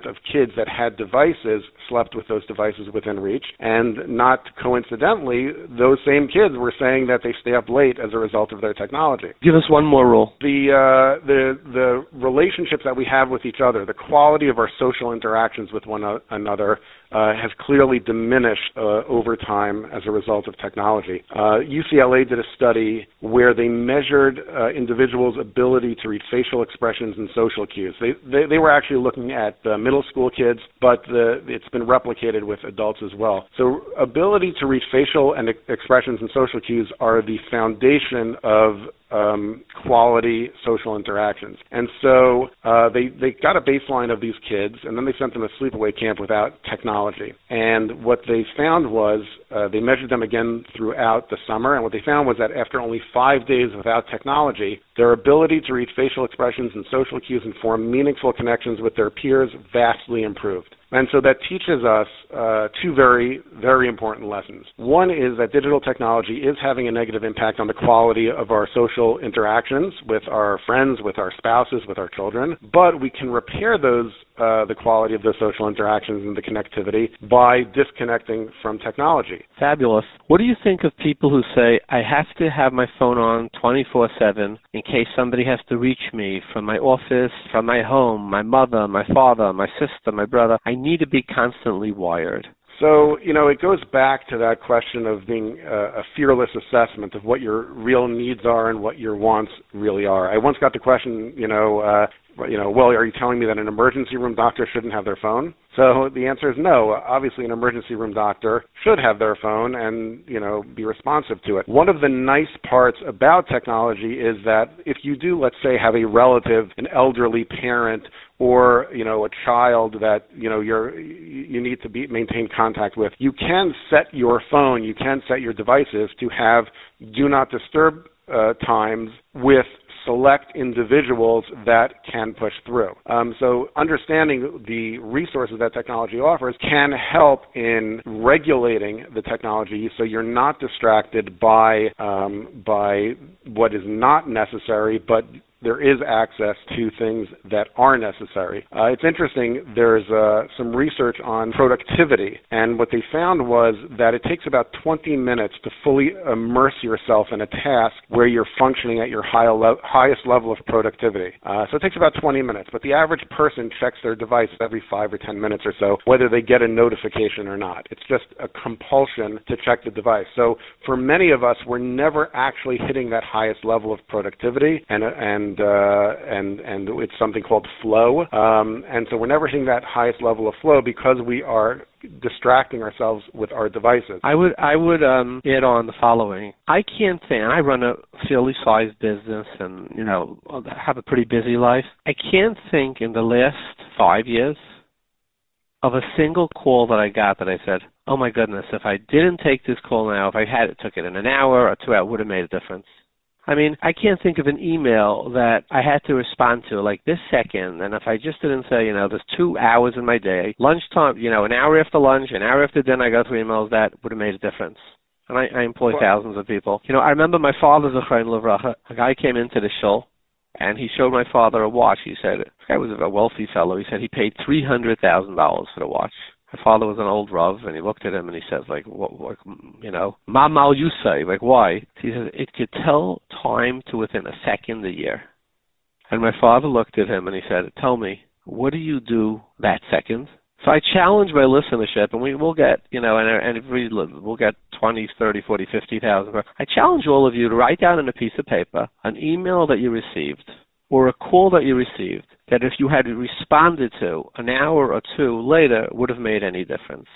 of 0.08 0.16
kids 0.30 0.52
that 0.56 0.68
had 0.68 0.96
devices 0.96 1.62
slept 1.88 2.14
with 2.14 2.26
those 2.28 2.46
devices 2.46 2.88
within 2.92 3.18
reach, 3.20 3.44
and 3.58 4.08
not 4.08 4.40
coincidentally, 4.62 5.48
those 5.78 5.98
same 6.06 6.26
kids 6.26 6.54
were 6.56 6.72
saying 6.78 7.06
that 7.06 7.20
they 7.22 7.34
stay 7.40 7.54
up 7.54 7.68
late 7.68 7.98
as 7.98 8.10
a 8.12 8.18
result 8.18 8.52
of 8.52 8.60
their 8.60 8.74
technology. 8.74 9.28
Give 9.42 9.54
us 9.54 9.68
one 9.68 9.84
more 9.84 10.08
rule. 10.08 10.34
The 10.40 10.70
uh, 10.70 11.26
the 11.26 11.58
the 11.72 12.04
relationships 12.12 12.82
that 12.84 12.96
we 12.96 13.06
have 13.10 13.28
with 13.28 13.44
each 13.44 13.60
other, 13.62 13.84
the 13.84 13.94
quality 13.94 14.48
of 14.48 14.58
our 14.58 14.70
social 14.78 15.12
interactions 15.12 15.72
with 15.72 15.86
one 15.86 16.20
another 16.30 16.78
uh, 17.12 17.32
has 17.34 17.50
clearly 17.60 17.98
diminished 17.98 18.60
uh, 18.76 19.02
over 19.08 19.36
time 19.36 19.86
as 19.86 20.02
a 20.06 20.10
result 20.10 20.46
of 20.46 20.56
technology. 20.58 21.22
Uh, 21.34 21.58
UCLA 21.58 22.28
did 22.28 22.38
a 22.38 22.44
study 22.54 23.06
where 23.20 23.54
they 23.54 23.68
measured 23.68 24.40
uh, 24.54 24.68
individuals' 24.70 25.36
ability 25.40 25.96
to 26.02 26.08
read 26.08 26.22
facial 26.30 26.62
expressions 26.62 27.16
and 27.18 27.28
social 27.34 27.66
cues. 27.66 27.94
They, 28.00 28.12
they, 28.24 28.46
they 28.48 28.58
were 28.58 28.70
actually 28.70 29.00
looking 29.00 29.32
at 29.32 29.58
middle 29.64 30.04
school 30.08 30.30
kids, 30.30 30.60
but 30.80 31.02
the, 31.06 31.42
it's 31.46 31.68
been 31.70 31.86
replicated 31.86 32.42
with 32.44 32.60
adults 32.64 33.00
as 33.04 33.12
well. 33.16 33.46
So, 33.56 33.80
ability 33.98 34.54
to 34.60 34.66
read 34.66 34.82
facial 34.92 35.34
and 35.34 35.48
expressions 35.68 36.20
and 36.20 36.30
social 36.32 36.60
cues 36.60 36.90
are 37.00 37.22
the 37.22 37.38
foundation 37.50 38.36
of 38.42 38.76
um, 39.10 39.62
quality 39.86 40.50
social 40.64 40.96
interactions. 40.96 41.56
And 41.70 41.88
so 42.02 42.48
uh, 42.64 42.88
they 42.90 43.08
they 43.08 43.36
got 43.42 43.56
a 43.56 43.60
baseline 43.60 44.12
of 44.12 44.20
these 44.20 44.34
kids, 44.48 44.76
and 44.84 44.96
then 44.96 45.04
they 45.04 45.14
sent 45.18 45.32
them 45.34 45.42
to 45.42 45.48
sleepaway 45.62 45.98
camp 45.98 46.20
without 46.20 46.62
technology. 46.68 47.32
And 47.48 48.04
what 48.04 48.20
they 48.26 48.44
found 48.56 48.90
was 48.90 49.20
uh, 49.50 49.68
they 49.68 49.80
measured 49.80 50.10
them 50.10 50.22
again 50.22 50.64
throughout 50.76 51.30
the 51.30 51.36
summer, 51.46 51.74
and 51.74 51.82
what 51.82 51.92
they 51.92 52.02
found 52.04 52.26
was 52.26 52.36
that 52.38 52.52
after 52.52 52.80
only 52.80 53.00
five 53.12 53.46
days 53.46 53.70
without 53.76 54.04
technology, 54.10 54.80
their 54.96 55.12
ability 55.12 55.60
to 55.66 55.72
read 55.72 55.88
facial 55.96 56.24
expressions 56.24 56.70
and 56.74 56.84
social 56.90 57.20
cues 57.20 57.42
and 57.44 57.54
form 57.60 57.90
meaningful 57.90 58.32
connections 58.32 58.80
with 58.80 58.94
their 58.96 59.10
peers 59.10 59.50
vastly 59.72 60.22
improved. 60.22 60.74
And 60.92 61.06
so 61.12 61.20
that 61.20 61.36
teaches 61.48 61.84
us 61.84 62.06
uh, 62.34 62.68
two 62.82 62.94
very, 62.94 63.40
very 63.60 63.88
important 63.88 64.28
lessons. 64.28 64.66
One 64.76 65.10
is 65.10 65.38
that 65.38 65.52
digital 65.52 65.80
technology 65.80 66.38
is 66.38 66.56
having 66.60 66.88
a 66.88 66.90
negative 66.90 67.22
impact 67.22 67.60
on 67.60 67.66
the 67.66 67.74
quality 67.74 68.28
of 68.30 68.50
our 68.50 68.68
social 68.74 69.18
interactions 69.18 69.94
with 70.06 70.22
our 70.28 70.58
friends, 70.66 70.98
with 71.02 71.18
our 71.18 71.32
spouses, 71.36 71.82
with 71.86 71.98
our 71.98 72.08
children, 72.08 72.56
but 72.72 73.00
we 73.00 73.10
can 73.10 73.30
repair 73.30 73.78
those 73.78 74.10
uh, 74.40 74.64
the 74.64 74.74
quality 74.74 75.14
of 75.14 75.22
the 75.22 75.34
social 75.38 75.68
interactions 75.68 76.22
and 76.26 76.36
the 76.36 76.42
connectivity 76.42 77.08
by 77.28 77.62
disconnecting 77.74 78.48
from 78.62 78.78
technology. 78.78 79.44
Fabulous. 79.58 80.04
What 80.28 80.38
do 80.38 80.44
you 80.44 80.54
think 80.62 80.84
of 80.84 80.96
people 80.98 81.30
who 81.30 81.42
say, 81.54 81.80
I 81.88 81.98
have 81.98 82.26
to 82.38 82.50
have 82.50 82.72
my 82.72 82.86
phone 82.98 83.18
on 83.18 83.50
24 83.60 84.10
7 84.18 84.58
in 84.72 84.82
case 84.82 85.06
somebody 85.16 85.44
has 85.44 85.58
to 85.68 85.78
reach 85.78 85.98
me 86.12 86.40
from 86.52 86.64
my 86.64 86.78
office, 86.78 87.32
from 87.50 87.66
my 87.66 87.82
home, 87.82 88.22
my 88.22 88.42
mother, 88.42 88.86
my 88.88 89.06
father, 89.12 89.52
my 89.52 89.68
sister, 89.78 90.12
my 90.12 90.26
brother? 90.26 90.58
I 90.64 90.74
need 90.74 91.00
to 91.00 91.06
be 91.06 91.22
constantly 91.22 91.92
wired. 91.92 92.46
So, 92.80 93.18
you 93.22 93.34
know, 93.34 93.48
it 93.48 93.60
goes 93.60 93.82
back 93.92 94.26
to 94.28 94.38
that 94.38 94.62
question 94.64 95.06
of 95.06 95.26
being 95.26 95.58
a, 95.60 96.00
a 96.00 96.02
fearless 96.16 96.48
assessment 96.56 97.14
of 97.14 97.24
what 97.24 97.42
your 97.42 97.72
real 97.74 98.08
needs 98.08 98.40
are 98.44 98.70
and 98.70 98.80
what 98.80 98.98
your 98.98 99.16
wants 99.16 99.52
really 99.74 100.06
are. 100.06 100.32
I 100.32 100.38
once 100.38 100.56
got 100.60 100.72
the 100.72 100.78
question, 100.78 101.34
you 101.36 101.46
know, 101.46 101.80
uh, 101.80 102.06
you 102.48 102.56
know, 102.56 102.70
well, 102.70 102.86
are 102.86 103.04
you 103.04 103.12
telling 103.18 103.38
me 103.38 103.44
that 103.46 103.58
an 103.58 103.68
emergency 103.68 104.16
room 104.16 104.34
doctor 104.34 104.66
shouldn't 104.72 104.92
have 104.92 105.04
their 105.04 105.18
phone? 105.20 105.52
So 105.76 106.08
the 106.14 106.26
answer 106.26 106.50
is 106.50 106.56
no. 106.58 106.92
Obviously, 107.06 107.44
an 107.44 107.50
emergency 107.50 107.94
room 107.94 108.14
doctor 108.14 108.64
should 108.82 108.98
have 108.98 109.18
their 109.18 109.36
phone 109.42 109.74
and, 109.74 110.22
you 110.26 110.40
know, 110.40 110.64
be 110.74 110.84
responsive 110.84 111.42
to 111.44 111.58
it. 111.58 111.68
One 111.68 111.88
of 111.88 112.00
the 112.00 112.08
nice 112.08 112.48
parts 112.68 112.98
about 113.06 113.46
technology 113.48 114.14
is 114.14 114.36
that 114.44 114.66
if 114.86 114.98
you 115.02 115.16
do, 115.16 115.38
let's 115.38 115.56
say, 115.62 115.76
have 115.76 115.96
a 115.96 116.04
relative, 116.04 116.68
an 116.78 116.86
elderly 116.94 117.44
parent, 117.44 118.04
or 118.40 118.86
you 118.92 119.04
know 119.04 119.24
a 119.24 119.28
child 119.44 119.94
that 120.00 120.24
you 120.34 120.50
know 120.50 120.60
you're 120.60 120.98
you 120.98 121.60
need 121.60 121.80
to 121.82 121.88
be 121.88 122.08
maintain 122.08 122.48
contact 122.56 122.96
with 122.96 123.12
you 123.18 123.30
can 123.32 123.72
set 123.88 124.12
your 124.12 124.42
phone 124.50 124.82
you 124.82 124.94
can 124.94 125.22
set 125.28 125.40
your 125.40 125.52
devices 125.52 126.10
to 126.18 126.28
have 126.28 126.64
do 127.14 127.28
not 127.28 127.50
disturb 127.50 128.06
uh, 128.32 128.54
times 128.54 129.10
with 129.34 129.66
select 130.04 130.56
individuals 130.56 131.44
that 131.66 131.88
can 132.10 132.34
push 132.34 132.52
through. 132.66 132.94
Um, 133.06 133.34
so 133.38 133.68
understanding 133.76 134.64
the 134.66 134.98
resources 134.98 135.56
that 135.58 135.74
technology 135.74 136.16
offers 136.16 136.54
can 136.60 136.90
help 136.92 137.42
in 137.54 138.00
regulating 138.06 139.04
the 139.14 139.22
technology 139.22 139.90
so 139.98 140.04
you're 140.04 140.22
not 140.22 140.58
distracted 140.58 141.38
by 141.38 141.88
um, 141.98 142.62
by 142.64 143.10
what 143.46 143.74
is 143.74 143.82
not 143.84 144.28
necessary, 144.28 144.98
but 145.06 145.24
there 145.62 145.80
is 145.80 145.98
access 146.06 146.56
to 146.76 146.90
things 146.98 147.28
that 147.50 147.68
are 147.76 147.98
necessary. 147.98 148.66
Uh, 148.74 148.86
it's 148.86 149.04
interesting, 149.04 149.64
there's 149.74 150.08
uh, 150.10 150.46
some 150.56 150.74
research 150.74 151.16
on 151.24 151.52
productivity, 151.52 152.38
and 152.50 152.78
what 152.78 152.88
they 152.90 153.02
found 153.12 153.46
was 153.46 153.74
that 153.98 154.14
it 154.14 154.22
takes 154.24 154.44
about 154.46 154.68
20 154.82 155.16
minutes 155.16 155.54
to 155.64 155.70
fully 155.84 156.10
immerse 156.30 156.74
yourself 156.82 157.26
in 157.32 157.40
a 157.42 157.46
task 157.46 157.94
where 158.08 158.26
you're 158.26 158.46
functioning 158.58 159.00
at 159.00 159.08
your 159.08 159.22
high 159.22 159.46
highest 159.82 160.20
level 160.26 160.52
of 160.52 160.58
productivity. 160.66 161.30
Uh, 161.42 161.66
so 161.70 161.76
it 161.76 161.80
takes 161.80 161.96
about 161.96 162.12
20 162.20 162.42
minutes, 162.42 162.68
but 162.72 162.82
the 162.82 162.92
average 162.92 163.22
person 163.30 163.70
checks 163.80 163.96
their 164.02 164.14
device 164.14 164.48
every 164.60 164.82
5 164.90 165.12
or 165.12 165.18
10 165.18 165.40
minutes 165.40 165.64
or 165.66 165.74
so, 165.78 165.96
whether 166.04 166.28
they 166.28 166.42
get 166.42 166.62
a 166.62 166.68
notification 166.68 167.46
or 167.46 167.56
not. 167.56 167.86
It's 167.90 168.02
just 168.08 168.24
a 168.38 168.48
compulsion 168.48 169.38
to 169.48 169.56
check 169.64 169.84
the 169.84 169.90
device. 169.90 170.26
So 170.36 170.56
for 170.86 170.96
many 170.96 171.30
of 171.30 171.44
us, 171.44 171.56
we're 171.66 171.78
never 171.78 172.34
actually 172.34 172.78
hitting 172.86 173.10
that 173.10 173.24
highest 173.24 173.64
level 173.64 173.92
of 173.92 174.00
productivity, 174.08 174.84
and, 174.88 175.02
and 175.02 175.49
and 175.50 175.60
uh, 175.60 176.14
and 176.26 176.60
and 176.60 176.88
it's 177.00 177.12
something 177.18 177.42
called 177.42 177.66
flow. 177.82 178.20
Um, 178.32 178.84
and 178.88 179.06
so 179.10 179.16
we're 179.16 179.26
never 179.26 179.46
hitting 179.46 179.66
that 179.66 179.82
highest 179.84 180.22
level 180.22 180.48
of 180.48 180.54
flow 180.60 180.80
because 180.84 181.16
we 181.24 181.42
are 181.42 181.82
distracting 182.22 182.82
ourselves 182.82 183.24
with 183.34 183.52
our 183.52 183.68
devices. 183.68 184.20
I 184.22 184.34
would 184.34 184.52
I 184.58 184.76
would 184.76 185.02
um, 185.02 185.40
add 185.44 185.64
on 185.64 185.86
the 185.86 185.92
following. 186.00 186.52
I 186.68 186.82
can't 186.82 187.20
think. 187.28 187.42
I 187.42 187.60
run 187.60 187.82
a 187.82 187.94
fairly 188.28 188.54
sized 188.64 188.98
business, 188.98 189.46
and 189.58 189.88
you 189.96 190.04
know 190.04 190.38
have 190.86 190.96
a 190.96 191.02
pretty 191.02 191.24
busy 191.24 191.56
life. 191.56 191.84
I 192.06 192.12
can't 192.30 192.58
think 192.70 192.98
in 193.00 193.12
the 193.12 193.22
last 193.22 193.56
five 193.98 194.26
years 194.26 194.56
of 195.82 195.94
a 195.94 196.00
single 196.16 196.48
call 196.48 196.86
that 196.88 196.98
I 196.98 197.08
got 197.08 197.38
that 197.38 197.48
I 197.48 197.58
said, 197.64 197.80
"Oh 198.06 198.16
my 198.16 198.30
goodness, 198.30 198.66
if 198.72 198.82
I 198.84 198.98
didn't 198.98 199.40
take 199.44 199.64
this 199.64 199.78
call 199.88 200.10
now, 200.10 200.28
if 200.28 200.36
I 200.36 200.44
had 200.44 200.70
it 200.70 200.78
took 200.80 200.96
it 200.96 201.04
in 201.04 201.16
an 201.16 201.26
hour 201.26 201.68
or 201.68 201.76
two, 201.84 201.92
it 201.92 202.06
would 202.06 202.20
have 202.20 202.28
made 202.28 202.44
a 202.44 202.48
difference." 202.48 202.86
I 203.46 203.54
mean, 203.54 203.76
I 203.82 203.92
can't 203.92 204.22
think 204.22 204.38
of 204.38 204.46
an 204.46 204.58
email 204.58 205.30
that 205.30 205.64
I 205.70 205.82
had 205.82 206.04
to 206.06 206.14
respond 206.14 206.64
to 206.68 206.80
like 206.80 207.02
this 207.04 207.18
second. 207.30 207.80
And 207.80 207.94
if 207.94 208.02
I 208.06 208.16
just 208.16 208.40
didn't 208.42 208.66
say, 208.70 208.86
you 208.86 208.92
know, 208.92 209.08
there's 209.08 209.24
two 209.36 209.58
hours 209.58 209.94
in 209.96 210.04
my 210.04 210.18
day, 210.18 210.54
lunchtime, 210.58 211.16
you 211.16 211.30
know, 211.30 211.44
an 211.44 211.52
hour 211.52 211.80
after 211.80 211.98
lunch, 211.98 212.30
an 212.32 212.42
hour 212.42 212.62
after 212.62 212.82
dinner, 212.82 213.04
I 213.04 213.10
go 213.10 213.24
through 213.26 213.42
emails, 213.42 213.70
that 213.70 213.92
would 214.02 214.12
have 214.12 214.18
made 214.18 214.34
a 214.34 214.38
difference. 214.38 214.78
And 215.28 215.38
I, 215.38 215.46
I 215.54 215.62
employ 215.62 215.92
thousands 215.98 216.36
of 216.36 216.46
people. 216.46 216.80
You 216.84 216.94
know, 216.94 217.00
I 217.00 217.10
remember 217.10 217.38
my 217.38 217.52
father's 217.60 217.94
a 217.94 218.06
friend, 218.06 218.28
Levracha. 218.28 218.74
A 218.90 218.94
guy 218.94 219.14
came 219.14 219.36
into 219.36 219.60
the 219.60 219.70
show 219.80 220.04
and 220.58 220.76
he 220.76 220.88
showed 220.96 221.12
my 221.12 221.24
father 221.32 221.62
a 221.62 221.68
watch. 221.68 221.98
He 222.04 222.14
said, 222.20 222.40
this 222.40 222.66
guy 222.68 222.76
was 222.76 222.90
a 223.00 223.08
wealthy 223.08 223.48
fellow. 223.54 223.76
He 223.78 223.84
said 223.88 224.00
he 224.00 224.08
paid 224.08 224.34
$300,000 224.46 224.96
for 225.36 225.66
the 225.78 225.86
watch 225.86 226.12
my 226.52 226.62
father 226.64 226.86
was 226.86 226.98
an 226.98 227.04
old 227.04 227.30
Rav, 227.30 227.60
and 227.64 227.76
he 227.76 227.82
looked 227.82 228.04
at 228.04 228.14
him 228.14 228.28
and 228.28 228.34
he 228.34 228.42
says, 228.50 228.62
like, 228.68 228.86
what, 228.86 229.18
what 229.18 229.38
you 229.82 229.90
know, 229.90 230.16
ma 230.26 230.48
mal 230.48 230.74
you 230.74 230.88
say, 231.04 231.24
like, 231.24 231.42
why? 231.42 231.86
He 232.02 232.10
says, 232.10 232.28
it 232.34 232.52
could 232.54 232.68
tell 232.84 233.22
time 233.42 233.82
to 233.90 233.96
within 233.96 234.26
a 234.26 234.40
second 234.44 234.84
a 234.84 234.90
year. 234.90 235.22
And 236.10 236.20
my 236.20 236.32
father 236.40 236.68
looked 236.68 236.98
at 236.98 237.08
him 237.08 237.28
and 237.28 237.36
he 237.36 237.42
said, 237.48 237.70
tell 237.80 237.96
me, 237.96 238.20
what 238.44 238.72
do 238.72 238.78
you 238.78 239.00
do 239.00 239.40
that 239.60 239.80
second? 239.90 240.28
So 240.64 240.70
I 240.70 240.80
challenge 240.92 241.30
my 241.32 241.44
listenership, 241.44 242.12
and 242.12 242.20
we 242.20 242.34
will 242.34 242.52
get, 242.52 242.80
you 242.90 243.00
know, 243.00 243.16
and, 243.16 243.56
and 243.58 243.70
we, 243.70 243.88
we'll 243.88 244.36
get 244.36 244.54
20, 244.78 245.08
30, 245.18 245.42
40, 245.46 245.66
50,000. 245.72 246.34
I 246.58 246.64
challenge 246.74 247.06
all 247.06 247.26
of 247.26 247.34
you 247.34 247.48
to 247.48 247.54
write 247.54 247.80
down 247.80 247.98
on 247.98 248.08
a 248.08 248.12
piece 248.12 248.32
of 248.38 248.44
paper 248.44 248.86
an 249.04 249.16
email 249.16 249.66
that 249.68 249.78
you 249.78 249.90
received 249.90 250.44
or 250.90 251.08
a 251.08 251.12
call 251.14 251.48
that 251.50 251.64
you 251.64 251.76
received 251.76 252.26
that 252.50 252.62
if 252.62 252.74
you 252.78 252.88
had 252.88 253.06
responded 253.06 253.92
to 254.00 254.24
an 254.36 254.50
hour 254.50 254.92
or 254.92 255.00
two 255.16 255.40
later 255.40 255.88
would 255.92 256.10
have 256.10 256.18
made 256.18 256.42
any 256.42 256.64
difference? 256.64 257.06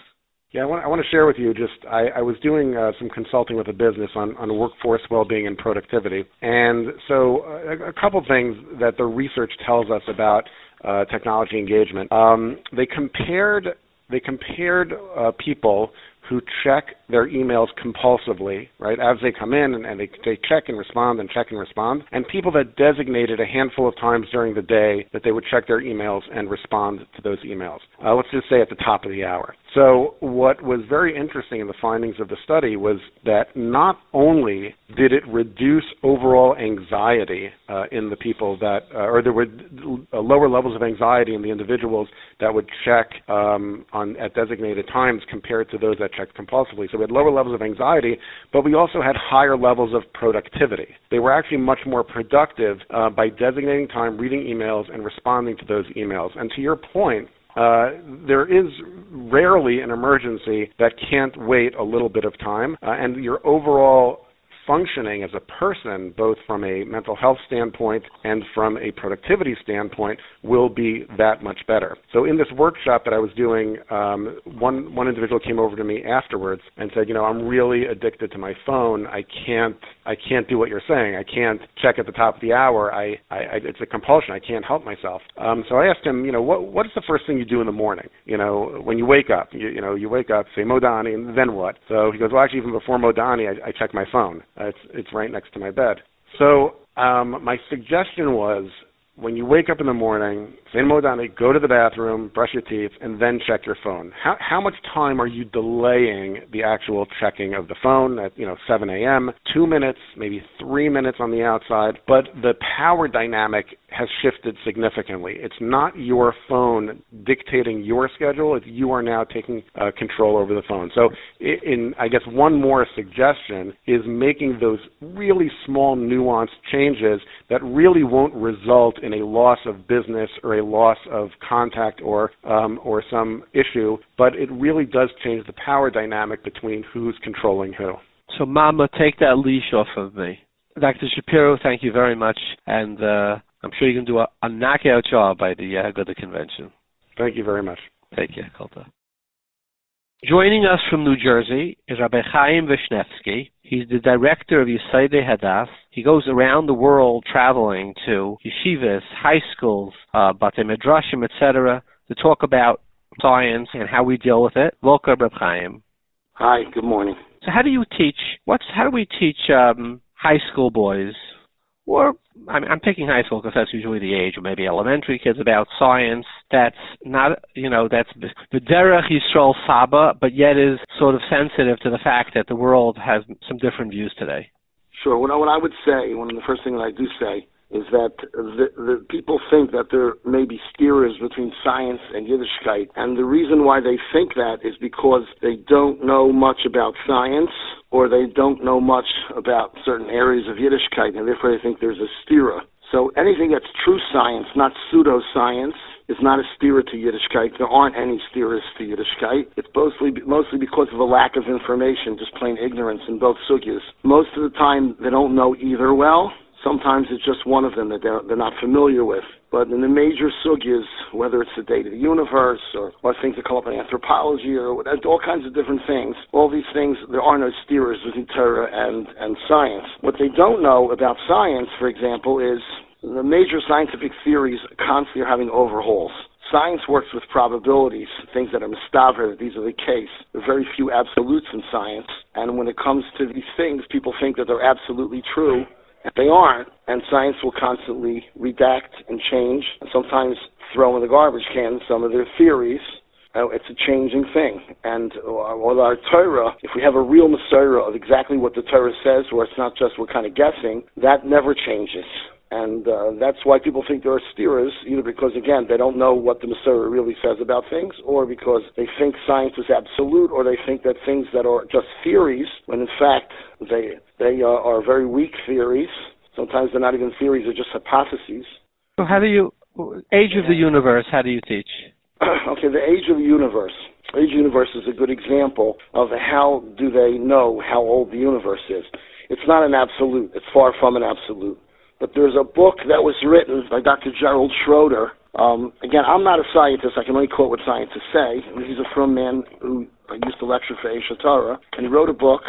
Yeah, 0.54 0.62
I 0.62 0.66
want, 0.66 0.84
I 0.84 0.86
want 0.86 1.02
to 1.02 1.08
share 1.08 1.26
with 1.26 1.34
you 1.36 1.52
just 1.52 1.84
I, 1.90 2.06
I 2.16 2.22
was 2.22 2.36
doing 2.40 2.76
uh, 2.76 2.92
some 3.00 3.08
consulting 3.08 3.56
with 3.56 3.66
a 3.66 3.72
business 3.72 4.10
on, 4.14 4.36
on 4.36 4.56
workforce 4.56 5.00
well-being 5.10 5.48
and 5.48 5.58
productivity. 5.58 6.22
And 6.42 6.90
so 7.08 7.40
uh, 7.40 7.88
a 7.88 7.92
couple 7.92 8.24
things 8.28 8.56
that 8.78 8.96
the 8.96 9.04
research 9.04 9.50
tells 9.66 9.90
us 9.90 10.02
about 10.06 10.44
uh, 10.84 11.06
technology 11.06 11.58
engagement. 11.58 12.12
Um, 12.12 12.58
they 12.74 12.86
compared 12.86 13.70
they 14.10 14.20
compared 14.20 14.92
uh, 14.92 15.32
people 15.44 15.90
who 16.28 16.40
check 16.62 16.84
their 17.08 17.28
emails 17.28 17.68
compulsively, 17.82 18.68
right, 18.78 18.98
as 18.98 19.16
they 19.22 19.32
come 19.32 19.52
in, 19.52 19.74
and, 19.74 19.84
and 19.84 20.00
they, 20.00 20.08
they 20.24 20.38
check 20.48 20.64
and 20.68 20.78
respond 20.78 21.20
and 21.20 21.30
check 21.30 21.48
and 21.50 21.58
respond, 21.58 22.02
and 22.12 22.26
people 22.28 22.50
that 22.52 22.76
designated 22.76 23.40
a 23.40 23.46
handful 23.46 23.88
of 23.88 23.96
times 23.96 24.26
during 24.32 24.54
the 24.54 24.62
day 24.62 25.06
that 25.12 25.22
they 25.24 25.32
would 25.32 25.44
check 25.50 25.66
their 25.66 25.82
emails 25.82 26.22
and 26.32 26.50
respond 26.50 27.00
to 27.16 27.22
those 27.22 27.38
emails. 27.44 27.78
Uh, 28.04 28.14
let's 28.14 28.28
just 28.32 28.48
say 28.48 28.60
at 28.60 28.68
the 28.68 28.76
top 28.76 29.04
of 29.04 29.10
the 29.10 29.24
hour. 29.24 29.54
So, 29.74 30.14
what 30.20 30.62
was 30.62 30.80
very 30.88 31.16
interesting 31.16 31.60
in 31.60 31.66
the 31.66 31.74
findings 31.82 32.14
of 32.20 32.28
the 32.28 32.36
study 32.44 32.76
was 32.76 32.98
that 33.24 33.46
not 33.56 33.98
only 34.12 34.74
did 34.96 35.12
it 35.12 35.26
reduce 35.26 35.84
overall 36.04 36.54
anxiety 36.56 37.48
uh, 37.68 37.84
in 37.90 38.08
the 38.08 38.16
people 38.16 38.56
that, 38.60 38.82
uh, 38.94 38.98
or 38.98 39.20
there 39.20 39.32
were 39.32 39.46
uh, 40.12 40.20
lower 40.20 40.48
levels 40.48 40.76
of 40.76 40.82
anxiety 40.84 41.34
in 41.34 41.42
the 41.42 41.50
individuals 41.50 42.06
that 42.38 42.54
would 42.54 42.68
check 42.84 43.10
um, 43.28 43.84
on 43.92 44.16
at 44.18 44.32
designated 44.34 44.86
times 44.92 45.22
compared 45.28 45.68
to 45.70 45.78
those 45.78 45.96
that 45.98 46.12
checked 46.16 46.36
compulsively. 46.36 46.90
So 46.90 46.98
we 46.98 47.02
had 47.02 47.10
lower 47.10 47.30
levels 47.30 47.54
of 47.54 47.62
anxiety, 47.62 48.16
but 48.52 48.64
we 48.64 48.74
also 48.74 49.00
had 49.02 49.16
higher 49.16 49.56
levels 49.56 49.94
of 49.94 50.02
productivity. 50.12 50.88
They 51.10 51.18
were 51.18 51.32
actually 51.32 51.58
much 51.58 51.80
more 51.86 52.04
productive 52.04 52.78
uh, 52.90 53.10
by 53.10 53.28
designating 53.28 53.88
time, 53.88 54.18
reading 54.18 54.40
emails, 54.40 54.92
and 54.92 55.04
responding 55.04 55.56
to 55.58 55.64
those 55.64 55.86
emails. 55.96 56.30
And 56.38 56.50
to 56.56 56.60
your 56.60 56.76
point, 56.76 57.28
uh, 57.56 57.90
there 58.26 58.46
is 58.46 58.70
rarely 59.12 59.80
an 59.80 59.90
emergency 59.90 60.70
that 60.78 60.92
can't 61.08 61.34
wait 61.46 61.74
a 61.76 61.82
little 61.82 62.08
bit 62.08 62.24
of 62.24 62.36
time, 62.40 62.76
uh, 62.82 62.90
and 62.90 63.22
your 63.22 63.46
overall 63.46 64.26
functioning 64.66 65.22
as 65.22 65.30
a 65.34 65.40
person, 65.40 66.14
both 66.16 66.36
from 66.46 66.64
a 66.64 66.84
mental 66.84 67.16
health 67.16 67.38
standpoint 67.46 68.04
and 68.24 68.42
from 68.54 68.76
a 68.78 68.90
productivity 68.92 69.56
standpoint, 69.62 70.18
will 70.42 70.68
be 70.68 71.04
that 71.18 71.42
much 71.42 71.58
better. 71.66 71.96
So 72.12 72.24
in 72.24 72.36
this 72.36 72.46
workshop 72.56 73.04
that 73.04 73.12
I 73.14 73.18
was 73.18 73.30
doing, 73.36 73.76
um, 73.90 74.38
one 74.58 74.94
one 74.94 75.08
individual 75.08 75.40
came 75.40 75.58
over 75.58 75.76
to 75.76 75.84
me 75.84 76.04
afterwards 76.04 76.62
and 76.76 76.90
said, 76.94 77.08
you 77.08 77.14
know, 77.14 77.24
I'm 77.24 77.46
really 77.46 77.86
addicted 77.86 78.30
to 78.32 78.38
my 78.38 78.54
phone. 78.66 79.06
I 79.06 79.22
can't 79.46 79.76
I 80.06 80.14
can't 80.28 80.48
do 80.48 80.58
what 80.58 80.68
you're 80.68 80.82
saying. 80.88 81.16
I 81.16 81.24
can't 81.24 81.60
check 81.82 81.98
at 81.98 82.06
the 82.06 82.12
top 82.12 82.36
of 82.36 82.40
the 82.40 82.52
hour. 82.52 82.92
I, 82.92 83.14
I, 83.30 83.36
I 83.36 83.56
it's 83.62 83.80
a 83.80 83.86
compulsion. 83.86 84.34
I 84.34 84.40
can't 84.40 84.64
help 84.64 84.84
myself. 84.84 85.22
Um, 85.38 85.64
so 85.68 85.76
I 85.76 85.86
asked 85.86 86.04
him, 86.06 86.24
you 86.24 86.32
know, 86.32 86.42
what 86.42 86.64
what 86.72 86.86
is 86.86 86.92
the 86.94 87.02
first 87.06 87.26
thing 87.26 87.38
you 87.38 87.44
do 87.44 87.60
in 87.60 87.66
the 87.66 87.72
morning? 87.72 88.08
You 88.24 88.38
know, 88.38 88.80
when 88.84 88.98
you 88.98 89.06
wake 89.06 89.30
up, 89.30 89.48
you, 89.52 89.68
you 89.68 89.80
know, 89.80 89.94
you 89.94 90.08
wake 90.08 90.30
up, 90.30 90.46
say 90.54 90.62
Modeh 90.62 90.90
Ani, 90.98 91.14
and 91.14 91.36
then 91.36 91.54
what? 91.54 91.76
So 91.88 92.10
he 92.12 92.18
goes, 92.18 92.30
well, 92.32 92.42
actually, 92.42 92.60
even 92.60 92.72
before 92.72 92.98
Modeh 92.98 93.18
Ani, 93.18 93.46
I, 93.46 93.68
I 93.68 93.72
check 93.78 93.94
my 93.94 94.04
phone. 94.10 94.42
Uh, 94.58 94.66
it's 94.66 94.78
it's 94.92 95.08
right 95.12 95.30
next 95.30 95.52
to 95.54 95.58
my 95.58 95.70
bed. 95.70 95.96
So 96.38 96.76
um, 96.96 97.42
my 97.42 97.56
suggestion 97.70 98.32
was 98.32 98.68
when 99.16 99.36
you 99.36 99.46
wake 99.46 99.68
up 99.70 99.80
in 99.80 99.86
the 99.86 99.94
morning, 99.94 100.54
Saint 100.74 100.88
Modeh 100.88 101.12
Ani, 101.12 101.28
go 101.28 101.52
to 101.52 101.60
the 101.60 101.68
bathroom, 101.68 102.32
brush 102.34 102.48
your 102.52 102.62
teeth, 102.62 102.90
and 103.00 103.22
then 103.22 103.38
check 103.46 103.64
your 103.64 103.76
phone. 103.84 104.10
How 104.20 104.36
how 104.40 104.60
much 104.60 104.74
time 104.92 105.20
are 105.20 105.26
you 105.26 105.44
delaying 105.44 106.40
the 106.52 106.64
actual 106.64 107.06
checking 107.20 107.54
of 107.54 107.68
the 107.68 107.76
phone 107.80 108.18
at 108.18 108.36
you 108.36 108.44
know 108.44 108.56
7 108.66 108.90
a.m. 108.90 109.30
Two 109.54 109.68
minutes, 109.68 110.00
maybe 110.16 110.42
three 110.58 110.88
minutes 110.88 111.18
on 111.20 111.30
the 111.30 111.44
outside, 111.44 112.00
but 112.08 112.24
the 112.42 112.54
power 112.76 113.06
dynamic 113.06 113.66
has 113.88 114.08
shifted 114.20 114.56
significantly. 114.64 115.34
It's 115.36 115.54
not 115.60 115.96
your 115.96 116.34
phone 116.48 117.00
dictating 117.24 117.84
your 117.84 118.10
schedule; 118.12 118.56
it's 118.56 118.66
you 118.66 118.90
are 118.90 119.02
now 119.02 119.22
taking 119.22 119.62
uh, 119.80 119.92
control 119.96 120.36
over 120.36 120.54
the 120.54 120.62
phone. 120.68 120.90
So, 120.92 121.10
in 121.38 121.94
I 122.00 122.08
guess 122.08 122.22
one 122.26 122.60
more 122.60 122.84
suggestion 122.96 123.74
is 123.86 124.00
making 124.08 124.58
those 124.60 124.80
really 125.00 125.52
small, 125.66 125.96
nuanced 125.96 126.48
changes 126.72 127.20
that 127.48 127.62
really 127.62 128.02
won't 128.02 128.34
result 128.34 129.00
in 129.04 129.14
a 129.14 129.24
loss 129.24 129.60
of 129.66 129.86
business 129.86 130.30
or 130.42 130.58
a 130.58 130.63
loss 130.64 130.98
of 131.10 131.28
contact 131.46 132.00
or 132.02 132.30
um, 132.44 132.80
or 132.84 133.02
some 133.10 133.44
issue, 133.52 133.96
but 134.18 134.34
it 134.34 134.50
really 134.50 134.84
does 134.84 135.10
change 135.22 135.46
the 135.46 135.54
power 135.64 135.90
dynamic 135.90 136.42
between 136.44 136.84
who's 136.92 137.16
controlling 137.22 137.72
who. 137.72 137.94
So, 138.38 138.46
Mama, 138.46 138.88
take 138.98 139.18
that 139.18 139.38
leash 139.38 139.72
off 139.72 139.86
of 139.96 140.14
me. 140.14 140.38
Dr. 140.80 141.06
Shapiro, 141.14 141.56
thank 141.62 141.82
you 141.82 141.92
very 141.92 142.16
much, 142.16 142.38
and 142.66 143.00
uh, 143.00 143.36
I'm 143.62 143.70
sure 143.78 143.88
you 143.88 143.96
can 143.96 144.04
do 144.04 144.18
a, 144.18 144.26
a 144.42 144.48
knockout 144.48 145.04
job 145.08 145.38
by 145.38 145.54
the 145.54 145.78
uh, 145.78 145.90
Aguda 145.90 146.16
convention. 146.16 146.72
Thank 147.16 147.36
you 147.36 147.44
very 147.44 147.62
much. 147.62 147.78
Take 148.16 148.34
care, 148.34 148.50
Kulta. 148.58 148.86
Joining 150.22 150.64
us 150.64 150.80
from 150.88 151.04
New 151.04 151.16
Jersey 151.16 151.76
is 151.86 151.98
Rabbi 152.00 152.22
Chaim 152.32 152.66
Vishnevsky. 152.66 153.50
He's 153.60 153.86
the 153.90 153.98
director 153.98 154.62
of 154.62 154.68
Yesodei 154.68 155.22
Hadass. 155.22 155.66
He 155.90 156.02
goes 156.02 156.26
around 156.28 156.66
the 156.66 156.72
world 156.72 157.26
traveling 157.30 157.92
to 158.06 158.38
yeshivas, 158.42 159.02
high 159.10 159.42
schools, 159.54 159.92
uh, 160.14 160.32
bate 160.32 160.64
midrashim, 160.64 161.24
etc., 161.24 161.82
to 162.08 162.14
talk 162.14 162.42
about 162.42 162.80
science 163.20 163.68
and 163.74 163.86
how 163.86 164.02
we 164.02 164.16
deal 164.16 164.42
with 164.42 164.56
it. 164.56 164.74
Welcome, 164.82 165.16
Rabbi 165.20 165.34
Chaim. 165.38 165.82
Hi. 166.34 166.62
Good 166.72 166.84
morning. 166.84 167.16
So, 167.42 167.50
how 167.54 167.60
do 167.60 167.68
you 167.68 167.84
teach? 167.98 168.16
What's 168.46 168.64
how 168.74 168.84
do 168.84 168.90
we 168.90 169.06
teach 169.20 169.50
um, 169.50 170.00
high 170.14 170.40
school 170.50 170.70
boys 170.70 171.12
or 171.86 172.14
I'm, 172.48 172.64
I'm 172.64 172.80
picking 172.80 173.06
high 173.06 173.22
school 173.24 173.40
because 173.40 173.54
that's 173.54 173.72
usually 173.72 173.98
the 173.98 174.14
age, 174.14 174.34
or 174.36 174.40
maybe 174.40 174.66
elementary 174.66 175.20
kids 175.22 175.38
about 175.40 175.66
science. 175.78 176.26
That's 176.50 176.76
not, 177.04 177.38
you 177.54 177.70
know, 177.70 177.88
that's 177.90 178.08
the 178.52 178.60
derech 178.60 179.10
Yisrael 179.10 179.54
Saba, 179.66 180.14
but 180.20 180.34
yet 180.34 180.56
is 180.56 180.78
sort 180.98 181.14
of 181.14 181.20
sensitive 181.30 181.78
to 181.80 181.90
the 181.90 181.98
fact 182.02 182.30
that 182.34 182.46
the 182.48 182.56
world 182.56 182.98
has 182.98 183.22
some 183.48 183.58
different 183.58 183.90
views 183.90 184.14
today. 184.18 184.50
Sure. 185.02 185.18
What 185.18 185.30
I, 185.30 185.36
what 185.36 185.48
I 185.48 185.58
would 185.58 185.74
say, 185.84 186.14
one 186.14 186.30
of 186.30 186.36
the 186.36 186.42
first 186.46 186.62
things 186.64 186.76
that 186.78 186.84
I 186.84 186.90
do 186.90 187.06
say, 187.20 187.46
is 187.74 187.82
that 187.90 188.14
the, 188.32 188.70
the 188.76 189.04
people 189.10 189.40
think 189.50 189.72
that 189.72 189.90
there 189.90 190.14
may 190.24 190.46
be 190.46 190.60
stiras 190.70 191.20
between 191.20 191.52
science 191.64 192.00
and 192.14 192.26
Yiddishkeit, 192.26 192.86
and 192.94 193.18
the 193.18 193.24
reason 193.24 193.64
why 193.64 193.80
they 193.80 193.98
think 194.12 194.34
that 194.34 194.58
is 194.62 194.74
because 194.80 195.26
they 195.42 195.56
don't 195.66 196.06
know 196.06 196.32
much 196.32 196.62
about 196.64 196.94
science 197.06 197.50
or 197.90 198.08
they 198.08 198.26
don't 198.32 198.64
know 198.64 198.80
much 198.80 199.10
about 199.36 199.76
certain 199.84 200.08
areas 200.08 200.46
of 200.48 200.56
Yiddishkeit, 200.56 201.18
and 201.18 201.26
therefore 201.26 201.50
they 201.50 201.62
think 201.62 201.80
there's 201.80 201.98
a 201.98 202.10
stira. 202.22 202.60
So 202.92 203.10
anything 203.16 203.50
that's 203.50 203.66
true 203.84 203.98
science, 204.12 204.46
not 204.54 204.70
pseudoscience, 204.92 205.74
is 206.08 206.16
not 206.20 206.38
a 206.38 206.42
stira 206.54 206.86
to 206.86 206.96
Yiddishkeit. 206.96 207.58
There 207.58 207.66
aren't 207.66 207.96
any 207.96 208.20
stiras 208.30 208.60
to 208.78 208.84
Yiddishkeit. 208.84 209.50
It's 209.56 209.68
mostly 209.74 210.12
mostly 210.26 210.58
because 210.58 210.88
of 210.92 211.00
a 211.00 211.04
lack 211.04 211.34
of 211.34 211.44
information, 211.48 212.16
just 212.18 212.34
plain 212.34 212.56
ignorance 212.56 213.00
in 213.08 213.18
both 213.18 213.36
sugyas. 213.50 213.80
Most 214.04 214.28
of 214.36 214.42
the 214.44 214.56
time, 214.56 214.96
they 215.02 215.10
don't 215.10 215.34
know 215.34 215.56
either 215.56 215.92
well. 215.92 216.32
Sometimes 216.64 217.06
it's 217.10 217.24
just 217.24 217.46
one 217.46 217.64
of 217.64 217.76
them 217.76 217.90
that 217.90 218.00
they're, 218.02 218.22
they're 218.26 218.40
not 218.40 218.54
familiar 218.58 219.04
with. 219.04 219.24
But 219.52 219.68
in 219.68 219.82
the 219.82 219.88
major 219.88 220.32
sugyas, 220.40 220.88
whether 221.12 221.42
it's 221.42 221.52
the 221.56 221.62
date 221.62 221.86
of 221.86 221.92
the 221.92 221.98
universe 221.98 222.64
or, 222.74 222.92
or 223.04 223.14
things 223.20 223.36
that 223.36 223.44
come 223.46 223.58
up 223.58 223.66
in 223.66 223.74
anthropology 223.74 224.56
or 224.56 224.80
uh, 224.88 224.96
all 225.04 225.20
kinds 225.20 225.46
of 225.46 225.54
different 225.54 225.82
things, 225.86 226.16
all 226.32 226.50
these 226.50 226.66
things, 226.72 226.96
there 227.10 227.22
are 227.22 227.38
no 227.38 227.50
stiras 227.62 228.02
between 228.04 228.26
Torah 228.34 228.66
and, 228.72 229.06
and 229.20 229.36
science. 229.46 229.84
What 230.00 230.14
they 230.18 230.32
don't 230.34 230.62
know 230.62 230.90
about 230.90 231.16
science, 231.28 231.68
for 231.78 231.86
example, 231.86 232.40
is 232.40 232.58
the 233.02 233.22
major 233.22 233.60
scientific 233.68 234.10
theories 234.24 234.58
constantly 234.80 235.22
are 235.22 235.28
having 235.28 235.50
overhauls. 235.50 236.12
Science 236.50 236.80
works 236.88 237.08
with 237.12 237.22
probabilities, 237.30 238.08
things 238.32 238.48
that 238.52 238.62
are 238.62 238.68
mistaver, 238.68 239.30
that 239.30 239.38
these 239.38 239.56
are 239.56 239.64
the 239.64 239.72
case. 239.72 240.08
There 240.32 240.42
are 240.42 240.46
very 240.46 240.66
few 240.76 240.90
absolutes 240.90 241.46
in 241.52 241.62
science. 241.70 242.06
And 242.34 242.56
when 242.56 242.68
it 242.68 242.76
comes 242.76 243.04
to 243.18 243.26
these 243.26 243.48
things, 243.56 243.82
people 243.90 244.14
think 244.20 244.36
that 244.36 244.46
they're 244.46 244.64
absolutely 244.64 245.22
true 245.34 245.64
they 246.16 246.28
aren't, 246.28 246.68
and 246.86 247.02
science 247.10 247.36
will 247.42 247.54
constantly 247.58 248.24
redact 248.38 248.92
and 249.08 249.20
change, 249.30 249.64
and 249.80 249.88
sometimes 249.92 250.36
throw 250.74 250.96
in 250.96 251.02
the 251.02 251.08
garbage 251.08 251.44
can 251.52 251.80
some 251.88 252.04
of 252.04 252.12
their 252.12 252.26
theories. 252.36 252.80
Uh, 253.34 253.48
it's 253.48 253.64
a 253.68 253.74
changing 253.86 254.24
thing. 254.32 254.60
And 254.84 255.12
uh, 255.12 255.56
with 255.56 255.78
our 255.78 255.96
Torah, 256.12 256.52
if 256.62 256.70
we 256.76 256.82
have 256.82 256.94
a 256.94 257.02
real 257.02 257.28
mesorah 257.28 257.88
of 257.88 257.94
exactly 257.96 258.36
what 258.36 258.54
the 258.54 258.62
Torah 258.62 258.92
says, 259.02 259.24
where 259.32 259.44
it's 259.44 259.58
not 259.58 259.72
just 259.76 259.98
we're 259.98 260.06
kind 260.06 260.26
of 260.26 260.36
guessing, 260.36 260.84
that 261.02 261.26
never 261.26 261.54
changes. 261.54 262.04
And 262.54 262.86
uh, 262.86 263.10
that's 263.18 263.38
why 263.42 263.58
people 263.58 263.82
think 263.82 264.04
there 264.04 264.12
are 264.12 264.22
stiras, 264.30 264.70
either 264.86 265.02
because, 265.02 265.32
again, 265.36 265.66
they 265.68 265.76
don't 265.76 265.98
know 265.98 266.14
what 266.14 266.40
the 266.40 266.46
mesorah 266.46 266.88
really 266.88 267.16
says 267.20 267.38
about 267.42 267.64
things, 267.68 267.94
or 268.04 268.26
because 268.26 268.62
they 268.76 268.86
think 268.96 269.16
science 269.26 269.54
is 269.58 269.64
absolute, 269.74 270.30
or 270.30 270.44
they 270.44 270.54
think 270.64 270.84
that 270.84 270.94
things 271.04 271.26
that 271.34 271.46
are 271.46 271.64
just 271.64 271.90
theories, 272.04 272.46
when 272.66 272.78
in 272.78 272.86
fact 272.96 273.32
they, 273.58 273.98
they 274.20 274.38
uh, 274.40 274.46
are 274.46 274.86
very 274.86 275.04
weak 275.04 275.32
theories. 275.48 275.88
Sometimes 276.36 276.70
they're 276.70 276.80
not 276.80 276.94
even 276.94 277.10
theories, 277.18 277.42
they're 277.44 277.58
just 277.58 277.70
hypotheses. 277.72 278.46
So, 279.00 279.04
how 279.04 279.18
do 279.18 279.26
you, 279.26 279.50
age 280.12 280.38
of 280.38 280.46
the 280.46 280.54
universe, 280.54 281.06
how 281.10 281.22
do 281.22 281.30
you 281.30 281.40
teach? 281.48 281.66
okay, 282.22 282.70
the 282.70 282.84
age 282.86 283.10
of 283.10 283.16
the 283.16 283.24
universe. 283.24 283.74
Age 284.14 284.30
of 284.30 284.30
the 284.30 284.36
universe 284.36 284.68
is 284.76 284.84
a 284.88 284.96
good 284.96 285.10
example 285.10 285.74
of 285.92 286.10
how 286.10 286.62
do 286.78 286.88
they 286.88 287.18
know 287.18 287.60
how 287.68 287.80
old 287.80 288.12
the 288.12 288.18
universe 288.18 288.62
is. 288.70 288.84
It's 289.28 289.42
not 289.48 289.66
an 289.66 289.74
absolute. 289.74 290.30
It's 290.36 290.46
far 290.54 290.72
from 290.78 290.94
an 290.94 291.02
absolute. 291.02 291.58
But 292.00 292.10
there's 292.14 292.34
a 292.38 292.44
book 292.44 292.76
that 292.88 293.02
was 293.02 293.14
written 293.26 293.64
by 293.70 293.80
Dr. 293.80 294.10
Gerald 294.18 294.52
Schroeder. 294.64 295.12
Um, 295.38 295.72
again, 295.82 296.02
I'm 296.06 296.22
not 296.22 296.38
a 296.38 296.44
scientist. 296.52 296.94
I 296.96 297.04
can 297.04 297.16
only 297.16 297.28
quote 297.28 297.50
what 297.50 297.60
scientists 297.66 298.06
say. 298.12 298.40
He's 298.66 298.78
a 298.78 298.94
frum 298.94 299.14
man 299.14 299.42
who 299.60 299.86
used 300.12 300.38
to 300.40 300.46
lecture 300.46 300.74
for 300.80 300.90
Aish 300.90 301.10
HaTorah, 301.10 301.58
and 301.76 301.86
he 301.86 301.92
wrote 301.92 302.08
a 302.08 302.14
book. 302.14 302.42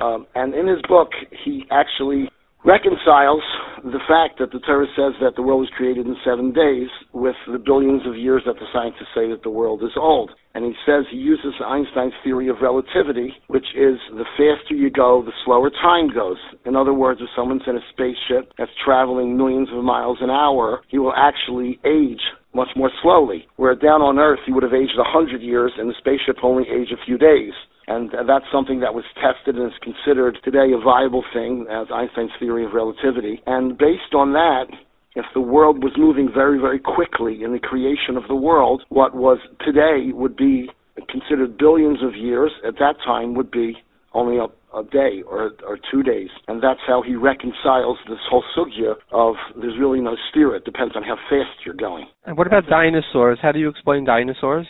Um, 0.00 0.26
and 0.34 0.54
in 0.54 0.66
his 0.66 0.80
book, 0.88 1.10
he 1.44 1.64
actually 1.70 2.28
reconciles 2.66 3.46
the 3.84 4.02
fact 4.10 4.42
that 4.42 4.50
the 4.50 4.58
Torah 4.66 4.90
says 4.98 5.14
that 5.22 5.36
the 5.36 5.42
world 5.42 5.60
was 5.60 5.70
created 5.78 6.04
in 6.04 6.16
seven 6.26 6.50
days 6.52 6.90
with 7.14 7.36
the 7.46 7.62
billions 7.62 8.02
of 8.04 8.18
years 8.18 8.42
that 8.44 8.58
the 8.58 8.66
scientists 8.74 9.14
say 9.14 9.30
that 9.30 9.44
the 9.44 9.54
world 9.54 9.84
is 9.84 9.94
old. 9.94 10.32
And 10.54 10.64
he 10.64 10.74
says 10.84 11.04
he 11.08 11.16
uses 11.16 11.54
Einstein's 11.64 12.18
theory 12.24 12.48
of 12.48 12.56
relativity, 12.60 13.30
which 13.46 13.66
is 13.78 14.02
the 14.10 14.26
faster 14.34 14.74
you 14.74 14.90
go, 14.90 15.22
the 15.22 15.30
slower 15.44 15.70
time 15.70 16.10
goes. 16.12 16.38
In 16.66 16.74
other 16.74 16.92
words, 16.92 17.20
if 17.22 17.30
someone's 17.36 17.62
in 17.68 17.76
a 17.76 17.86
spaceship 17.94 18.50
that's 18.58 18.74
traveling 18.84 19.36
millions 19.36 19.68
of 19.72 19.84
miles 19.84 20.18
an 20.20 20.30
hour, 20.30 20.80
he 20.88 20.98
will 20.98 21.14
actually 21.14 21.78
age 21.86 22.22
much 22.52 22.70
more 22.74 22.90
slowly. 23.00 23.46
Where 23.56 23.76
down 23.76 24.02
on 24.02 24.18
Earth, 24.18 24.40
he 24.44 24.52
would 24.52 24.64
have 24.64 24.74
aged 24.74 24.98
100 24.98 25.40
years, 25.40 25.70
and 25.78 25.88
the 25.88 25.94
spaceship 25.98 26.42
only 26.42 26.64
aged 26.66 26.90
a 26.90 27.04
few 27.06 27.16
days. 27.16 27.52
And 27.88 28.10
that's 28.26 28.44
something 28.52 28.80
that 28.80 28.94
was 28.94 29.04
tested 29.14 29.56
and 29.56 29.66
is 29.72 29.78
considered 29.80 30.38
today 30.42 30.72
a 30.74 30.78
viable 30.82 31.24
thing 31.32 31.66
as 31.70 31.86
Einstein's 31.92 32.32
theory 32.38 32.64
of 32.64 32.72
relativity. 32.72 33.42
And 33.46 33.78
based 33.78 34.14
on 34.14 34.32
that, 34.32 34.66
if 35.14 35.24
the 35.34 35.40
world 35.40 35.82
was 35.82 35.92
moving 35.96 36.28
very, 36.32 36.58
very 36.58 36.78
quickly 36.78 37.42
in 37.42 37.52
the 37.52 37.58
creation 37.58 38.16
of 38.16 38.24
the 38.28 38.34
world, 38.34 38.82
what 38.88 39.14
was 39.14 39.38
today 39.64 40.12
would 40.12 40.36
be 40.36 40.68
considered 41.08 41.56
billions 41.58 42.02
of 42.02 42.14
years, 42.14 42.52
at 42.66 42.74
that 42.78 42.96
time 43.04 43.34
would 43.34 43.50
be 43.50 43.76
only 44.14 44.38
a, 44.38 44.46
a 44.76 44.82
day 44.84 45.22
or, 45.26 45.52
or 45.66 45.78
two 45.90 46.02
days. 46.02 46.28
And 46.48 46.62
that's 46.62 46.80
how 46.86 47.02
he 47.02 47.14
reconciles 47.14 47.98
this 48.08 48.18
whole 48.28 48.44
sugya 48.56 48.94
of 49.12 49.34
there's 49.60 49.78
really 49.78 50.00
no 50.00 50.16
stira. 50.28 50.56
It 50.56 50.64
depends 50.64 50.96
on 50.96 51.02
how 51.02 51.16
fast 51.28 51.64
you're 51.64 51.74
going. 51.74 52.06
And 52.24 52.36
what 52.36 52.46
about 52.46 52.66
dinosaurs? 52.66 53.38
How 53.40 53.52
do 53.52 53.58
you 53.58 53.68
explain 53.68 54.04
dinosaurs? 54.04 54.66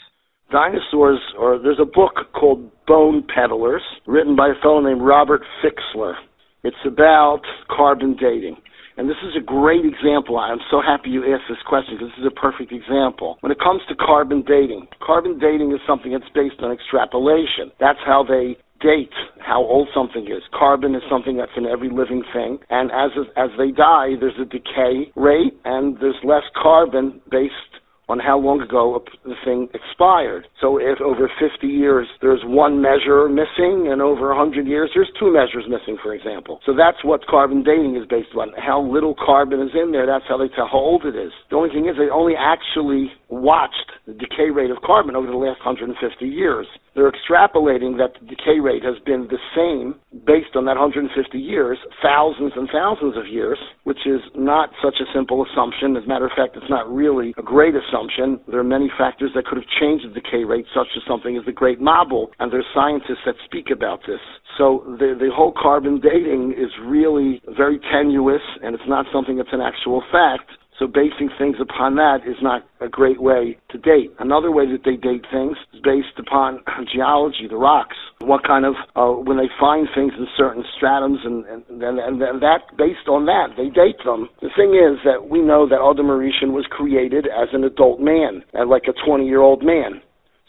Dinosaurs, 0.50 1.20
or 1.38 1.58
there's 1.58 1.80
a 1.80 1.86
book 1.86 2.32
called 2.32 2.70
Bone 2.86 3.24
Peddlers, 3.26 3.82
written 4.06 4.36
by 4.36 4.48
a 4.48 4.60
fellow 4.62 4.80
named 4.80 5.02
Robert 5.02 5.42
Fixler. 5.62 6.14
It's 6.62 6.76
about 6.86 7.42
carbon 7.70 8.16
dating. 8.18 8.56
And 8.96 9.10
this 9.10 9.20
is 9.22 9.36
a 9.36 9.44
great 9.44 9.84
example. 9.84 10.38
I'm 10.38 10.58
so 10.70 10.80
happy 10.80 11.10
you 11.10 11.20
asked 11.22 11.44
this 11.48 11.60
question 11.68 11.98
because 11.98 12.12
this 12.16 12.24
is 12.24 12.32
a 12.32 12.40
perfect 12.40 12.72
example. 12.72 13.36
When 13.40 13.52
it 13.52 13.60
comes 13.60 13.82
to 13.88 13.94
carbon 13.94 14.42
dating, 14.46 14.88
carbon 15.04 15.38
dating 15.38 15.72
is 15.72 15.80
something 15.86 16.12
that's 16.12 16.30
based 16.34 16.60
on 16.60 16.72
extrapolation. 16.72 17.70
That's 17.78 18.00
how 18.06 18.24
they 18.24 18.56
date 18.80 19.12
how 19.40 19.60
old 19.60 19.88
something 19.94 20.24
is. 20.24 20.42
Carbon 20.52 20.94
is 20.94 21.02
something 21.10 21.36
that's 21.36 21.52
in 21.56 21.66
every 21.66 21.88
living 21.88 22.22
thing, 22.32 22.58
and 22.70 22.90
as 22.90 23.10
as 23.36 23.50
they 23.58 23.70
die, 23.70 24.16
there's 24.20 24.38
a 24.40 24.44
decay 24.44 25.12
rate, 25.14 25.54
and 25.64 25.96
there's 26.00 26.18
less 26.24 26.44
carbon 26.60 27.20
based 27.30 27.80
on 28.08 28.18
how 28.18 28.38
long 28.38 28.60
ago 28.60 29.02
the 29.24 29.34
thing 29.44 29.68
expired. 29.74 30.46
So 30.60 30.78
if 30.78 31.00
over 31.00 31.30
50 31.40 31.66
years 31.66 32.06
there's 32.20 32.40
one 32.44 32.80
measure 32.80 33.28
missing 33.28 33.90
and 33.90 34.00
over 34.00 34.28
100 34.28 34.66
years 34.66 34.90
there's 34.94 35.10
two 35.18 35.32
measures 35.32 35.64
missing, 35.68 35.98
for 36.02 36.14
example. 36.14 36.60
So 36.64 36.72
that's 36.74 37.02
what 37.02 37.26
carbon 37.26 37.62
dating 37.62 37.96
is 37.96 38.06
based 38.06 38.30
on. 38.38 38.52
How 38.56 38.80
little 38.80 39.14
carbon 39.14 39.60
is 39.60 39.74
in 39.74 39.90
there, 39.90 40.06
that's 40.06 40.24
how 40.28 40.38
they 40.38 40.48
tell 40.54 40.68
how 40.70 40.78
old 40.78 41.04
it 41.04 41.16
is. 41.16 41.32
The 41.50 41.56
only 41.56 41.70
thing 41.70 41.88
is 41.88 41.96
they 41.98 42.10
only 42.10 42.34
actually 42.38 43.10
watched 43.28 43.90
the 44.06 44.14
decay 44.14 44.50
rate 44.54 44.70
of 44.70 44.78
carbon 44.82 45.16
over 45.16 45.26
the 45.26 45.36
last 45.36 45.58
150 45.64 45.98
years. 46.26 46.66
They're 46.96 47.12
extrapolating 47.12 48.00
that 48.00 48.16
the 48.18 48.24
decay 48.24 48.58
rate 48.58 48.82
has 48.82 48.96
been 49.04 49.28
the 49.28 49.38
same 49.52 50.00
based 50.24 50.56
on 50.56 50.64
that 50.64 50.80
150 50.80 51.12
years, 51.36 51.76
thousands 52.02 52.52
and 52.56 52.68
thousands 52.72 53.18
of 53.20 53.28
years, 53.28 53.58
which 53.84 54.08
is 54.08 54.24
not 54.34 54.70
such 54.82 54.96
a 55.04 55.06
simple 55.12 55.44
assumption. 55.44 55.94
As 55.94 56.04
a 56.04 56.08
matter 56.08 56.24
of 56.24 56.32
fact, 56.32 56.56
it's 56.56 56.72
not 56.72 56.88
really 56.88 57.34
a 57.36 57.42
great 57.42 57.74
assumption. 57.76 58.40
There 58.48 58.60
are 58.60 58.64
many 58.64 58.90
factors 58.96 59.30
that 59.36 59.44
could 59.44 59.60
have 59.60 59.68
changed 59.78 60.08
the 60.08 60.14
decay 60.16 60.44
rate, 60.48 60.64
such 60.74 60.88
as 60.96 61.02
something 61.06 61.36
as 61.36 61.44
the 61.44 61.52
Great 61.52 61.80
Mabul, 61.80 62.28
and 62.40 62.50
there's 62.50 62.64
scientists 62.74 63.28
that 63.28 63.36
speak 63.44 63.68
about 63.68 64.00
this. 64.08 64.20
So 64.56 64.96
the, 64.98 65.12
the 65.20 65.28
whole 65.36 65.52
carbon 65.52 66.00
dating 66.00 66.56
is 66.56 66.72
really 66.80 67.42
very 67.56 67.78
tenuous, 67.92 68.40
and 68.62 68.74
it's 68.74 68.88
not 68.88 69.04
something 69.12 69.36
that's 69.36 69.52
an 69.52 69.60
actual 69.60 70.02
fact. 70.10 70.48
So 70.78 70.86
basing 70.86 71.30
things 71.38 71.56
upon 71.60 71.96
that 71.96 72.20
is 72.26 72.36
not 72.42 72.62
a 72.80 72.88
great 72.88 73.20
way 73.20 73.56
to 73.70 73.78
date. 73.78 74.12
Another 74.18 74.50
way 74.50 74.66
that 74.70 74.84
they 74.84 74.96
date 74.96 75.24
things 75.32 75.56
is 75.72 75.80
based 75.80 76.18
upon 76.18 76.60
geology, 76.92 77.48
the 77.48 77.56
rocks. 77.56 77.96
What 78.20 78.44
kind 78.44 78.66
of 78.66 78.74
uh, 78.94 79.16
when 79.22 79.38
they 79.38 79.48
find 79.58 79.88
things 79.94 80.12
in 80.18 80.26
certain 80.36 80.64
stratums, 80.76 81.24
and 81.24 81.44
and, 81.46 81.64
and 81.82 82.20
and 82.22 82.42
that 82.42 82.68
based 82.76 83.08
on 83.08 83.24
that 83.26 83.56
they 83.56 83.70
date 83.70 84.04
them. 84.04 84.28
The 84.42 84.50
thing 84.54 84.76
is 84.76 85.00
that 85.04 85.28
we 85.30 85.40
know 85.40 85.66
that 85.68 85.80
Adam 85.80 86.06
HaRishon 86.06 86.52
was 86.52 86.66
created 86.68 87.26
as 87.26 87.48
an 87.52 87.64
adult 87.64 88.00
man, 88.00 88.42
like 88.66 88.84
a 88.88 89.06
20 89.06 89.26
year 89.26 89.40
old 89.40 89.64
man. 89.64 90.02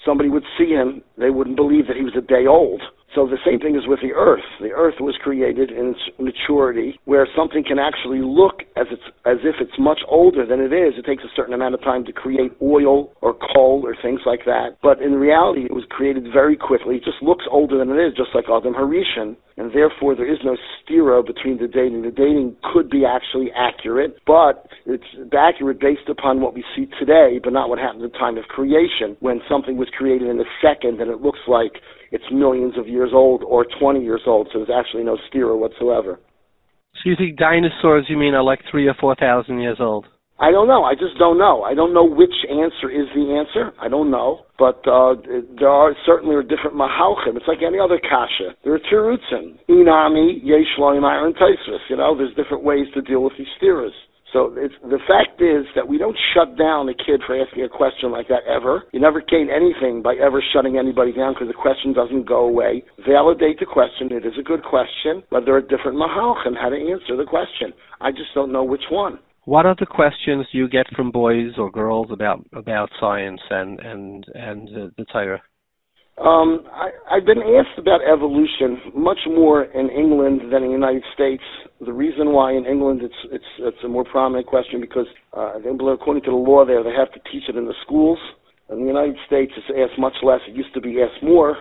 Somebody 0.06 0.30
would 0.30 0.46
see 0.58 0.70
him, 0.70 1.02
they 1.18 1.30
wouldn't 1.30 1.56
believe 1.56 1.88
that 1.88 1.98
he 1.98 2.04
was 2.04 2.16
a 2.18 2.22
day 2.22 2.48
old. 2.48 2.82
So 3.16 3.26
the 3.26 3.40
same 3.46 3.60
thing 3.60 3.76
is 3.76 3.88
with 3.88 4.00
the 4.02 4.14
earth. 4.14 4.46
The 4.60 4.72
earth 4.72 5.00
was 5.00 5.16
created 5.24 5.72
in 5.72 5.96
its 5.96 6.04
maturity 6.20 7.00
where 7.06 7.28
something 7.36 7.64
can 7.64 7.80
actually 7.80 8.20
look 8.22 8.62
as 8.76 8.88
it's 8.92 9.08
as 9.26 9.38
if 9.44 9.56
it's 9.60 9.80
much 9.80 10.02
older 10.08 10.46
than 10.46 10.60
it 10.60 10.74
is. 10.74 10.94
It 10.98 11.06
takes 11.06 11.24
a 11.24 11.34
certain 11.36 11.54
amount 11.54 11.74
of 11.74 11.82
time 11.82 12.06
to 12.06 12.12
create 12.12 12.52
oil 12.62 13.14
or 13.22 13.34
coal 13.34 13.82
or 13.86 13.96
things 14.02 14.22
like 14.26 14.44
that. 14.46 14.78
But 14.84 15.02
in 15.02 15.16
reality 15.16 15.66
it 15.66 15.74
was 15.74 15.86
created 15.90 16.28
very 16.34 16.58
quickly. 16.58 16.98
It 16.98 17.06
just 17.06 17.24
looks 17.24 17.46
older 17.50 17.78
than 17.80 17.90
it 17.90 17.98
is, 17.98 18.14
just 18.14 18.36
like 18.36 18.46
Adam 18.46 18.76
HaRishon. 18.76 19.36
And 19.58 19.74
therefore 19.74 20.14
there 20.14 20.32
is 20.32 20.40
no 20.44 20.56
stira 20.78 21.26
between 21.26 21.58
the 21.58 21.68
dating. 21.68 22.04
The 22.04 22.12
dating 22.12 22.58
could 22.74 22.90
be 22.90 23.04
actually 23.06 23.50
accurate, 23.56 24.18
but 24.28 24.68
it's 24.86 25.10
accurate 25.34 25.80
based 25.80 26.08
upon 26.10 26.42
what 26.42 26.54
we 26.54 26.64
see 26.76 26.86
today, 27.00 27.40
but 27.44 27.54
not 27.54 27.70
what 27.70 27.80
happened 27.80 28.04
at 28.04 28.12
the 28.12 28.20
time 28.20 28.38
of 28.38 28.46
creation, 28.46 29.18
when 29.22 29.42
something 29.50 29.78
was 29.78 29.90
created 29.98 30.30
in 30.30 30.40
a 30.40 30.50
second 30.62 31.02
and 31.02 31.10
it 31.10 31.22
looks 31.22 31.40
like 31.48 31.82
it's 32.12 32.24
millions 32.32 32.78
of 32.78 32.88
years 32.88 33.12
old 33.14 33.44
or 33.44 33.66
20 33.80 34.04
years 34.04 34.22
old, 34.26 34.50
so 34.52 34.60
there's 34.60 34.86
actually 34.86 35.04
no 35.04 35.18
stira 35.30 35.58
whatsoever. 35.58 36.20
So 36.96 37.10
you 37.10 37.16
think 37.16 37.38
dinosaurs, 37.38 38.06
you 38.10 38.18
mean, 38.18 38.34
are 38.34 38.44
like 38.44 38.60
three 38.72 38.88
or 38.88 38.96
four 39.00 39.16
thousand 39.16 39.60
years 39.62 39.78
old? 39.80 40.06
I 40.40 40.52
don't 40.52 40.68
know. 40.68 40.84
I 40.84 40.94
just 40.94 41.18
don't 41.18 41.40
know. 41.40 41.64
I 41.64 41.74
don't 41.74 41.94
know 41.96 42.06
which 42.06 42.34
answer 42.46 42.94
is 42.94 43.10
the 43.16 43.34
answer. 43.34 43.74
I 43.82 43.90
don't 43.90 44.12
know. 44.12 44.46
But 44.60 44.86
uh, 44.86 45.16
there 45.58 45.70
are 45.70 45.96
certainly 46.06 46.36
are 46.36 46.44
different 46.44 46.78
mahalchim. 46.78 47.36
It's 47.36 47.48
like 47.48 47.66
any 47.66 47.80
other 47.80 47.98
kasha. 47.98 48.54
There 48.64 48.74
are 48.74 48.80
tirutzim. 48.80 49.58
Inami, 49.68 50.46
yeshloim, 50.46 51.04
iron 51.04 51.34
taisvis. 51.34 51.82
You 51.90 51.98
know, 51.98 52.16
there's 52.16 52.36
different 52.36 52.64
ways 52.64 52.86
to 52.94 53.02
deal 53.02 53.24
with 53.24 53.34
these 53.38 53.48
stiras. 53.60 53.98
So 54.34 54.54
it's, 54.58 54.76
the 54.84 55.00
fact 55.08 55.42
is 55.42 55.66
that 55.76 55.88
we 55.88 55.98
don't 55.98 56.18
shut 56.34 56.58
down 56.58 56.90
a 56.90 56.94
kid 56.94 57.22
for 57.26 57.40
asking 57.40 57.64
a 57.64 57.70
question 57.70 58.12
like 58.12 58.28
that 58.28 58.44
ever. 58.44 58.84
You 58.92 59.00
never 59.00 59.22
gain 59.22 59.50
anything 59.50 60.02
by 60.02 60.16
ever 60.16 60.44
shutting 60.54 60.78
anybody 60.78 61.14
down 61.14 61.34
because 61.34 61.48
the 61.48 61.54
question 61.54 61.94
doesn't 61.94 62.28
go 62.28 62.46
away. 62.46 62.84
Validate 63.08 63.60
the 63.60 63.66
question. 63.66 64.12
It 64.12 64.26
is 64.26 64.34
a 64.40 64.44
good 64.44 64.64
question, 64.64 65.24
but 65.32 65.46
there 65.46 65.56
are 65.56 65.62
different 65.62 65.98
mahalchim 65.98 66.60
how 66.60 66.70
to 66.70 66.76
answer 66.76 67.16
the 67.16 67.26
question. 67.26 67.72
I 68.02 68.12
just 68.12 68.34
don't 68.36 68.52
know 68.52 68.64
which 68.64 68.84
one. 68.92 69.20
What 69.46 69.66
are 69.66 69.76
the 69.80 69.86
questions 69.86 70.46
you 70.52 70.68
get 70.68 70.88
from 70.94 71.10
boys 71.10 71.54
or 71.58 71.72
girls 71.72 72.08
about 72.12 72.46
about 72.52 72.90
science 73.00 73.40
and 73.50 73.80
and 73.80 74.26
and 74.36 74.68
uh, 74.68 74.90
the 74.98 75.06
Torah? 75.06 75.42
Um, 76.18 76.66
I, 76.74 76.90
I've 77.12 77.26
been 77.26 77.38
asked 77.38 77.78
about 77.78 78.02
evolution 78.02 78.82
much 78.96 79.20
more 79.28 79.66
in 79.66 79.90
England 79.90 80.52
than 80.52 80.64
in 80.64 80.70
the 80.70 80.74
United 80.74 81.04
States. 81.14 81.44
The 81.80 81.94
reason 81.94 82.32
why 82.34 82.54
in 82.54 82.66
England 82.66 83.02
it's 83.04 83.22
it's 83.32 83.46
it's 83.60 83.78
a 83.86 83.88
more 83.88 84.04
prominent 84.04 84.48
question 84.48 84.82
because 84.82 85.06
uh, 85.34 85.60
according 85.60 86.24
to 86.24 86.32
the 86.32 86.36
law 86.36 86.66
there 86.66 86.84
they 86.84 86.94
have 86.98 87.12
to 87.14 87.20
teach 87.32 87.44
it 87.48 87.56
in 87.56 87.66
the 87.66 87.76
schools. 87.86 88.18
In 88.70 88.80
the 88.82 88.86
United 88.86 89.16
States, 89.26 89.54
it's 89.56 89.72
asked 89.72 89.98
much 89.98 90.16
less. 90.24 90.42
It 90.46 90.54
used 90.54 90.74
to 90.74 90.82
be 90.82 91.00
asked 91.02 91.24
more 91.24 91.56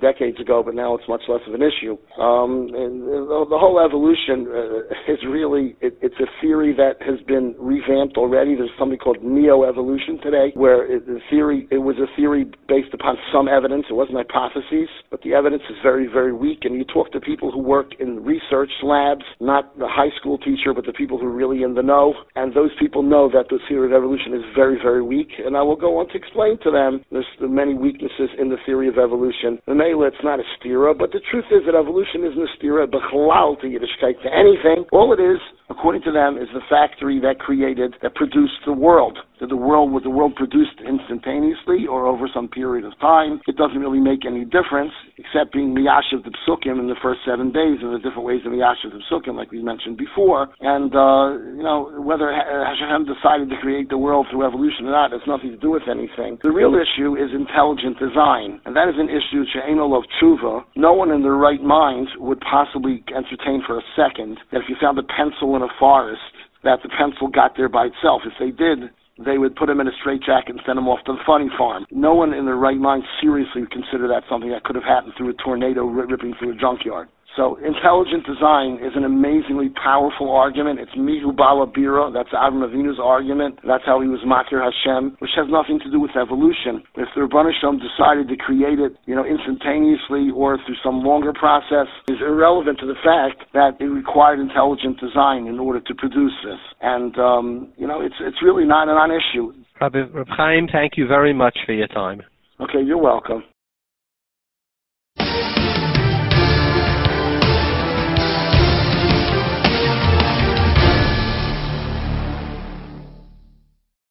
decades 0.00 0.38
ago, 0.38 0.62
but 0.64 0.76
now 0.76 0.94
it's 0.94 1.08
much 1.08 1.22
less 1.26 1.40
of 1.48 1.54
an 1.54 1.62
issue. 1.62 1.98
Um, 2.22 2.70
and 2.70 3.02
the, 3.02 3.46
the 3.50 3.58
whole 3.58 3.82
evolution 3.82 4.46
uh, 4.46 5.10
is 5.12 5.18
really, 5.26 5.74
it, 5.80 5.98
it's 6.00 6.14
a 6.22 6.30
theory 6.40 6.72
that 6.78 7.02
has 7.02 7.18
been 7.26 7.56
revamped 7.58 8.16
already. 8.16 8.54
There's 8.54 8.70
something 8.78 8.98
called 8.98 9.18
neo-evolution 9.22 10.20
today, 10.22 10.52
where 10.54 10.86
it, 10.86 11.06
the 11.06 11.18
theory, 11.30 11.66
it 11.72 11.78
was 11.78 11.96
a 11.98 12.06
theory 12.14 12.46
based 12.68 12.94
upon 12.94 13.16
some 13.32 13.48
evidence. 13.48 13.86
It 13.90 13.94
wasn't 13.94 14.18
hypotheses, 14.18 14.88
but 15.10 15.20
the 15.22 15.34
evidence 15.34 15.62
is 15.68 15.76
very, 15.82 16.06
very 16.06 16.32
weak. 16.32 16.60
And 16.62 16.76
you 16.76 16.84
talk 16.84 17.10
to 17.10 17.20
people 17.20 17.50
who 17.50 17.58
work 17.58 17.90
in 17.98 18.22
research 18.22 18.70
labs, 18.84 19.24
not 19.40 19.76
the 19.78 19.88
high 19.90 20.14
school 20.20 20.38
teacher, 20.38 20.72
but 20.74 20.86
the 20.86 20.92
people 20.92 21.18
who 21.18 21.26
are 21.26 21.34
really 21.34 21.64
in 21.64 21.74
the 21.74 21.82
know, 21.82 22.14
and 22.36 22.54
those 22.54 22.70
people 22.78 23.02
know 23.02 23.28
that 23.34 23.50
the 23.50 23.58
theory 23.68 23.90
of 23.90 23.92
evolution 23.92 24.32
is 24.32 24.46
very, 24.54 24.78
very 24.80 25.02
weak. 25.02 25.30
And 25.44 25.56
I 25.56 25.62
will 25.62 25.74
go 25.74 25.98
on 25.98 26.06
to 26.10 26.14
explain 26.14 26.51
explain 26.52 26.72
to 26.72 26.76
them 26.76 27.04
there's 27.10 27.26
many 27.40 27.74
weaknesses 27.74 28.30
in 28.38 28.48
the 28.48 28.56
theory 28.66 28.88
of 28.88 28.98
evolution. 28.98 29.58
The 29.66 29.74
Mela, 29.74 30.08
it's 30.08 30.24
not 30.24 30.40
a 30.40 30.44
stira, 30.58 30.96
but 30.96 31.12
the 31.12 31.20
truth 31.30 31.44
is 31.50 31.64
that 31.66 31.74
evolution 31.74 32.24
isn't 32.24 32.40
a 32.40 32.50
stira, 32.58 32.86
bechalal 32.86 33.60
to 33.60 33.66
Yiddishkeit, 33.66 34.22
to 34.22 34.30
anything. 34.32 34.84
All 34.92 35.12
it 35.12 35.20
is, 35.20 35.40
according 35.70 36.02
to 36.02 36.12
them, 36.12 36.36
is 36.36 36.48
the 36.52 36.62
factory 36.68 37.20
that 37.20 37.38
created, 37.38 37.94
that 38.02 38.14
produced 38.14 38.60
the 38.66 38.72
world. 38.72 39.18
That 39.40 39.48
the 39.48 39.58
world 39.58 39.90
was 39.90 40.04
the 40.04 40.10
world 40.10 40.36
produced 40.36 40.78
instantaneously 40.86 41.90
or 41.90 42.06
over 42.06 42.30
some 42.30 42.46
period 42.46 42.86
of 42.86 42.94
time. 43.00 43.42
It 43.48 43.56
doesn't 43.56 43.80
really 43.80 43.98
make 43.98 44.22
any 44.22 44.44
difference, 44.46 44.94
except 45.18 45.50
being 45.52 45.74
miyashiv 45.74 46.22
the 46.22 46.30
psukim 46.46 46.78
in 46.78 46.86
the 46.86 46.94
first 47.02 47.26
seven 47.26 47.50
days, 47.50 47.82
and 47.82 47.90
the 47.90 47.98
different 47.98 48.22
ways 48.22 48.46
of 48.46 48.52
miyashiv 48.54 48.94
the 48.94 49.02
psukim, 49.10 49.34
like 49.34 49.50
we 49.50 49.60
mentioned 49.60 49.98
before. 49.98 50.46
And 50.60 50.94
uh, 50.94 51.42
you 51.58 51.64
know 51.66 51.90
whether 52.06 52.30
Hashem 52.30 53.02
decided 53.10 53.50
to 53.50 53.58
create 53.58 53.88
the 53.90 53.98
world 53.98 54.30
through 54.30 54.46
evolution 54.46 54.86
or 54.86 54.94
not 54.94 55.10
has 55.10 55.26
nothing 55.26 55.50
to 55.50 55.58
do 55.58 55.70
with 55.70 55.90
anything. 55.90 56.38
The 56.42 56.50
real 56.50 56.74
issue 56.74 57.14
is 57.14 57.30
intelligent 57.32 58.00
design, 58.00 58.60
and 58.66 58.74
that 58.74 58.88
is 58.88 58.96
an 58.98 59.08
issue 59.08 59.44
she'enol 59.46 59.96
of 59.96 60.02
tshuva. 60.18 60.64
No 60.74 60.92
one 60.92 61.12
in 61.12 61.22
their 61.22 61.36
right 61.38 61.62
mind 61.62 62.08
would 62.18 62.40
possibly 62.40 63.04
entertain 63.14 63.62
for 63.64 63.78
a 63.78 63.82
second 63.94 64.40
that 64.50 64.62
if 64.62 64.68
you 64.68 64.74
found 64.80 64.98
a 64.98 65.04
pencil 65.04 65.54
in 65.54 65.62
a 65.62 65.68
forest, 65.78 66.34
that 66.64 66.82
the 66.82 66.88
pencil 66.88 67.28
got 67.28 67.56
there 67.56 67.68
by 67.68 67.86
itself. 67.86 68.22
If 68.26 68.34
they 68.40 68.50
did, 68.50 68.90
they 69.24 69.38
would 69.38 69.54
put 69.54 69.70
him 69.70 69.78
in 69.78 69.86
a 69.86 69.92
straitjacket 70.00 70.50
and 70.50 70.60
send 70.66 70.78
him 70.78 70.88
off 70.88 71.04
to 71.06 71.12
the 71.12 71.22
funny 71.24 71.48
farm. 71.56 71.86
No 71.92 72.14
one 72.14 72.34
in 72.34 72.44
their 72.44 72.56
right 72.56 72.78
mind 72.78 73.04
seriously 73.20 73.62
would 73.62 73.70
consider 73.70 74.08
that 74.08 74.24
something 74.28 74.50
that 74.50 74.64
could 74.64 74.74
have 74.74 74.84
happened 74.84 75.14
through 75.16 75.30
a 75.30 75.34
tornado 75.34 75.84
ripping 75.84 76.34
through 76.40 76.52
a 76.52 76.56
junkyard. 76.56 77.08
So 77.36 77.56
intelligent 77.64 78.26
design 78.26 78.78
is 78.84 78.92
an 78.94 79.04
amazingly 79.04 79.70
powerful 79.70 80.30
argument. 80.30 80.80
It's 80.80 80.94
mihu 80.96 81.32
bala 81.32 81.66
bira. 81.66 82.12
That's 82.12 82.30
Avram 82.30 82.62
Avinu's 82.62 83.00
argument. 83.02 83.58
That's 83.66 83.84
how 83.86 84.00
he 84.00 84.08
was 84.08 84.20
makir 84.20 84.60
Hashem, 84.60 85.16
which 85.18 85.32
has 85.36 85.46
nothing 85.48 85.80
to 85.80 85.90
do 85.90 85.98
with 85.98 86.12
evolution. 86.16 86.84
If 86.94 87.08
the 87.14 87.24
Ribono 87.24 87.50
Shel 87.58 87.72
Olam 87.72 87.80
decided 87.80 88.28
to 88.28 88.36
create 88.36 88.78
it, 88.78 88.92
you 89.06 89.14
know, 89.14 89.24
instantaneously 89.24 90.30
or 90.34 90.58
through 90.66 90.76
some 90.84 91.02
longer 91.02 91.32
process, 91.32 91.88
is 92.08 92.20
irrelevant 92.20 92.78
to 92.80 92.86
the 92.86 92.98
fact 93.00 93.48
that 93.54 93.80
it 93.80 93.88
required 93.88 94.38
intelligent 94.38 95.00
design 95.00 95.46
in 95.46 95.58
order 95.58 95.80
to 95.80 95.94
produce 95.94 96.34
this. 96.44 96.60
And 96.80 97.16
um, 97.18 97.72
you 97.76 97.86
know, 97.86 98.00
it's 98.00 98.16
it's 98.20 98.42
really 98.42 98.64
not 98.64 98.88
a 98.88 98.94
non-issue. 98.94 99.52
Rabbi 99.80 99.98
Reb 100.12 100.28
Chaim, 100.28 100.68
thank 100.70 100.96
you 100.96 101.06
very 101.06 101.32
much 101.32 101.56
for 101.64 101.72
your 101.72 101.88
time. 101.88 102.22
Okay, 102.60 102.82
you're 102.84 102.98
welcome. 103.02 103.42